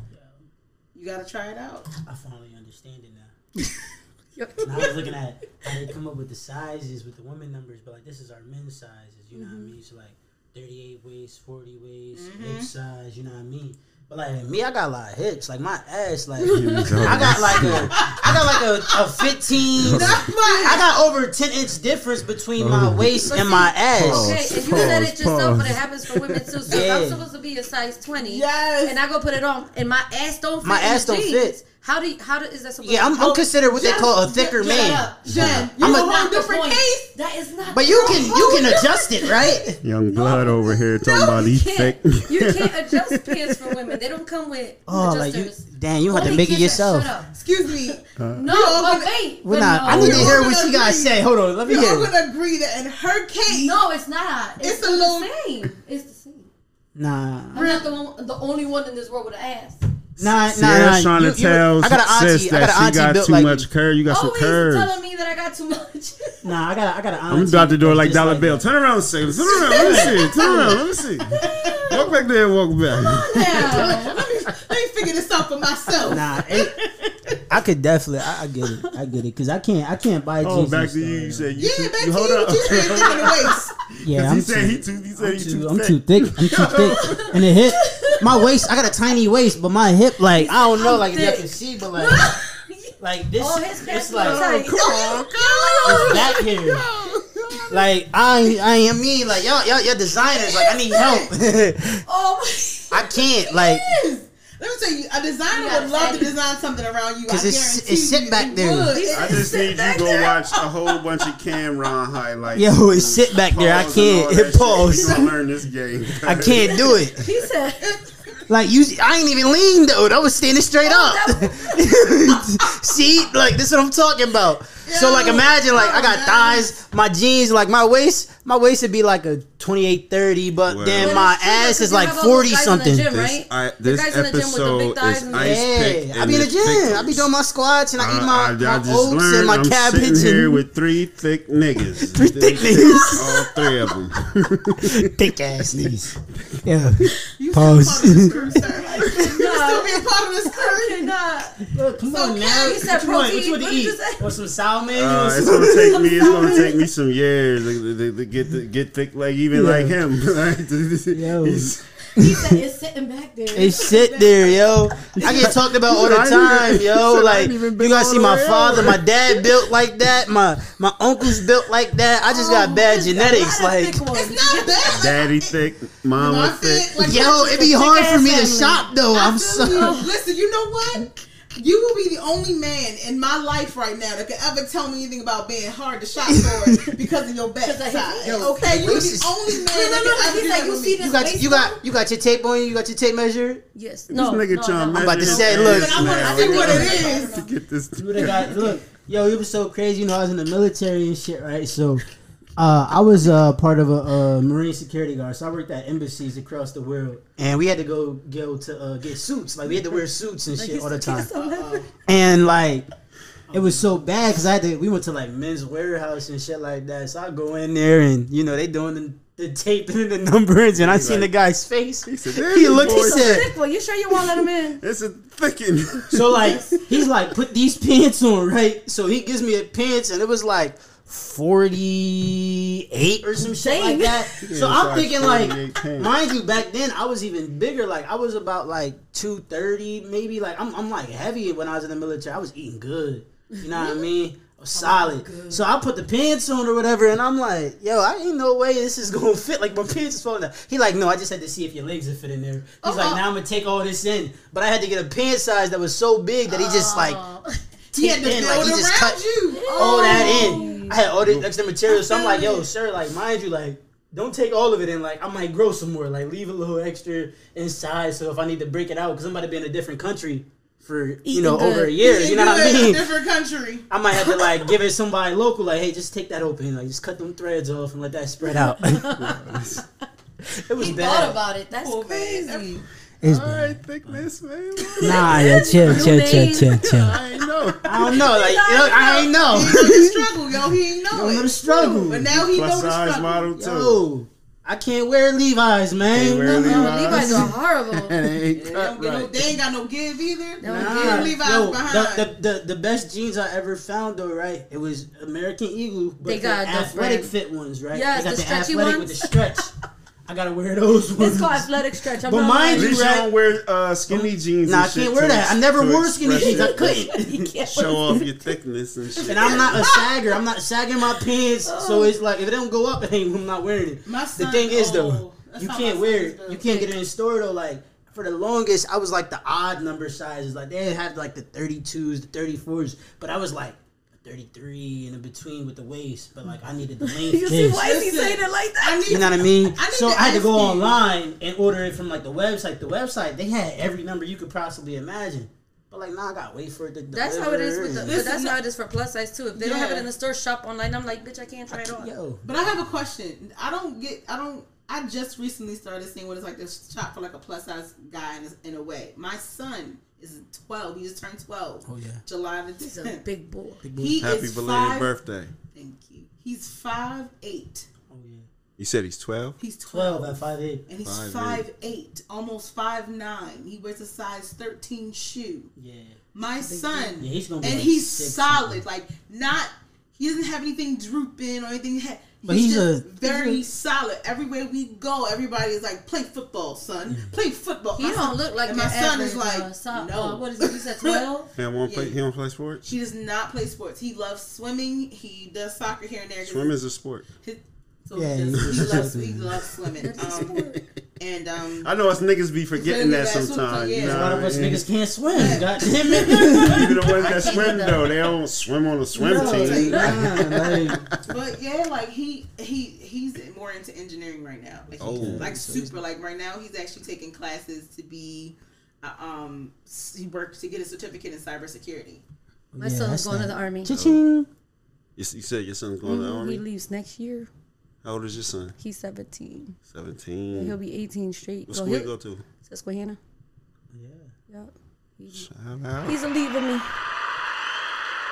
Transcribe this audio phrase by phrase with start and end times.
[0.94, 1.86] You gotta try it out.
[2.08, 3.64] I finally understand it now.
[4.36, 4.58] Yep.
[4.58, 7.52] And I was looking at how they come up with the sizes with the women
[7.52, 9.30] numbers, but like this is our men's sizes.
[9.30, 9.70] You know what I mm-hmm.
[9.72, 9.82] mean?
[9.82, 10.10] So like
[10.54, 12.42] 38 waist, 40 waist, mm-hmm.
[12.42, 13.16] hip size.
[13.16, 13.76] You know what I mean?
[14.08, 15.48] But like me, I got a lot of hips.
[15.48, 19.94] Like my ass, like I got like a, I got like a, a 15.
[20.02, 24.28] I got over 10 inch difference between my waist and my ass.
[24.28, 26.60] Okay, and you said it Pause, yourself, but it happens for women too.
[26.60, 28.90] So if I'm supposed to be a size twenty, Yes.
[28.90, 30.68] and I go put it on, and my ass don't fit.
[30.68, 31.66] My ass don't jeans, fit.
[31.84, 32.90] How do you, how do, is that supposed?
[32.90, 35.14] Yeah, to I'm, I'm considered what they call a thicker just- man.
[35.26, 35.70] Jen.
[35.76, 36.72] You I'm a a- whole different point.
[36.72, 37.12] case.
[37.16, 37.74] That is not.
[37.74, 39.78] But you can you can adjust it, right?
[39.84, 42.00] Young blood over here talking about these he thick.
[42.30, 43.98] you can't adjust pants for women.
[43.98, 47.02] They don't come with Oh, like you, damn, you have to make it yourself.
[47.02, 47.24] Shut up.
[47.30, 47.94] Excuse me.
[48.16, 49.44] Uh, no, all but gonna- wait.
[49.44, 49.82] We're but not.
[49.82, 49.88] no.
[49.88, 51.20] I need to hear what gonna she got to say.
[51.20, 51.90] Hold on, let me hear.
[51.96, 52.12] all it.
[52.12, 54.56] gonna agree that in her case, No, it's not.
[54.60, 55.76] It's, It's the same.
[55.88, 56.44] It's the same.
[56.94, 59.76] Nah, I'm not the the only one in this world with an ass.
[60.22, 61.10] Nah, nah, Sierra's nah.
[61.10, 62.38] trying You- to you- tell I got an auntie.
[62.44, 63.42] sis I got that an she got built too like.
[63.44, 63.96] much curve.
[63.96, 64.76] You got some oh, Always curves.
[64.76, 66.12] telling me that I got too much.
[66.46, 66.94] Nah, I got.
[66.98, 67.40] I got an auntie.
[67.40, 68.58] I'm about to do it like Dollar just Bill.
[68.58, 69.70] Turn around, and say, turn around.
[69.70, 70.38] Let me see.
[70.38, 70.76] Turn around.
[70.76, 71.16] Let me see.
[71.96, 73.02] Walk back there and walk back.
[73.02, 74.14] Come on now.
[74.14, 76.14] let me let me figure this out for myself.
[76.14, 78.18] Nah, it, I could definitely.
[78.18, 78.84] I, I get it.
[78.94, 79.90] I get it because I can't.
[79.90, 80.70] I can't buy Oh, jeans.
[80.70, 81.06] back to you.
[81.06, 82.36] You said you, Yeah, too, back you to hold you.
[82.36, 82.48] up.
[82.50, 83.72] You said you in the waist.
[84.06, 85.02] Yeah, I'm said too, he too.
[85.02, 85.68] He said I'm he too, too.
[85.70, 85.86] I'm thick.
[85.86, 86.22] too thick.
[86.38, 87.18] I'm too thick.
[87.34, 87.72] And it hip,
[88.24, 88.70] my waist.
[88.70, 91.26] I got a tiny waist, but my hip, like I don't know, like if you
[91.26, 91.38] thick.
[91.38, 92.08] can see, but like,
[93.00, 94.66] like this, Oh, his it's like tight.
[94.70, 96.76] Oh it's back here.
[97.70, 100.54] Like I, I, I mean, like y'all, y'all, y'all designers.
[100.54, 102.04] Like I need help.
[102.08, 102.42] Oh,
[102.92, 103.54] I can't.
[103.54, 103.80] Like
[104.60, 107.26] Let me tell you, a designer You would love to design something around you.
[107.26, 108.72] 'Cause I it's- guarantee it's sit you back there.
[109.18, 112.60] I just need you to go watch a whole bunch of Cameron highlights.
[112.60, 113.74] Yo, it's sit back there.
[113.74, 114.36] I Pause and all can't.
[114.36, 114.54] that shit.
[114.60, 115.18] Pause.
[115.18, 116.06] You learn this game.
[116.26, 117.18] I can't do it.
[117.20, 117.74] he said.
[118.48, 120.08] Like you, I ain't even lean though.
[120.10, 122.42] I was standing straight oh, up.
[122.84, 124.66] See, like this is what I'm talking about.
[124.86, 128.92] So like, imagine like I got thighs, my jeans, like my waist, my waist would
[128.92, 131.90] be like a 28, 30, but Well- then But my it's true, ass because is
[131.90, 132.96] you like have all those 40 guys in the something.
[132.96, 133.46] gym, This, right?
[133.50, 135.38] I, The this guys in the gym with the big episode thighs is and the-
[135.38, 136.08] ice pick.
[136.08, 136.96] Yeah, I be in the gym.
[136.96, 140.00] I be doing my squats and I eat my, my oats and my I'm cabbage
[140.16, 142.14] sitting here and with three thick niggas.
[142.16, 143.22] Three thick niggas.
[143.24, 144.10] All three of them.
[145.16, 146.18] thick ass niggas.
[146.64, 146.90] Yeah.
[147.38, 148.80] You Pause.
[149.66, 149.84] Still part of this crew, sir.
[149.84, 151.06] You still be a part of this crew.
[151.06, 151.84] Nah.
[151.84, 152.40] Look, come on okay.
[152.40, 152.68] now.
[152.68, 153.32] He said What you want?
[153.34, 153.84] What you want to What eat?
[153.84, 154.20] you say?
[154.20, 154.94] Want some salmon?
[154.96, 156.08] Uh, Want it's gonna take me.
[156.18, 159.62] It's gonna take me some years to, to, to get to get thick like even
[159.64, 159.70] Yeah.
[159.70, 160.20] like him.
[160.34, 160.58] Right?
[161.06, 161.46] Yo.
[162.14, 163.46] He's- He said it's sitting back there.
[163.46, 164.88] They sit there, yo.
[165.24, 167.20] I get talked about all the time, yo.
[167.22, 170.28] Like you gotta see my father, my dad built like that.
[170.28, 172.22] My my uncle's built like that.
[172.22, 173.60] I just got oh, bad genetics.
[173.62, 175.02] Like It's not bad.
[175.02, 175.74] Daddy thick,
[176.04, 176.96] mama My thick.
[176.98, 179.14] like, yo, it'd be hard for me to shop though.
[179.16, 179.64] I I'm feel so.
[180.06, 181.26] Listen, you know what?
[181.56, 184.88] You will be the only man in my life right now that could ever tell
[184.88, 188.26] me anything about being hard to shop for because of your back size.
[188.26, 190.60] Yo, okay, you're the only man No, no, that no, can ever he's do like,
[190.60, 192.64] that you see this You got you got you got your tape on you.
[192.64, 193.62] You got your tape measure.
[193.74, 194.10] Yes.
[194.10, 194.36] No.
[194.36, 194.98] this nigga no, trying no.
[194.98, 197.32] to about to measure say, his look, ass I wanna see what it is.
[197.34, 198.00] To get this.
[198.00, 200.02] You would've got look, yo, it was so crazy.
[200.02, 201.68] You know, I was in the military and shit, right?
[201.68, 201.98] So,
[202.56, 205.34] uh, I was uh, part of a, uh marine security guard.
[205.36, 208.80] So I worked at embassies across the world, and we had to go go to
[208.80, 209.56] uh, get suits.
[209.56, 211.82] Like we had to wear suits and shit all the time.
[212.06, 212.84] And like,
[213.52, 214.76] it was so bad because I had to.
[214.76, 217.10] We went to like men's warehouse and shit like that.
[217.10, 220.18] So I go in there and you know they doing the, the taping and the
[220.18, 222.04] numbers, and I seen the guy's face.
[222.04, 222.92] He said, He "There's looked.
[222.92, 223.52] He said.
[223.52, 224.80] Thick you sure you won't let him in?
[224.80, 225.78] It's a thickin'.
[226.10, 228.88] So like he's like put these pants on, right?
[228.88, 233.98] So he gives me a pants and it was like 48 or some shit like
[233.98, 234.26] that.
[234.54, 235.50] So I'm thinking like
[236.00, 240.40] mind you back then I was even bigger like I was about like 230 maybe
[240.40, 242.34] like I'm I'm like heavy when I was in the military.
[242.34, 243.26] I was eating good.
[243.50, 244.40] You know what I mean?
[244.58, 245.52] I was solid.
[245.52, 248.54] So I put the pants on or whatever and I'm like, yo, I ain't no
[248.54, 249.60] way this is gonna fit.
[249.60, 250.52] Like my pants is falling down.
[250.70, 252.64] He like, no, I just had to see if your legs would fit in there.
[252.84, 254.32] He's like, now I'm gonna take all this in.
[254.52, 256.96] But I had to get a pant size that was so big that he just
[256.96, 257.44] like oh.
[257.96, 259.62] He had to in, like, he just cut you.
[259.70, 260.54] all that in.
[260.54, 260.73] Oh.
[260.90, 263.80] I had all this extra material, so I'm like, yo, sir, like, mind you, like,
[264.14, 265.02] don't take all of it in.
[265.02, 266.08] Like, I might grow some more.
[266.08, 269.24] Like, leave a little extra inside, so if I need to break it out, because
[269.24, 270.44] I'm about to be in a different country
[270.80, 271.72] for you Eating know good.
[271.76, 272.20] over a year.
[272.20, 272.92] You know what I in a mean?
[272.92, 273.78] different country.
[273.90, 276.76] I might have to like give it somebody local, like, hey, just take that open,
[276.76, 278.78] like, just cut them threads off and let that spread out.
[278.82, 281.08] it was He bad.
[281.10, 281.70] thought about it.
[281.70, 282.82] That's Oh, man.
[283.24, 283.30] Crazy.
[283.30, 283.62] It's All bad.
[283.68, 284.70] right, thickness, man.
[285.02, 287.00] Nah, yeah, chill, chill, chill, chill, chill.
[287.02, 287.72] I ain't know.
[287.84, 289.58] I don't know, like, you know, I ain't know.
[289.58, 290.70] He know the struggle, yo.
[290.70, 292.08] He ain't know don't know the struggle.
[292.10, 293.22] But now he know Plus the size struggle.
[293.30, 293.70] model too.
[293.70, 294.26] Yo,
[294.66, 296.26] I can't wear Levi's, man.
[296.26, 297.02] Can't wear No, Levi's.
[297.02, 297.94] Levi's are horrible.
[298.10, 300.60] And it ain't They, cut don't get no, they ain't got no give either.
[300.62, 301.16] Don't Nah.
[301.16, 301.24] give.
[301.24, 302.18] Levi's Yo, behind.
[302.18, 304.64] the, the, the, the best jeans I ever found though, right?
[304.70, 307.30] It was American Eagle, but They the got the athletic brand.
[307.30, 307.98] fit ones, right?
[307.98, 309.10] Yes, they got the the, stretchy athletic ones.
[309.10, 309.58] with the stretch.
[310.26, 311.32] I gotta wear those ones.
[311.32, 312.24] It's called athletic stretch.
[312.24, 312.80] I'm But not mind At lying.
[312.80, 313.14] least you right?
[313.16, 314.70] don't wear uh, skinny jeans.
[314.70, 315.50] Nah, I and shit can't wear that.
[315.52, 316.60] I never wore skinny jeans.
[316.60, 319.28] I couldn't show off your thickness and shit.
[319.28, 320.32] And I'm not a sagger.
[320.32, 321.66] I'm not sagging my pants.
[321.86, 324.06] So it's like if it don't go up, I'm not wearing it.
[324.06, 326.22] My The thing is though, oh, you can't wear it.
[326.22, 326.40] it.
[326.40, 326.52] is.
[326.52, 327.52] You can't get it in store though.
[327.52, 327.82] Like
[328.12, 330.54] for the longest, I was like the odd number sizes.
[330.54, 333.74] Like they had like the 32s, the 34s, but I was like
[334.24, 336.34] 33 and in between with the waist.
[336.34, 337.18] But like I needed the length.
[337.20, 337.74] You see this.
[337.74, 338.98] why is he saying it like I that?
[339.00, 339.66] need, You know what I mean?
[339.78, 340.82] I need so I had to go you.
[340.82, 342.80] online and order it from like the website.
[342.80, 345.50] The website they had every number you could possibly imagine.
[345.90, 348.00] But like, nah, I gotta wait for it to That's how it is with the.
[348.00, 349.46] But Listen, that's how it is for plus size too.
[349.46, 350.94] If they don't have it in the store, shop online.
[350.94, 352.06] I'm like, bitch, I can't try it on.
[352.06, 353.52] Yo, But I have a question.
[353.60, 354.24] I don't get.
[354.28, 354.64] I don't.
[354.88, 357.94] I just recently started seeing what it's like to shop for like a plus size
[358.10, 359.12] guy in a, in a way.
[359.16, 359.98] My son
[360.32, 360.96] is twelve.
[360.96, 361.84] He just turned twelve.
[361.88, 362.08] Oh, yeah.
[362.26, 363.24] July the He's a tenth.
[363.24, 363.72] big boy.
[363.82, 365.44] He Happy belated five, birthday.
[365.74, 366.22] Thank you.
[366.42, 367.86] He's five eight.
[368.12, 368.36] oh yeah,
[368.76, 369.54] You said he's 12?
[369.60, 370.18] He's twelve.
[370.20, 370.84] twelve at five eight.
[370.90, 373.64] and he's five eight, almost five nine.
[373.64, 375.70] He wears a size thirteen shoe.
[375.80, 375.94] Yeah,
[376.34, 378.84] My son, Yeah, he's gonna be and like he's six solid.
[378.84, 379.68] Like not,
[380.18, 382.00] he doesn't have anything drooping or anything.
[382.00, 382.08] He's
[382.46, 384.18] But he's just a- very solid.
[384.24, 387.16] Everywhere we go, everybody is like, "Play football, son.
[387.32, 389.72] Play football." He My don't son- look like and your my son is like, uh,
[389.72, 390.72] so- "No." uh, what is it?
[390.72, 391.48] You said twelve.
[391.56, 392.88] He don't, want play, he don't play sports?
[392.88, 393.98] She does not play sports.
[394.00, 395.10] He loves swimming.
[395.10, 396.44] He does soccer here and there.
[396.44, 397.24] Swim is a sport.
[397.44, 397.56] His-
[398.06, 400.12] so Yeah, he, does, he- he loves he swimming.
[400.20, 400.72] Um,
[401.20, 403.54] and um, I know us niggas be forgetting that that sometimes.
[403.54, 404.06] sometimes, You yeah.
[404.06, 404.72] know a lot of us I mean?
[404.74, 405.60] niggas can't swim.
[405.60, 406.28] God damn it.
[406.82, 409.90] Even the ones that swim though, they don't swim on a swim No, team.
[409.92, 414.80] nah, like, But yeah, like he he he's more into engineering right now.
[414.90, 415.12] Like, he, Oh.
[415.12, 416.00] like super.
[416.00, 418.56] Like right now, he's actually taking classes to be.
[419.02, 419.72] Uh, um,
[420.18, 422.18] he works to get a certificate in cybersecurity.
[422.72, 423.84] My Yeah, son's that's going to the army.
[423.84, 424.12] Cha-ching.
[424.14, 424.46] You,
[425.16, 427.46] you said your son's going to the Mhm, He leaves next year.
[428.04, 428.72] How old is your son?
[428.82, 429.76] He's 17.
[429.82, 430.66] 17.
[430.66, 431.68] He'll be 18 straight.
[431.68, 432.38] What So school you he'll- go to?
[432.68, 433.16] Susquehanna.
[433.98, 434.08] Yeah.
[434.52, 434.70] Yep.
[435.18, 436.10] He- Shout out.
[436.10, 436.78] He's a lead with me.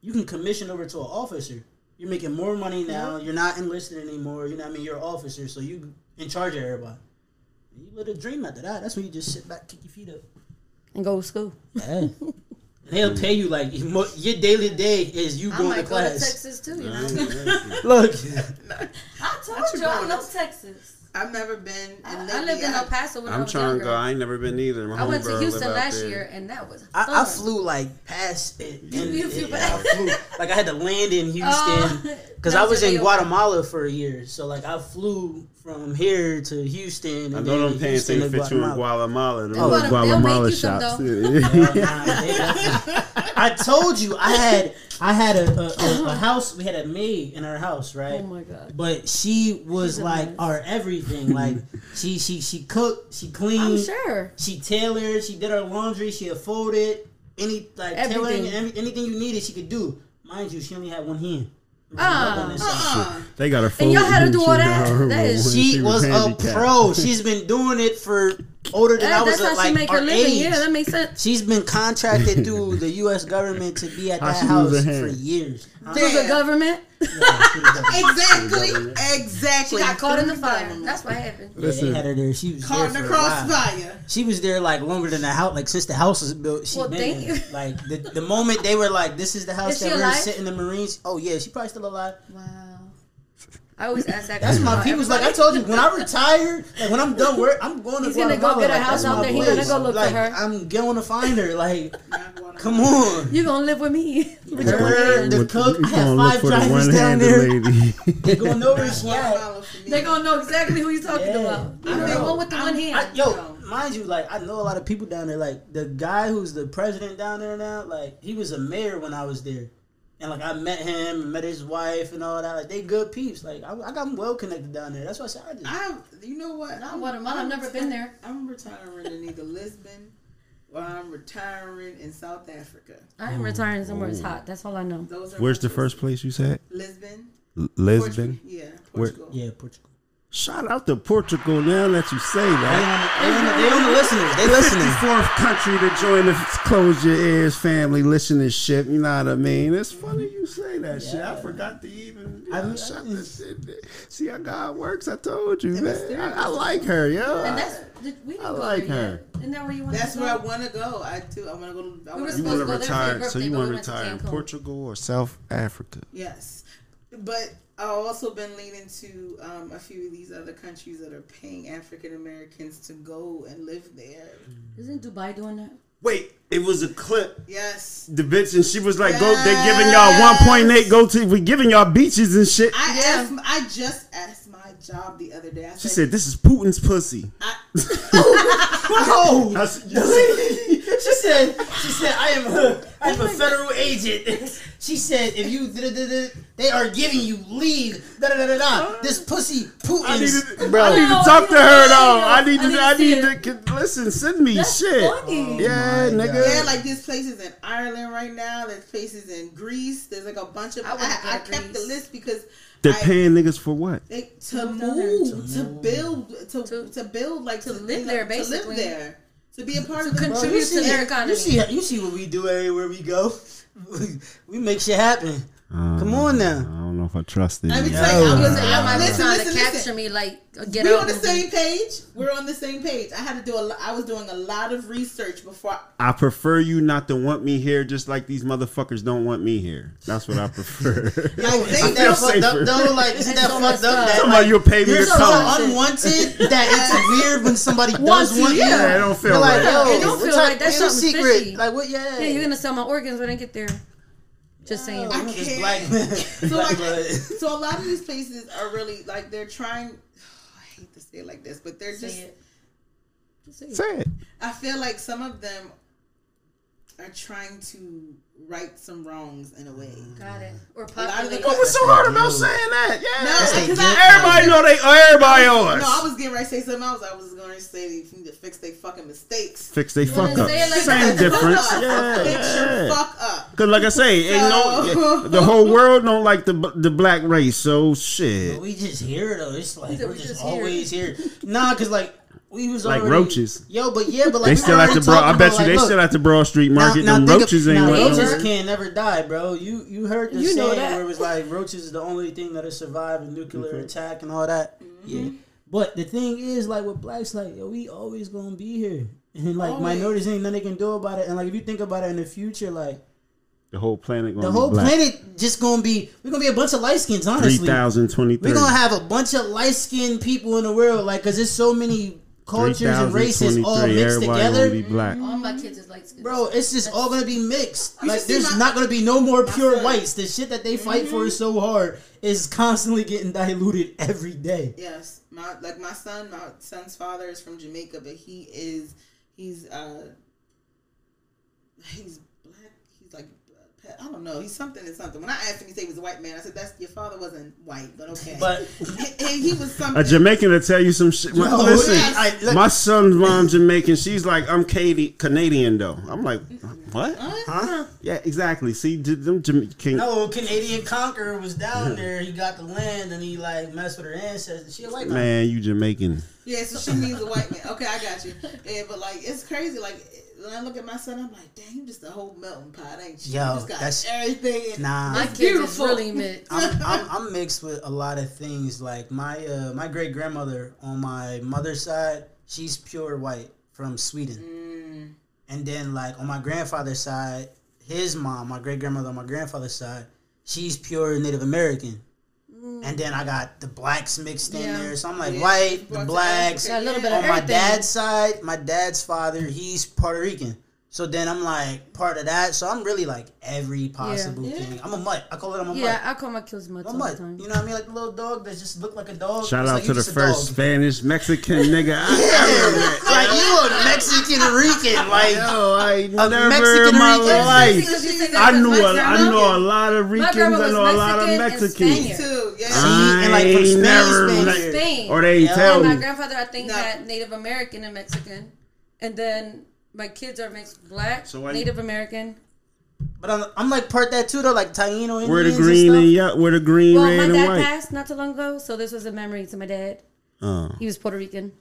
[0.00, 1.62] you can commission over to an officer.
[1.98, 3.12] You're making more money now.
[3.16, 3.24] Mm-hmm.
[3.24, 4.46] You're not enlisted anymore.
[4.46, 4.84] You know what I mean?
[4.84, 6.98] You're an officer, so you in charge of everybody.
[7.76, 8.82] You live a dream after that.
[8.82, 10.20] That's when you just sit back, kick your feet up.
[10.94, 11.52] and go to school.
[11.74, 12.08] Yeah.
[12.90, 16.10] They'll pay you like your daily day is you I going to might go to
[16.10, 16.18] class.
[16.20, 16.76] Texas too.
[16.82, 17.80] You know.
[17.84, 18.12] Look,
[19.22, 20.08] I told What you you I going?
[20.10, 20.93] know Texas.
[21.16, 21.92] I've never been.
[22.04, 23.94] I, I lived in El Paso when I I'm was trying to go.
[23.94, 24.88] I ain't never been either.
[24.88, 26.08] My I went to Houston last there.
[26.08, 28.82] year, and that was I, I flew like past it.
[28.82, 30.06] You- and you flew it- I flew
[30.40, 33.00] like I had to land in oh, Houston Oh, because that I was in layover.
[33.00, 34.26] Guatemala for a year.
[34.26, 37.26] So like I flew from here to Houston.
[37.26, 39.48] And I know them pants Houston ain't fit you in Guatemala.
[39.48, 40.96] Them Oh, little Guatemala you some, shops.
[40.98, 41.04] though.
[41.04, 43.02] Nah, they definitely-
[43.36, 46.56] I told you I had I had a, a, a, a house.
[46.56, 48.20] We had a maid in our house, right?
[48.20, 48.76] Oh my god.
[48.76, 50.36] But she was She's like mess.
[50.38, 51.32] our everything.
[51.32, 51.56] Like
[51.94, 54.32] she she she cooked, she cleaned, I'm cleaned, sure.
[54.36, 57.08] she tailored, she did our laundry, she folded
[57.38, 58.52] any like tailoring, Everything.
[58.54, 60.00] any, anything you needed, she could do.
[60.24, 61.50] Mind you, she only had one hand.
[61.96, 62.42] Ah.
[62.44, 63.36] On this.
[63.36, 64.88] They got a full And y'all had to do all that?
[64.88, 66.92] phone That is- when She was a pro.
[66.92, 68.32] She's been doing it for
[68.72, 69.38] older than I That, was.
[69.38, 70.32] that's how like she make our her living.
[70.32, 70.42] age.
[70.42, 71.20] Yeah, that makes sense.
[71.22, 73.24] She's been contracted through the U.S.
[73.24, 75.66] government to be at that house for years.
[75.92, 78.68] Through the government, Exactly.
[78.68, 79.78] she Exactly.
[79.82, 80.74] got caught in the fire.
[80.80, 81.52] That's what happened.
[81.58, 82.32] Yeah, they had her there.
[82.32, 83.46] She was Caught in there the for a while.
[83.46, 84.00] crossfire.
[84.08, 86.66] She was there like longer than the house, like since the house was built.
[86.66, 87.36] She Well, been thank there.
[87.36, 87.42] you.
[87.52, 90.14] Like the, the moment they were like, "This is the house Is that we're alive?
[90.16, 92.14] sitting in the Marines." Oh yeah, she probably still alive.
[92.32, 92.63] Wow.
[93.76, 94.40] I always ask that.
[94.40, 95.08] That's question my about people's.
[95.08, 98.08] Like I told you, when I retire, like when I'm done work, I'm going to.
[98.08, 99.32] He's gonna go get a Like, house that's out my there.
[99.32, 99.68] He gonna place.
[99.68, 100.32] go look for her.
[100.36, 101.54] I'm going to find her.
[101.54, 103.34] Like, Not going to- come on.
[103.34, 104.36] You gonna live with me?
[104.50, 105.32] with Her, hand.
[105.32, 105.76] the cook.
[105.76, 107.48] I You had gonna look five for the drivers down there.
[107.48, 107.94] lady.
[108.24, 109.32] They going over where she at.
[109.32, 109.90] Guatemala for me.
[109.90, 111.38] They gonna know exactly who you're talking Yeah.
[111.38, 111.66] about.
[111.84, 112.24] I You know, the know.
[112.24, 112.96] one with the one hand.
[112.96, 115.36] I, yo, mind you, like I know a lot of people down there.
[115.36, 119.12] Like the guy who's the president down there now, like he was a mayor when
[119.12, 119.70] I was there,
[120.24, 122.56] and like I met him and met his wife and all that.
[122.56, 123.44] Like they good peeps.
[123.44, 125.04] Like I, I got well connected down there.
[125.04, 125.66] That's why I said I just.
[125.66, 126.80] I, you know what?
[126.80, 127.42] Not Guatemala.
[127.42, 128.14] I've never been there.
[128.24, 130.12] I'm retiring in either Lisbon
[130.72, 132.94] or I'm retiring in South Africa.
[133.18, 133.84] I am retiring oh.
[133.84, 134.46] somewhere it's hot.
[134.46, 135.02] That's all I know.
[135.02, 136.60] Those are Where's the first place you said?
[136.70, 137.28] Lisbon.
[137.56, 137.84] L- Portugal.
[137.84, 138.40] Lisbon.
[138.44, 139.28] Yeah, Where- Portugal.
[139.30, 139.90] yeah, Portugal.
[140.36, 143.20] Shout out to Portugal now that you say They that.
[143.22, 144.36] on, the, they, on the, they on the listeners.
[144.36, 144.90] They listening.
[144.98, 146.32] Fourth country to join the
[146.64, 148.86] Close Your Ears family listenership.
[148.86, 149.72] You know what I mean?
[149.74, 151.20] It's funny you say that shit.
[151.20, 152.46] I forgot to even.
[152.52, 153.86] I I mean, shut this shit.
[154.08, 155.06] See how God works.
[155.06, 156.20] I told you, man.
[156.20, 157.44] I, I like her, yo.
[157.44, 157.78] And that's
[158.26, 159.22] we I like her.
[159.34, 159.40] Yet.
[159.40, 161.00] Isn't that where you want That's to where I want to go.
[161.04, 161.48] I do.
[161.48, 161.82] I want to go.
[161.82, 163.30] to- I wanna you go- want to supposed to go there for your retire?
[163.30, 166.00] So you want to we went to retire in Portugal or South Africa?
[166.12, 166.63] Yes,
[167.18, 171.22] but I've also been leaning to um, a few of these other countries that are
[171.22, 174.32] paying African Americans to go and live there.
[174.78, 175.72] Isn't Dubai doing that?
[176.02, 177.40] Wait, it was a clip.
[177.48, 180.90] Yes, The bitch and she was like, "Go, They're giving y'all one point eight.
[180.90, 183.02] Go to, we giving y'all beaches and shit." I Yeah.
[183.06, 183.32] asked.
[183.42, 185.66] I just asked my job the other day.
[185.66, 187.32] I She said, "This is Putin's pussy."
[188.12, 189.82] Oh, That's-
[191.04, 194.60] she said, she said, I am a, I am oh a federal agent.
[194.84, 196.26] She said, if you, da, da, da, da,
[196.56, 198.04] they are giving you leave.
[198.20, 199.00] Da, da, da, da, da.
[199.00, 200.82] This pussy I need, Putin's, to, bro.
[200.82, 202.20] I need to talk to her don't though.
[202.20, 202.26] know.
[202.28, 202.78] I need I to.
[202.82, 203.36] I need see to.
[203.62, 205.00] can- Listen, send me That's shit.
[205.00, 205.40] funny.
[205.40, 206.54] Oh yeah, my nigga.
[206.54, 208.66] Yeah, like there's places in Ireland right now.
[208.66, 210.06] There's places in Greece.
[210.06, 210.84] There's like a bunch of.
[210.84, 210.94] I I,
[211.24, 212.44] I, go to kept the list because
[212.82, 214.06] They're I- paying niggas for what?
[214.08, 215.18] they, to move down there.
[215.18, 218.22] move, To to build, to, To- to build, like to to, live you know, there,
[218.24, 218.76] to basically.
[218.76, 219.18] live there,
[219.56, 222.00] to be a part of the contribute you to see, their you see, you see
[222.00, 223.32] what we do everywhere we go.
[224.48, 225.42] we make shit happen.
[225.70, 226.58] Come on now.
[226.60, 227.68] I don't know if I trust it.
[227.68, 228.04] Let me Yeah.
[228.06, 229.96] tell you, I was, I, my listen, trying listen, to capture listen.
[229.96, 231.00] me like get We're out.
[231.00, 231.26] on the movie.
[231.26, 231.90] same page.
[232.14, 233.10] We're on the same page.
[233.10, 233.60] I had to do a.
[233.60, 235.72] lo- I was doing a lot of research before.
[235.98, 239.42] I, I prefer you not to want me here, just like these motherfuckers don't want
[239.42, 239.94] me here.
[240.06, 241.02] That's what I prefer.
[241.14, 242.94] like, they, Isn't feel that fucked up though?
[242.94, 243.72] Like, isn't that fucked up?
[243.72, 243.80] up.
[244.06, 245.62] That, Somebody like, you'll pay me you're to so come.
[245.62, 246.04] unwanted
[246.50, 248.60] that it's weird when somebody does Wants you, want you.
[248.60, 248.68] yeah.
[248.68, 249.72] Yeah, it don't feel like, right.
[249.72, 251.38] yo, It don't feel like that's ain't something secret.
[251.40, 251.56] fishy.
[251.56, 251.88] Like what?
[251.88, 253.66] Yeah, Yeah, you're gonna sell my organs when I get there.
[254.66, 255.10] Just saying.
[255.12, 255.60] I This can't.
[255.60, 256.16] black man.
[256.16, 259.90] So black like, so a lot of these places are really like they're trying.
[260.56, 262.18] I hate to say it like this, but they're Say just.
[262.20, 262.38] it.
[263.46, 263.74] Just say it.
[263.76, 264.08] Say it.
[264.40, 265.70] I feel like some of them
[266.98, 268.14] are trying to
[268.48, 269.86] right some wrongs in a way.
[269.86, 270.18] Mm.
[270.18, 270.52] Got it.
[270.74, 271.40] Or lot of populate.
[271.42, 272.98] the- What was so hard about saying that?
[273.00, 273.24] Yeah.
[273.24, 274.78] No, they because I, Everybody know they.
[275.08, 275.82] Everybody yours.
[275.82, 277.02] no, I was getting ready to say something else.
[277.02, 279.68] I was going to say they need to fix their fucking mistakes.
[279.72, 280.48] Fix they fuck wanna up.
[280.48, 281.66] say like Same difference.
[281.68, 281.82] Fuck up.
[281.82, 283.56] Yeah, Fix your fuck up.
[283.56, 287.56] Cause like I say, ain't no the whole world don't like the the black race.
[287.56, 289.52] So But shit, we just here though.
[289.54, 291.16] It's like we're we just, just always here.
[291.44, 292.12] Nah, cause like
[292.54, 293.66] we was like already, roaches.
[293.68, 295.24] Yo, but yeah, but like They still were at the already broad.
[295.24, 297.04] I bet about, you they look, still at the Broad Street Market.
[297.04, 298.18] Now, now think roaches of, ain't now, running.
[298.18, 299.52] roaches can never die, bro.
[299.54, 300.92] You you heard the You know saying that.
[300.92, 304.30] where it was like roaches is the only thing that'll survive a nuclear attack and
[304.32, 304.80] all that.
[304.80, 305.08] Mm-hmm.
[305.08, 305.30] Yeah.
[305.70, 309.56] But the thing is, like with blacks, like yo, we always gonna be here, and
[309.56, 309.82] like Always.
[309.98, 311.26] minorities ain't nothing they can do about it.
[311.26, 313.00] And like if you think about it in the future, like
[313.72, 314.86] The whole planet gonna the be whole black.
[314.86, 317.24] planet just gonna be we're gonna be a bunch of light skins.
[317.24, 318.52] Three Honestly, thousand twenty three.
[318.52, 321.50] we're gonna have a bunch of light skinned people in the world, like because there's
[321.50, 324.70] so many cultures and races all mixed together.
[324.70, 325.16] be black.
[325.18, 326.24] All my kids is light skinned.
[326.24, 327.96] Bro, it's just all gonna be mixed.
[328.02, 330.12] You Like, there's my- not gonna be no more pure whites.
[330.14, 334.74] The shit that they fight for is so hard is constantly getting diluted every day.
[334.76, 338.94] Yes, my like my son, my son's father is from Jamaica, but he is
[339.36, 340.08] he's uh
[341.84, 342.18] he's black.
[342.18, 342.24] He's like
[344.00, 344.40] I don't know.
[344.40, 345.20] He's something and something.
[345.20, 346.36] When I asked him, he said he was a white man.
[346.36, 350.00] I said, "That's your father wasn't white, but okay." But and he was something.
[350.00, 351.34] A Jamaican to tell you some shit.
[351.34, 353.96] Yo, Listen, I- look- my son's mom Jamaican.
[353.96, 355.98] She's like, I'm Katie, Canadian though.
[356.08, 356.40] I'm like,
[356.92, 357.14] what?
[357.18, 357.84] huh?
[358.02, 358.72] Yeah, exactly.
[358.74, 359.96] See, d- them Jamaican.
[359.96, 362.20] No, Canadian conqueror was down there.
[362.20, 364.74] He got the land and he like messed with her ancestors.
[364.76, 365.14] She a white man.
[365.14, 366.22] Man, you Jamaican.
[366.46, 367.60] Yeah, so she means a white man.
[367.70, 368.34] Okay, I got you.
[368.66, 369.78] Yeah, but like it's crazy.
[369.78, 369.96] Like
[370.44, 372.98] when I look at my son, I'm like, dang, you just a whole melting pot,
[373.02, 373.34] ain't you?
[373.34, 374.82] Yo, you just got that's- everything.
[374.82, 375.12] Nah.
[375.14, 376.52] my It's kids is really mixed.
[376.52, 378.80] I'm, I'm I'm mixed with a lot of things.
[378.82, 384.36] Like my uh, my great grandmother on my mother's side, she's pure white from Sweden,
[384.38, 385.14] Mm.
[385.48, 387.48] and then like on my grandfather's side,
[387.86, 390.06] his mom, my great grandmother on my grandfather's side,
[390.44, 392.00] she's pure Native American.
[392.84, 394.78] And then I got the blacks mixed in Yeah.
[394.78, 396.66] there, so I'm like Yeah, white, the blacks.
[396.68, 397.18] Africa, a little bit yeah.
[397.18, 400.56] of On my dad's side, my dad's father, he's Puerto Rican.
[400.90, 402.54] So then I'm like part of that.
[402.54, 404.58] So I'm really like every possible Yeah.
[404.62, 404.80] thing.
[404.84, 405.24] I'm a mutt.
[405.32, 406.00] I call it I'm a Yeah, mutt.
[406.04, 407.32] Yeah, I call my kids mutts I'm all a the time.
[407.32, 407.40] mutt.
[407.42, 407.74] You know what I mean?
[407.74, 409.44] Like the little dog that just look like a dog.
[409.44, 410.54] Shout It's out like to the first dog.
[410.54, 411.98] Spanish Mexican nigga.
[411.98, 413.10] I ever met.
[413.10, 415.08] Like you a Mexican Rican.
[415.08, 417.46] Like Yo, I A never Mexican in my Rican.
[417.46, 417.76] life.
[417.76, 419.30] Because you I knew a, I grandma?
[419.32, 420.36] know a lot of Ricans.
[420.36, 422.18] I know a lot of Mexican and Mexicans.
[422.56, 422.70] Spaniard.
[422.70, 423.18] Yeah.
[423.20, 424.46] See, and like from Spain, never Spaniard.
[424.46, 425.10] met- Spain.
[425.10, 425.54] Or they Yeah.
[425.54, 426.00] tell And my me.
[426.00, 426.74] grandfather, I think, No.
[426.74, 428.52] had Native American and Mexican,
[429.00, 429.62] and then
[429.94, 432.36] my kids are mixed black, So why- Native American.
[433.20, 435.86] But I'm, I'm like part that too though, like Taino Indians Where the and green
[435.90, 435.96] stuff.
[436.02, 437.62] and yeah, where the green, Well, red, my and dad white.
[437.64, 439.98] passed not too long ago, so this was a memory to my dad.
[440.42, 440.70] Oh.
[440.78, 441.52] He was Puerto Rican.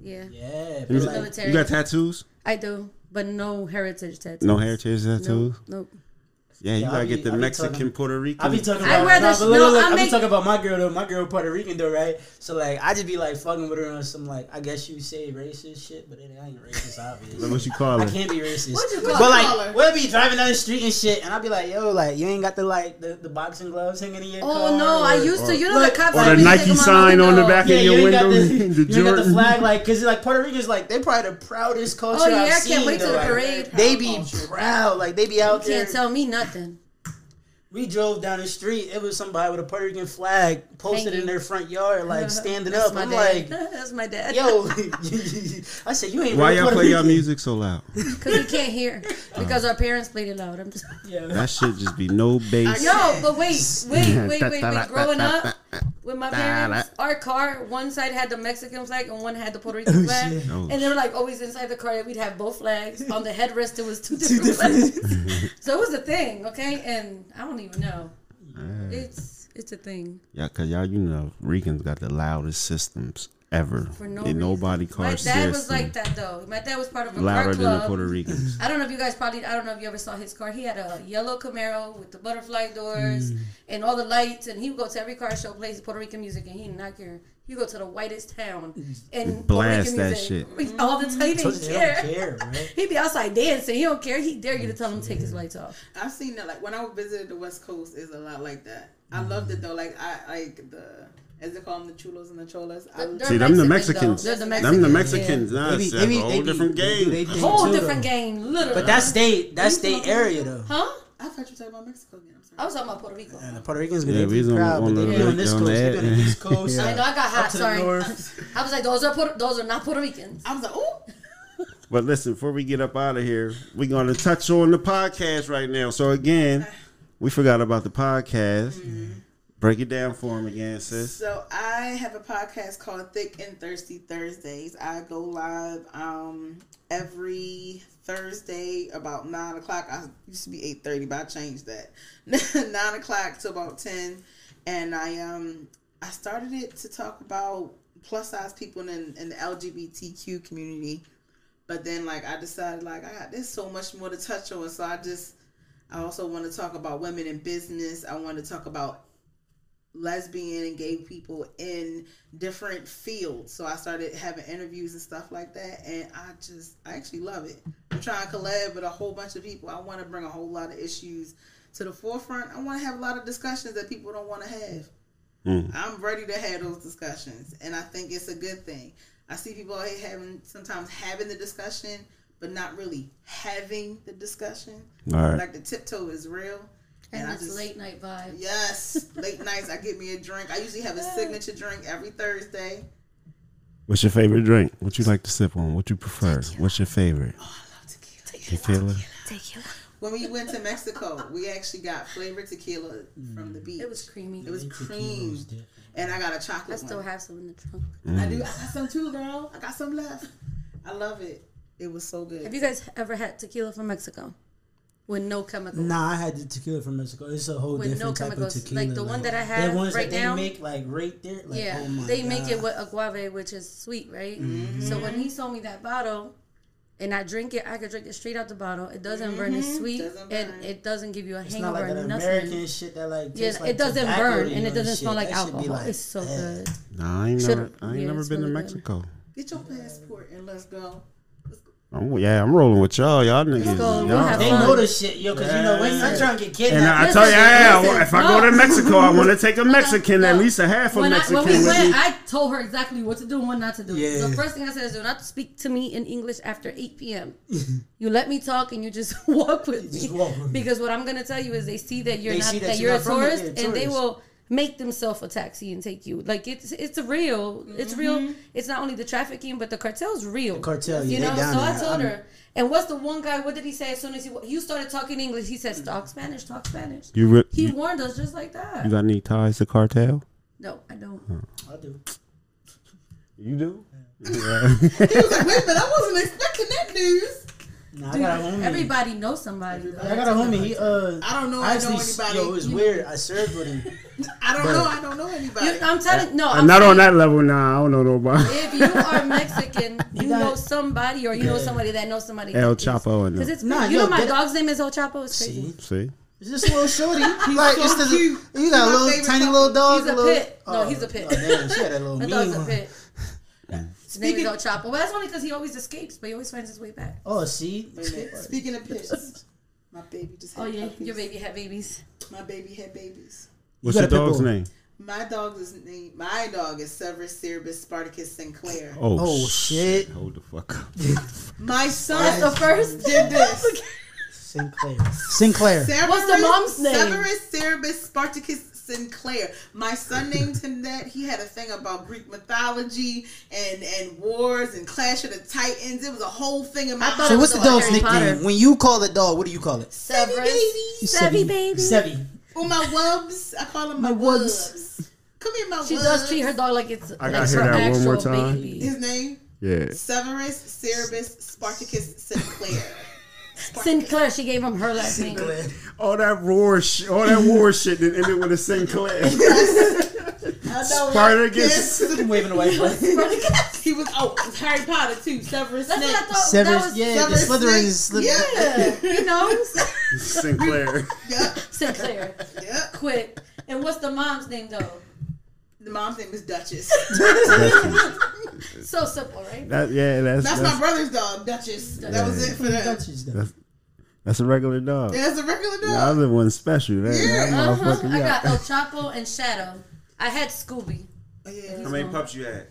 [0.00, 1.48] Yeah, Yeah, but You, like, military.
[1.48, 2.24] you got tattoos?
[2.46, 4.42] I do, but no heritage tattoos.
[4.46, 5.54] No heritage tattoos?
[5.68, 5.88] Nope.
[5.90, 5.92] nope.
[6.60, 8.44] Yeah, you Yeah, gotta I get the I Mexican talking- Puerto Rican.
[8.44, 10.10] I be talking I'd about, rather- nah, but no, look, look, I I be make-
[10.10, 10.90] talking about my girl though.
[10.90, 12.16] My girl Puerto Rican though, right?
[12.40, 14.98] So like, I just be like fucking with her on some like, I guess you
[14.98, 17.48] say racist shit, but it ain't racist, obviously.
[17.48, 18.08] what you call it?
[18.08, 18.74] I can't be racist.
[18.74, 19.56] What'd you but call her?
[19.68, 22.18] like, we'll be driving down the street and shit, and I'll be like, yo, like,
[22.18, 24.68] you ain't got the like the, the boxing gloves hanging in your oh, car.
[24.70, 25.56] Oh no, I used to.
[25.56, 27.28] You know Look, the cops Or told the me to Nike take my sign mother
[27.30, 28.64] on the back Yeah, of you your ain't got window.
[28.74, 31.36] the, the you got the flag, like, cause like Puerto Ricans, like they probably the
[31.36, 32.72] proudest oh, culture Oh yeah, I've I seen.
[32.72, 33.66] can't wait to the parade.
[33.74, 35.84] They be proud, like they be out You there.
[35.84, 36.47] can't tell me nothing.
[37.70, 38.88] We drove down the street.
[38.94, 42.72] It was somebody with a Puerto Rican flag posted in their front yard, like standing
[42.72, 42.96] up.
[42.96, 43.16] I'm dad.
[43.16, 44.34] like, That's my dad.
[44.34, 44.64] yo,
[45.86, 47.82] I said, you ain't Why really y'all play y'all music so loud?
[47.94, 49.02] Because he can't hear.
[49.36, 50.58] Because our parents played it loud.
[50.58, 50.86] I'm just.
[51.06, 51.26] Yeah.
[51.26, 52.82] That should just be no bass.
[52.82, 53.60] No, but wait,
[53.90, 54.88] wait, wait, wait, wait.
[54.88, 55.54] Growing up
[56.02, 59.58] with my parents, our car, one side had the Mexican flag and one had the
[59.58, 60.32] Puerto Rican oh, flag.
[60.32, 60.50] shit.
[60.50, 62.02] Oh, and they were like always inside the car.
[62.04, 63.08] We'd have both flags.
[63.10, 65.54] On the headrest, it was two different flags.
[65.60, 66.82] so it was a thing, okay?
[66.84, 68.10] And I don't even know.
[68.90, 70.20] It's it's a thing.
[70.32, 73.86] Yeah, cause y'all, you know, Ricans got the loudest systems ever.
[73.92, 75.02] For no and nobody reason.
[75.02, 76.44] My dad was system like that though.
[76.48, 77.80] My dad was part of a louder car than club.
[77.82, 78.58] the Puerto Ricans.
[78.60, 79.44] I don't know if you guys probably.
[79.44, 80.52] I don't know if you ever saw his car.
[80.52, 83.38] He had a yellow Camaro with the butterfly doors Mm.
[83.68, 86.20] and all the lights, and he would go to every car show, plays Puerto Rican
[86.20, 87.20] music, and he did not care.
[87.46, 88.74] He go to the whitest town
[89.10, 90.46] and Blast that shit.
[90.78, 91.20] all the time.
[91.28, 92.02] He Told didn't you they don't care.
[92.02, 92.72] care, right?
[92.76, 93.76] He'd be outside dancing.
[93.76, 94.20] He don't care.
[94.20, 95.82] He dare you to tell him to take his lights off.
[95.96, 96.46] I've seen that.
[96.46, 98.90] Like when I visited the West Coast, is a lot like that.
[99.10, 99.72] I loved it though.
[99.74, 101.07] Like I like the
[101.40, 102.88] as they call them the chulos and the cholas.
[102.96, 104.22] I, They're See, them the Mexicans.
[104.22, 104.34] though.
[104.34, 105.52] They're the Them the Mexicans, Mexicans.
[105.52, 107.10] Nah, They be- it's they a whole they be- different they do game.
[107.10, 107.40] they Yeah.
[107.40, 108.08] Whole different though.
[108.08, 108.74] game, literally.
[108.74, 110.64] But that's state, that's state area though.
[110.66, 110.88] huh?
[111.20, 112.34] I thought you were talking about Mexico again.
[112.36, 112.58] I'm sorry.
[112.58, 113.38] I was talking about Puerto Rico.
[113.42, 115.16] And the Puerto Ricans Yeah, gonna we be was on- proud, on but they the-
[115.16, 116.18] be on this coast, the they be on the ad.
[116.18, 116.78] east coast.
[116.78, 117.52] I know I got hot.
[117.52, 118.40] Sorry, north.
[118.56, 120.42] I was like, those are Puerto, those are not Puerto Ricans.
[120.46, 121.02] I was like, oh,
[121.90, 124.78] But listen, before we get up out of here, we're going to touch on the
[124.78, 125.88] podcast right now.
[125.90, 126.66] So again,
[127.18, 128.74] we forgot about the podcast.
[128.80, 129.12] Mm-hmm.
[129.60, 131.12] Break it down for him again, sis.
[131.16, 134.76] So I have a podcast called Thick and Thirsty Thursdays.
[134.80, 136.58] I go live um
[136.92, 139.88] every Thursday about nine o'clock.
[139.90, 141.90] I used to be eight thirty, but I changed that.
[142.26, 144.22] nine o'clock to about ten.
[144.68, 145.66] And I um
[146.00, 147.72] I started it to talk about
[148.04, 151.02] plus size people in, in the LGBTQ community.
[151.66, 154.68] But then like I decided like I got there's so much more to touch on.
[154.68, 155.34] So I just
[155.90, 158.04] I also want to talk about women in business.
[158.04, 159.07] I want to talk about
[159.98, 162.06] lesbian and gay people in
[162.38, 163.52] different fields.
[163.52, 167.46] So I started having interviews and stuff like that, and I just I actually love
[167.46, 167.56] it.
[167.90, 169.68] I'm trying to collab with a whole bunch of people.
[169.68, 171.34] I want to bring a whole lot of issues
[171.74, 172.50] to the forefront.
[172.54, 174.88] I want to have a lot of discussions that people don't want to have.
[175.44, 175.70] Hmm.
[175.74, 178.92] I'm ready to have those discussions, and I think it's a good thing.
[179.28, 182.04] I see people out here having sometimes having the discussion,
[182.40, 184.82] but not really having the discussion.
[185.06, 185.36] Right.
[185.36, 186.60] Like the tiptoe is real,
[187.12, 188.34] And, I it's late night vibe.
[188.36, 189.70] Yes, late nights.
[189.70, 190.50] I get me a drink.
[190.50, 192.84] I usually have a signature drink every Thursday.
[193.86, 194.72] What's your favorite drink?
[194.80, 195.74] What you like to sip on?
[195.74, 196.42] What you prefer?
[196.58, 197.34] What's your favorite?
[197.40, 197.86] Oh, I love
[198.42, 198.94] tequila.
[199.26, 199.64] Tequila.
[200.00, 203.00] When we went to Mexico, we actually got flavored tequila
[203.34, 203.80] from the beach.
[203.80, 204.46] It was creamy.
[204.46, 205.64] It was Tequila's cream,
[205.96, 207.06] and I got a chocolate I still one.
[207.06, 207.84] have some in the trunk.
[208.06, 208.18] Mm.
[208.20, 208.36] I do.
[208.36, 209.50] I got some too, girl.
[209.54, 210.26] I got some left.
[210.86, 211.42] I love it.
[211.78, 212.42] It was so good.
[212.42, 214.34] Have you guys ever had tequila from Mexico
[215.08, 215.84] with no chemicals?
[215.84, 217.24] Nah, I had the tequila from Mexico.
[217.26, 218.54] It's a whole With different no type chemicals.
[218.56, 218.80] of tequila.
[218.84, 221.40] Like the one that I the have ones right that they make like right there.
[221.46, 224.40] Like, yeah, oh my they make it with agave, which is sweet, right?
[224.40, 224.82] Mm-hmm.
[224.82, 226.34] So when he sold me that bottle,
[227.00, 228.88] and I drink it, I could drink it straight out the bottle.
[228.88, 229.54] It doesn't burn.
[229.54, 230.62] It's sweet, Doesn't and burn.
[230.64, 232.28] it doesn't give you a It's not hangover like or that nothing.
[232.28, 234.98] American shit that like Yeah, like it doesn't burn and it doesn't shit.
[234.98, 235.76] smell like That should be alcohol.
[235.76, 236.24] like, it's so eh.
[236.26, 236.68] good.
[236.98, 238.74] Nah, I ain't Should've- never, I ain't yeah, never it's been to really good.
[238.74, 239.02] Mexico.
[239.36, 241.02] Get your passport and let's go.
[241.90, 243.24] Oh, yeah, I'm rolling with y'all.
[243.24, 243.78] Y'all niggas.
[243.78, 244.06] go.
[244.06, 244.60] Y'all- They fun.
[244.60, 246.82] know the shit, yo, because you know when you're trying to get kidnapped.
[246.82, 249.36] And I, I tell you, yeah, listen, if I go to Mexico, I want to
[249.38, 251.88] take a Mexican, at least a half a When, I, Mexican when we with went,
[251.88, 251.94] me.
[251.96, 253.96] I told her exactly what to do and what not to do.
[253.96, 254.26] Yeah.
[254.26, 256.98] The first thing I said is do not speak to me in English after 8
[256.98, 257.34] p.m.
[257.98, 259.98] you let me talk and you just walk with me.
[260.00, 260.60] Just walk with me.
[260.60, 262.60] Because what I'm going to tell you is they see that you're They not that,
[262.64, 265.82] that you're, you're a not from tourist and they will make themselves a taxi and
[265.82, 266.22] take you.
[266.22, 267.64] Like it's it's real.
[267.76, 268.18] It's real.
[268.18, 268.32] Mm-hmm.
[268.54, 270.54] It's not only the trafficking but the cartel's real.
[270.56, 271.34] The cartel, you know.
[271.36, 271.80] down so I there.
[271.80, 272.26] told I'm- her.
[272.56, 273.38] And what's the one guy?
[273.40, 275.46] What did he say as soon as he you started talking English?
[275.46, 278.84] He said, "Talk Spanish, talk Spanish." You, re- He you, warned us just like that.
[278.84, 280.24] you got any ties to cartel?
[280.58, 281.20] no, I don't.
[281.30, 281.72] Oh.
[281.74, 282.00] I do.
[283.36, 283.84] You do?
[284.24, 287.46] He was like, wait a minute, I wasn't expecting that news.
[287.98, 288.62] Nah, I got a homie.
[288.62, 289.90] Everybody knows somebody.
[289.90, 290.08] Though.
[290.08, 290.64] I got a homie.
[290.64, 291.20] He uh.
[291.22, 291.62] I don't know.
[291.62, 292.38] I Actually, know anybody.
[292.38, 293.06] yo, it was weird.
[293.06, 293.82] I served with him.
[294.42, 294.84] I don't know.
[294.84, 295.66] I don't know anybody.
[295.66, 296.48] You- I'm telling no.
[296.50, 297.78] I'm I'm not on that level now.
[297.80, 298.44] I don't know nobody.
[298.44, 302.54] If you are Mexican, you got- know somebody, or you know somebody that knows somebody.
[302.54, 305.24] El Chapo and Because it's Nah, you yo, know my dog's name is El Chapo.
[305.24, 305.72] It's crazy.
[305.72, 306.10] See, See?
[306.40, 307.20] it's just a little shorty.
[307.54, 308.40] like so it's the, cute.
[308.54, 309.52] you got a little tiny puppy.
[309.52, 310.02] little dog.
[310.02, 310.62] He's a little, pit.
[310.68, 311.26] No, he's a pit.
[311.30, 312.66] Oh, damn, she had a little My mean dog's a one.
[314.14, 314.22] Pit.
[314.22, 314.84] His name is El Chapo.
[314.84, 317.20] But that's only because he always escapes, but he always finds his way back.
[317.26, 318.36] Oh, see, Wait a minute.
[318.36, 319.44] Speaking of pits,
[319.92, 321.06] my baby just had Oh yeah, puppies.
[321.06, 322.02] your baby had babies.
[322.30, 323.48] My baby had babies.
[323.82, 324.64] What's got your dog's name?
[325.00, 326.16] My dog is named.
[326.16, 328.96] My dog is Severus Cerebus Spartacus Sinclair.
[329.00, 330.08] Oh, Oh, shit.
[330.08, 330.88] Hold the fuck up.
[331.60, 333.04] My son That's the first.
[333.06, 333.80] did this.
[334.32, 334.96] Sinclair.
[335.12, 335.84] Sinclair.
[335.84, 336.94] Severus, What's the mom's name?
[336.94, 339.52] Severus Cerebus Spartacus Sinclair.
[339.74, 341.06] My son named him that.
[341.06, 346.04] He had a thing about Greek mythology and and wars and Clash of the Titans.
[346.06, 348.34] It was a whole thing in my thought So what's the dog's Harry nickname?
[348.36, 348.44] Potter.
[348.46, 349.90] When you call the dog, what do you call it?
[349.90, 350.48] Sevi Severus.
[350.48, 351.44] baby.
[351.44, 351.80] Sevi baby.
[351.80, 352.26] Sevi.
[352.56, 353.54] Oh my wubs.
[353.60, 354.72] I call him my, My wubs.
[354.74, 355.10] wubs.
[355.38, 356.02] Come here, my She wubs.
[356.02, 358.32] does treat her dog like it's I like gotta hear her that one more actual
[358.32, 358.54] time.
[358.56, 358.80] baby.
[358.80, 359.92] His name Yeah.
[359.92, 362.82] Severus Cerebus Spartacus Sinclair.
[363.58, 365.38] Sinclair, she gave him her last name.
[365.98, 369.24] All that roar, sh- all that war shit that ended with a Sinclair.
[370.70, 372.00] I know, Spartacus.
[372.00, 372.18] Yes.
[372.20, 372.98] I'm waving the white flag.
[373.82, 375.42] He was oh, it was Harry Potter too.
[375.42, 376.12] Severus That's Snape.
[376.12, 376.36] what I thought.
[376.36, 379.02] Severus, that was, yeah, the Severus Slytherin is Slytherin.
[379.02, 379.12] Yeah.
[379.12, 379.64] you know.
[380.18, 381.06] Sinclair.
[381.28, 381.58] Yep.
[381.70, 382.34] Sinclair.
[382.62, 382.92] Yep.
[382.94, 383.38] Quick.
[383.66, 384.92] And what's the mom's name though?
[385.80, 386.90] The mom's name is Duchess.
[388.82, 389.68] So simple, right?
[389.68, 391.98] That yeah, that's That's, that's, my brother's dog, Duchess.
[391.98, 392.84] That was it for them.
[392.84, 393.44] Duchess, though.
[394.24, 395.14] that's a regular dog.
[395.14, 395.80] Yeah, it's a regular dog.
[395.82, 396.08] The dog.
[396.16, 396.96] other one's special.
[397.02, 398.08] That, that Uh-huh.
[398.08, 399.82] I got El Chapo and Shadow.
[400.18, 401.06] I had Scooby.
[401.46, 401.82] Oh, yeah.
[401.82, 402.66] How many pups you had?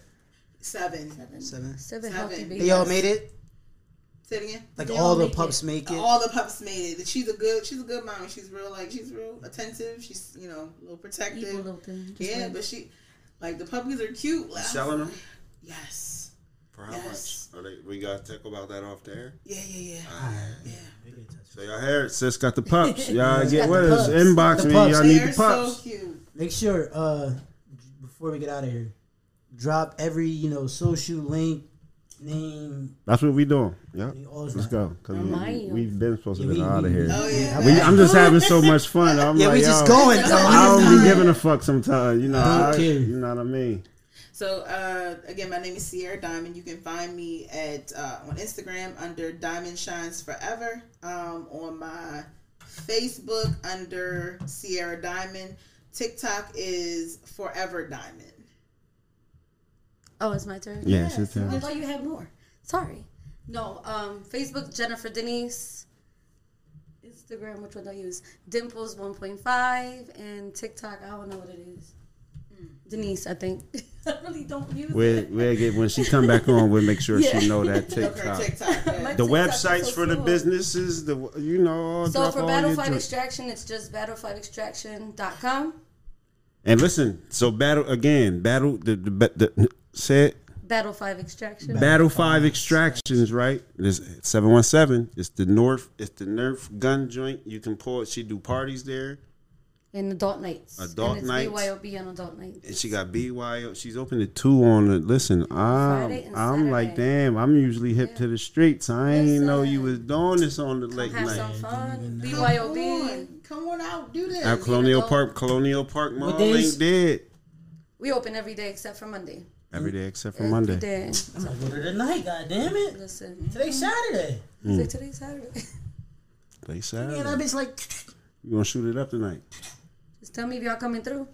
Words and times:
Seven. 0.60 1.10
Seven. 1.12 1.42
Seven 1.42 1.78
Seven. 1.78 2.12
healthy 2.12 2.44
babies. 2.44 2.64
They 2.64 2.72
all 2.72 2.86
made 2.86 3.06
it. 3.06 3.34
Say 4.24 4.38
it 4.38 4.44
again. 4.50 4.64
Like 4.78 4.88
They 4.88 4.98
all 4.98 5.08
all 5.12 5.16
the 5.16 5.30
pups 5.30 5.64
it. 5.64 5.66
make 5.66 5.90
it. 5.90 5.96
All 5.98 6.20
the 6.20 6.28
pups 6.28 6.60
made 6.62 7.00
it. 7.00 7.08
She's 7.08 7.30
a 7.30 7.38
good. 7.38 7.66
She's 7.66 7.80
a 7.80 7.86
good 7.86 8.04
mom. 8.04 8.28
She's 8.28 8.50
real 8.50 8.70
like 8.72 8.92
she's 8.92 9.14
real 9.14 9.40
attentive. 9.44 10.04
She's 10.04 10.36
you 10.38 10.50
know 10.50 10.70
a 10.80 10.82
little 10.82 10.98
protective. 10.98 11.44
Evil 11.44 11.56
little 11.62 11.80
thing. 11.80 12.14
Just 12.18 12.30
yeah, 12.36 12.44
like- 12.44 12.54
but 12.54 12.64
she 12.66 12.92
like 13.40 13.58
the 13.58 13.66
puppies 13.66 14.02
are 14.02 14.12
cute. 14.12 14.50
Like, 14.50 14.66
Selling 14.66 15.00
them 15.00 15.12
Yes. 15.68 16.32
for 16.72 16.84
how 16.86 16.94
Yes. 16.94 17.50
much? 17.54 17.60
Are 17.60 17.64
they, 17.64 17.76
we 17.88 18.00
got 18.00 18.24
to 18.26 18.34
talk 18.34 18.46
about 18.46 18.70
that 18.70 18.84
off 18.84 19.04
there. 19.04 19.34
Yeah, 19.46 19.58
yeah, 19.68 19.94
yeah. 20.10 20.42
yeah. 20.66 20.74
So 21.54 21.62
y'all 21.64 21.80
heard, 21.80 22.12
sis 22.12 22.38
got 22.38 22.56
the 22.56 22.62
pups. 22.62 23.10
Y'all 23.10 23.44
get 23.50 23.62
got 23.62 23.70
with 23.70 23.92
us. 23.92 24.10
Inbox 24.10 24.62
The 24.64 24.68
me. 24.70 24.74
Y'all 24.76 25.04
need 25.04 25.18
They're 25.20 25.28
the 25.28 25.34
so 25.34 25.66
pups. 25.66 25.82
cute. 25.82 26.28
Make 26.36 26.52
sure, 26.52 26.90
uh, 26.94 27.32
before 28.02 28.32
we 28.32 28.38
get 28.40 28.50
out 28.50 28.64
of 28.64 28.72
here, 28.72 28.94
drop 29.56 29.96
every 29.98 30.28
you 30.30 30.50
know 30.52 30.68
social 30.68 31.18
link, 31.18 31.64
name. 32.20 32.96
That's 33.06 33.24
what 33.24 33.34
we 33.34 33.46
doing. 33.46 33.76
Yep. 33.96 34.16
all 34.32 34.44
Let's 34.46 34.68
go. 34.68 34.96
Cause 35.02 35.18
Remind 35.18 35.72
we, 35.72 35.86
have 35.86 35.98
been 35.98 36.18
supposed 36.18 36.42
to 36.42 36.48
Yeah, 36.48 36.54
get 36.54 36.64
out 36.64 36.86
of 36.86 36.92
here. 36.92 37.08
Oh 37.12 37.28
yeah. 37.28 37.66
We, 37.66 37.82
I'm 37.82 37.96
just 37.98 38.14
having 38.24 38.40
so 38.40 38.62
much 38.62 38.88
fun. 38.88 39.20
I'm 39.20 39.38
Yeah, 39.38 39.48
like, 39.48 39.56
we 39.56 39.62
just 39.62 39.88
going. 39.88 40.20
I 40.20 40.66
don't 40.78 41.00
be 41.00 41.04
giving 41.08 41.30
a 41.30 41.34
fuck 41.34 41.64
sometimes. 41.64 42.22
You 42.22 42.30
know, 42.30 42.44
Don't 42.44 42.74
I, 42.74 42.76
care. 42.76 42.84
you 43.00 43.18
know 43.18 43.30
what 43.30 43.40
I 43.40 43.44
mean. 43.44 43.84
So 44.38 44.60
uh, 44.68 45.16
again, 45.26 45.50
my 45.50 45.58
name 45.58 45.76
is 45.76 45.84
Sierra 45.84 46.22
Diamond. 46.22 46.56
You 46.56 46.62
can 46.62 46.78
find 46.78 47.16
me 47.16 47.48
at 47.48 47.92
uh, 47.98 48.20
on 48.30 48.36
Instagram 48.36 48.94
under 49.02 49.32
Diamond 49.32 49.80
Shines 49.80 50.22
Forever. 50.22 50.84
Um, 51.02 51.48
on 51.50 51.80
my 51.80 52.22
Facebook 52.86 53.56
under 53.66 54.38
Sierra 54.46 55.02
Diamond. 55.02 55.56
TikTok 55.92 56.52
is 56.54 57.18
Forever 57.26 57.88
Diamond. 57.88 58.44
Oh, 60.22 60.34
it's 60.34 60.46
my 60.46 60.60
turn. 60.60 60.84
Yeah, 60.86 61.08
it's 61.08 61.18
your 61.18 61.26
turn. 61.26 61.50
I 61.50 61.60
thought 61.60 61.76
you 61.76 61.88
had 61.88 62.04
more. 62.04 62.30
Sorry. 62.62 63.06
No. 63.48 63.82
Um. 63.86 64.24
Facebook 64.24 64.72
Jennifer 64.76 65.10
Denise. 65.10 65.88
Instagram, 67.04 67.64
which 67.64 67.74
one 67.74 67.86
do 67.86 67.90
I 67.90 67.94
use? 67.94 68.22
Dimples 68.50 68.96
1.5 68.98 70.20
and 70.20 70.54
TikTok. 70.54 71.00
I 71.04 71.10
don't 71.10 71.28
know 71.28 71.38
what 71.38 71.50
it 71.50 71.58
is. 71.76 71.96
Denise, 72.90 73.28
I 73.28 73.34
think. 73.34 73.64
I 74.08 74.14
really 74.24 74.46
don't 74.46 74.72
use 74.74 74.92
We'll, 74.92 75.18
it. 75.18 75.30
we'll 75.30 75.56
get 75.58 75.76
when 75.76 75.90
she 75.90 76.06
come 76.06 76.28
back 76.28 76.48
on. 76.48 76.70
We'll 76.70 76.82
make 76.84 77.02
sure 77.02 77.20
Yeah. 77.20 77.40
she 77.40 77.50
know 77.50 77.66
that 77.66 77.92
Okay, 77.98 78.04
TikTok. 78.08 78.40
TikTok. 78.42 78.70
yeah. 78.70 78.84
The 78.84 79.08
TikTok 79.08 79.28
websites 79.30 79.86
so 79.86 79.92
for 79.92 80.06
the 80.06 80.16
businesses, 80.16 81.04
the 81.04 81.16
you 81.38 81.58
know, 81.58 82.08
So 82.08 82.32
for 82.32 82.42
all 82.42 82.48
Battle 82.48 82.70
your 82.70 82.78
Fight 82.78 82.88
joints. 82.88 83.04
Extraction, 83.06 83.50
it's 83.50 83.66
just 83.66 83.92
battlefightextraction.com. 83.92 85.74
And 86.66 86.82
listen, 86.82 87.22
so 87.30 87.52
battle 87.52 87.88
again, 87.90 88.42
battle 88.42 88.78
the 88.78 88.96
the, 88.96 89.10
the 89.36 89.70
said 89.94 90.36
Battle 90.64 90.92
5 90.92 91.20
Extraction. 91.20 91.80
battle 91.80 92.10
five 92.10 92.44
extractions, 92.44 93.32
right? 93.32 93.64
It's 93.80 94.02
seven 94.28 94.50
one 94.52 94.64
seven. 94.64 95.10
It's 95.16 95.30
the 95.30 95.46
North. 95.46 95.90
It's 95.98 96.10
the 96.12 96.26
Nerf 96.26 96.78
gun 96.78 97.10
joint. 97.10 97.40
You 97.46 97.60
can 97.62 97.78
pull 97.78 98.02
it. 98.02 98.10
She 98.10 98.22
do 98.24 98.38
parties 98.38 98.84
there, 98.84 99.20
and 99.94 100.12
Adult 100.12 100.42
Nights. 100.42 100.80
Adult 100.80 101.10
and 101.12 101.18
it's 101.20 101.28
Nights. 101.28 101.52
BYOB 101.52 102.00
on 102.02 102.08
Adult 102.10 102.38
Nights. 102.38 102.68
and 102.68 102.76
she 102.76 102.90
got 102.90 103.12
BYO. 103.12 103.74
She's 103.74 103.98
open 103.98 104.20
to 104.20 104.28
two 104.28 104.64
on 104.64 104.88
the. 104.88 104.98
Listen, 105.00 105.46
I'm 105.52 106.36
I'm 106.36 106.70
like, 106.72 106.96
damn. 106.96 107.38
I'm 107.38 107.56
usually 107.56 107.94
hip 107.94 108.16
to 108.18 108.28
the 108.28 108.38
streets. 108.38 108.90
I 108.90 109.14
ain't 109.14 109.44
know 109.46 109.62
you 109.64 109.82
was 109.82 110.00
doing 110.00 110.40
this 110.40 110.60
on 110.60 110.82
the 110.82 110.88
late 110.88 111.12
Have 111.14 111.30
some 111.30 111.38
night. 111.52 111.56
fun. 111.62 112.22
BYOB. 112.24 113.44
come 113.44 113.68
on 113.70 113.82
out, 113.82 114.14
do 114.14 114.28
this. 114.28 114.46
At 114.46 114.62
Colonial 114.62 115.00
adult. 115.00 115.10
Park, 115.10 115.36
Colonial 115.36 115.86
Park 115.86 116.14
Mall 116.14 116.38
days? 116.38 116.74
ain't 116.74 116.80
dead. 116.80 117.22
We 118.00 118.12
open 118.12 118.36
every 118.36 118.54
day 118.54 118.70
except 118.70 118.98
for 118.98 119.08
Monday. 119.08 119.46
Every 119.74 119.92
day 119.92 120.06
except 120.06 120.38
for 120.38 120.44
Every 120.44 120.52
Monday. 120.52 120.76
day. 120.78 121.12
I'm 121.36 121.44
gonna 121.44 121.56
go 121.58 121.70
to 121.70 121.82
tonight. 121.84 122.24
God 122.26 122.46
damn 122.48 122.76
it! 122.76 123.00
Listen. 123.00 123.50
Today's 123.50 123.80
Saturday. 123.80 124.40
Mm. 124.66 124.78
Say 124.78 124.86
today's 124.86 125.18
Saturday. 125.18 125.48
Play 126.62 126.76
Man, 126.76 126.82
Saturday. 126.82 127.24
that 127.24 127.38
bitch 127.40 127.54
like. 127.54 127.80
You 128.44 128.52
gonna 128.52 128.64
shoot 128.66 128.88
it 128.90 128.98
up 128.98 129.10
tonight? 129.10 129.42
Just 130.28 130.36
tell 130.36 130.46
me 130.46 130.58
if 130.58 130.64
y'all 130.64 130.76
coming 130.76 131.02
through. 131.02 131.26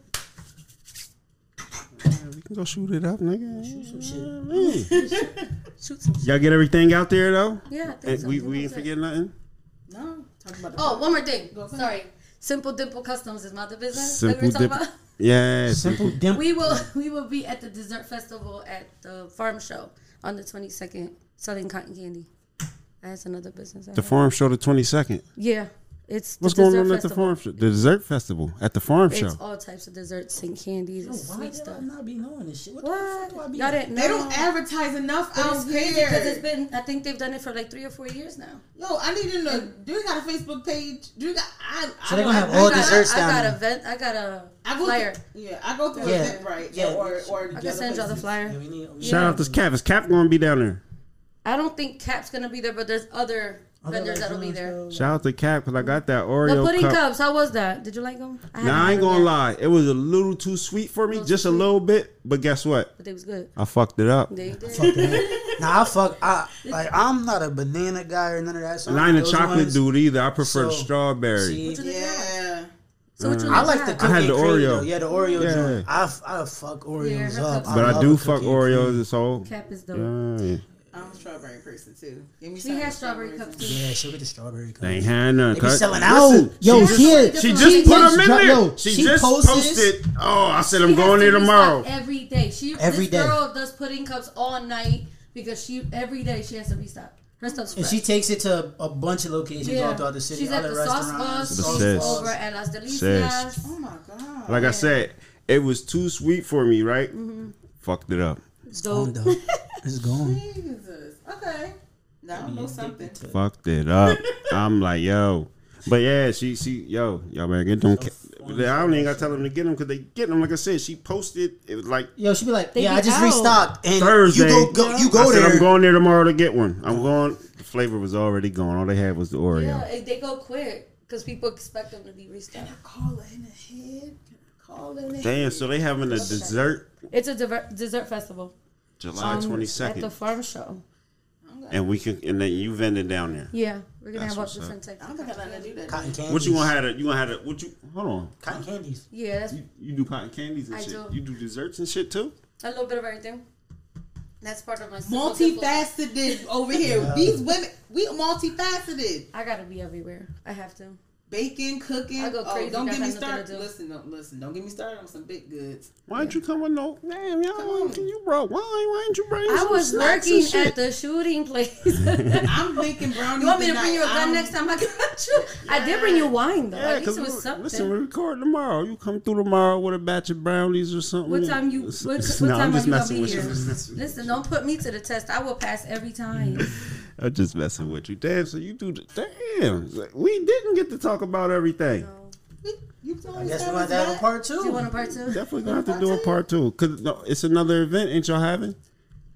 Yeah, 2.05 2.11
we 2.35 2.41
can 2.43 2.55
go 2.55 2.63
shoot 2.63 2.91
it 2.91 3.03
up, 3.03 3.19
nigga. 3.19 3.65
Shoot 3.65 3.85
some 3.87 4.01
shit. 4.03 4.21
Man. 4.21 5.63
Shoot 5.81 5.99
some 6.03 6.13
shit. 6.13 6.25
Y'all 6.25 6.37
get 6.37 6.53
everything 6.53 6.93
out 6.93 7.09
there 7.09 7.31
though. 7.31 7.59
Yeah, 7.71 7.81
I 7.81 7.91
think 7.93 8.05
And 8.05 8.19
so. 8.21 8.27
we 8.27 8.41
we 8.41 8.57
ain't 8.57 8.63
was 8.65 8.71
it. 8.73 8.75
forget 8.75 8.97
nothing. 8.99 9.33
No, 9.89 10.25
talk 10.45 10.59
about 10.59 10.71
the 10.73 10.77
Oh, 10.77 10.99
one 10.99 11.11
more 11.11 11.21
thing. 11.21 11.49
Go. 11.55 11.65
Sorry. 11.69 12.03
Simple 12.39 12.71
Dimple 12.73 13.01
Customs 13.01 13.45
is 13.45 13.51
my 13.53 13.63
other 13.63 13.77
business. 13.77 14.19
Simple 14.19 14.35
that 14.35 14.41
we 14.43 14.47
were 14.47 14.51
talking 14.53 14.67
Dimple- 14.69 14.83
about. 14.83 14.93
Yeah, 15.17 15.71
Simple 15.73 16.09
dimple. 16.11 16.37
We 16.39 16.53
will 16.53 16.77
we 16.95 17.09
will 17.09 17.27
be 17.27 17.47
at 17.47 17.61
the 17.61 17.69
dessert 17.71 18.05
festival 18.07 18.63
at 18.67 18.85
the 19.01 19.27
farm 19.35 19.59
show 19.59 19.89
on 20.23 20.35
the 20.35 20.43
twenty 20.43 20.69
second, 20.69 21.15
selling 21.37 21.67
cotton 21.67 21.95
candy. 21.95 22.27
That's 23.01 23.25
another 23.25 23.49
business. 23.51 23.87
I 23.87 23.93
The 23.93 24.01
have. 24.03 24.07
farm 24.09 24.29
show 24.29 24.49
the 24.49 24.57
twenty 24.57 24.83
second. 24.83 25.23
Yeah, 25.35 25.67
it's 26.07 26.37
What's 26.41 26.53
the 26.55 26.61
going 26.63 26.73
dessert 26.73 26.91
on 26.91 26.97
at 26.97 27.01
the 27.01 27.09
farm 27.09 27.35
show? 27.37 27.51
The 27.51 27.69
dessert 27.69 28.03
festival 28.03 28.51
at 28.59 28.73
the 28.73 28.79
farm 28.81 29.09
show. 29.11 29.27
It's 29.27 29.37
all 29.39 29.57
types 29.57 29.87
of 29.87 29.93
desserts 29.93 30.43
and 30.43 30.57
candies 30.59 31.05
and 31.07 31.15
sweet 31.15 31.51
did 31.51 31.55
stuff. 31.55 31.77
I 31.77 31.81
not 31.81 32.05
be 32.05 32.13
knowing 32.15 32.45
this 32.47 32.63
shit? 32.63 32.73
What, 32.75 32.83
the 32.83 32.89
fuck 32.89 33.29
do 33.29 33.39
I 33.39 33.47
be? 33.47 33.57
Y'all 33.59 33.71
didn't 33.71 33.95
know? 33.95 34.01
They 34.01 34.07
don't 34.09 34.37
advertise 34.37 34.95
enough 34.95 35.33
But 35.35 35.45
out 35.45 35.55
it's 35.55 35.65
crazy 35.65 35.93
here. 35.95 36.09
because 36.09 36.25
it's 36.25 36.39
been. 36.39 36.69
I 36.73 36.81
think 36.81 37.03
they've 37.03 37.17
done 37.17 37.33
it 37.33 37.41
for 37.41 37.53
like 37.53 37.71
three 37.71 37.85
or 37.85 37.89
four 37.89 38.07
years 38.07 38.37
now. 38.37 38.59
Yo, 38.77 38.85
I 38.99 39.13
need 39.13 39.31
to 39.31 39.43
know. 39.43 39.59
Do 39.85 39.93
you 39.93 40.03
got 40.03 40.17
a 40.17 40.29
Facebook 40.29 40.65
page? 40.65 41.07
Do 41.17 41.27
you 41.29 41.35
got? 41.35 41.49
I, 41.71 41.83
So 41.85 41.89
I 42.11 42.15
they 42.17 42.23
don't 42.23 42.33
gonna 42.33 42.45
have 42.45 42.49
I 42.53 42.57
all 42.59 42.69
got- 42.69 42.75
desserts 42.75 43.13
I 43.13 43.17
down 43.17 43.29
got 43.31 43.41
there. 43.43 43.55
a 43.55 43.57
vent. 43.77 43.85
I 43.85 43.97
got 43.97 44.15
a 44.15 44.43
I 44.65 44.77
go 44.77 44.85
flyer. 44.85 45.13
Through, 45.13 45.41
yeah, 45.41 45.59
I 45.63 45.77
go 45.77 45.93
through 45.93 46.09
Yeah. 46.09 46.25
Eventbrite. 46.35 46.69
Yeah. 46.73 46.89
Yeah, 46.89 46.95
or 46.95 47.21
or 47.29 47.51
I 47.57 47.61
can 47.61 47.71
send 47.73 47.95
y'all 47.95 48.07
the 48.07 48.15
flyer. 48.15 48.47
Yeah, 48.51 48.57
we 48.59 48.67
need, 48.67 48.89
we 48.93 49.01
Shout 49.03 49.21
Yeah. 49.23 49.29
out 49.29 49.37
to 49.37 49.49
Cap. 49.49 49.73
Is 49.73 49.81
Cap 49.81 50.09
gonna 50.09 50.27
be 50.29 50.37
down 50.37 50.59
there? 50.59 50.83
I 51.45 51.57
don't 51.57 51.75
think 51.75 51.99
Cap's 52.01 52.29
gonna 52.29 52.49
be 52.49 52.59
there, 52.61 52.73
but 52.73 52.87
there's 52.87 53.07
other 53.11 53.23
Other 53.23 53.61
vendors 53.85 54.19
that'll 54.19 54.39
be 54.39 54.51
there. 54.51 54.89
Shout 54.91 55.13
out 55.15 55.23
to 55.23 55.33
Cap 55.33 55.65
because 55.65 55.77
I 55.77 55.81
got 55.81 56.07
that 56.07 56.25
Oreo. 56.25 56.55
The 56.55 56.63
pudding 56.63 56.81
cup. 56.81 56.91
cups. 56.93 57.17
How 57.17 57.33
was 57.33 57.51
that? 57.51 57.83
Did 57.83 57.95
you 57.95 58.01
like 58.01 58.17
them? 58.17 58.39
I 58.53 58.59
haven't 58.59 58.73
I 58.73 58.91
ain't 58.93 59.01
gonna 59.01 59.17
yet, 59.19 59.23
lie, 59.25 59.55
it 59.59 59.67
was 59.67 59.87
a 59.87 59.93
little 59.93 60.35
too 60.35 60.55
sweet 60.57 60.89
for 60.89 61.07
me, 61.07 61.15
Little 61.15 61.27
just 61.27 61.45
a 61.45 61.51
little 61.51 61.79
bit. 61.79 62.17
But 62.25 62.41
guess 62.41 62.65
what? 62.65 62.95
but 62.97 63.05
they 63.05 63.13
was 63.13 63.25
good. 63.25 63.49
I 63.57 63.65
fucked 63.65 63.99
it 63.99 64.07
up. 64.07 64.33
They 64.35 64.51
did. 64.51 64.71
Fuck 64.71 64.95
that. 64.95 65.39
Nah, 65.59 65.81
I 65.81 65.85
fuck. 65.85 66.17
I 66.21 66.47
like. 66.65 66.89
I'm 66.91 67.25
not 67.25 67.43
a 67.43 67.49
banana 67.51 68.03
guy 68.03 68.31
or 68.31 68.41
none 68.41 68.55
of 68.55 68.63
that. 68.63 68.79
So 68.79 68.89
And 68.89 68.99
I 68.99 69.09
ain't 69.09 69.19
a 69.19 69.21
chocolate 69.31 69.59
ones- 69.59 69.73
dude 69.75 69.95
either. 69.97 70.19
I 70.21 70.31
prefer 70.31 70.65
the 70.65 70.71
So, 70.71 70.83
strawberry. 70.83 71.39
See, 71.41 71.67
What 71.69 71.77
you 71.77 71.83
think? 71.83 71.95
Yeah. 71.95 72.65
So 73.15 73.29
what 73.29 73.39
you 73.39 73.45
mm. 73.45 73.53
I 73.53 73.61
like 73.63 73.85
the 73.85 73.93
cookie 73.93 74.11
I 74.11 74.19
had 74.19 74.23
the 74.29 74.33
cream, 74.33 74.45
Oreo. 74.45 74.61
though. 74.79 74.81
Yeah, 74.81 74.99
the 74.99 75.05
Oreo 75.05 75.43
Yeah. 75.43 75.53
joint. 75.53 75.85
I, 75.87 76.03
f- 76.05 76.21
I 76.25 76.45
fuck 76.45 76.79
Oreos 76.85 77.37
her 77.37 77.43
up. 77.57 77.63
but 77.65 77.85
I 77.85 77.91
love 77.91 78.01
do 78.01 78.17
fuck 78.17 78.41
cookie 78.41 78.47
and 78.47 78.61
cream. 78.63 78.77
Oreos. 78.77 79.05
So 79.05 79.39
Cap 79.47 79.71
is 79.71 79.83
dope. 79.83 79.97
yeah, 80.41 80.57
I'm 80.95 81.11
a 81.11 81.15
strawberry 81.15 81.59
person 81.59 81.95
too. 81.99 82.23
Give 82.39 82.51
me 82.51 82.59
She 82.59 82.67
some 82.67 82.77
has 82.77 82.95
strawberry 82.97 83.35
cups 83.37 83.55
too. 83.55 83.65
Yeah, 83.65 83.89
she'll 83.93 84.11
get 84.11 84.19
the 84.19 84.25
strawberry 84.27 84.67
cups. 84.67 84.79
they 84.81 84.95
ain't 84.97 85.05
had 85.05 85.31
none. 85.35 85.53
They 85.55 85.59
be 85.59 85.67
cut. 85.67 85.71
selling 85.79 86.01
Listen, 86.01 86.45
out. 86.49 86.51
Yo, 86.63 86.85
she 86.85 86.95
she, 86.95 87.03
has- 87.09 87.33
She 87.41 87.47
She 87.47 87.49
just 87.53 87.63
just 87.63 87.85
put 87.87 87.99
them 88.11 88.19
in 88.19 88.25
dro- 88.27 88.37
there. 88.37 88.45
yo, 88.45 88.75
she, 88.75 88.89
she 88.91 89.03
just 89.03 89.23
posted- 89.23 89.53
posted. 89.55 90.05
Oh, 90.19 90.45
I 90.45 90.61
said 90.61 90.81
I'm 90.83 90.89
She 90.89 90.95
going 90.95 91.19
there 91.19 91.31
tomorrow. 91.31 91.83
Every 91.87 92.25
day. 92.25 92.51
She 92.51 92.75
Every 92.79 93.07
this 93.07 93.21
day. 93.21 93.25
girl 93.27 93.51
does 93.53 93.71
pudding 93.71 94.05
cups 94.05 94.29
all 94.37 94.61
night 94.61 95.05
because 95.33 95.63
she 95.65 95.81
every 95.91 96.23
day 96.23 96.43
she 96.43 96.55
has 96.57 96.67
to 96.69 96.75
restock. 96.75 97.11
Her 97.37 97.49
stuff's 97.49 97.75
And 97.75 97.85
she 97.85 97.99
takes 97.99 98.29
it 98.29 98.41
to 98.41 98.73
a 98.79 98.87
bunch 98.87 99.25
of 99.25 99.31
locations 99.31 99.77
all 99.81 99.95
throughout 99.95 100.13
the 100.13 100.21
city. 100.21 100.41
She's 100.43 100.51
at 100.51 100.59
other 100.63 100.75
the 100.75 100.85
Sauce 100.85 101.09
restaurants. 101.11 101.57
Bus. 101.57 101.57
The 101.57 101.77
She's 101.97 102.03
over 102.05 102.29
at 102.29 102.53
Las 102.53 102.71
Sis. 102.71 103.01
Delicias. 103.01 103.59
Oh 103.67 103.79
my 103.79 103.97
god. 104.07 104.49
Like 104.49 104.63
I 104.63 104.71
said, 104.71 105.11
it 105.47 105.59
was 105.59 105.83
too 105.83 106.07
sweet 106.09 106.45
for 106.45 106.63
me, 106.65 106.83
right? 106.83 107.09
Mm-hmm. 107.09 107.49
Fucked 107.81 108.11
it 108.11 108.21
up. 108.21 108.39
Gone, 108.81 109.13
Dope. 109.13 109.25
though. 109.25 109.35
It's 109.85 109.99
gone. 109.99 110.33
Jesus. 110.39 111.15
Okay. 111.29 111.73
Now 112.21 112.45
I 112.47 112.51
know 112.51 112.67
something. 112.67 113.09
Fucked 113.09 113.67
it 113.67 113.89
up. 113.89 114.17
I'm 114.53 114.79
like, 114.79 115.01
yo. 115.01 115.49
But 115.87 115.97
yeah, 115.97 116.31
she 116.31 116.55
she 116.55 116.83
yo 116.83 117.21
y'all 117.31 117.47
better 117.49 117.65
get 117.65 117.81
them. 117.81 117.97
I 118.45 118.55
don't 118.79 118.93
even 118.93 119.03
gotta 119.03 119.19
tell 119.19 119.29
them 119.31 119.43
to 119.43 119.49
get 119.49 119.65
them 119.65 119.73
because 119.73 119.87
they 119.87 119.97
get 119.97 120.29
them. 120.29 120.39
Like 120.39 120.53
I 120.53 120.55
said, 120.55 120.79
she 120.79 120.95
posted. 120.95 121.55
It 121.67 121.75
was 121.75 121.85
like 121.87 122.07
Yo, 122.15 122.33
she 122.33 122.45
be 122.45 122.51
like, 122.51 122.71
yeah, 122.75 122.93
be 122.93 122.97
I 122.99 123.01
just 123.01 123.19
out. 123.19 123.23
restocked, 123.25 123.85
and 123.85 123.99
Thursday. 124.01 124.47
you 124.47 124.67
go, 124.67 124.71
go 124.71 124.97
you 124.97 125.09
go 125.11 125.19
I 125.19 125.25
said 125.33 125.43
there. 125.43 125.51
I'm 125.51 125.59
going 125.59 125.81
there 125.81 125.91
tomorrow 125.91 126.23
to 126.23 126.31
get 126.33 126.53
one. 126.53 126.81
I'm 126.85 127.01
going. 127.01 127.35
The 127.57 127.63
flavor 127.65 127.99
was 127.99 128.15
already 128.15 128.49
gone. 128.49 128.77
All 128.77 128.85
they 128.85 128.95
had 128.95 129.17
was 129.17 129.29
the 129.29 129.37
Oreo. 129.39 129.63
Yeah, 129.67 129.99
they 130.01 130.21
go 130.21 130.37
quick 130.37 130.89
because 131.01 131.25
people 131.25 131.49
expect 131.49 131.91
them 131.91 132.05
to 132.05 132.13
be 132.13 132.29
restocked. 132.29 132.81
Call 132.83 133.17
her 133.17 133.25
in 133.33 133.43
the 133.43 133.49
head. 134.01 134.17
Call 134.65 134.93
her 134.95 135.01
in 135.01 135.09
the 135.09 135.21
Damn. 135.21 135.23
head. 135.43 135.53
So 135.53 135.67
they 135.67 135.79
having 135.81 136.05
a 136.05 136.15
dessert 136.15 136.89
It's 137.11 137.27
a 137.27 137.35
diver- 137.35 137.67
dessert 137.75 138.07
festival. 138.07 138.53
July 139.03 139.33
um, 139.33 139.41
twenty 139.41 139.53
At 139.53 139.59
the 139.59 139.67
second, 139.67 140.09
farm 140.13 140.41
show. 140.41 140.81
and 141.71 141.87
we 141.89 141.99
can 141.99 142.19
and 142.23 142.39
then 142.39 142.51
you 142.51 142.73
vending 142.73 143.07
down 143.09 143.33
there. 143.33 143.49
Yeah, 143.51 143.81
we're 144.01 144.11
gonna 144.13 144.19
That's 144.25 144.33
have 144.35 144.37
all 144.37 144.43
what's 144.45 144.55
up. 144.55 144.61
different 144.63 144.83
types. 144.83 145.03
I 145.03 145.07
don't 145.07 145.17
think 145.17 145.29
I 145.29 145.33
got 145.33 145.45
nothing 145.45 145.61
to 145.61 145.67
do 145.69 145.75
that. 145.75 145.87
Cotton 145.89 146.13
candies. 146.13 146.33
What 146.33 146.45
you 146.45 146.53
gonna 146.53 146.69
have? 146.69 146.83
To, 146.83 146.93
you 146.93 147.03
gonna 147.05 147.17
have 147.17 147.29
to? 147.29 147.35
What 147.45 147.61
you? 147.61 147.75
Hold 147.93 148.07
on. 148.07 148.29
Cotton 148.41 148.63
candies. 148.63 149.07
Yeah, 149.11 149.39
that's 149.39 149.53
You, 149.53 149.63
you 149.79 149.93
do 149.93 150.05
cotton 150.05 150.29
candies 150.29 150.67
and 150.69 150.77
I 150.77 150.81
shit. 150.81 150.91
do. 150.93 151.05
You 151.11 151.21
do 151.21 151.35
desserts 151.35 151.79
and 151.79 151.87
shit 151.87 152.09
too. 152.11 152.31
a 152.63 152.69
little 152.69 152.85
bit 152.85 152.97
of 152.97 153.03
everything. 153.05 153.45
That's 154.41 154.61
part 154.61 154.81
of 154.81 154.91
my 154.91 154.99
simple, 154.99 155.33
simple- 155.35 155.63
Multifaceted 155.63 156.45
over 156.47 156.73
here. 156.73 157.13
These 157.15 157.39
women, 157.41 157.69
we 157.89 158.07
multifaceted. 158.07 159.27
I 159.33 159.43
gotta 159.45 159.63
be 159.63 159.81
everywhere. 159.81 160.27
I 160.45 160.51
have 160.53 160.75
to. 160.75 160.87
Baking, 161.33 161.79
cooking. 161.79 162.23
I 162.23 162.29
go 162.29 162.43
Oh, 162.45 162.69
don't 162.69 162.85
get 162.85 162.99
me 162.99 163.09
started. 163.09 163.47
do. 163.47 163.57
Listen, 163.57 163.89
don't 163.89 164.07
listen. 164.07 164.39
Don't 164.39 164.53
get 164.53 164.63
me 164.63 164.69
started 164.69 164.99
on 164.99 165.07
some 165.07 165.23
big 165.23 165.49
goods. 165.49 165.89
Why 166.05 166.19
didn't 166.19 166.35
you 166.35 166.41
come 166.41 166.61
with 166.61 166.73
no? 166.73 166.99
Damn, 167.09 167.41
y'all. 167.41 167.89
Can 167.89 168.07
you 168.07 168.21
brought 168.23 168.51
wine? 168.51 168.61
Why 168.61 169.01
didn't 169.07 169.17
you 169.17 169.25
bring? 169.29 169.49
I 169.49 169.57
some 169.57 169.69
was 169.71 169.89
snacks 169.89 170.27
and 170.27 170.35
working 170.35 170.47
shit? 170.51 170.67
at 170.67 170.75
the 170.75 170.91
shooting 170.91 171.43
place. 171.47 171.75
I'm 172.47 172.75
baking 172.75 173.13
brownies. 173.13 173.41
You 173.41 173.47
want 173.47 173.59
me 173.61 173.65
to 173.67 173.73
bring 173.79 173.93
you 173.95 174.03
a 174.03 174.05
gun 174.05 174.17
I'm- 174.17 174.33
next 174.33 174.51
time 174.53 174.69
I 174.69 174.75
got 174.75 175.27
you? 175.27 175.43
I 175.69 175.83
did 175.83 175.99
bring 176.01 176.15
you 176.17 176.27
wine 176.27 176.69
though. 176.69 176.77
Yeah, 176.77 176.83
At 176.83 176.95
least 176.97 177.01
because 177.05 177.17
it 177.17 177.21
was 177.21 177.41
something. 177.41 177.63
listen, 177.63 177.89
we 177.89 177.97
record 177.97 178.39
tomorrow. 178.39 178.83
You 178.83 178.95
come 178.95 179.19
through 179.19 179.43
tomorrow 179.43 179.79
with 179.79 179.95
a 179.95 179.99
batch 179.99 180.29
of 180.29 180.43
brownies 180.43 180.93
or 180.93 181.01
something. 181.01 181.31
What 181.31 181.47
time 181.47 181.71
you? 181.71 181.81
What, 181.83 182.03
what 182.03 182.41
No, 182.41 182.55
I'm 182.59 182.71
time 182.71 182.75
are 182.75 182.79
you 182.85 182.91
gonna 182.91 183.07
be 183.07 183.15
here? 183.25 183.41
I'm 183.41 183.47
just 183.47 183.67
messing 183.67 183.71
with 183.71 183.89
you. 183.89 183.95
Listen, 184.03 184.27
don't 184.27 184.47
put 184.47 184.65
me 184.67 184.77
to 184.77 184.91
the 184.91 184.99
test. 184.99 185.31
I 185.31 185.41
will 185.41 185.55
pass 185.55 185.83
every 185.87 186.11
time. 186.11 186.59
I'm 187.19 187.33
just 187.33 187.55
messing 187.55 187.91
with 187.91 188.09
you. 188.09 188.15
Damn, 188.15 188.45
so 188.45 188.57
you 188.57 188.73
do. 188.73 188.91
the- 188.91 189.05
Damn, 189.59 189.89
we 190.13 190.45
didn't 190.45 190.75
get 190.75 190.89
to 190.89 190.97
talk 190.97 191.21
about 191.21 191.51
everything. 191.51 192.07
You 193.05 193.15
can 193.15 193.35
I 193.35 193.45
guess 193.45 193.59
we 193.59 193.65
have 193.65 193.73
might 193.73 193.81
us 193.83 193.89
have 193.91 194.07
a 194.07 194.11
back. 194.13 194.21
part 194.21 194.43
Do 194.45 194.53
you 194.53 194.63
two. 194.63 194.71
want 194.71 194.87
a 194.87 194.89
part 194.89 195.11
two 195.11 195.25
Definitely 195.25 195.63
gonna 195.63 195.75
have 195.75 195.85
to 195.85 195.99
do 195.99 196.13
a 196.13 196.17
part 196.19 196.47
two. 196.47 196.71
Cause 196.71 197.01
no, 197.01 197.21
it's 197.27 197.43
another 197.43 197.83
event. 197.83 198.09
Ain't 198.11 198.27
y'all 198.29 198.39
having? 198.39 198.75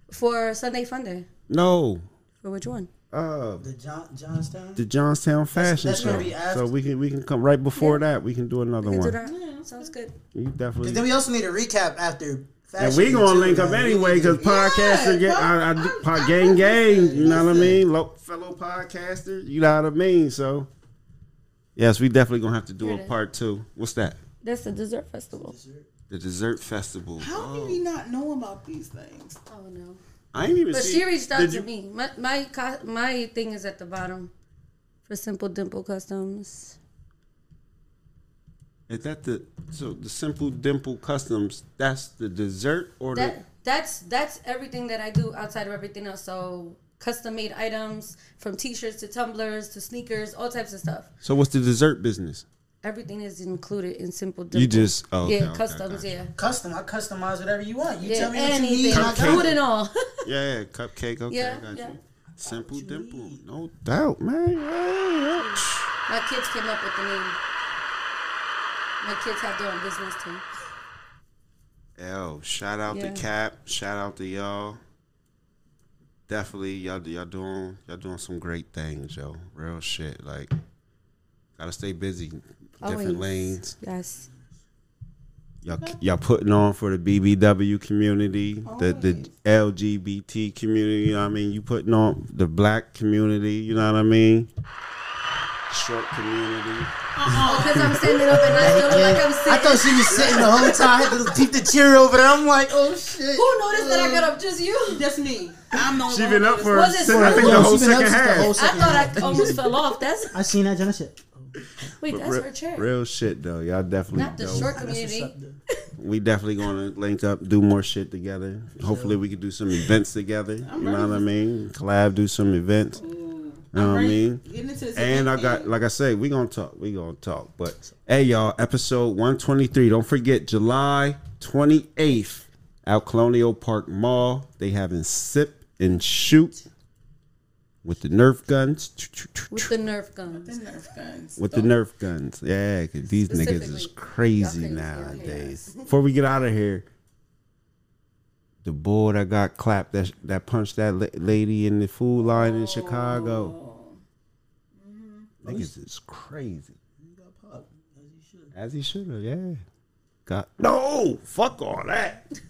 for 0.10 0.54
Sunday 0.54 0.86
Fun 0.86 1.04
Day? 1.04 1.26
No. 1.50 2.00
For 2.42 2.50
which 2.50 2.66
one? 2.66 2.88
Uh, 3.12 3.58
The 3.58 3.74
John, 3.74 4.08
Johnstown. 4.16 4.74
the 4.76 4.86
Johnstown 4.86 5.46
Fashion 5.46 5.90
that's 5.90 6.02
Show. 6.02 6.14
gonna 6.14 6.24
be 6.24 6.34
after. 6.34 6.60
So 6.60 6.68
we 6.72 6.82
can 6.82 6.98
we 6.98 7.10
can 7.10 7.24
come 7.24 7.42
right 7.42 7.62
before 7.62 8.00
that. 8.00 8.24
We 8.24 8.34
can 8.34 8.48
do 8.48 8.62
another 8.62 8.90
We 8.90 8.98
can 8.98 9.12
one. 9.14 9.28
do 9.28 9.40
that. 9.58 9.68
Sounds 9.68 9.90
good. 9.90 10.14
You 10.34 10.46
definitely. 10.46 10.92
Then 10.92 11.04
we 11.04 11.12
also 11.12 11.32
need 11.34 11.44
a 11.44 11.50
recap 11.52 11.98
after. 11.98 12.46
And 12.74 12.98
we 12.98 13.12
gonna 13.12 13.32
too, 13.34 13.40
link 13.40 13.60
up 13.60 13.72
man. 13.72 13.86
anyway 13.86 14.16
because 14.16 14.38
podcaster 14.40 15.18
get 15.20 15.36
I, 15.36 15.72
I, 15.72 15.74
do- 15.74 16.00
pod, 16.04 16.28
gang 16.28 16.56
gang. 16.56 17.16
You 17.16 17.26
know 17.28 17.46
what 17.46 17.56
I 17.56 17.60
mean? 17.60 17.92
Lo, 17.94 18.14
fellow 18.18 18.54
podcaster. 18.54 19.48
You 19.48 19.62
know 19.62 19.82
what 19.82 19.94
I 19.94 19.96
mean? 19.96 20.30
So 20.30 20.68
yes, 21.76 22.00
we 22.00 22.10
definitely 22.10 22.42
gonna 22.42 22.56
have 22.56 22.66
to 22.66 22.74
do 22.74 22.88
Here 22.88 22.96
a 22.96 22.98
it 22.98 23.02
is. 23.04 23.08
part 23.08 23.34
two. 23.34 23.66
What's 23.76 23.94
that? 23.94 24.18
That's 24.44 24.64
the 24.64 24.72
dessert 24.74 25.10
festival. 25.12 25.56
The 26.10 26.18
dessert 26.18 26.60
festival. 26.60 27.20
How 27.20 27.54
do 27.56 27.66
we 27.66 27.80
oh. 27.80 27.84
not 27.84 28.10
know 28.10 28.34
about 28.34 28.66
these 28.66 28.90
things? 28.90 29.40
Oh 29.52 29.70
no. 29.70 29.96
I 30.34 30.48
ain't 30.48 30.58
even. 30.58 30.74
But 30.74 30.84
see, 30.84 31.00
she 31.00 31.06
reached 31.06 31.32
out 31.32 31.40
did 31.40 31.52
to 31.52 31.58
you- 31.58 31.64
me. 31.64 31.90
My 31.94 32.12
my 32.18 32.48
my 32.84 33.30
thing 33.34 33.54
is 33.54 33.66
at 33.66 33.80
the 33.80 33.86
bottom 33.86 34.32
for 35.04 35.16
Simple 35.16 35.48
Dimple 35.50 35.84
Customs. 35.84 36.80
Is 38.90 39.00
that 39.02 39.24
the 39.24 39.44
so 39.72 39.94
the 39.94 40.10
simple 40.10 40.50
dimple 40.50 40.98
customs? 40.98 41.64
That's 41.78 42.08
the 42.10 42.30
dessert 42.30 42.94
or 43.00 43.16
That 43.16 43.46
that's 43.64 44.00
that's 44.00 44.40
everything 44.46 44.88
that 44.88 45.02
I 45.02 45.10
do 45.10 45.34
outside 45.36 45.68
of 45.68 45.74
everything 45.74 46.08
else. 46.08 46.24
So 46.24 46.76
custom 47.00 47.36
made 47.36 47.52
items 47.54 48.16
from 48.38 48.56
t-shirts 48.56 48.98
to 49.02 49.08
tumblers 49.08 49.70
to 49.70 49.82
sneakers, 49.82 50.34
all 50.34 50.50
types 50.50 50.74
of 50.74 50.80
stuff. 50.80 51.06
So 51.20 51.36
what's 51.36 51.52
the 51.52 51.60
dessert 51.60 52.02
business? 52.02 52.46
Everything 52.84 53.22
is 53.24 53.42
included 53.42 53.98
in 53.98 54.12
Simple 54.12 54.46
Dimple. 54.46 54.62
You 54.62 54.68
just 54.68 55.06
oh, 55.12 55.24
okay, 55.26 55.40
yeah, 55.40 55.50
okay, 55.50 55.58
customs, 55.58 55.96
gotcha. 55.96 56.08
yeah. 56.08 56.26
Custom. 56.38 56.74
I 56.74 56.84
customize 56.84 57.40
whatever 57.40 57.62
you 57.64 57.76
want. 57.76 58.00
You 58.02 58.10
Yeah, 58.12 58.20
tell 58.20 58.32
me 58.32 58.40
what 58.40 58.54
you 58.54 58.62
need. 58.62 58.68
anything, 58.70 58.92
and 58.94 59.02
I 59.02 59.16
got 59.16 59.18
food 59.18 59.46
it. 59.46 59.50
and 59.50 59.60
all. 59.60 59.90
Yeah, 60.28 60.58
yeah, 60.60 60.64
cupcake. 60.66 61.22
Okay, 61.22 61.36
Yeah, 61.36 61.58
I 61.58 61.66
got 61.66 61.78
yeah. 61.78 61.88
you. 61.90 61.98
Simple 62.36 62.80
dimple, 62.82 63.32
no 63.46 63.70
doubt, 63.84 64.22
man. 64.22 64.52
Yeah, 64.54 64.60
yeah. 64.60 65.56
My 66.10 66.22
kids 66.30 66.48
came 66.54 66.64
up 66.70 66.82
with 66.84 66.96
the 66.96 67.04
name. 67.04 67.32
My 69.08 69.16
kids 69.24 69.40
have 69.40 69.58
their 69.58 69.72
own 69.72 69.82
business 69.82 70.14
too. 70.22 70.36
Yo, 71.98 72.42
shout 72.44 72.80
out 72.80 72.98
Yeah. 72.98 73.12
to 73.14 73.20
Cap. 73.22 73.54
Shout 73.66 73.98
out 73.98 74.18
to 74.18 74.26
y'all. 74.26 74.78
Definitely, 76.28 76.76
y'all 76.76 77.02
y'all 77.08 77.26
doing 77.26 77.78
y'all 77.88 77.98
doing 77.98 78.18
some 78.18 78.38
great 78.38 78.74
things, 78.74 79.16
yo. 79.16 79.38
Real 79.56 79.80
shit. 79.80 80.24
Like, 80.26 80.52
gotta 81.58 81.72
stay 81.72 81.94
busy. 81.94 82.28
Different 82.28 83.16
Always. 83.16 83.16
lanes. 83.18 83.78
Yes. 83.82 84.30
Y'all 85.64 85.80
y'all 86.02 86.18
putting 86.18 86.52
on 86.52 86.74
for 86.74 86.96
the 86.96 86.98
BBW 86.98 87.80
community, 87.82 88.56
the 88.78 88.94
the 88.94 89.30
LGBT 89.46 90.54
community. 90.54 91.08
You 91.08 91.14
know 91.14 91.22
what 91.22 91.26
I 91.32 91.34
mean? 91.34 91.52
You 91.54 91.62
putting 91.62 91.94
on 91.94 92.28
the 92.32 92.46
black 92.48 92.94
community. 92.94 93.54
You 93.56 93.74
know 93.74 93.92
what 93.92 94.00
I 94.00 94.04
mean? 94.04 94.50
Short 95.74 96.06
community. 96.10 96.86
Because 97.18 97.82
I'm 97.82 97.96
standing 97.96 98.30
up 98.30 98.40
and 98.44 98.54
I 98.56 98.80
feel 98.90 99.02
like 99.02 99.26
I'm 99.26 99.32
sitting. 99.34 99.54
I 99.54 99.58
thought 99.58 99.80
she 99.80 99.94
was 99.96 100.08
sitting 100.08 100.38
the 100.38 100.52
whole 100.52 100.72
time. 100.72 101.02
I 101.02 101.04
had 101.04 101.26
to 101.26 101.34
keep 101.34 101.52
the 101.52 101.62
chair 101.62 101.96
over 101.98 102.18
there. 102.18 102.28
I'm 102.28 102.46
like, 102.46 102.70
oh 102.72 102.96
shit. 102.96 103.36
Who 103.36 103.60
noticed 103.60 103.90
that 103.90 104.00
I 104.00 104.12
got 104.12 104.24
up? 104.24 104.40
Just 104.40 104.60
you? 104.62 104.98
That's 105.00 105.18
me. 105.18 105.52
I'm 105.72 105.98
no 105.98 106.10
She 106.12 106.26
been 106.28 106.46
up 106.46 106.60
for 106.60 106.78
Was 106.78 106.94
it 107.10 107.14
I 107.16 107.34
think 107.34 107.46
oh, 107.48 107.52
the 107.52 107.62
whole 107.62 107.78
She 107.78 107.86
been 107.86 107.94
up 107.94 108.08
second 108.08 108.12
since 108.12 108.12
the 108.12 108.18
half. 108.18 108.38
whole 108.38 108.52
I 108.52 108.54
thought 108.54 108.96
half. 108.96 109.18
I 109.18 109.22
almost 109.26 109.56
fell 109.56 109.76
off. 109.76 110.00
That's 110.00 110.28
I 110.36 110.42
seen 110.44 110.64
that, 110.66 110.78
Jenna 110.78 110.94
shit. 110.94 111.22
wait, 112.02 112.18
that's 112.18 112.30
real, 112.30 112.44
her 112.44 112.52
chair. 112.52 112.76
real 112.78 113.04
shit 113.06 113.42
though. 113.44 113.60
Y'all 113.62 113.84
definitely 113.84 114.24
Not 114.24 114.38
the 114.38 114.46
dope. 114.46 114.60
short 114.60 114.78
community. 114.78 115.34
We 115.98 116.20
definitely 116.20 116.58
gonna 116.58 116.92
link 116.96 117.24
up, 117.24 117.46
do 117.46 117.60
more 117.60 117.82
shit 117.82 118.12
together. 118.12 118.62
Hopefully, 118.84 119.16
we 119.16 119.28
could 119.30 119.40
do 119.42 119.50
some 119.50 119.72
events 119.72 120.14
together. 120.14 120.56
You 120.56 120.64
know 120.78 121.08
what 121.08 121.16
I 121.18 121.20
mean? 121.20 121.70
Collab, 121.72 122.14
do 122.14 122.28
some 122.28 122.54
events. 122.54 123.02
You 123.74 123.82
know 123.82 123.94
what 123.94 124.00
I 124.00 124.08
mean? 124.08 124.42
Getting 124.46 124.70
into 124.70 124.86
this 124.86 124.98
And 124.98 125.30
I 125.30 125.40
got, 125.42 125.68
like 125.68 125.84
I 125.84 125.88
say, 125.90 126.16
we 126.16 126.30
gonna 126.30 126.48
talk. 126.48 126.80
We 126.80 126.94
gonna 126.94 127.14
talk. 127.14 127.52
But 127.58 127.92
hey, 128.08 128.24
y'all, 128.24 128.56
episode 128.60 129.18
one 129.18 129.38
twenty 129.38 129.68
three. 129.68 129.90
Don't 129.90 130.06
forget 130.06 130.48
July 130.48 131.18
twenty 131.40 131.88
eighth, 131.98 132.48
out 132.86 133.06
Colonial 133.06 133.54
Park 133.54 133.88
Mall. 133.88 134.48
They 134.58 134.70
having 134.72 135.04
sip 135.04 135.64
and 135.80 136.02
shoot 136.02 136.66
with 137.84 138.02
the 138.02 138.10
Nerf 138.10 138.46
guns. 138.48 138.92
With 139.52 139.70
the 139.70 139.78
Nerf 139.78 140.14
guns. 140.16 140.60
The 140.60 140.66
Nerf 140.66 140.96
guns. 140.96 141.38
With 141.38 141.52
the 141.52 141.60
oh. 141.60 141.64
Nerf 141.64 141.98
guns, 142.00 142.44
yeah, 142.46 142.86
'cause 142.88 143.08
these 143.10 143.30
niggas 143.30 143.62
is 143.62 143.84
Specifically. 143.84 143.94
crazy 143.96 144.62
Y'all 144.62 144.70
crazy, 144.70 144.76
nowadays. 144.76 145.76
Before 145.78 146.02
we 146.02 146.12
get 146.14 146.26
out 146.26 146.44
of 146.44 146.52
here, 146.54 146.84
the 148.68 148.74
boy 148.74 149.14
that 149.14 149.30
got 149.30 149.56
clapped, 149.56 149.94
that 149.94 150.12
that 150.26 150.46
punched 150.46 150.76
that 150.76 150.94
la- 150.94 151.08
lady 151.14 151.68
in 151.68 151.80
the 151.80 151.88
food 151.88 152.26
line 152.26 152.54
in 152.54 152.68
Chicago, 152.68 153.46
oh. 153.56 153.88
mm-hmm. 154.86 155.50
niggas 155.50 155.78
is 155.78 156.02
crazy. 156.06 156.74
As 158.54 158.74
he 158.74 158.82
should 158.82 159.08
have, 159.08 159.22
yeah. 159.22 159.54
Got 160.26 160.50
no, 160.60 161.18
fuck 161.24 161.62
all 161.62 161.82
that. 161.88 162.42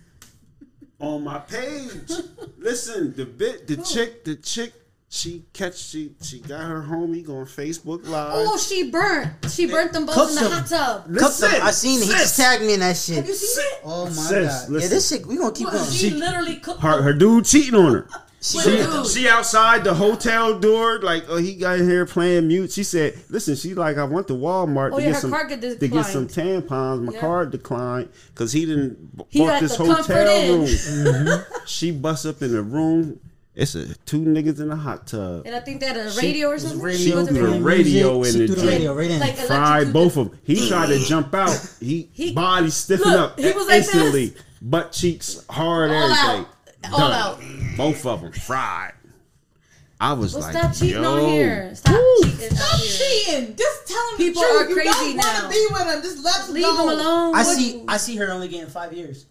On 1.00 1.24
my 1.24 1.38
page, 1.38 2.12
listen, 2.58 3.16
the 3.16 3.28
bit, 3.28 3.68
the 3.68 3.78
chick, 3.78 4.24
the 4.24 4.38
chick, 4.38 4.74
she 5.10 5.46
catch, 5.54 5.78
she 5.78 6.12
she 6.22 6.40
got 6.40 6.62
her 6.64 6.82
homie 6.82 7.26
going 7.26 7.46
Facebook 7.46 8.06
Live. 8.08 8.32
Oh, 8.34 8.58
she 8.58 8.92
burnt. 8.92 9.30
She 9.50 9.66
burnt 9.66 9.94
them 9.94 10.06
both 10.06 10.16
Cooked 10.16 10.30
in 10.32 10.36
the 10.36 10.42
them. 10.42 10.52
hot 10.52 10.68
tub. 10.68 11.16
Cooked 11.18 11.40
them. 11.40 11.62
I 11.64 11.72
seen 11.72 12.02
it. 12.02 12.06
He 12.08 12.12
just 12.12 12.36
tagged 12.38 12.62
me 12.64 12.74
in 12.74 12.82
that 12.82 12.98
shit. 12.98 13.16
Have 13.18 13.28
you 13.28 13.34
seen 13.34 13.66
it? 13.66 13.82
Oh 13.86 14.06
my 14.06 14.12
Sis, 14.12 14.30
god. 14.30 14.42
Yeah, 14.70 14.74
listen. 14.74 14.90
this 14.90 15.10
shit. 15.10 15.26
We 15.26 15.38
gonna 15.38 15.54
keep 15.54 15.70
going. 15.72 15.90
She, 15.92 16.10
literally 16.10 16.58
cooked 16.58 16.82
her, 16.82 17.02
her 17.02 17.14
dude 17.14 17.46
cheating 17.46 17.76
on 17.76 17.94
her. 17.94 18.08
She, 18.40 18.60
She, 18.60 18.70
Dude. 18.70 19.08
she 19.08 19.28
outside 19.28 19.84
the 19.84 19.96
hotel 19.96 20.60
door, 20.60 21.00
like 21.00 21.24
oh 21.28 21.38
he 21.38 21.56
got 21.56 21.80
in 21.80 21.90
here 21.90 22.06
playing 22.06 22.48
mute. 22.48 22.72
She 22.72 22.84
said, 22.84 23.16
"Listen, 23.30 23.56
she 23.56 23.74
like 23.74 23.98
I 23.98 24.04
went 24.04 24.28
to 24.28 24.34
Walmart 24.36 24.92
Oh, 24.94 24.98
to 24.98 25.02
yeah, 25.02 25.08
get 25.08 25.16
her 25.16 25.22
some 25.22 25.32
card 25.32 25.50
get 25.50 25.80
to 25.80 25.88
get 25.88 26.06
some 26.06 26.28
tampons. 26.28 27.02
My 27.04 27.14
Yeah. 27.14 27.20
card 27.20 27.52
declined 27.52 28.10
because 28.34 28.52
he 28.52 28.66
didn't 28.68 29.18
b- 29.18 29.24
He 29.30 29.40
bought 29.40 29.48
got 29.48 29.62
this 29.62 29.76
the 29.78 29.86
Comfort 29.86 30.06
hotel 30.06 30.28
Inn. 30.28 30.52
room. 30.60 30.68
Mm-hmm. 30.68 31.66
She 31.66 31.92
busts 31.92 32.26
up 32.28 32.42
in 32.44 32.52
the 32.54 32.62
room 32.62 33.20
It's 33.58 33.74
a 33.74 33.94
two 34.06 34.20
niggas 34.20 34.60
in 34.62 34.70
a 34.72 34.76
hot 34.76 35.08
tub. 35.08 35.48
And 35.48 35.56
I 35.56 35.60
think 35.62 35.80
they 35.80 35.88
had 35.88 35.98
a 35.98 36.12
radio 36.12 36.50
or 36.50 36.60
something. 36.60 36.80
radio, 36.80 37.00
She 37.06 37.14
wasn't 37.16 37.38
threw 37.38 37.52
the 37.54 37.60
radio 37.62 38.20
music, 38.20 38.42
in 38.42 38.48
she 38.48 38.54
the 38.54 38.54
threw 38.54 38.56
the 38.56 38.62
drink. 38.62 38.80
radio 38.80 38.94
right 38.96 39.10
in. 39.12 39.20
Like 39.20 39.36
Fried 39.36 39.92
both 39.92 40.16
of 40.16 40.30
them. 40.30 40.40
He 40.44 40.68
tried 40.70 40.88
to 40.90 41.00
jump 41.00 41.34
out. 41.34 41.76
He, 41.80 42.08
He- 42.14 42.34
body 42.34 42.70
stiffened 42.70 43.12
Look, 43.12 43.32
up 43.32 43.40
he 43.40 43.52
was 43.52 43.68
like 43.68 43.80
this. 43.80 43.96
instantly. 43.96 44.34
Butt 44.62 44.92
cheeks 44.92 45.44
hard, 45.50 45.90
All 45.90 45.96
everything. 46.12 46.46
out. 46.86 46.94
All 46.94 47.12
out. 47.12 47.42
Both 47.76 48.06
of 48.06 48.22
them 48.22 48.32
fried. 48.32 48.94
I 50.00 50.14
was 50.14 50.36
Well, 50.36 50.44
like, 50.44 50.56
stop 50.56 50.74
cheating 50.76 51.02
yo. 51.02 51.14
on 51.26 51.30
here. 51.32 51.74
Stop 51.74 51.96
cheating 52.22 52.56
Stop 52.56 52.80
here. 52.80 52.92
cheating. 53.26 53.56
Just 53.56 53.88
tell 53.88 54.10
him 54.12 54.18
People 54.18 54.42
the 54.44 54.48
truth. 54.50 54.62
are 54.62 54.70
you 54.70 54.76
crazy 54.76 54.90
don't 54.90 55.18
now. 55.18 55.24
want 55.42 55.44
to 55.44 55.50
be 55.50 55.68
with 55.72 55.96
him. 55.96 56.02
Just 56.04 56.24
let 56.24 56.48
him 56.48 56.54
Leave 56.54 56.64
go. 56.64 56.84
him 56.84 57.00
alone. 57.00 57.36
I 57.36 57.42
see. 57.42 57.84
I 57.88 57.98
see 57.98 58.16
her 58.18 58.32
only 58.32 58.48
getting 58.50 58.68
five 58.70 58.94
years. 58.94 59.26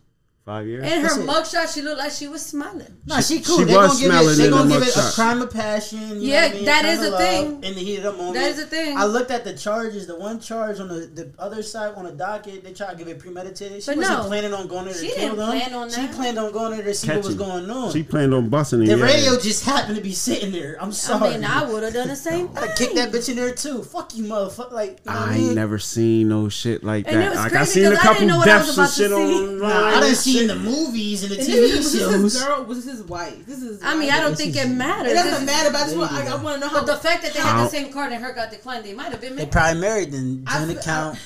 Five 0.47 0.69
years. 0.69 0.85
And 0.89 1.03
her 1.05 1.11
mugshot, 1.27 1.75
she 1.75 1.83
looked 1.83 1.99
like 1.99 2.13
she 2.13 2.29
was 2.29 2.41
smiling. 2.41 2.87
Nah, 3.05 3.19
she 3.19 3.41
cool. 3.41 3.59
she 3.59 3.65
they 3.65 3.77
was 3.77 4.01
gonna 4.01 4.01
give 4.01 4.07
it. 4.07 4.13
smelling 4.23 4.39
They 4.39 4.45
in 4.45 4.51
gonna 4.53 4.69
the 4.69 4.79
give 4.79 4.89
it 4.89 4.97
a 4.97 5.13
crime 5.13 5.43
of 5.43 5.53
passion. 5.53 6.21
You 6.23 6.29
Yeah, 6.31 6.41
know 6.43 6.47
what 6.47 6.51
I 6.53 6.55
mean? 6.55 6.65
that 6.67 6.81
Crime 6.83 6.93
is 6.95 7.03
a 7.03 7.11
love 7.11 7.19
thing. 7.21 7.47
In 7.65 7.75
the 7.75 7.81
heat 7.81 7.97
of 7.97 8.03
the 8.05 8.13
moment. 8.13 8.35
That 8.37 8.51
is 8.53 8.59
a 8.61 8.67
thing. 8.67 8.97
I 8.97 9.05
looked 9.07 9.33
at 9.33 9.43
the 9.43 9.55
charges. 9.55 10.07
The 10.07 10.15
one 10.17 10.39
charge 10.39 10.79
on 10.79 10.87
the, 10.87 11.01
the 11.13 11.33
other 11.41 11.65
side 11.65 11.95
on 11.97 12.05
the 12.05 12.13
docket, 12.13 12.63
they 12.63 12.73
tried 12.73 12.93
to 12.93 12.97
give 12.97 13.09
it 13.09 13.19
premeditated. 13.19 13.83
She 13.83 13.91
But 13.91 13.97
wasn't 13.97 14.19
no. 14.21 14.27
planning 14.29 14.55
on 14.55 14.69
going 14.69 14.85
there 14.85 14.95
to 14.95 15.01
She 15.01 15.09
kill 15.09 15.17
didn't 15.17 15.37
them. 15.39 15.51
plan 15.51 15.75
on 15.75 15.89
that. 15.89 16.01
She 16.01 16.07
planned 16.17 16.39
on 16.39 16.53
going 16.53 16.71
there 16.77 16.85
to 16.85 16.95
see 16.95 17.09
what 17.09 17.17
was 17.17 17.27
Catching. 17.35 17.39
going 17.39 17.71
on. 17.71 17.93
She 17.93 18.03
planned 18.05 18.33
on 18.33 18.49
busting 18.49 18.83
it. 18.85 18.87
the 18.87 18.99
yeah. 18.99 19.05
radio 19.05 19.37
just 19.41 19.65
happened 19.65 19.97
to 19.97 20.03
be 20.03 20.13
sitting 20.13 20.53
there. 20.53 20.77
I'm 20.81 20.93
sorry. 20.93 21.17
I 21.17 21.19
sorry. 21.31 21.41
mean, 21.41 21.45
I 21.51 21.73
would 21.73 21.83
have 21.83 21.93
done 21.93 22.07
the 22.07 22.15
same 22.15 22.47
thing. 22.51 22.63
I 22.71 22.73
kicked 22.77 22.95
that 22.95 23.11
bitch 23.11 23.29
in 23.29 23.35
there 23.35 23.53
too. 23.53 23.83
Fuck 23.83 24.15
you, 24.15 24.23
motherfucker. 24.23 24.71
Like, 24.71 25.01
you 25.05 25.11
know 25.11 25.19
I 25.19 25.25
I 25.25 25.35
mean? 25.39 25.47
ain't 25.47 25.55
never 25.57 25.81
seen 25.81 26.29
no 26.29 26.49
shit 26.49 26.85
like 26.85 27.09
And 27.09 27.17
that. 27.21 27.35
Like 27.35 27.53
I 27.55 27.65
seen 27.65 27.87
a 27.87 27.97
couple 27.97 28.13
didn't 28.21 28.29
know 28.29 28.37
what 28.39 28.49
I 28.49 28.59
was 28.59 28.77
deaths 28.77 29.01
and 29.01 29.13
about 29.13 29.21
shit 29.27 29.29
see. 29.29 29.45
on. 29.45 29.59
Nah, 29.59 29.87
I 29.97 30.01
done 30.37 30.49
seen 30.49 30.49
the 30.49 30.71
movies 30.71 31.23
and 31.23 31.33
the 31.33 31.39
And 31.39 31.47
TV 31.47 31.53
this, 31.53 31.77
was 31.77 31.93
this 31.93 32.03
shows. 32.03 32.23
his 32.23 32.43
girl? 32.43 32.65
Was 32.65 32.85
this 32.85 32.99
his 32.99 33.05
wife? 33.07 33.47
This 33.47 33.63
is. 33.63 33.83
I 33.83 33.97
mean, 33.97 34.11
I 34.11 34.21
don't 34.21 34.31
This 34.37 34.41
think 34.41 34.57
it 34.57 34.69
matters. 34.69 35.13
It 35.13 35.15
doesn't 35.15 35.41
is- 35.43 35.47
matter. 35.47 35.71
But 35.71 35.81
I 35.81 35.85
just 35.85 35.97
want. 35.97 36.13
I, 36.13 36.27
I 36.27 36.35
want 36.43 36.55
to 36.57 36.61
know 36.61 36.69
how. 36.69 36.81
But 36.85 36.87
the 36.87 36.97
fact 36.97 37.23
that 37.23 37.33
they 37.35 37.41
had 37.41 37.65
the 37.65 37.69
same 37.69 37.93
card 37.93 38.13
and 38.13 38.23
her 38.23 38.33
got 38.33 38.51
declined, 38.51 38.85
they 38.85 38.95
might 38.95 39.11
have 39.13 39.21
been 39.21 39.35
Married. 39.37 39.49
They 39.49 39.51
probably 39.51 39.81
married 39.81 40.13
then. 40.13 40.45
I 40.47 40.59
Joint 40.59 40.71
feel- 40.73 40.79
account. 40.81 41.19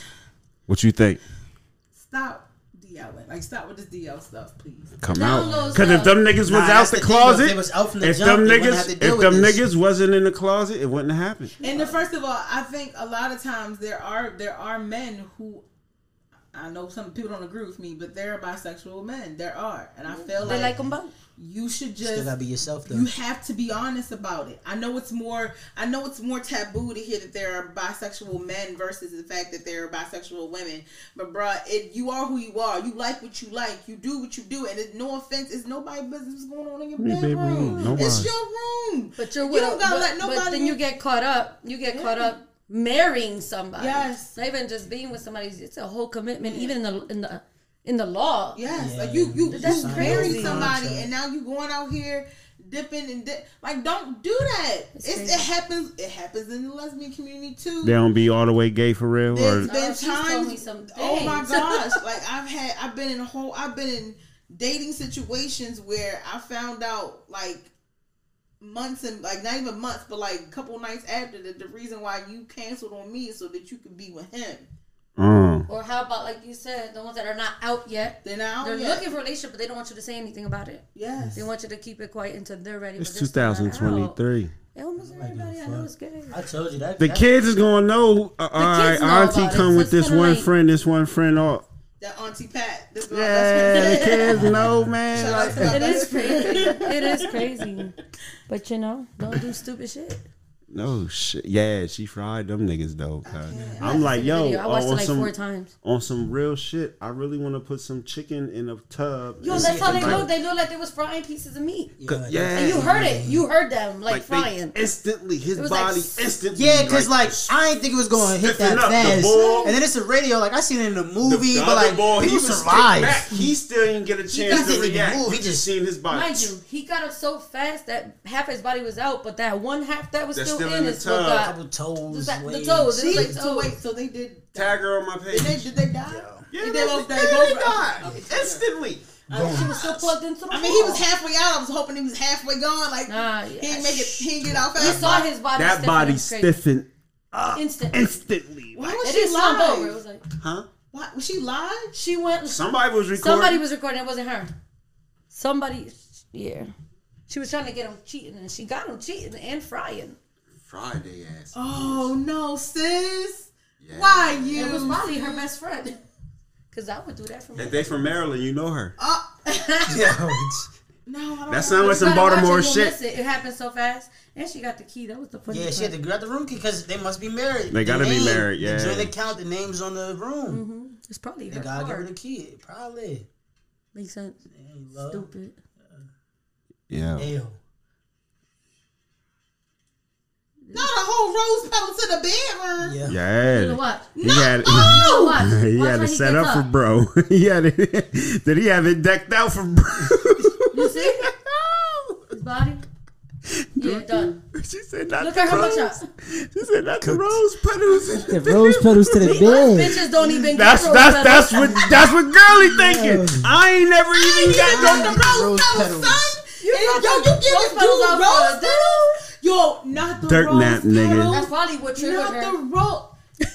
What 0.66 0.82
you 0.84 0.92
think? 0.92 1.20
stop 1.92 2.48
DLing. 2.84 3.28
Like 3.28 3.42
stop 3.42 3.68
with 3.68 3.76
this 3.76 3.86
DL 3.86 4.20
stuff, 4.20 4.56
please. 4.58 4.74
Come 5.00 5.16
Downloads 5.16 5.52
out. 5.54 5.68
Because 5.74 5.90
if 5.90 6.04
them 6.04 6.18
niggas 6.18 6.38
was 6.38 6.50
Nah, 6.50 6.58
out 6.70 6.86
the 6.88 6.96
the 6.96 7.02
closet, 7.02 7.50
If 7.50 7.56
was 7.56 7.70
out 7.70 7.90
from 7.90 8.00
the 8.00 8.08
if 8.10 8.18
jump, 8.18 8.28
them 8.40 8.48
they 8.48 8.58
wouldn't 8.58 8.74
have 8.76 8.86
niggas, 8.86 9.14
if 9.14 9.20
them 9.20 9.40
this. 9.40 9.58
niggas 9.60 9.76
wasn't 9.76 10.14
in 10.14 10.24
the 10.24 10.32
closet, 10.32 10.80
it 10.80 10.86
wouldn't 10.86 11.12
have 11.12 11.22
happened. 11.22 11.54
And 11.62 11.80
the 11.80 11.86
first 11.86 12.12
of 12.14 12.24
all, 12.24 12.36
I 12.50 12.62
think 12.62 12.92
a 12.96 13.06
lot 13.06 13.30
of 13.30 13.42
times 13.42 13.78
there 13.78 14.02
are 14.02 14.30
there 14.30 14.56
are 14.56 14.78
men 14.80 15.24
who 15.38 15.62
I 16.52 16.68
know 16.68 16.88
some 16.88 17.12
people 17.12 17.30
don't 17.30 17.44
agree 17.44 17.64
with 17.64 17.78
me, 17.78 17.94
but 17.94 18.14
there 18.14 18.34
are 18.34 18.38
bisexual 18.38 19.04
men. 19.04 19.36
There 19.36 19.56
are, 19.56 19.88
and 19.96 20.06
I 20.08 20.14
feel 20.16 20.46
They 20.46 20.54
like, 20.56 20.62
like 20.62 20.76
them 20.78 20.90
both. 20.90 21.04
you 21.38 21.68
should 21.68 21.96
Still 21.96 22.08
just 22.16 22.24
gotta 22.24 22.38
be 22.38 22.46
yourself 22.46 22.86
though. 22.88 22.96
you 22.96 23.06
have 23.06 23.44
to 23.46 23.52
be 23.52 23.70
honest 23.70 24.10
about 24.10 24.48
it. 24.48 24.60
I 24.66 24.74
know 24.74 24.96
it's 24.98 25.12
more 25.12 25.54
I 25.76 25.86
know 25.86 26.04
it's 26.06 26.20
more 26.20 26.40
taboo 26.40 26.92
to 26.92 26.98
hear 27.00 27.20
that 27.20 27.32
there 27.32 27.54
are 27.56 27.72
bisexual 27.72 28.44
men 28.44 28.76
versus 28.76 29.12
the 29.12 29.22
fact 29.22 29.52
that 29.52 29.64
there 29.64 29.84
are 29.84 29.88
bisexual 29.88 30.50
women. 30.50 30.82
But 31.16 31.32
bruh, 31.32 31.56
it 31.66 31.92
you 31.94 32.10
are 32.10 32.26
who 32.26 32.38
you 32.38 32.58
are. 32.58 32.80
You 32.80 32.94
like 32.94 33.22
what 33.22 33.40
you 33.40 33.48
like. 33.50 33.78
You 33.86 33.94
do 33.94 34.18
what 34.18 34.36
you 34.36 34.42
do. 34.42 34.66
And 34.66 34.76
it, 34.76 34.96
no 34.96 35.18
offense, 35.18 35.52
it's 35.54 35.66
nobody 35.68 36.02
business 36.08 36.44
going 36.46 36.66
on 36.66 36.82
in 36.82 36.90
your 36.90 36.98
Yeah, 37.00 37.20
bedroom. 37.20 37.76
baby, 37.76 37.84
nobody. 37.88 38.04
It's 38.04 38.24
your 38.24 38.34
room. 38.98 39.12
But 39.16 39.34
you're 39.36 39.48
You 39.50 39.60
don't 39.60 39.76
a- 39.76 39.78
gotta 39.80 39.94
but, 39.94 40.00
let 40.00 40.18
but 40.20 40.26
nobody 40.34 40.50
then 40.58 40.66
you 40.66 40.74
get 40.74 40.98
caught 40.98 41.22
up. 41.22 41.60
You 41.64 41.78
get 41.78 42.02
caught 42.02 42.18
up 42.18 42.38
marrying 42.70 43.40
somebody. 43.40 43.84
Yes. 43.84 44.36
Not 44.36 44.46
even 44.46 44.68
just 44.68 44.88
being 44.88 45.10
with 45.10 45.20
somebody. 45.20 45.48
It's 45.48 45.76
a 45.76 45.86
whole 45.86 46.08
commitment, 46.08 46.56
even 46.56 46.78
in 46.78 46.82
the 46.84 47.06
in 47.06 47.20
the 47.20 47.42
in 47.84 47.96
the 47.96 48.06
law. 48.06 48.54
Yes, 48.56 48.92
Yeah. 48.92 49.02
like 49.04 49.12
you 49.14 49.32
you 49.34 49.50
That's 49.58 49.82
you 49.84 49.88
crazy. 49.90 50.00
married 50.14 50.42
somebody 50.42 50.88
and 50.98 51.10
now 51.10 51.26
you 51.26 51.40
going 51.42 51.70
out 51.70 51.90
here 51.90 52.28
dipping 52.68 53.10
and 53.10 53.24
dip. 53.26 53.48
like 53.62 53.82
don't 53.82 54.22
do 54.22 54.36
that. 54.56 54.76
It's 54.94 55.08
It's, 55.08 55.34
it 55.34 55.40
happens. 55.40 55.92
It 55.98 56.10
happens 56.10 56.48
in 56.52 56.68
the 56.68 56.74
lesbian 56.74 57.12
community 57.12 57.54
too. 57.54 57.82
They 57.82 57.92
don't 57.92 58.12
be 58.12 58.28
all 58.28 58.46
the 58.46 58.52
way 58.52 58.70
gay 58.70 58.92
for 58.92 59.08
real, 59.08 59.34
There's 59.34 59.64
or 59.64 59.66
No, 59.66 59.72
been 59.72 59.90
oh, 59.90 59.94
she's 59.94 60.00
told 60.08 60.26
times. 60.26 60.48
me 60.48 60.56
some 60.56 60.86
oh 60.98 61.24
my 61.24 61.44
gosh! 61.44 61.90
Like 62.04 62.22
I've 62.30 62.48
had, 62.48 62.76
I've 62.80 62.94
been 62.94 63.10
in 63.10 63.20
a 63.20 63.24
whole, 63.24 63.52
I've 63.54 63.74
been 63.74 63.88
in 63.88 64.14
dating 64.56 64.92
situations 64.92 65.80
where 65.80 66.22
I 66.32 66.38
found 66.38 66.82
out 66.84 67.24
like 67.28 67.58
months 68.60 69.04
and 69.04 69.22
like 69.22 69.42
not 69.42 69.54
even 69.56 69.80
months, 69.80 70.04
but 70.08 70.18
like 70.18 70.40
a 70.40 70.50
couple 70.50 70.78
nights 70.78 71.04
after 71.08 71.42
that 71.42 71.58
the 71.58 71.66
reason 71.68 72.00
why 72.00 72.22
you 72.28 72.44
canceled 72.44 72.92
on 72.92 73.10
me 73.12 73.24
is 73.24 73.38
so 73.38 73.48
that 73.48 73.70
you 73.70 73.78
could 73.78 73.96
be 73.96 74.10
with 74.12 74.30
him. 74.34 74.56
uh, 75.18 75.62
Or 75.68 75.82
how 75.82 76.02
about 76.02 76.24
like 76.24 76.38
you 76.44 76.54
said, 76.54 76.94
the 76.94 77.02
ones 77.02 77.16
that 77.16 77.26
are 77.26 77.34
not 77.34 77.52
out 77.62 77.88
yet? 77.88 78.22
Then 78.24 78.38
now, 78.38 78.64
They're 78.64 78.76
yeah. 78.76 78.88
looking 78.88 79.10
for 79.10 79.16
a 79.16 79.20
relationship, 79.20 79.52
but 79.52 79.58
they 79.58 79.66
don't 79.66 79.76
want 79.76 79.90
you 79.90 79.96
to 79.96 80.02
say 80.02 80.16
anything 80.16 80.44
about 80.44 80.68
it. 80.68 80.84
Yes. 80.94 81.36
They 81.36 81.42
want 81.42 81.62
you 81.62 81.68
to 81.70 81.76
keep 81.76 82.00
it 82.00 82.12
quiet 82.12 82.36
until 82.36 82.58
they're 82.58 82.78
ready. 82.80 82.98
it's 82.98 83.10
but 83.10 83.18
they're 83.34 83.54
still 83.54 83.64
not 83.64 83.74
out. 83.74 84.16
2023. 84.16 84.50
Almost 84.76 85.12
everybody 85.14 85.60
I 85.60 85.66
know 85.66 85.82
is 85.82 85.96
gay. 85.96 86.22
I 86.34 86.42
told 86.42 86.72
you 86.72 86.78
that. 86.78 86.98
The 86.98 87.08
that- 87.08 87.16
kids 87.16 87.46
is 87.46 87.56
gonna 87.56 87.86
know. 87.86 88.32
Uh, 88.38 88.48
all 88.52 88.60
right, 88.62 89.00
know 89.00 89.06
Auntie 89.06 89.54
come 89.54 89.74
with 89.76 89.90
this 89.90 90.08
one 90.10 90.34
like- 90.34 90.38
friend, 90.38 90.68
this 90.68 90.86
one 90.86 91.06
friend. 91.06 91.38
All 91.38 91.64
That 92.00 92.18
Auntie 92.18 92.46
Pat. 92.46 92.88
This 92.94 93.06
girl, 93.08 93.18
yeah, 93.18 93.74
the 93.74 93.80
that's 93.80 94.04
kids 94.04 94.42
know, 94.44 94.84
man. 94.86 95.32
Like, 95.32 95.52
It 95.56 95.82
is 95.82 96.08
crazy. 96.08 96.58
it 96.58 97.02
is 97.04 97.26
crazy. 97.30 97.92
But 98.48 98.68
you 98.70 98.78
know, 98.78 99.06
don't 99.18 99.40
do 99.40 99.52
stupid 99.52 99.88
shit. 99.90 100.18
No 100.72 101.08
shit. 101.08 101.44
Yeah, 101.46 101.86
she 101.86 102.06
fried 102.06 102.46
them 102.48 102.66
niggas 102.66 102.96
though. 102.96 103.20
cuz. 103.22 103.34
I 103.80 103.90
I'm 103.90 104.00
like, 104.02 104.22
yo, 104.24 104.44
video. 104.44 104.60
I 104.60 104.66
watched 104.66 104.86
it 104.86 104.90
on 104.90 104.96
like 104.96 105.06
some 105.06 105.16
four 105.18 105.32
times. 105.32 105.76
on 105.84 106.00
some 106.00 106.30
real 106.30 106.54
shit. 106.56 106.96
I 107.00 107.08
really 107.08 107.38
want 107.38 107.54
to 107.54 107.60
put 107.60 107.80
some 107.80 108.02
chicken 108.04 108.48
in 108.50 108.68
a 108.68 108.76
tub. 108.88 109.38
Yo, 109.42 109.58
that's 109.58 109.80
how 109.80 109.92
they 109.92 109.98
it 110.00 110.06
look. 110.06 110.28
They 110.28 110.42
look 110.42 110.56
like 110.56 110.68
they 110.70 110.76
was 110.76 110.90
frying 110.90 111.24
pieces 111.24 111.56
of 111.56 111.62
meat. 111.62 111.92
Cause- 112.06 112.30
yeah, 112.30 112.58
And 112.58 112.68
you 112.68 112.80
heard 112.80 113.02
it. 113.04 113.24
You 113.26 113.46
heard 113.48 113.70
them 113.70 114.00
like, 114.00 114.12
like 114.14 114.22
frying. 114.22 114.72
instantly. 114.76 115.38
His 115.38 115.58
It 115.58 115.62
was 115.62 115.70
like 115.70 115.86
body 115.86 116.00
instantly. 116.00 116.64
Yeah, 116.64 116.86
cause 116.86 117.08
like, 117.08 117.30
I 117.50 117.70
didn't 117.70 117.82
think 117.82 117.94
it 117.94 117.96
was 117.96 118.08
gonna 118.08 118.36
hit 118.38 118.58
that 118.58 118.78
stiffen 118.78 118.78
up 118.78 118.84
the 118.90 118.90
fast. 118.94 119.22
ball. 119.22 119.66
And 119.66 119.74
then 119.74 119.82
it's 119.82 119.96
a 119.96 120.04
radio, 120.04 120.38
like 120.38 120.52
I 120.52 120.60
seen 120.60 120.80
it 120.80 120.86
in 120.86 120.94
the 120.94 121.02
the, 121.02 121.12
movie, 121.14 121.54
the 121.54 121.62
but 121.66 121.76
like 121.76 121.96
ball, 121.96 122.20
he 122.20 122.28
people 122.28 122.40
survived. 122.44 123.32
He 123.32 123.54
still 123.54 123.84
didn't 123.86 124.04
get 124.06 124.20
a 124.20 124.28
chance 124.28 124.66
to 124.72 124.80
react. 124.80 125.16
move. 125.16 125.26
He 125.32 125.32
He 125.32 125.36
just- 125.42 125.50
just 125.50 125.64
seen 125.64 125.84
his 125.84 125.98
body. 125.98 126.20
Mind 126.20 126.40
you, 126.40 126.60
he 126.68 126.82
got 126.84 127.02
up 127.02 127.10
so 127.12 127.38
fast 127.40 127.86
that 127.88 128.16
half 128.24 128.46
his 128.46 128.60
body 128.62 128.82
was 128.82 128.98
out, 128.98 129.24
but 129.24 129.36
that 129.38 129.58
one 129.60 129.82
half 129.82 130.12
that 130.12 130.28
was 130.28 130.36
still, 130.40 130.58
still 130.68 130.74
in 130.74 130.86
in 130.86 130.94
the 130.94 131.00
tub. 131.00 131.44
couple 131.46 131.64
toes, 131.68 132.16
Just 132.26 132.28
like 132.44 132.52
the 132.56 132.64
toes. 132.64 133.00
See, 133.02 133.08
It's 133.10 133.34
like 133.34 133.42
so 133.44 133.58
wait, 133.58 133.72
so 133.78 133.92
they 133.92 134.08
did. 134.08 134.52
Tag 134.54 134.80
her 134.80 135.00
on 135.00 135.06
my 135.06 135.16
page. 135.18 135.38
Did 135.42 135.46
they, 135.46 135.56
did 135.62 135.76
they 135.76 135.86
die? 135.92 136.12
yeah, 136.52 136.64
Did 136.64 136.74
they, 136.74 136.80
they 136.80 136.86
both 136.86 137.10
yeah, 137.10 137.16
they 137.16 137.30
Both- 137.54 137.60
died 137.64 137.96
okay, 138.04 138.08
okay. 138.08 138.18
instantly. 138.40 138.98
She 139.32 139.36
was 139.68 139.78
still 139.78 139.94
plugged 139.94 140.24
into 140.24 140.40
the 140.40 140.48
I 140.52 140.60
mean, 140.60 140.72
he 140.72 140.82
was 140.90 140.98
halfway 140.98 141.32
out. 141.36 141.56
I 141.56 141.58
was 141.60 141.68
hoping 141.68 141.94
he 141.94 142.02
was 142.02 142.18
halfway 142.18 142.58
gone. 142.60 142.90
Like 142.90 143.08
Nah, 143.08 143.42
he 143.42 143.54
yeah. 143.54 143.60
didn't 143.60 143.82
make 143.84 144.00
it. 144.00 144.06
He 144.06 144.24
didn't 144.30 144.44
get 144.46 144.56
out 144.56 144.74
You 144.74 144.80
fast. 144.80 144.98
saw 145.00 145.20
his 145.20 145.38
body. 145.38 145.62
That 145.62 145.86
body 145.86 146.10
It 146.10 146.14
was 146.14 146.28
crazy. 146.28 146.52
stiffened 146.52 146.90
Instant. 147.58 147.94
instantly. 147.94 148.74
Why 148.76 148.88
was 148.92 149.08
It 149.08 149.12
she 149.12 149.18
is 149.18 149.30
slump 149.30 149.60
over. 149.60 149.86
It 149.88 149.94
was 149.94 150.06
like 150.06 150.22
huh? 150.42 150.64
Why 150.90 151.08
was 151.14 151.24
she 151.24 151.38
live? 151.38 151.70
she 151.92 152.16
went. 152.16 152.48
Somebody 152.48 152.92
was 152.92 153.08
recording. 153.08 153.22
Somebody 153.40 153.58
was 153.58 153.70
recording. 153.70 154.00
It 154.00 154.06
wasn't 154.06 154.28
her. 154.28 154.48
Somebody. 155.28 155.86
Yeah. 156.32 156.64
She 157.28 157.38
was 157.38 157.50
trying 157.50 157.66
to 157.66 157.72
get 157.72 157.86
him 157.88 157.96
cheating, 158.04 158.36
and 158.36 158.50
she 158.50 158.64
got 158.64 158.88
him 158.88 158.98
cheating 158.98 159.36
and 159.36 159.62
frying. 159.62 160.16
Friday 160.70 161.26
ass. 161.40 161.52
Oh 161.56 162.14
no, 162.24 162.54
sis. 162.54 163.50
Why 163.98 164.40
you? 164.44 164.66
It 164.66 164.72
was 164.72 164.84
probably 164.86 165.18
her 165.18 165.32
best 165.34 165.58
friend. 165.58 165.98
Cause 166.70 166.88
I 166.88 167.00
would 167.04 167.16
do 167.16 167.24
that 167.24 167.42
for 167.42 167.54
me. 167.54 167.64
If 167.64 167.72
they 167.72 167.82
from 167.82 168.04
Maryland, 168.04 168.40
you 168.44 168.52
know 168.54 168.68
her. 168.68 168.94
Uh, 168.96 169.26
Yeah, 169.96 170.28
no, 171.08 171.34
I 171.34 171.36
don't 171.36 171.50
That 171.50 171.64
sounds 171.64 171.88
like 171.88 171.96
some 171.96 172.10
You 172.10 172.14
gotta 172.14 172.36
watch 172.36 172.42
Baltimore 172.44 172.58
it, 172.60 172.62
shit. 172.62 173.02
It. 173.02 173.18
it 173.18 173.24
happened 173.26 173.54
so 173.54 173.70
fast, 173.70 174.12
and 174.36 174.48
she 174.48 174.60
got 174.60 174.78
the 174.78 174.84
key. 174.84 175.06
That 175.08 175.18
was 175.18 175.30
the 175.30 175.40
funny. 175.40 175.64
yeah, 175.64 175.70
she 175.72 175.82
had 175.82 175.90
to 175.90 175.98
grab 175.98 176.20
the 176.20 176.28
room 176.28 176.46
key 176.46 176.54
because 176.54 176.86
they 176.86 176.98
must 176.98 177.20
be 177.20 177.28
married. 177.28 177.72
They 177.72 177.80
The 177.82 177.84
gotta 177.84 178.04
be 178.04 178.24
married, 178.24 178.60
yeah. 178.60 178.76
The 178.76 178.84
joint 178.84 179.00
account, 179.08 179.38
the 179.38 179.44
names 179.44 179.82
on 179.82 179.94
the 179.94 180.14
room. 180.14 180.64
hmm 180.64 180.86
It's 181.08 181.18
probably 181.18 181.50
They 181.50 181.56
her 181.56 181.64
gotta 181.64 181.86
give 181.86 181.96
her 181.96 182.04
the 182.04 182.14
key. 182.14 182.54
Probably. 182.60 183.26
Makes 183.92 184.14
sense. 184.14 184.46
Stupid. 185.08 185.54
Yeah. 186.88 187.18
Ew. 187.18 187.46
Not 190.72 190.84
a 190.84 191.02
whole 191.02 191.28
rose 191.34 191.68
petal 191.68 191.94
to 191.94 192.06
the 192.08 192.20
bedroom. 192.22 193.12
Yeah. 193.12 193.60
You 193.60 193.66
know 193.66 193.72
Yeah. 193.72 193.76
what? 193.76 194.02
He 194.14 194.28
had 194.28 194.64
No, 194.66 195.24
watch. 195.26 195.62
he 195.64 195.76
Watch 195.76 195.88
had 195.88 195.98
when 195.98 196.02
it 196.02 196.08
he 196.10 196.14
set 196.16 196.32
gets 196.32 196.48
up 196.48 196.56
for 196.56 196.70
bro. 196.70 197.04
he 197.28 197.44
had 197.46 197.64
it. 197.66 198.12
Did 198.44 198.56
he 198.58 198.66
have 198.66 198.86
it 198.86 199.02
decked 199.02 199.32
out 199.32 199.52
for 199.52 199.64
bro? 199.64 199.84
You 200.74 200.88
see 200.88 201.12
his 202.30 202.40
body? 202.42 202.72
Yeah, 203.74 204.00
done. 204.00 204.42
she 204.62 204.78
said 204.84 205.10
not 205.10 205.24
Look 205.24 205.34
the 205.34 205.40
at 205.42 205.48
her 205.48 205.56
rose. 205.58 205.74
mugshot. 205.74 206.52
She 206.52 206.60
said 206.64 206.84
not 206.84 207.00
the 207.00 207.14
rose 207.14 207.56
petals. 207.56 208.26
The 208.26 208.40
rose 208.52 208.76
petals 208.78 209.08
to 209.10 209.18
the 209.18 209.30
Us 209.32 209.38
bed. 209.40 209.80
bitches 209.80 210.10
don't 210.12 210.30
even 210.30 210.56
That's 210.56 210.84
get 210.84 210.92
rose 210.92 210.94
that's 210.94 211.16
petals. 211.16 211.50
that's 211.50 211.52
what 211.74 211.90
that's 211.90 212.12
what 212.12 212.26
girly 212.30 212.70
thinking. 212.76 213.26
I 213.44 213.70
ain't 213.80 213.90
never 213.90 214.12
even 214.14 214.52
got 214.54 214.82
Got 214.84 214.98
no 215.02 215.10
the 215.10 215.18
rose, 215.18 215.40
Rose 215.42 215.60
petals, 215.60 215.82
petals. 215.82 216.04
son. 216.06 216.44
You 216.62 216.76
And, 216.76 216.84
got 216.84 217.02
yo, 217.02 217.10
the 217.16 217.30
you 217.32 217.40
give 217.40 217.54
rose 217.56 217.64
it 217.64 217.78
petals 217.80 217.98
dude 217.98 218.06
out 218.06 218.20
rose 218.20 218.54
for 218.54 218.60
petals? 218.60 219.08
Yo, 219.50 219.80
not 219.84 220.20
the 220.22 220.28
Dirt 220.28 220.46
rose 220.46 220.58
nap, 220.60 220.82
nigga. 220.82 221.32
That's 221.32 221.46
probably 221.46 221.76
what 221.78 221.96
triggered 221.96 222.18
Not 222.18 222.34
her. 222.34 222.52
the 222.52 222.58
rose. 222.58 223.02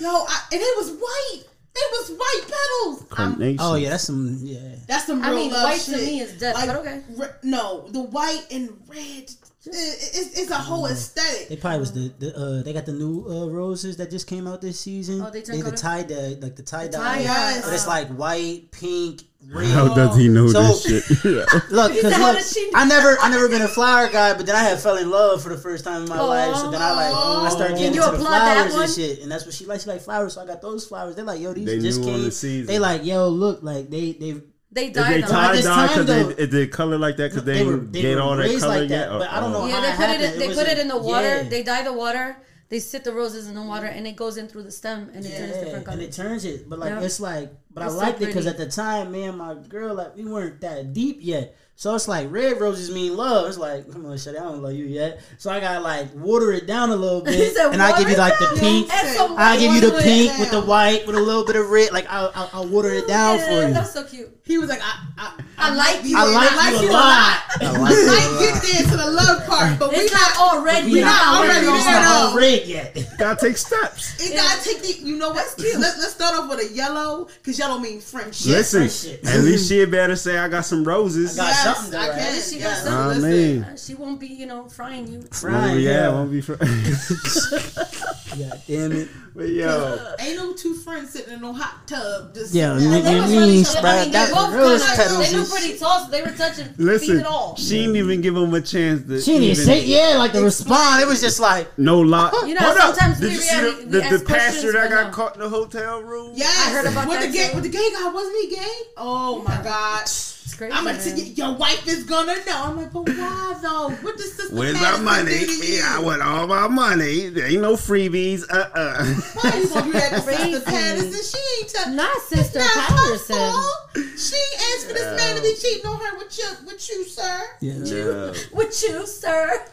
Yo, 0.01 0.09
I, 0.09 0.41
and 0.51 0.61
it 0.61 0.77
was 0.77 0.91
white. 0.91 1.43
It 1.77 1.91
was 1.91 2.17
white 2.17 2.41
petals. 2.43 3.01
I'm- 3.17 3.31
Carnation. 3.35 3.59
Oh 3.61 3.75
yeah, 3.75 3.89
that's 3.89 4.03
some 4.05 4.39
yeah. 4.41 4.59
That's 4.87 5.05
some 5.05 5.23
I 5.23 5.31
mean, 5.33 5.51
love 5.51 5.63
white 5.63 5.81
shit. 5.81 5.95
to 5.99 6.01
me 6.05 6.19
is 6.21 6.39
death, 6.39 6.55
but 6.55 6.75
okay. 6.77 7.01
re- 7.17 7.27
no, 7.43 7.87
the 7.89 8.01
white 8.01 8.45
and 8.51 8.69
red. 8.87 9.29
It- 9.67 9.73
It's, 10.19 10.39
it's 10.39 10.51
a 10.51 10.55
whole 10.55 10.85
aesthetic. 10.87 11.49
They 11.49 11.55
probably 11.57 11.79
was 11.79 11.91
the, 11.93 12.13
the 12.19 12.35
uh 12.37 12.63
they 12.63 12.73
got 12.73 12.85
the 12.85 12.93
new 12.93 13.25
uh, 13.27 13.47
roses 13.49 13.97
that 13.97 14.09
just 14.11 14.27
came 14.27 14.47
out 14.47 14.61
this 14.61 14.79
season. 14.79 15.21
Oh, 15.21 15.29
they 15.29 15.41
they 15.41 15.61
the 15.61 15.71
tie 15.71 16.03
dye 16.03 16.37
like 16.41 16.55
the 16.55 16.63
tie 16.63 16.87
dye. 16.87 17.19
Yes. 17.19 17.63
But 17.65 17.73
it's 17.73 17.87
like 17.87 18.07
white, 18.09 18.71
pink, 18.71 19.23
red. 19.51 19.67
How 19.73 19.93
does 19.93 20.17
he 20.17 20.27
know 20.29 20.47
So- 20.47 20.61
this 20.63 20.83
shit? 20.83 21.23
Look, 21.71 21.93
because 21.93 22.17
look, 22.19 22.35
does 22.37 22.51
she 22.53 22.63
know?" 22.71 22.79
I 22.79 22.85
never, 22.85 23.17
I 23.21 23.29
never 23.29 23.47
been 23.49 23.61
a 23.61 23.67
flower 23.67 24.09
guy, 24.09 24.33
but 24.33 24.45
then 24.45 24.55
I 24.55 24.63
had 24.63 24.79
fell 24.79 24.97
in 24.97 25.09
love 25.09 25.41
for 25.43 25.49
the 25.49 25.57
first 25.57 25.83
time 25.83 26.03
in 26.03 26.09
my 26.09 26.19
life. 26.21 26.55
So 26.55 26.71
then 26.71 26.81
I 26.81 26.91
like, 26.91 27.13
I 27.15 27.49
started 27.49 27.77
getting 27.77 27.95
into 27.95 28.11
the 28.11 28.17
flowers 28.19 28.73
and 28.75 28.89
shit, 28.91 29.19
and 29.21 29.31
that's 29.31 29.45
what 29.45 29.53
she 29.53 29.65
likes. 29.65 29.83
She 29.83 29.89
like 29.89 30.01
flowers, 30.01 30.33
so 30.35 30.41
I 30.41 30.45
got 30.45 30.61
those 30.61 30.85
flowers. 30.87 31.15
They're 31.15 31.25
like, 31.25 31.39
yo, 31.41 31.53
these 31.53 31.65
They 31.65 31.79
just 31.79 32.03
came. 32.03 32.21
the. 32.23 32.61
They 32.67 32.79
like, 32.79 33.03
yo, 33.05 33.27
look, 33.29 33.61
like 33.63 33.89
they 33.89 34.13
they 34.13 34.41
They 34.75 34.87
Is 34.87 34.93
died 34.93 35.13
they 35.13 35.21
them. 35.21 35.29
tie- 35.29 35.55
tie 35.55 35.61
dye 35.61 35.61
time, 35.61 35.87
because 35.87 36.05
though- 36.05 36.23
they, 36.33 36.43
is 36.43 36.49
they 36.49 36.67
color 36.67 36.97
like 36.97 37.15
that 37.17 37.29
because 37.31 37.45
they, 37.45 37.53
they 37.59 37.65
were 37.65 37.77
didn't 37.77 37.91
they 37.93 38.01
get 38.01 38.17
all 38.19 38.35
that 38.35 38.59
color 38.59 38.67
like 38.79 38.89
that, 38.89 39.09
yet? 39.09 39.09
but 39.19 39.29
I 39.31 39.39
don't 39.39 39.53
know. 39.53 39.65
Yeah, 39.67 39.75
how 39.75 39.81
they 39.81 39.87
put 39.87 39.95
it. 39.95 40.05
happened. 40.05 40.33
In, 40.33 40.39
they 40.39 40.47
It 40.53 40.57
put 40.57 40.67
it 40.67 40.77
in 40.79 40.87
the 40.89 40.97
water. 40.97 41.35
yeah. 41.43 41.49
They 41.49 41.63
dye 41.63 41.83
the 41.83 41.93
water. 41.93 42.37
They 42.67 42.79
sit 42.79 43.03
the 43.05 43.13
roses 43.13 43.47
in 43.47 43.55
the 43.55 43.61
water, 43.61 43.85
and 43.85 44.05
it 44.05 44.15
goes 44.17 44.35
in 44.37 44.47
through 44.47 44.63
the 44.63 44.71
stem, 44.71 45.09
and 45.13 45.23
it 45.25 45.29
turns 45.29 45.53
different 45.53 45.65
different 45.65 45.87
and 45.87 46.01
it 46.01 46.11
turns 46.11 46.43
it, 46.45 46.67
but 46.69 46.79
like 46.79 46.89
Yeah. 46.89 47.01
it's 47.07 47.19
like, 47.19 47.53
but 47.73 47.83
It's 47.85 47.93
I 47.93 47.97
so 47.97 48.03
liked 48.03 48.21
it 48.21 48.25
because 48.25 48.47
at 48.47 48.57
the 48.57 48.67
time, 48.67 49.11
me 49.11 49.23
and 49.23 49.37
my 49.37 49.53
girl, 49.53 49.93
like 49.95 50.17
we 50.17 50.25
weren't 50.25 50.59
that 50.61 50.91
deep 50.91 51.19
yet. 51.21 51.55
So 51.77 51.93
it's 51.93 52.07
like 52.07 52.31
red 52.31 52.61
roses 52.61 52.89
mean 52.89 53.17
love. 53.17 53.49
It's 53.49 53.57
like, 53.57 53.91
come 53.91 54.05
on, 54.05 54.17
shit, 54.17 54.35
I 54.37 54.43
don't 54.43 54.61
love 54.61 54.71
you 54.73 54.85
yet. 54.85 55.19
So 55.37 55.51
I 55.51 55.59
gotta 55.59 55.81
like 55.81 56.07
water 56.15 56.53
it 56.53 56.67
down 56.67 56.89
a 56.89 56.95
little 56.95 57.19
bit, 57.25 57.53
said, 57.53 57.73
and 57.73 57.81
I 57.81 57.97
give 57.99 58.09
you 58.09 58.15
like 58.15 58.39
the 58.39 58.55
pink. 58.57 58.87
down." 58.87 58.97
Add 58.97 59.15
some 59.15 59.35
I 59.37 59.57
give 59.57 59.73
you 59.73 59.81
the 59.81 59.99
pink 60.01 60.37
with 60.39 60.51
the 60.51 60.61
white 60.61 61.05
with 61.05 61.17
a 61.17 61.19
little 61.19 61.43
bit 61.45 61.57
of 61.57 61.69
red. 61.69 61.91
Like 61.91 62.07
I'll, 62.09 62.31
I'll, 62.33 62.49
I'll 62.53 62.67
water 62.67 62.89
it 62.93 63.07
down 63.09 63.39
Yeah, 63.39 63.45
for 63.45 63.67
you. 63.67 63.73
That's 63.73 63.91
so 63.91 64.05
cute. 64.05 64.29
He 64.45 64.57
was 64.57 64.69
like, 64.69 64.79
I, 64.81 64.99
I, 65.17 65.43
I 65.57 65.75
like 65.75 66.05
you. 66.05 66.15
I 66.17 66.23
like 66.23 66.81
you 66.81 66.89
a 66.89 66.91
lot. 66.93 67.41
I 67.61 67.77
might 67.81 68.39
get 68.39 68.61
there 68.63 68.83
to 68.91 68.97
the 68.97 69.11
love 69.11 69.45
part, 69.45 69.77
but 69.77 69.89
we 69.89 69.97
It's 69.97 70.13
not. 70.13 70.21
not 70.37 70.53
already. 70.55 70.91
We're 70.91 71.03
not 71.03 71.41
already 71.41 71.65
it's 71.65 71.83
there, 71.85 71.93
not 72.01 72.31
though. 72.33 72.37
red 72.39 72.65
yet. 72.67 73.05
Gotta 73.17 73.47
take 73.47 73.57
steps. 73.57 74.23
It 74.23 74.33
gotta 74.35 74.63
take 74.63 74.81
the. 74.81 75.05
You 75.05 75.17
know 75.17 75.31
what? 75.31 75.53
Let, 75.57 75.79
let's 75.79 76.13
start 76.13 76.39
off 76.39 76.49
with 76.49 76.71
a 76.71 76.73
yellow, 76.73 77.27
cause 77.43 77.59
yellow 77.59 77.79
mean 77.79 77.99
friendship. 77.99 78.47
Listen, 78.47 78.87
shit. 78.87 79.25
at 79.27 79.41
least 79.41 79.67
she 79.67 79.83
better 79.85 80.15
say 80.15 80.37
I 80.37 80.47
got 80.47 80.63
some 80.63 80.85
roses. 80.85 81.35
I 81.65 81.73
got 81.73 81.75
Yes, 81.75 81.77
something 81.77 81.91
to 81.91 81.97
I 81.99 82.09
write. 82.09 82.17
can. 82.19 82.41
She 82.41 82.55
got 82.59 82.61
yes. 82.61 82.83
something. 82.83 83.25
I 83.25 83.27
mean, 83.29 83.65
She 83.77 83.93
won't 83.95 84.19
be, 84.19 84.27
you 84.27 84.45
know, 84.45 84.69
frying 84.69 85.07
you. 85.07 85.21
Frying, 85.31 85.79
yeah, 85.79 85.89
yeah. 85.91 86.09
won't 86.09 86.31
be. 86.31 86.41
frying. 86.41 86.59
Yeah, 88.35 88.51
damn 88.67 88.91
it. 88.91 89.07
but 89.33 89.47
yo, 89.47 89.97
Ain't 90.19 90.35
no 90.35 90.51
two 90.53 90.73
friends 90.73 91.11
sitting 91.11 91.35
in 91.35 91.41
no 91.41 91.53
hot 91.53 91.87
tub. 91.87 92.33
Just 92.33 92.53
Yeah, 92.53 92.77
sitting 92.77 92.91
nigga. 92.91 93.03
They 93.05 93.19
was 93.21 93.29
mean, 93.31 93.39
really 93.39 93.63
spread 93.63 93.85
I 93.85 94.03
mean, 94.03 94.11
that 94.11 94.27
they 94.27 94.33
both 94.33 94.53
rose 94.53 94.83
petals 94.83 95.31
They 95.31 95.39
were 95.39 95.45
pretty 95.45 95.77
tall, 95.79 96.03
so 96.03 96.11
they 96.11 96.21
were 96.21 96.31
touching 96.31 96.67
feet 96.99 97.09
at 97.21 97.25
all. 97.25 97.55
she 97.55 97.79
didn't 97.79 97.95
even 97.95 98.19
give 98.19 98.35
him 98.35 98.53
a 98.53 98.59
chance 98.59 99.07
to. 99.07 99.21
She 99.21 99.31
didn't 99.31 99.43
even, 99.43 99.55
say 99.65 99.85
yeah, 99.85 100.17
like 100.17 100.33
to 100.33 100.41
respond. 100.41 101.01
It 101.01 101.07
was 101.07 101.21
just 101.21 101.39
like 101.39 101.77
No 101.77 102.01
lie. 102.01 102.29
You 102.45 102.55
know, 102.55 102.59
Hold 102.61 102.77
up. 102.77 102.95
sometimes 102.95 103.19
Did 103.21 103.27
we 103.29 103.33
you 103.35 103.39
see 103.39 103.61
react- 103.61 103.77
the, 103.79 103.85
we 103.85 103.91
the, 103.91 104.03
ask 104.03 104.19
the 104.19 104.25
pastor 104.25 104.51
questions, 104.51 104.73
that 104.73 104.89
got 104.89 105.07
no. 105.07 105.13
caught 105.13 105.35
in 105.35 105.39
the 105.41 105.49
hotel 105.49 106.01
room? 106.03 106.31
Yes, 106.35 106.67
I 106.67 106.71
heard 106.71 106.85
about 106.87 107.07
with 107.07 107.19
that 107.21 107.27
the 107.31 107.37
gay, 107.37 107.51
with 107.55 107.63
the 107.63 107.69
gay 107.69 107.89
guy. 107.93 108.11
Wasn't 108.11 108.35
he 108.41 108.53
gay? 108.53 108.77
Oh 108.97 109.41
my 109.47 109.61
god. 109.63 110.09
It's 110.55 110.61
crazy. 110.61 110.73
I'm 110.73 110.85
gonna 110.85 110.97
man. 110.97 111.05
tell 111.05 111.17
you, 111.19 111.33
your 111.33 111.53
wife 111.57 111.85
is 111.85 112.05
gonna 112.05 112.33
know. 112.45 112.63
I'm 112.63 112.77
like, 112.77 112.93
but 112.93 113.09
why 113.09 113.59
though? 113.61 113.89
What 113.89 114.15
does 114.17 114.31
sister 114.33 114.55
Where's 114.55 114.75
my 114.75 114.81
Madison 114.81 115.03
money? 115.03 115.39
do 115.39 115.45
to 115.45 115.51
you? 115.67 115.73
Yeah, 115.75 115.95
I 115.97 115.99
want 116.01 116.21
all 116.21 116.47
my 116.47 116.67
money. 116.69 117.27
There 117.27 117.45
ain't 117.45 117.61
no 117.61 117.73
freebies. 117.73 118.43
Uh 118.49 118.69
uh 118.73 119.03
Why 119.33 119.59
you 119.59 119.67
gonna 119.67 119.83
do 119.85 119.91
that 119.91 120.11
to 120.15 120.21
Crazy. 120.21 120.51
sister 120.53 120.71
Patterson? 120.71 121.11
She 121.11 121.37
ain't 121.59 121.73
touch. 121.73 121.93
Not 121.93 122.21
Sister 122.21 122.59
Not 122.59 122.69
her 122.69 122.95
Patterson. 122.95 123.35
fault. 123.35 123.89
She 123.95 124.35
ain't 124.35 124.61
asked 124.71 124.87
for 124.87 124.93
this 124.93 125.19
man 125.19 125.35
to 125.35 125.41
be 125.41 125.55
cheating 125.59 125.85
on 125.87 125.99
her 125.99 126.17
with 126.19 126.37
you, 126.39 126.49
with 126.65 126.89
you, 126.89 127.03
sir. 127.03 127.41
yeah, 127.59 127.73
Yo, 127.73 128.33
With 128.53 128.83
you, 128.87 129.05
sir. 129.05 129.65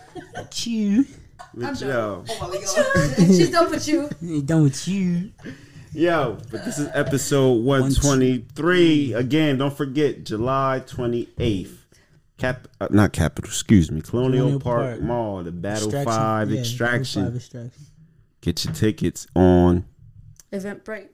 you. 0.57 1.07
with 1.55 1.81
yo. 1.81 2.25
Oh 2.29 2.49
my 2.49 2.61
god. 2.61 3.17
She's 3.29 3.51
done 3.51 3.71
with 3.71 3.87
you. 3.87 4.11
Ain't 4.21 4.47
done 4.47 4.63
with 4.65 4.89
you. 4.89 5.31
Yo, 5.95 6.39
but 6.51 6.65
this 6.65 6.79
is 6.79 6.89
episode 6.95 7.65
123. 7.65 9.13
Again, 9.13 9.59
don't 9.59 9.77
forget 9.77 10.25
July 10.25 10.83
28th. 10.87 11.77
Cap, 12.39 12.67
uh, 12.81 12.89
not 12.91 13.13
Capital, 13.13 13.51
excuse 13.51 13.91
me. 13.91 14.01
Colonial, 14.01 14.59
Colonial 14.59 14.61
Park, 14.61 14.87
Park. 14.87 15.01
Mall, 15.03 15.43
the 15.43 15.53
Battle 15.53 15.89
Extraction. 15.89 16.13
5 16.15 16.51
Yeah, 16.51 16.61
extraction. 16.61 17.23
Battle 17.25 17.33
5 17.33 17.37
extraction. 17.37 17.87
Get 18.41 18.65
your 18.65 18.73
tickets 18.73 19.27
on 19.37 19.85
Eventbrite. 20.51 21.09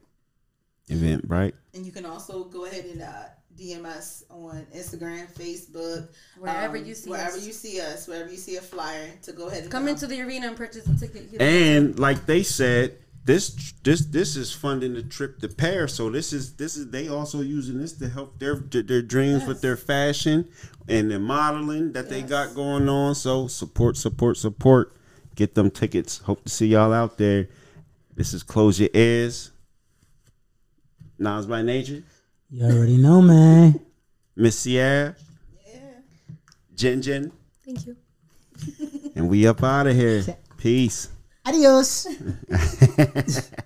Eventbrite. 0.89 1.55
And 1.75 1.85
you 1.85 1.91
can 1.91 2.07
also 2.07 2.45
go 2.45 2.65
ahead 2.65 2.85
and 2.85 3.03
uh, 3.03 3.13
DM 3.59 3.85
us 3.85 4.23
on 4.31 4.65
Instagram, 4.75 5.31
Facebook, 5.33 6.09
Wherever 6.39 6.79
um, 6.79 6.85
you 6.85 6.95
see 6.95 7.11
wherever 7.11 7.37
us. 7.37 7.45
you 7.45 7.53
see 7.53 7.81
us, 7.81 8.07
wherever 8.07 8.31
you 8.31 8.37
see 8.37 8.57
a 8.57 8.61
flyer, 8.61 9.11
to 9.23 9.33
go 9.33 9.49
ahead 9.49 9.65
and 9.65 9.73
Come 9.73 9.83
um, 9.83 9.89
into 9.89 10.07
the 10.07 10.23
arena 10.23 10.47
and 10.47 10.57
purchase 10.57 10.87
a 10.87 10.95
ticket. 10.97 11.41
And 11.41 11.99
like 11.99 12.25
they 12.27 12.45
said, 12.45 12.97
this 13.25 13.73
this 13.83 14.07
this 14.07 14.37
is 14.37 14.53
funding 14.53 14.95
the 14.95 15.03
trip 15.03 15.39
to 15.41 15.49
Paris. 15.49 15.95
So 15.95 16.11
this 16.11 16.33
is 16.33 16.55
this 16.55 16.77
is 16.77 16.91
they 16.91 17.09
also 17.09 17.41
using 17.41 17.79
this 17.79 17.93
to 17.95 18.09
help 18.09 18.39
their 18.39 18.57
their 18.57 19.03
dreams 19.03 19.47
with 19.47 19.61
their 19.61 19.77
fashion 19.77 20.49
and 20.89 21.11
the 21.11 21.19
modeling 21.19 21.93
that 21.93 22.09
they 22.09 22.23
got 22.23 22.55
going 22.55 22.89
on. 22.89 23.15
So 23.15 23.47
support, 23.47 23.97
support, 23.97 24.37
support. 24.37 24.97
Get 25.35 25.55
them 25.55 25.71
tickets. 25.71 26.19
Hope 26.19 26.43
to 26.45 26.51
see 26.51 26.69
y'all 26.69 26.93
out 26.93 27.19
there. 27.19 27.49
This 28.15 28.33
is 28.33 28.43
Close 28.43 28.81
Your 28.81 28.91
Ears. 28.95 29.53
Nas 31.19 31.47
by 31.47 31.63
Nature. 31.63 32.03
You 32.51 32.65
already 32.65 32.97
know, 32.97 33.21
man. 33.21 33.81
Miss 34.37 34.59
Sierra. 34.59 35.15
Jen 36.75 37.03
Jen. 37.03 37.33
Thank 37.65 37.87
you. 37.87 37.97
And 39.15 39.29
we 39.29 39.47
up 39.47 39.63
out 39.63 39.89
of 39.89 39.97
here. 39.97 40.25
Peace. 40.57 41.09
Adiós. 41.49 42.07